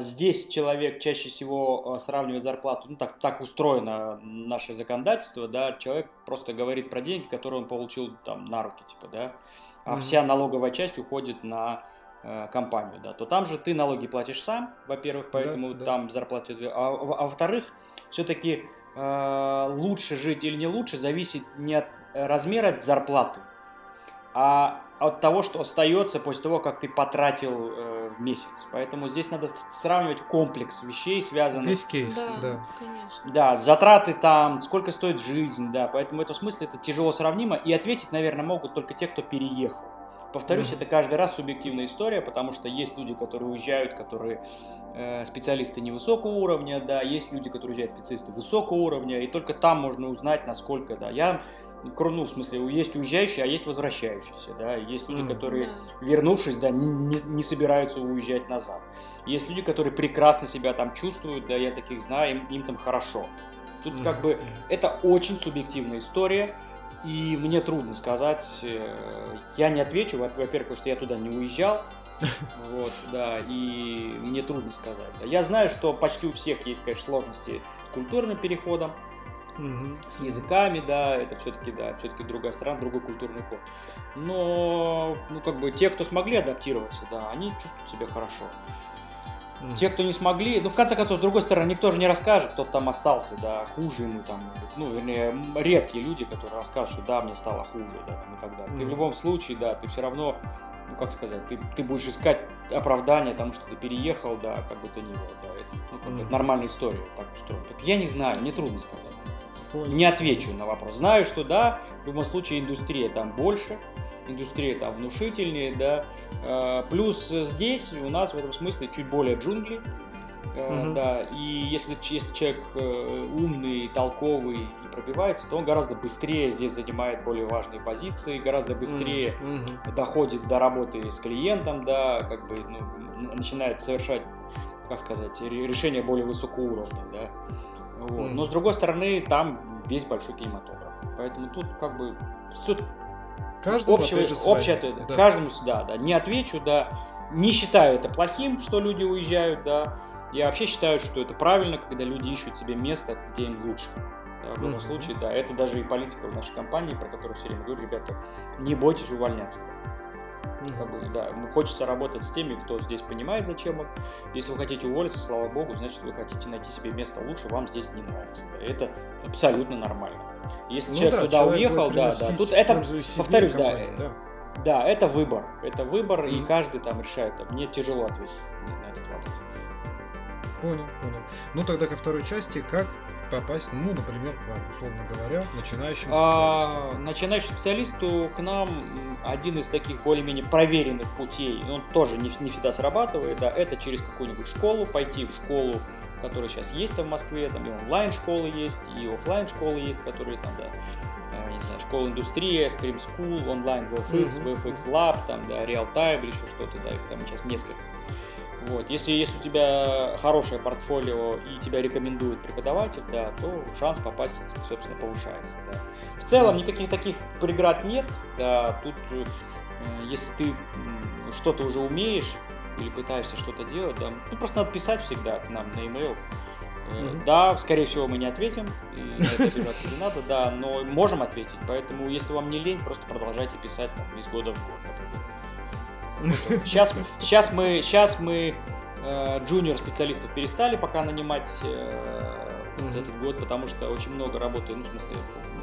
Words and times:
здесь 0.00 0.48
человек 0.48 1.00
чаще 1.00 1.28
всего 1.28 1.94
э, 1.94 1.98
сравнивает 2.00 2.42
зарплату, 2.42 2.88
ну 2.88 2.96
так, 2.96 3.18
так 3.20 3.40
устроено 3.40 4.18
наше 4.22 4.74
законодательство, 4.74 5.46
да, 5.46 5.72
человек 5.72 6.08
просто 6.26 6.52
говорит 6.52 6.90
про 6.90 7.00
деньги, 7.00 7.26
которые 7.26 7.62
он 7.62 7.68
получил 7.68 8.10
там 8.24 8.46
на 8.46 8.64
руки, 8.64 8.82
типа, 8.84 9.06
да, 9.12 9.32
а 9.84 9.92
Мгм. 9.92 10.00
вся 10.00 10.22
налоговая 10.24 10.72
часть 10.72 10.98
уходит 10.98 11.44
на 11.44 11.84
э, 12.24 12.48
компанию, 12.52 13.00
да, 13.02 13.12
то 13.12 13.24
там 13.24 13.46
же 13.46 13.56
ты 13.56 13.72
налоги 13.72 14.08
платишь 14.08 14.42
сам, 14.42 14.74
во-первых, 14.88 15.30
поэтому 15.30 15.74
да. 15.74 15.84
там 15.84 16.10
зарплата, 16.10 16.54
а, 16.74 16.90
во- 16.90 17.20
а 17.20 17.22
во-вторых, 17.22 17.64
все-таки 18.10 18.64
лучше 18.94 20.16
жить 20.16 20.44
или 20.44 20.54
не 20.54 20.66
лучше 20.66 20.98
зависит 20.98 21.42
не 21.56 21.74
от 21.76 21.86
э, 22.12 22.26
размера 22.26 22.78
зарплаты, 22.82 23.40
а 24.34 24.82
от 24.98 25.20
того, 25.20 25.42
что 25.42 25.60
остается 25.60 26.20
после 26.20 26.42
того, 26.42 26.58
как 26.60 26.80
ты 26.80 26.88
потратил 26.88 27.72
э, 27.72 28.01
в 28.12 28.20
месяц. 28.20 28.66
Поэтому 28.70 29.08
здесь 29.08 29.30
надо 29.30 29.48
сравнивать 29.48 30.20
комплекс 30.22 30.82
вещей, 30.82 31.22
связанных 31.22 31.68
Весь 31.70 31.84
кейс, 31.84 32.14
Да, 32.14 32.32
да. 32.40 32.60
конечно. 32.78 33.32
да, 33.32 33.58
затраты 33.58 34.14
там, 34.14 34.60
сколько 34.60 34.92
стоит 34.92 35.20
жизнь, 35.20 35.72
да, 35.72 35.88
поэтому 35.88 36.20
в 36.20 36.22
этом 36.22 36.34
смысле 36.34 36.66
это 36.66 36.78
тяжело 36.78 37.12
сравнимо, 37.12 37.56
и 37.56 37.72
ответить, 37.72 38.12
наверное, 38.12 38.44
могут 38.44 38.74
только 38.74 38.94
те, 38.94 39.06
кто 39.06 39.22
переехал. 39.22 39.84
Повторюсь, 40.32 40.68
Мгм. 40.68 40.76
это 40.76 40.86
каждый 40.86 41.16
раз 41.16 41.36
субъективная 41.36 41.84
история, 41.84 42.22
потому 42.22 42.52
что 42.52 42.66
есть 42.66 42.96
люди, 42.96 43.12
которые 43.12 43.50
уезжают, 43.50 43.94
которые 43.94 44.40
э, 44.94 45.24
специалисты 45.26 45.80
невысокого 45.82 46.32
уровня, 46.32 46.80
да, 46.80 47.02
есть 47.02 47.32
люди, 47.32 47.50
которые 47.50 47.70
уезжают 47.70 47.90
специалисты 47.92 48.32
высокого 48.32 48.76
уровня, 48.78 49.20
и 49.20 49.26
только 49.26 49.52
там 49.52 49.80
можно 49.80 50.08
узнать, 50.08 50.46
насколько, 50.46 50.96
да. 50.96 51.10
Я, 51.10 51.42
ну, 51.84 52.24
в 52.24 52.28
смысле, 52.28 52.60
есть 52.72 52.94
уезжающие, 52.96 53.44
а 53.44 53.46
есть 53.46 53.66
возвращающиеся, 53.66 54.54
да, 54.58 54.76
есть 54.76 55.08
люди, 55.08 55.26
которые 55.26 55.66
Да. 55.66 55.72
вернувшись, 56.06 56.56
да, 56.58 56.70
не, 56.70 56.86
не- 56.86 57.22
не 57.26 57.42
собираются 57.42 58.00
уезжать 58.00 58.48
назад. 58.48 58.80
Есть 59.26 59.48
люди, 59.48 59.62
которые 59.62 59.92
прекрасно 59.92 60.46
себя 60.46 60.72
там 60.74 60.94
чувствуют, 60.94 61.46
да, 61.46 61.56
я 61.56 61.70
таких 61.72 62.00
знаю, 62.00 62.36
им, 62.36 62.46
им 62.46 62.62
там 62.62 62.76
хорошо. 62.76 63.26
Тут 63.82 64.00
как 64.02 64.22
бы 64.22 64.38
это 64.68 64.98
очень 65.02 65.36
субъективная 65.38 65.98
история, 65.98 66.54
и 67.04 67.36
мне 67.40 67.60
трудно 67.60 67.94
сказать. 67.94 68.46
э, 68.62 68.80
Я 69.56 69.70
не 69.70 69.80
отвечу, 69.80 70.18
во- 70.18 70.28
во-первых, 70.28 70.68
потому 70.68 70.76
что 70.76 70.88
я 70.88 70.94
туда 70.96 71.16
не 71.16 71.30
уезжал, 71.36 71.82
вот, 72.70 72.92
да, 73.10 73.40
и 73.40 74.14
мне 74.20 74.42
трудно 74.42 74.70
сказать. 74.70 75.10
да. 75.20 75.26
Я 75.26 75.42
знаю, 75.42 75.68
что 75.68 75.92
почти 75.92 76.28
у 76.28 76.32
всех 76.32 76.64
есть, 76.64 76.82
конечно, 76.84 77.06
сложности 77.06 77.60
с 77.86 77.90
культурным 77.90 78.36
переходом, 78.36 78.92
С 80.08 80.20
языками, 80.20 80.80
да, 80.80 81.14
это 81.14 81.36
все-таки, 81.36 81.72
да, 81.72 81.94
все-таки 81.96 82.24
другая 82.24 82.52
страна, 82.52 82.78
другой 82.80 83.00
культурный 83.00 83.42
код. 83.42 83.58
Но, 84.16 85.16
ну, 85.30 85.40
как 85.40 85.60
бы, 85.60 85.70
те, 85.70 85.90
кто 85.90 86.04
смогли 86.04 86.36
адаптироваться, 86.36 87.02
да, 87.10 87.30
они 87.30 87.52
чувствуют 87.62 87.90
себя 87.90 88.06
хорошо. 88.06 88.44
Те, 89.76 89.90
кто 89.90 90.02
не 90.02 90.12
смогли, 90.12 90.60
ну, 90.60 90.70
в 90.70 90.74
конце 90.74 90.96
концов, 90.96 91.18
с 91.18 91.20
другой 91.20 91.42
стороны, 91.42 91.70
никто 91.70 91.92
же 91.92 91.98
не 91.98 92.08
расскажет, 92.08 92.56
тот 92.56 92.72
там 92.72 92.88
остался, 92.88 93.40
да, 93.40 93.64
хуже 93.66 94.02
ему 94.02 94.22
там, 94.22 94.42
ну, 94.76 94.90
вернее, 94.90 95.32
редкие 95.54 96.02
люди, 96.02 96.24
которые 96.24 96.56
расскажут, 96.56 96.94
что 96.94 97.02
да, 97.02 97.20
мне 97.22 97.34
стало 97.34 97.64
хуже, 97.64 97.86
да, 98.06 98.14
там, 98.14 98.34
и 98.34 98.40
так 98.40 98.56
далее. 98.56 98.76
Ты 98.76 98.84
в 98.84 98.88
любом 98.88 99.14
случае, 99.14 99.56
да, 99.58 99.74
ты 99.74 99.86
все 99.86 100.00
равно, 100.00 100.36
ну, 100.92 100.98
как 100.98 101.12
сказать, 101.12 101.46
ты, 101.48 101.58
ты 101.76 101.82
будешь 101.82 102.06
искать 102.06 102.46
оправдание 102.70 103.34
тому, 103.34 103.52
что 103.52 103.64
ты 103.66 103.76
переехал, 103.76 104.36
да, 104.36 104.62
как 104.68 104.80
бы 104.80 104.88
то 104.88 105.00
ни 105.00 105.12
было, 105.12 105.32
да, 105.42 105.48
это, 105.48 105.76
ну, 105.90 105.98
как 105.98 106.20
это 106.20 106.32
нормальная 106.32 106.66
история, 106.66 107.00
так 107.16 107.26
устроена. 107.34 107.64
Я 107.82 107.96
не 107.96 108.06
знаю, 108.06 108.40
мне 108.40 108.52
трудно 108.52 108.78
сказать. 108.78 109.06
Понял. 109.72 109.92
Не 109.92 110.04
отвечу 110.04 110.52
на 110.52 110.66
вопрос. 110.66 110.96
Знаю, 110.96 111.24
что 111.24 111.44
да, 111.44 111.80
в 112.04 112.06
любом 112.06 112.24
случае 112.24 112.60
индустрия 112.60 113.08
там 113.08 113.34
больше, 113.34 113.78
индустрия 114.28 114.78
там 114.78 114.94
внушительнее, 114.94 115.74
да. 115.74 116.04
Э, 116.44 116.84
Плюс 116.90 117.28
здесь 117.28 117.92
у 117.94 118.10
нас 118.10 118.34
в 118.34 118.38
этом 118.38 118.52
смысле 118.52 118.90
чуть 118.94 119.08
более 119.08 119.36
джунгли, 119.36 119.80
Мгм. 120.56 120.94
да, 120.94 121.22
и 121.22 121.36
если, 121.40 121.96
если 122.10 122.34
человек 122.34 122.62
э, 122.74 123.28
умный, 123.34 123.88
толковый 123.88 124.62
и 124.62 124.88
пробивается, 124.92 125.48
то 125.48 125.56
он 125.56 125.64
гораздо 125.64 125.94
быстрее 125.94 126.50
здесь 126.50 126.72
занимает 126.72 127.24
более 127.24 127.46
важные 127.46 127.80
позиции, 127.80 128.38
гораздо 128.38 128.74
быстрее 128.74 129.36
Мгм. 129.40 129.94
доходит 129.94 130.46
до 130.48 130.58
работы 130.58 131.10
с 131.10 131.18
клиентом, 131.20 131.84
да, 131.84 132.22
как 132.22 132.48
бы 132.48 132.56
ну, 132.56 133.34
начинает 133.34 133.80
совершать, 133.80 134.22
как 134.88 134.98
сказать, 134.98 135.40
ре- 135.40 135.66
решения 135.66 136.02
более 136.02 136.26
высокого 136.26 136.64
уровня, 136.64 137.02
да. 137.12 137.30
Вот. 138.00 138.32
Но 138.32 138.44
с 138.44 138.48
другой 138.48 138.74
стороны, 138.74 139.20
там 139.20 139.60
весь 139.86 140.04
большой 140.04 140.34
кинематограф. 140.34 140.92
Поэтому 141.16 141.48
тут 141.50 141.66
как 141.80 141.96
бы 141.96 142.16
суть 142.66 142.78
Каждому, 143.62 143.96
общего, 143.96 144.20
общее 144.44 144.74
ответ. 144.76 144.94
Да. 145.06 145.14
Каждому, 145.14 145.48
да, 145.64 145.84
да. 145.84 145.96
Не 145.96 146.14
отвечу, 146.14 146.60
да. 146.64 146.88
Не 147.30 147.52
считаю 147.52 147.94
это 147.94 148.08
плохим, 148.08 148.58
что 148.60 148.80
люди 148.80 149.04
уезжают, 149.04 149.62
да. 149.62 149.98
Я 150.32 150.46
вообще 150.46 150.66
считаю, 150.66 150.98
что 150.98 151.20
это 151.20 151.34
правильно, 151.34 151.78
когда 151.78 152.04
люди 152.04 152.28
ищут 152.28 152.56
себе 152.56 152.74
место, 152.74 153.18
где 153.32 153.44
им 153.44 153.62
лучше. 153.66 153.86
Да, 154.42 154.54
в 154.54 154.56
любом 154.56 154.72
Мгм. 154.72 154.80
случае, 154.80 155.16
да, 155.20 155.32
это 155.32 155.54
даже 155.54 155.78
и 155.78 155.84
политика 155.84 156.26
в 156.26 156.34
нашей 156.34 156.52
компании, 156.54 156.94
про 156.94 157.08
которую 157.08 157.34
все 157.34 157.48
время 157.48 157.62
говорю, 157.64 157.82
ребята, 157.82 158.16
не 158.58 158.74
бойтесь 158.74 159.10
увольняться. 159.10 159.60
Мгм. 160.62 160.74
Как 160.76 160.90
бы, 160.90 161.08
да, 161.12 161.30
ну, 161.36 161.48
хочется 161.48 161.86
работать 161.86 162.24
с 162.24 162.30
теми, 162.30 162.54
кто 162.54 162.80
здесь 162.80 163.02
понимает, 163.02 163.46
зачем 163.46 163.80
он. 163.80 163.86
Если 164.34 164.50
вы 164.50 164.56
хотите 164.58 164.86
уволиться, 164.86 165.18
слава 165.18 165.48
богу, 165.48 165.74
значит, 165.76 166.02
вы 166.02 166.12
хотите 166.12 166.48
найти 166.48 166.70
себе 166.70 166.90
место 166.92 167.20
лучше, 167.20 167.48
вам 167.48 167.68
здесь 167.68 167.88
не 167.94 168.02
нравится. 168.02 168.42
Да. 168.58 168.66
Это 168.66 168.90
абсолютно 169.24 169.76
нормально. 169.76 170.18
Если 170.70 170.90
Ну 170.90 170.96
человек 170.96 171.14
да, 171.14 171.20
туда 171.26 171.38
человек 171.38 171.70
уехал, 171.70 171.90
да, 171.90 172.12
да, 172.18 172.36
тут 172.36 172.52
это, 172.52 172.72
и 172.90 173.00
и 173.00 173.04
повторюсь, 173.16 173.52
да, 173.52 173.58
компании, 173.58 173.94
да. 173.98 174.12
да, 174.64 174.84
это 174.88 175.06
выбор. 175.06 175.44
Это 175.62 175.84
выбор, 175.84 176.24
и 176.26 176.36
Мгм. 176.38 176.46
каждый 176.46 176.80
там 176.80 177.00
решает. 177.00 177.34
Мне 177.50 177.66
тяжело 177.66 178.06
ответить 178.06 178.40
на 178.66 178.90
этот 178.90 179.06
вопрос. 179.08 179.34
Понял, 180.62 180.86
понял. 181.02 181.18
Ну 181.54 181.62
тогда 181.64 181.86
ко 181.86 181.96
второй 181.96 182.22
части, 182.24 182.64
как 182.70 182.86
попасть, 183.32 183.70
ну, 183.72 183.92
например, 183.92 184.34
к 184.34 184.48
вам, 184.48 184.58
условно 184.76 185.04
говоря, 185.12 185.44
начинающему 185.56 186.14
специалисту. 186.14 186.14
А, 186.14 186.98
начинающему 186.98 187.52
специалисту 187.54 188.30
к 188.36 188.40
нам 188.40 188.68
один 189.24 189.58
из 189.58 189.68
таких 189.68 190.02
более-менее 190.02 190.44
проверенных 190.44 191.08
путей, 191.16 191.64
он 191.68 191.82
тоже 191.92 192.16
не, 192.16 192.30
не 192.40 192.50
всегда 192.50 192.72
срабатывает, 192.72 193.40
да, 193.40 193.50
это 193.50 193.76
через 193.76 194.02
какую-нибудь 194.02 194.46
школу, 194.46 194.86
пойти 194.86 195.24
в 195.24 195.30
школу, 195.34 195.80
которая 196.20 196.48
сейчас 196.48 196.72
есть 196.72 196.94
там 196.94 197.06
в 197.06 197.08
Москве, 197.08 197.48
там 197.48 197.66
и 197.66 197.70
онлайн-школы 197.82 198.48
есть, 198.48 198.78
и 199.00 199.08
оффлайн 199.08 199.48
школы 199.48 199.80
есть, 199.80 200.00
которые 200.02 200.38
там, 200.38 200.52
да, 200.58 200.66
э, 201.32 201.50
не 201.52 201.60
знаю, 201.62 201.80
школа 201.80 202.08
индустрия, 202.08 202.68
Scream 202.68 203.00
School, 203.00 203.48
онлайн 203.48 203.86
VFX, 203.86 204.40
Мгм. 204.40 204.52
VFX 204.52 204.88
Lab, 204.88 205.18
там, 205.26 205.48
да, 205.48 205.64
Real 205.64 205.92
Time 205.94 206.20
или 206.20 206.28
еще 206.28 206.46
что-то, 206.54 206.78
да, 206.84 206.90
их 206.90 207.02
там 207.06 207.18
сейчас 207.26 207.44
несколько. 207.46 207.80
Вот. 208.68 208.88
Если, 208.90 209.12
если 209.12 209.36
у 209.36 209.40
тебя 209.40 210.16
хорошее 210.20 210.60
портфолио 210.60 211.36
и 211.36 211.58
тебя 211.60 211.82
рекомендует 211.82 212.40
преподаватель, 212.42 213.02
да, 213.10 213.32
то 213.40 213.64
шанс 213.78 213.98
попасть, 213.98 214.40
собственно, 214.68 214.96
повышается. 214.96 215.54
Да. 215.70 215.78
В 216.20 216.24
целом 216.24 216.56
никаких 216.56 216.88
таких 216.88 217.16
преград 217.40 217.84
нет. 217.84 218.06
Да, 218.38 218.80
тут, 218.82 218.94
э, 219.10 219.24
если 220.04 220.32
ты 220.38 220.54
что-то 221.32 221.64
уже 221.64 221.80
умеешь, 221.80 222.32
или 222.78 222.90
пытаешься 222.90 223.36
что-то 223.36 223.64
делать, 223.64 223.96
да, 223.98 224.10
ну 224.30 224.36
просто 224.36 224.58
надо 224.58 224.70
писать 224.70 225.02
всегда 225.02 225.38
к 225.40 225.50
нам 225.50 225.70
на 225.72 225.80
e-mail. 225.80 226.16
Mm-hmm. 226.90 227.24
Да, 227.24 227.56
скорее 227.58 227.86
всего, 227.86 228.08
мы 228.08 228.18
не 228.18 228.26
ответим, 228.26 228.66
и 228.96 229.00
на 229.00 229.26
это 229.26 229.44
обижаться 229.44 229.88
не 229.88 229.96
надо, 229.98 230.22
да, 230.22 230.50
но 230.50 230.82
можем 230.84 231.22
ответить. 231.22 231.56
Поэтому, 231.68 232.08
если 232.08 232.32
вам 232.32 232.50
не 232.50 232.58
лень, 232.58 232.80
просто 232.80 233.06
продолжайте 233.06 233.56
писать 233.58 233.90
там, 233.94 234.18
из 234.18 234.26
года 234.28 234.52
в 234.52 234.66
год, 234.66 234.78
например. 234.84 235.21
Сейчас, 236.64 236.94
сейчас 237.18 237.52
мы, 237.52 237.80
сейчас 237.82 238.20
мы 238.20 238.54
э, 239.02 239.44
джуниор 239.46 239.78
специалистов 239.78 240.30
перестали 240.34 240.76
пока 240.76 241.02
нанимать 241.02 241.48
mm-hmm. 241.62 242.90
этот 242.90 243.20
год, 243.20 243.38
потому 243.38 243.66
что 243.66 243.88
очень 243.88 244.12
много 244.12 244.38
работы, 244.38 244.74
ну, 244.74 244.84
в 244.84 244.86
смысле, 244.86 245.16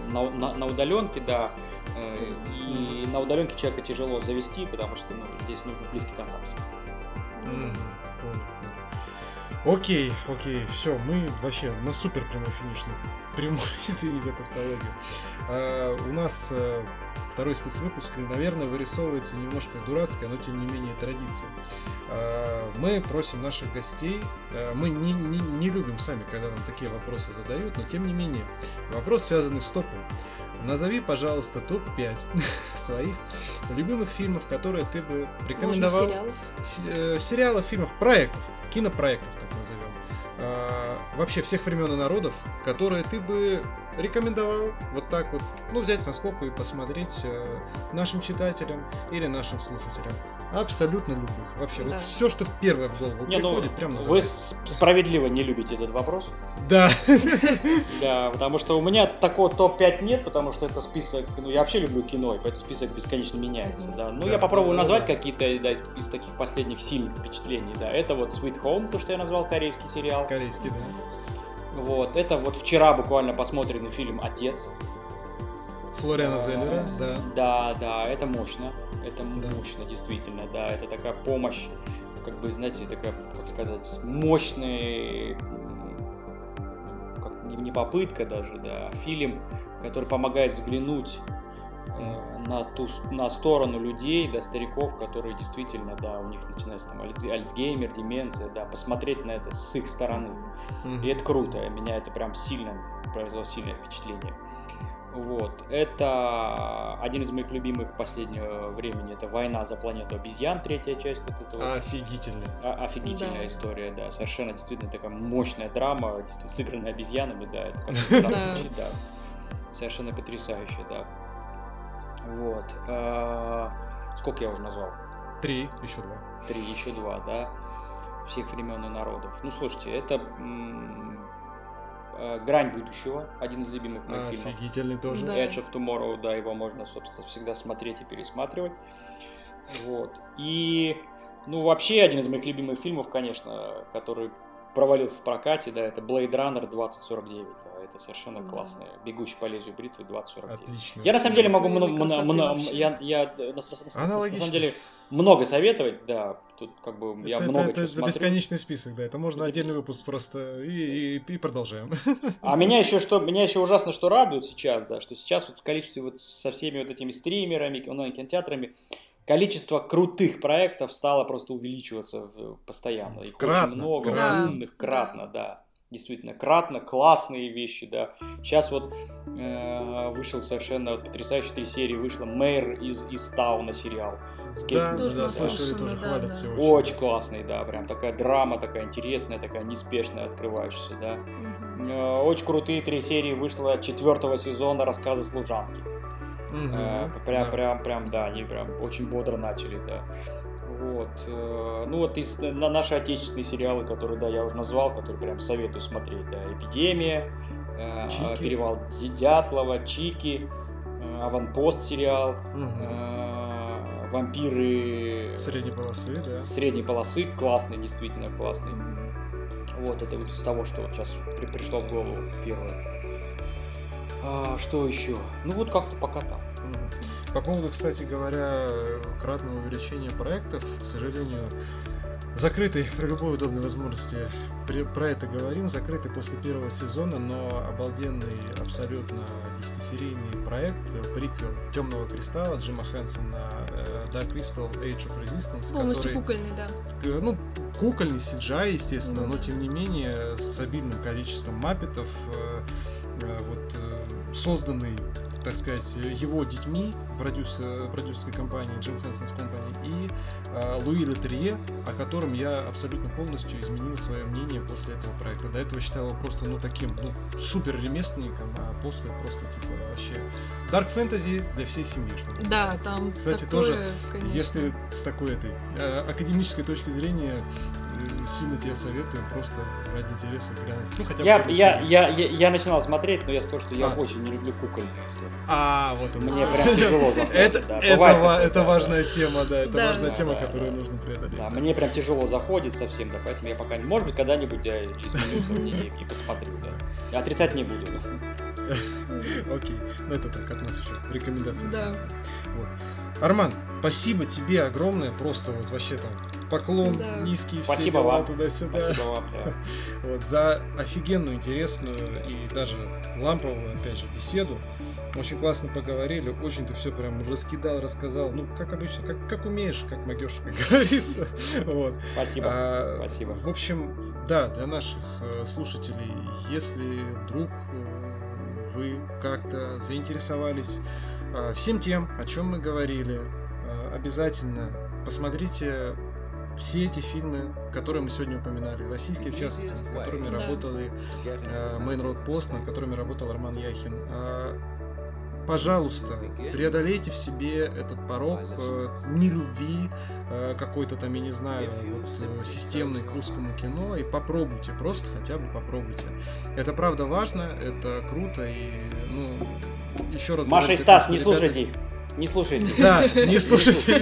на, 0.10 0.30
на, 0.30 0.54
на 0.54 0.66
удаленке, 0.66 1.22
да, 1.22 1.52
э, 1.96 2.34
и 2.48 3.08
на 3.08 3.20
удаленке 3.20 3.56
человека 3.56 3.82
тяжело 3.82 4.20
завести, 4.22 4.66
потому 4.66 4.96
что 4.96 5.14
ну, 5.14 5.24
здесь 5.46 5.64
нужен 5.66 5.82
близкий 5.92 6.14
контакт. 6.16 6.50
Mm-hmm. 7.46 8.59
Окей, 9.66 10.14
окей, 10.30 10.66
все, 10.68 10.98
мы 11.00 11.30
вообще 11.42 11.74
на 11.84 11.92
супер 11.92 12.26
прямой 12.30 12.48
финишной. 12.62 12.96
Прямой, 13.36 13.60
извини 13.88 14.20
за 14.20 14.32
тавтологию. 14.32 14.80
А, 15.50 15.98
у 15.98 16.14
нас 16.14 16.48
а, 16.52 16.86
второй 17.34 17.56
спецвыпуск, 17.56 18.12
наверное, 18.18 18.68
вырисовывается 18.68 19.36
немножко 19.36 19.78
дурацкая, 19.86 20.30
но 20.30 20.38
тем 20.38 20.62
не 20.62 20.72
менее 20.72 20.96
традиция. 20.96 21.50
А, 22.08 22.72
мы 22.78 23.02
просим 23.02 23.42
наших 23.42 23.74
гостей, 23.74 24.22
а, 24.54 24.74
мы 24.76 24.90
не, 24.90 25.12
не, 25.12 25.40
не 25.40 25.70
любим 25.70 26.00
сами, 26.00 26.24
когда 26.32 26.50
нам 26.50 26.60
такие 26.66 26.90
вопросы 26.90 27.34
задают, 27.34 27.76
но 27.76 27.84
тем 27.84 28.06
не 28.06 28.14
менее, 28.14 28.46
вопрос 28.94 29.26
связанный 29.26 29.60
с 29.60 29.68
топом. 29.68 30.00
Назови, 30.64 31.00
пожалуйста, 31.00 31.62
топ-5 31.62 32.18
своих 32.76 33.16
любимых 33.76 34.10
фильмов, 34.10 34.46
которые 34.48 34.86
ты 34.92 35.02
бы 35.02 35.28
рекомендовал. 35.48 36.08
Можно 36.08 36.16
сериалов? 36.64 36.88
Э, 36.88 37.18
сериалов, 37.20 37.66
фильмов, 37.66 37.90
проектов 38.00 38.42
кинопроектов, 38.70 39.30
так 39.40 39.50
назовем, 39.60 39.92
а, 40.40 41.00
вообще 41.18 41.42
всех 41.42 41.66
времен 41.66 41.92
и 41.92 41.96
народов, 41.96 42.34
которые 42.64 43.04
ты 43.04 43.20
бы 43.20 43.64
рекомендовал 44.00 44.72
вот 44.94 45.08
так 45.10 45.32
вот, 45.34 45.42
ну, 45.72 45.82
взять 45.82 46.06
на 46.06 46.14
скобку 46.14 46.46
и 46.46 46.50
посмотреть 46.50 47.22
э, 47.24 47.58
нашим 47.94 48.22
читателям 48.22 48.84
или 49.12 49.28
нашим 49.28 49.60
слушателям. 49.60 50.14
Абсолютно 50.52 51.14
любых. 51.14 51.58
Вообще, 51.58 51.84
да. 51.84 51.92
вот 51.92 52.02
все, 52.06 52.28
что 52.28 52.44
в 52.44 52.60
первое 52.60 52.90
в 52.90 52.98
голову 52.98 53.26
не, 53.28 53.38
ну, 53.38 53.50
приходит, 53.50 53.72
ну, 53.72 53.78
прям 53.78 53.94
называется. 53.94 54.56
Вы 54.64 54.68
справедливо 54.68 55.28
не 55.28 55.44
любите 55.44 55.76
этот 55.76 55.92
вопрос. 55.92 56.30
Да. 56.68 56.90
Да, 58.02 58.30
потому 58.32 58.58
что 58.58 58.78
у 58.78 58.82
меня 58.82 59.06
такого 59.06 59.50
топ-5 59.50 60.04
нет, 60.04 60.24
потому 60.24 60.52
что 60.54 60.66
это 60.66 60.80
список, 60.82 61.26
ну, 61.38 61.50
я 61.50 61.60
вообще 61.60 61.80
люблю 61.80 62.02
кино, 62.02 62.36
и 62.36 62.40
поэтому 62.40 62.64
список 62.64 62.92
бесконечно 62.92 63.38
меняется, 63.38 63.90
да. 63.90 64.10
Ну, 64.10 64.24
да, 64.24 64.32
я 64.32 64.40
попробую 64.40 64.74
да, 64.74 64.80
назвать 64.80 65.06
да. 65.06 65.14
какие-то, 65.14 65.40
да, 65.62 65.72
из, 65.72 65.84
из 65.98 66.08
таких 66.08 66.36
последних 66.36 66.80
сильных 66.80 67.18
впечатлений, 67.18 67.74
да. 67.80 67.92
Это 67.92 68.16
вот 68.16 68.30
Sweet 68.30 68.62
Home, 68.64 68.90
то, 68.90 69.00
что 69.00 69.12
я 69.12 69.18
назвал 69.18 69.46
корейский 69.46 69.90
сериал. 69.90 70.26
Корейский, 70.28 70.70
да. 70.70 70.76
Вот, 71.76 72.16
это 72.16 72.38
вот 72.38 72.56
вчера 72.56 72.94
буквально 72.94 73.34
посмотренный 73.34 73.90
фильм 73.90 74.20
«Отец». 74.22 74.68
Флориана 75.98 76.40
Зеллера, 76.42 76.86
да. 76.98 77.18
Да, 77.36 77.74
да, 77.80 78.04
это 78.06 78.26
мощно. 78.26 78.72
Это 79.06 79.24
да. 79.24 79.50
мощно, 79.56 79.86
действительно, 79.86 80.44
да. 80.52 80.68
Это 80.68 80.88
такая 80.88 81.14
помощь, 81.14 81.68
как 82.24 82.40
бы, 82.40 82.52
знаете, 82.52 82.86
такая, 82.88 83.14
как 83.36 83.48
сказать, 83.48 84.00
мощный, 84.04 85.36
как 87.22 87.34
не 87.46 87.72
попытка 87.72 88.26
даже, 88.26 88.58
да, 88.58 88.90
а 88.92 88.96
фильм, 88.96 89.42
который 89.82 90.08
помогает 90.08 90.54
взглянуть 90.54 91.20
на 92.46 92.64
ту 92.64 92.88
на 93.12 93.30
сторону 93.30 93.80
людей, 93.80 94.28
да, 94.28 94.42
стариков, 94.42 94.98
которые 94.98 95.36
действительно, 95.36 95.96
да, 95.96 96.20
у 96.20 96.30
них 96.30 96.40
начинается 96.50 96.88
там 96.88 97.02
Альцгеймер, 97.02 97.94
деменция, 97.94 98.50
да, 98.50 98.66
посмотреть 98.66 99.26
на 99.26 99.32
это 99.32 99.54
с 99.54 99.76
их 99.76 99.88
стороны. 99.88 100.30
Mm-hmm. 100.84 101.06
И 101.06 101.08
это 101.10 101.24
круто, 101.24 101.70
меня 101.70 101.98
это 101.98 102.12
прям 102.12 102.36
сильно 102.36 102.74
произвело 103.14 103.44
сильное 103.44 103.76
впечатление. 103.76 104.34
Вот. 105.14 105.64
Это 105.70 106.96
один 107.02 107.24
из 107.24 107.32
моих 107.32 107.52
любимых 107.52 107.98
последнего 107.98 108.70
времени. 108.70 109.14
Это 109.14 109.28
«Война 109.28 109.66
за 109.66 109.76
планету 109.76 110.16
обезьян», 110.16 110.62
третья 110.62 110.96
часть 110.96 111.22
вот 111.28 111.42
этого. 111.42 111.74
Офигительная. 111.74 112.50
А, 112.64 112.86
офигительная 112.86 113.40
да. 113.40 113.46
история, 113.46 113.92
да. 113.92 114.12
Совершенно 114.12 114.52
действительно 114.52 114.92
такая 114.92 115.10
мощная 115.10 115.70
драма, 115.70 116.22
действительно 116.22 116.50
сыгранная 116.50 116.92
обезьянами, 116.92 117.46
да. 117.52 117.68
Это 117.68 117.82
как 117.82 117.96
странно 118.06 118.56
звучит, 118.56 118.76
да. 118.76 118.90
Совершенно 119.74 120.14
потрясающая, 120.14 120.86
да. 120.90 121.06
Вот. 122.26 122.66
А, 122.88 123.72
сколько 124.18 124.44
я 124.44 124.50
уже 124.50 124.62
назвал? 124.62 124.92
Три, 125.42 125.70
еще 125.82 126.02
два. 126.02 126.18
Три, 126.48 126.62
еще 126.62 126.92
два, 126.92 127.20
да. 127.20 127.50
Всех 128.28 128.52
времен 128.52 128.84
и 128.86 128.90
народов. 128.90 129.32
Ну, 129.44 129.52
слушайте, 129.52 129.92
это 129.96 130.20
Э, 132.20 132.38
Грань 132.40 132.72
будущего, 132.72 133.30
один 133.40 133.62
из 133.62 133.70
любимых 133.70 134.06
моих 134.08 134.28
а, 134.28 134.30
фильмов. 134.32 134.48
Офигительный 134.48 134.98
тоже. 134.98 135.26
Да. 135.26 135.38
Edge 135.38 135.56
of 135.56 135.72
Tomorrow, 135.72 136.20
да, 136.20 136.36
его 136.36 136.54
можно, 136.54 136.86
собственно, 136.86 137.26
всегда 137.26 137.56
смотреть 137.56 138.02
и 138.02 138.04
пересматривать. 138.04 138.74
Вот. 139.86 140.20
И, 140.38 141.02
ну, 141.48 141.62
вообще, 141.62 142.02
один 142.02 142.20
из 142.20 142.28
моих 142.28 142.46
любимых 142.46 142.80
фильмов, 142.80 143.10
конечно, 143.10 143.86
который 143.94 144.32
провалился 144.76 145.18
в 145.18 145.24
прокате, 145.24 145.72
да, 145.72 145.82
это 145.82 146.02
Blade 146.02 146.32
Runner 146.32 146.70
2049. 146.70 147.46
Да, 147.46 147.84
это 147.84 148.00
совершенно 148.02 148.42
да. 148.42 148.50
классная. 148.50 148.88
Бегущий 149.06 149.36
по 149.40 149.46
лезвию 149.46 149.76
бритвы 149.76 150.06
2049. 150.06 150.62
Отлично. 150.62 151.02
Я 151.02 151.14
на 151.14 151.20
самом 151.20 151.36
деле 151.36 151.50
могу 151.50 151.68
много, 151.68 151.92
много, 152.24 152.60
я, 152.72 152.98
я 153.02 153.34
на, 153.38 153.46
на, 153.46 153.54
на 153.56 153.62
самом 153.62 154.52
деле 154.52 154.76
много 155.10 155.46
советовать, 155.46 156.06
да. 156.06 156.40
Тут 156.58 156.72
как 156.84 157.00
бы 157.00 157.28
я 157.28 157.38
это, 157.38 157.46
много 157.46 157.70
это, 157.70 157.74
чего 157.76 157.84
это 157.86 157.94
смотрю. 157.94 158.14
бесконечный 158.14 158.58
список, 158.58 158.96
да. 158.96 159.04
Это 159.04 159.18
можно 159.18 159.44
это... 159.44 159.50
отдельный 159.50 159.74
выпуск 159.74 160.04
просто 160.04 160.62
и, 160.62 161.18
и, 161.18 161.34
и 161.34 161.38
продолжаем. 161.38 161.92
А 162.42 162.56
меня 162.56 162.80
еще 162.80 163.00
что, 163.00 163.20
меня 163.20 163.44
еще 163.44 163.60
ужасно 163.60 163.92
что 163.92 164.10
радует 164.10 164.46
сейчас, 164.46 164.86
да, 164.86 165.00
что 165.00 165.16
сейчас 165.16 165.48
вот 165.50 165.60
в 165.60 165.64
количестве 165.64 166.02
вот 166.02 166.20
со 166.20 166.52
всеми 166.52 166.80
вот 166.80 166.92
этими 166.92 167.12
стримерами, 167.12 167.88
онлайн-кинотеатрами 167.88 168.76
количество 169.30 169.78
крутых 169.78 170.42
проектов 170.42 170.92
стало 170.92 171.24
просто 171.24 171.54
увеличиваться 171.54 172.32
постоянно. 172.66 173.22
Их 173.22 173.38
кратно, 173.38 173.68
очень 173.68 173.76
много, 173.76 174.12
кратно. 174.12 174.50
умных, 174.50 174.76
кратно, 174.76 175.28
да. 175.28 175.64
Действительно, 175.92 176.34
кратно, 176.34 176.80
классные 176.80 177.50
вещи, 177.50 177.86
да. 177.86 178.16
Сейчас 178.42 178.72
вот 178.72 178.92
э, 179.28 180.10
вышел 180.16 180.42
совершенно 180.42 180.98
потрясающий 180.98 181.54
три 181.54 181.66
серии, 181.66 181.94
вышла 181.94 182.26
Мэр 182.26 182.82
из, 182.82 183.04
из 183.12 183.30
Тауна 183.30 183.72
сериал. 183.72 184.18
Да, 184.72 184.94
да, 184.94 185.06
да, 185.06 185.30
слышали, 185.30 185.78
тоже 185.78 185.96
да, 185.96 186.08
хвалят 186.08 186.26
да. 186.26 186.34
все 186.34 186.48
очень. 186.48 186.64
Очень 186.64 186.96
классный, 186.96 187.44
да, 187.44 187.64
прям 187.66 187.86
такая 187.86 188.18
драма, 188.18 188.60
такая 188.60 188.86
интересная, 188.86 189.38
такая 189.38 189.64
неспешная, 189.64 190.26
открывающаяся, 190.26 190.96
да. 191.00 191.20
Угу. 191.78 192.28
Очень 192.28 192.46
крутые 192.48 192.82
три 192.82 193.00
серии 193.00 193.36
вышло 193.36 193.78
четвертого 193.78 194.38
сезона 194.38 194.86
рассказа 194.86 195.24
служанки. 195.24 195.99
Угу, 196.52 196.58
э, 196.74 197.10
прям, 197.26 197.44
да. 197.46 197.52
прям, 197.52 197.84
прям, 197.84 198.10
да, 198.10 198.26
они 198.26 198.44
прям 198.44 198.70
очень 198.82 199.10
бодро 199.10 199.38
начали, 199.38 199.80
да. 199.88 200.04
Вот. 200.80 201.10
Э, 201.28 201.86
ну 201.88 201.98
вот 201.98 202.18
из 202.18 202.40
на 202.40 202.70
наши 202.70 202.96
отечественные 202.96 203.44
сериалы, 203.44 203.86
которые, 203.86 204.20
да, 204.20 204.28
я 204.28 204.44
уже 204.44 204.56
назвал, 204.56 204.94
которые 204.94 205.18
прям 205.18 205.40
советую 205.40 205.82
смотреть, 205.82 206.30
да, 206.30 206.44
Эпидемия, 206.54 207.32
э, 207.78 208.10
Чики. 208.10 208.42
Перевал 208.42 208.80
Дятлова, 209.00 209.86
Чики, 209.86 210.48
Аванпост 211.22 211.84
сериал, 211.84 212.36
угу 212.54 213.40
вампиры... 214.12 215.38
Средней 215.38 215.72
полосы, 215.72 216.16
да. 216.16 216.44
Средней 216.44 216.84
полосы, 216.84 217.28
классный, 217.38 217.78
действительно 217.78 218.30
классный. 218.36 218.72
Вот, 219.80 220.02
это 220.02 220.18
вот 220.18 220.28
из 220.28 220.42
того, 220.42 220.66
что 220.66 220.82
вот 220.82 220.92
сейчас 220.92 221.16
при, 221.38 221.46
пришло 221.46 221.80
в 221.80 221.90
голову 221.90 222.18
первое. 222.44 222.89
А, 224.24 224.58
что 224.58 224.88
еще? 224.88 225.18
Ну 225.46 225.54
вот 225.54 225.72
как-то 225.72 225.96
пока 225.96 226.22
там. 226.22 226.40
По 227.34 227.42
поводу, 227.42 227.70
кстати 227.70 228.04
говоря, 228.04 228.68
кратного 229.22 229.60
увеличения 229.60 230.10
проектов, 230.10 230.64
к 230.80 230.84
сожалению, 230.84 231.42
закрытый 232.36 232.86
при 232.98 233.06
любой 233.06 233.36
удобной 233.36 233.62
возможности 233.62 234.18
про 234.94 235.10
это 235.10 235.26
говорим, 235.26 235.68
закрытый 235.68 236.12
после 236.12 236.38
первого 236.38 236.70
сезона, 236.70 237.20
но 237.20 237.48
обалденный 237.70 238.38
абсолютно 238.62 239.26
десятисерийный 239.60 240.46
проект, 240.46 240.76
приквел 241.16 241.50
Темного 241.74 242.08
Кристалла 242.08 242.58
Джима 242.58 242.86
Хэнсона 242.86 243.50
э, 243.72 244.06
Dark 244.12 244.32
Crystal 244.32 244.72
Age 244.84 245.08
of 245.08 245.24
Resistance. 245.24 245.74
Полностью 245.74 246.14
который, 246.14 246.14
кукольный, 246.14 246.52
да. 246.56 246.68
Ну, 247.04 247.38
кукольный 247.80 248.20
CGI, 248.20 248.74
естественно, 248.74 249.22
mm-hmm. 249.22 249.28
но 249.28 249.38
тем 249.38 249.60
не 249.60 249.70
менее 249.70 250.38
с 250.38 250.60
обильным 250.60 251.02
количеством 251.02 251.56
маппетов, 251.56 252.08
э, 252.36 252.62
э, 253.22 253.38
вот 253.50 253.59
созданный 254.40 254.96
так 255.44 255.56
сказать, 255.56 255.96
его 255.96 256.44
детьми, 256.44 256.92
продюсер, 257.18 257.90
продюсерской 257.92 258.34
компании 258.34 258.78
Джим 258.80 259.00
Хэнсонс 259.02 259.32
Company, 259.32 259.86
и 259.86 260.10
э, 260.52 260.80
Луи 260.84 261.06
Летерье, 261.06 261.58
о 261.86 261.92
котором 261.94 262.34
я 262.34 262.56
абсолютно 262.56 263.10
полностью 263.10 263.60
изменил 263.60 263.98
свое 263.98 264.26
мнение 264.26 264.62
после 264.62 264.96
этого 264.96 265.14
проекта. 265.18 265.48
До 265.50 265.60
этого 265.60 265.82
считал 265.82 266.08
его 266.08 266.18
просто, 266.18 266.48
ну, 266.48 266.60
таким, 266.60 266.90
ну, 267.02 267.40
супер 267.40 267.82
ремесленником, 267.82 268.54
а 268.58 268.74
после 268.82 269.10
просто, 269.22 269.40
типа, 269.40 269.74
вообще 269.90 270.22
Dark 270.72 270.94
Fantasy 270.94 271.44
для 271.56 271.66
всей 271.66 271.86
семьи. 271.86 272.12
Что 272.18 272.50
да, 272.50 272.78
там 272.84 273.12
Кстати, 273.12 273.46
такое, 273.46 273.62
тоже, 273.62 273.94
конечно. 274.12 274.38
если 274.38 274.74
с 274.92 275.02
такой 275.02 275.34
этой 275.34 275.52
э, 275.78 276.00
академической 276.08 276.64
точки 276.64 276.90
зрения, 276.90 277.38
сильно 278.40 278.58
тебе 278.58 278.76
советую 278.76 279.24
просто 279.32 279.56
ради 279.94 280.08
интереса 280.14 280.48
глянуть. 280.64 280.86
Ну, 280.98 281.04
хотя 281.06 281.24
я, 281.24 281.46
я, 281.48 281.80
я, 281.82 282.08
я, 282.08 282.28
я 282.28 282.50
начинал 282.50 282.82
смотреть, 282.82 283.26
но 283.26 283.34
я 283.34 283.42
скажу, 283.42 283.62
что 283.62 283.76
я 283.76 283.88
а. 283.88 283.96
очень 283.96 284.24
не 284.24 284.32
люблю 284.32 284.54
кукольные 284.54 285.06
истории. 285.08 285.32
А, 285.48 285.96
вот 285.96 286.10
это. 286.16 286.20
Мне 286.20 286.48
прям 286.48 286.76
тяжело 286.76 287.12
заходит. 287.12 287.36
Это, 287.36 287.68
да. 287.68 287.80
это, 287.80 287.98
такое, 287.98 288.38
это 288.38 288.54
да, 288.54 288.64
важная 288.64 289.04
да. 289.04 289.10
тема, 289.10 289.46
да, 289.46 289.60
это 289.60 289.72
да. 289.72 289.88
важная 289.88 290.10
да, 290.10 290.16
тема, 290.16 290.34
да, 290.34 290.46
которую 290.46 290.72
да. 290.72 290.78
нужно 290.78 290.98
преодолеть. 290.98 291.38
Да, 291.38 291.50
мне 291.52 291.74
прям 291.74 291.90
тяжело 291.92 292.28
заходит 292.28 292.76
совсем, 292.76 293.10
да, 293.10 293.18
поэтому 293.24 293.48
я 293.50 293.56
пока, 293.56 293.78
может 293.78 294.08
быть, 294.08 294.16
когда-нибудь 294.16 294.66
я 294.66 294.84
изменю 294.86 295.44
свое 295.46 295.60
мнение 295.60 295.94
и 296.00 296.06
посмотрю, 296.06 296.54
да. 296.62 296.70
Я 297.12 297.20
отрицать 297.20 297.56
не 297.56 297.64
буду. 297.64 297.86
Окей, 299.54 299.76
ну 300.08 300.14
это 300.14 300.30
так, 300.30 300.50
от 300.52 300.62
нас 300.62 300.80
еще 300.80 300.92
рекомендация. 301.12 301.70
Да. 301.72 301.96
Вот. 302.56 302.68
Арман, 303.22 303.52
спасибо 303.80 304.26
тебе 304.26 304.64
огромное, 304.64 305.12
просто 305.12 305.52
вот 305.52 305.70
вообще 305.72 305.98
там 305.98 306.12
поклон 306.50 306.98
да. 306.98 307.22
низкий, 307.22 307.62
Спасибо 307.64 308.00
все 308.00 308.04
вам. 308.04 308.26
туда-сюда. 308.26 308.80
Спасибо 308.80 309.04
вам, 309.04 309.24
да. 309.34 309.54
вот, 310.04 310.22
за 310.24 310.60
офигенную, 310.78 311.36
интересную 311.36 311.96
и 312.28 312.54
даже 312.54 312.76
ламповую, 313.20 313.74
опять 313.76 313.98
же, 313.98 314.06
беседу. 314.16 314.58
Очень 315.16 315.40
классно 315.40 315.70
поговорили, 315.70 316.30
очень 316.44 316.66
ты 316.66 316.74
все 316.76 316.92
прям 316.92 317.28
раскидал, 317.28 317.80
рассказал. 317.80 318.32
Ну, 318.32 318.46
как 318.58 318.74
обычно, 318.74 319.06
как, 319.06 319.28
как 319.28 319.46
умеешь, 319.46 319.84
как 319.90 320.06
могешь, 320.06 320.36
как 320.44 320.54
говорится. 320.70 321.28
Вот. 321.66 321.96
Спасибо. 322.14 322.48
А, 322.50 322.96
Спасибо. 323.00 323.32
В 323.32 323.50
общем, 323.50 324.16
да, 324.28 324.48
для 324.48 324.68
наших 324.68 325.02
э, 325.22 325.44
слушателей, 325.46 326.14
если 326.52 327.02
вдруг 327.24 327.50
э, 327.50 328.72
вы 328.76 329.00
как-то 329.22 329.80
заинтересовались 329.80 330.78
э, 331.34 331.54
всем 331.56 331.80
тем, 331.80 332.08
о 332.20 332.26
чем 332.26 332.48
мы 332.48 332.60
говорили, 332.60 333.20
обязательно 333.94 334.72
посмотрите 335.06 335.96
все 336.60 336.86
эти 336.86 337.00
фильмы, 337.00 337.54
которые 337.74 338.04
мы 338.04 338.10
сегодня 338.10 338.38
упоминали, 338.38 338.84
российские, 338.84 339.32
в 339.32 339.40
частности, 339.40 339.74
над 339.86 340.06
которыми 340.06 340.30
да. 340.30 340.40
работали 340.40 340.92
Main 341.26 342.02
Road 342.02 342.26
Post, 342.26 342.54
над 342.54 342.66
которыми 342.66 342.96
работал 342.96 343.32
Роман 343.32 343.58
Яхин. 343.58 343.96
Э, 344.10 344.60
пожалуйста, 345.48 346.20
преодолейте 346.52 347.10
в 347.10 347.16
себе 347.16 347.66
этот 347.66 348.08
порог 348.08 348.40
э, 348.60 348.88
нелюбви 349.08 349.90
э, 350.30 350.56
какой-то 350.58 350.96
там, 350.96 351.14
я 351.16 351.22
не 351.22 351.32
знаю, 351.32 351.70
вот, 351.72 352.10
э, 352.20 352.46
системной 352.46 353.02
к 353.02 353.12
русскому 353.12 353.56
кино 353.58 353.96
и 353.96 354.04
попробуйте, 354.04 354.74
просто 354.78 355.08
хотя 355.18 355.40
бы 355.40 355.48
попробуйте. 355.52 356.06
Это 356.56 356.72
правда 356.72 357.06
важно, 357.06 357.42
это 357.42 358.04
круто 358.12 358.46
и, 358.46 358.74
ну, 359.12 360.14
еще 360.14 360.36
раз... 360.36 360.48
Маша 360.48 360.74
и 360.74 360.78
Стас, 360.78 361.10
не 361.10 361.18
слушайте 361.18 361.64
их. 361.64 361.70
Не 362.20 362.28
слушайте. 362.28 362.74
Да, 362.78 363.08
не 363.08 363.40
слушайте. 363.40 364.00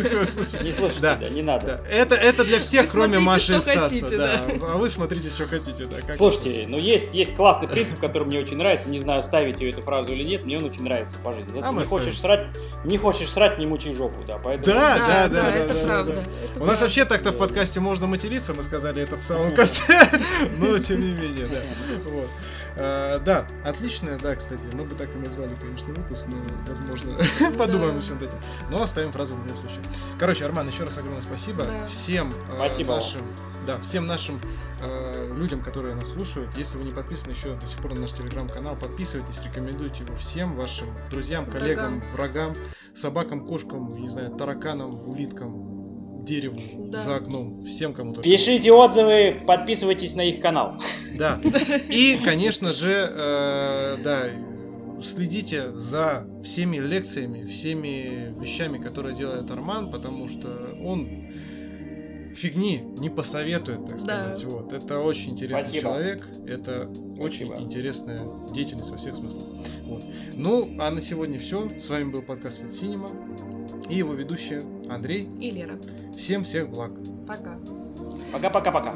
Не 0.64 0.72
слушайте, 0.72 1.02
да, 1.02 1.30
не 1.30 1.44
надо. 1.44 1.82
Это, 1.90 2.16
это 2.16 2.44
для 2.44 2.60
всех, 2.60 2.90
кроме 2.90 3.20
Маши 3.20 3.58
и 3.58 3.60
Стаса. 3.60 4.44
А 4.62 4.78
вы 4.78 4.90
смотрите, 4.90 5.30
что 5.30 5.46
хотите. 5.46 5.86
Да, 5.86 6.14
Слушайте, 6.14 6.66
ну 6.68 6.78
есть, 6.78 7.14
есть 7.14 7.36
классный 7.36 7.68
принцип, 7.68 8.00
который 8.00 8.24
мне 8.24 8.40
очень 8.40 8.58
нравится. 8.58 8.90
Не 8.90 8.98
знаю, 8.98 9.22
ставите 9.22 9.70
эту 9.70 9.82
фразу 9.82 10.14
или 10.14 10.24
нет, 10.24 10.46
мне 10.46 10.58
он 10.58 10.64
очень 10.64 10.84
нравится 10.84 11.18
по 11.24 11.34
жизни. 11.34 11.62
А 11.64 11.72
не 11.72 11.86
хочешь 11.86 12.20
срать, 12.20 12.48
не 12.84 12.98
хочешь 12.98 13.30
срать, 13.30 13.60
не 13.60 13.68
мучай 13.68 13.94
жопу, 13.94 14.24
да. 14.26 14.40
Поэтому... 14.44 14.76
Да, 14.76 14.98
да, 14.98 15.28
да, 15.28 15.56
это 15.56 15.74
правда. 15.76 16.24
У 16.56 16.66
нас 16.66 16.82
вообще 16.82 17.06
так-то 17.06 17.32
в 17.32 17.38
подкасте 17.38 17.80
можно 17.80 18.08
материться, 18.08 18.54
мы 18.56 18.64
сказали 18.64 19.04
это 19.04 19.18
в 19.18 19.24
самом 19.24 19.54
конце, 19.54 20.10
но 20.58 20.80
тем 20.80 21.02
не 21.02 21.12
менее, 21.12 21.46
да. 21.46 21.62
А, 22.80 23.20
да, 23.20 23.46
отличная, 23.64 24.18
да, 24.20 24.36
кстати. 24.36 24.62
Мы 24.74 24.84
бы 24.84 24.96
так 24.96 25.10
и 25.14 25.18
назвали, 25.18 25.54
конечно, 25.60 25.94
выпуск, 25.94 26.26
но, 26.32 26.38
возможно, 26.68 27.18
подумаем 27.58 27.98
еще 27.98 28.14
над 28.14 28.24
этим. 28.24 28.38
Но 28.70 28.82
оставим 28.82 29.12
фразу 29.12 29.36
в 29.36 29.44
любом 29.44 29.58
случае. 29.58 29.82
Короче, 30.20 30.46
Арман, 30.46 30.68
еще 30.68 30.84
раз 30.84 30.98
огромное 30.98 31.22
спасибо. 31.22 31.64
Да. 31.66 31.88
Всем 31.88 32.32
э, 32.52 32.86
нашим, 32.86 33.22
да, 33.66 33.80
всем 33.82 34.06
нашим 34.06 34.40
э, 34.82 35.34
людям, 35.34 35.62
которые 35.62 35.96
нас 35.96 36.10
слушают. 36.10 36.56
Если 36.58 36.78
вы 36.78 36.84
не 36.84 36.92
подписаны 36.92 37.32
еще 37.32 37.56
до 37.56 37.68
сих 37.68 37.80
пор 37.80 37.94
на 37.94 38.02
наш 38.02 38.12
телеграм-канал, 38.12 38.76
подписывайтесь, 38.76 39.42
рекомендуйте 39.44 40.04
его 40.04 40.16
всем 40.18 40.56
вашим 40.56 40.88
друзьям, 41.10 41.46
коллегам, 41.46 42.02
врагам, 42.14 42.54
врагам 42.54 42.54
собакам, 42.98 43.46
кошкам, 43.46 44.02
не 44.02 44.10
знаю, 44.10 44.32
тараканам, 44.32 45.08
улиткам, 45.08 45.77
дереву 46.28 46.60
да. 46.90 47.02
за 47.02 47.16
окном. 47.16 47.64
Всем, 47.64 47.94
кому 47.94 48.14
то 48.14 48.22
Пишите 48.22 48.72
отзывы, 48.72 49.42
подписывайтесь 49.48 50.16
на 50.16 50.22
их 50.22 50.40
канал. 50.40 50.80
Да. 51.18 51.42
И, 51.90 52.20
конечно 52.24 52.74
же, 52.74 52.92
э, 52.92 53.98
да, 54.04 54.30
следите 55.04 55.72
за 55.72 56.28
всеми 56.44 56.78
лекциями, 56.78 57.46
всеми 57.46 58.34
вещами, 58.40 58.78
которые 58.78 59.16
делает 59.16 59.50
Арман, 59.50 59.92
потому 59.92 60.28
что 60.28 60.76
он 60.84 61.08
фигни 62.36 62.84
не 62.98 63.10
посоветует, 63.10 63.88
так 63.88 64.00
сказать. 64.00 64.42
Да. 64.42 64.48
Вот. 64.50 64.74
Это 64.74 65.00
очень 65.00 65.32
интересный 65.32 65.64
Спасибо. 65.64 65.82
человек, 65.82 66.28
это 66.48 66.90
Спасибо. 66.94 67.22
очень 67.22 67.64
интересная 67.64 68.20
деятельность 68.54 68.90
во 68.92 68.98
всех 68.98 69.16
смыслах. 69.16 69.46
Вот. 69.86 70.04
Ну, 70.36 70.76
а 70.80 70.92
на 70.92 71.02
сегодня 71.02 71.40
все. 71.40 71.68
С 71.80 71.90
вами 71.90 72.12
был 72.12 72.22
подкаст 72.22 72.60
Вид 72.60 72.72
Синема 72.72 73.10
и 73.90 73.96
его 73.96 74.14
ведущие 74.14 74.62
Андрей 74.90 75.28
и 75.40 75.52
Лера. 75.52 75.80
Всем 76.18 76.44
всех 76.44 76.70
благ. 76.70 76.92
Пока. 77.28 77.58
Пока-пока-пока. 78.32 78.96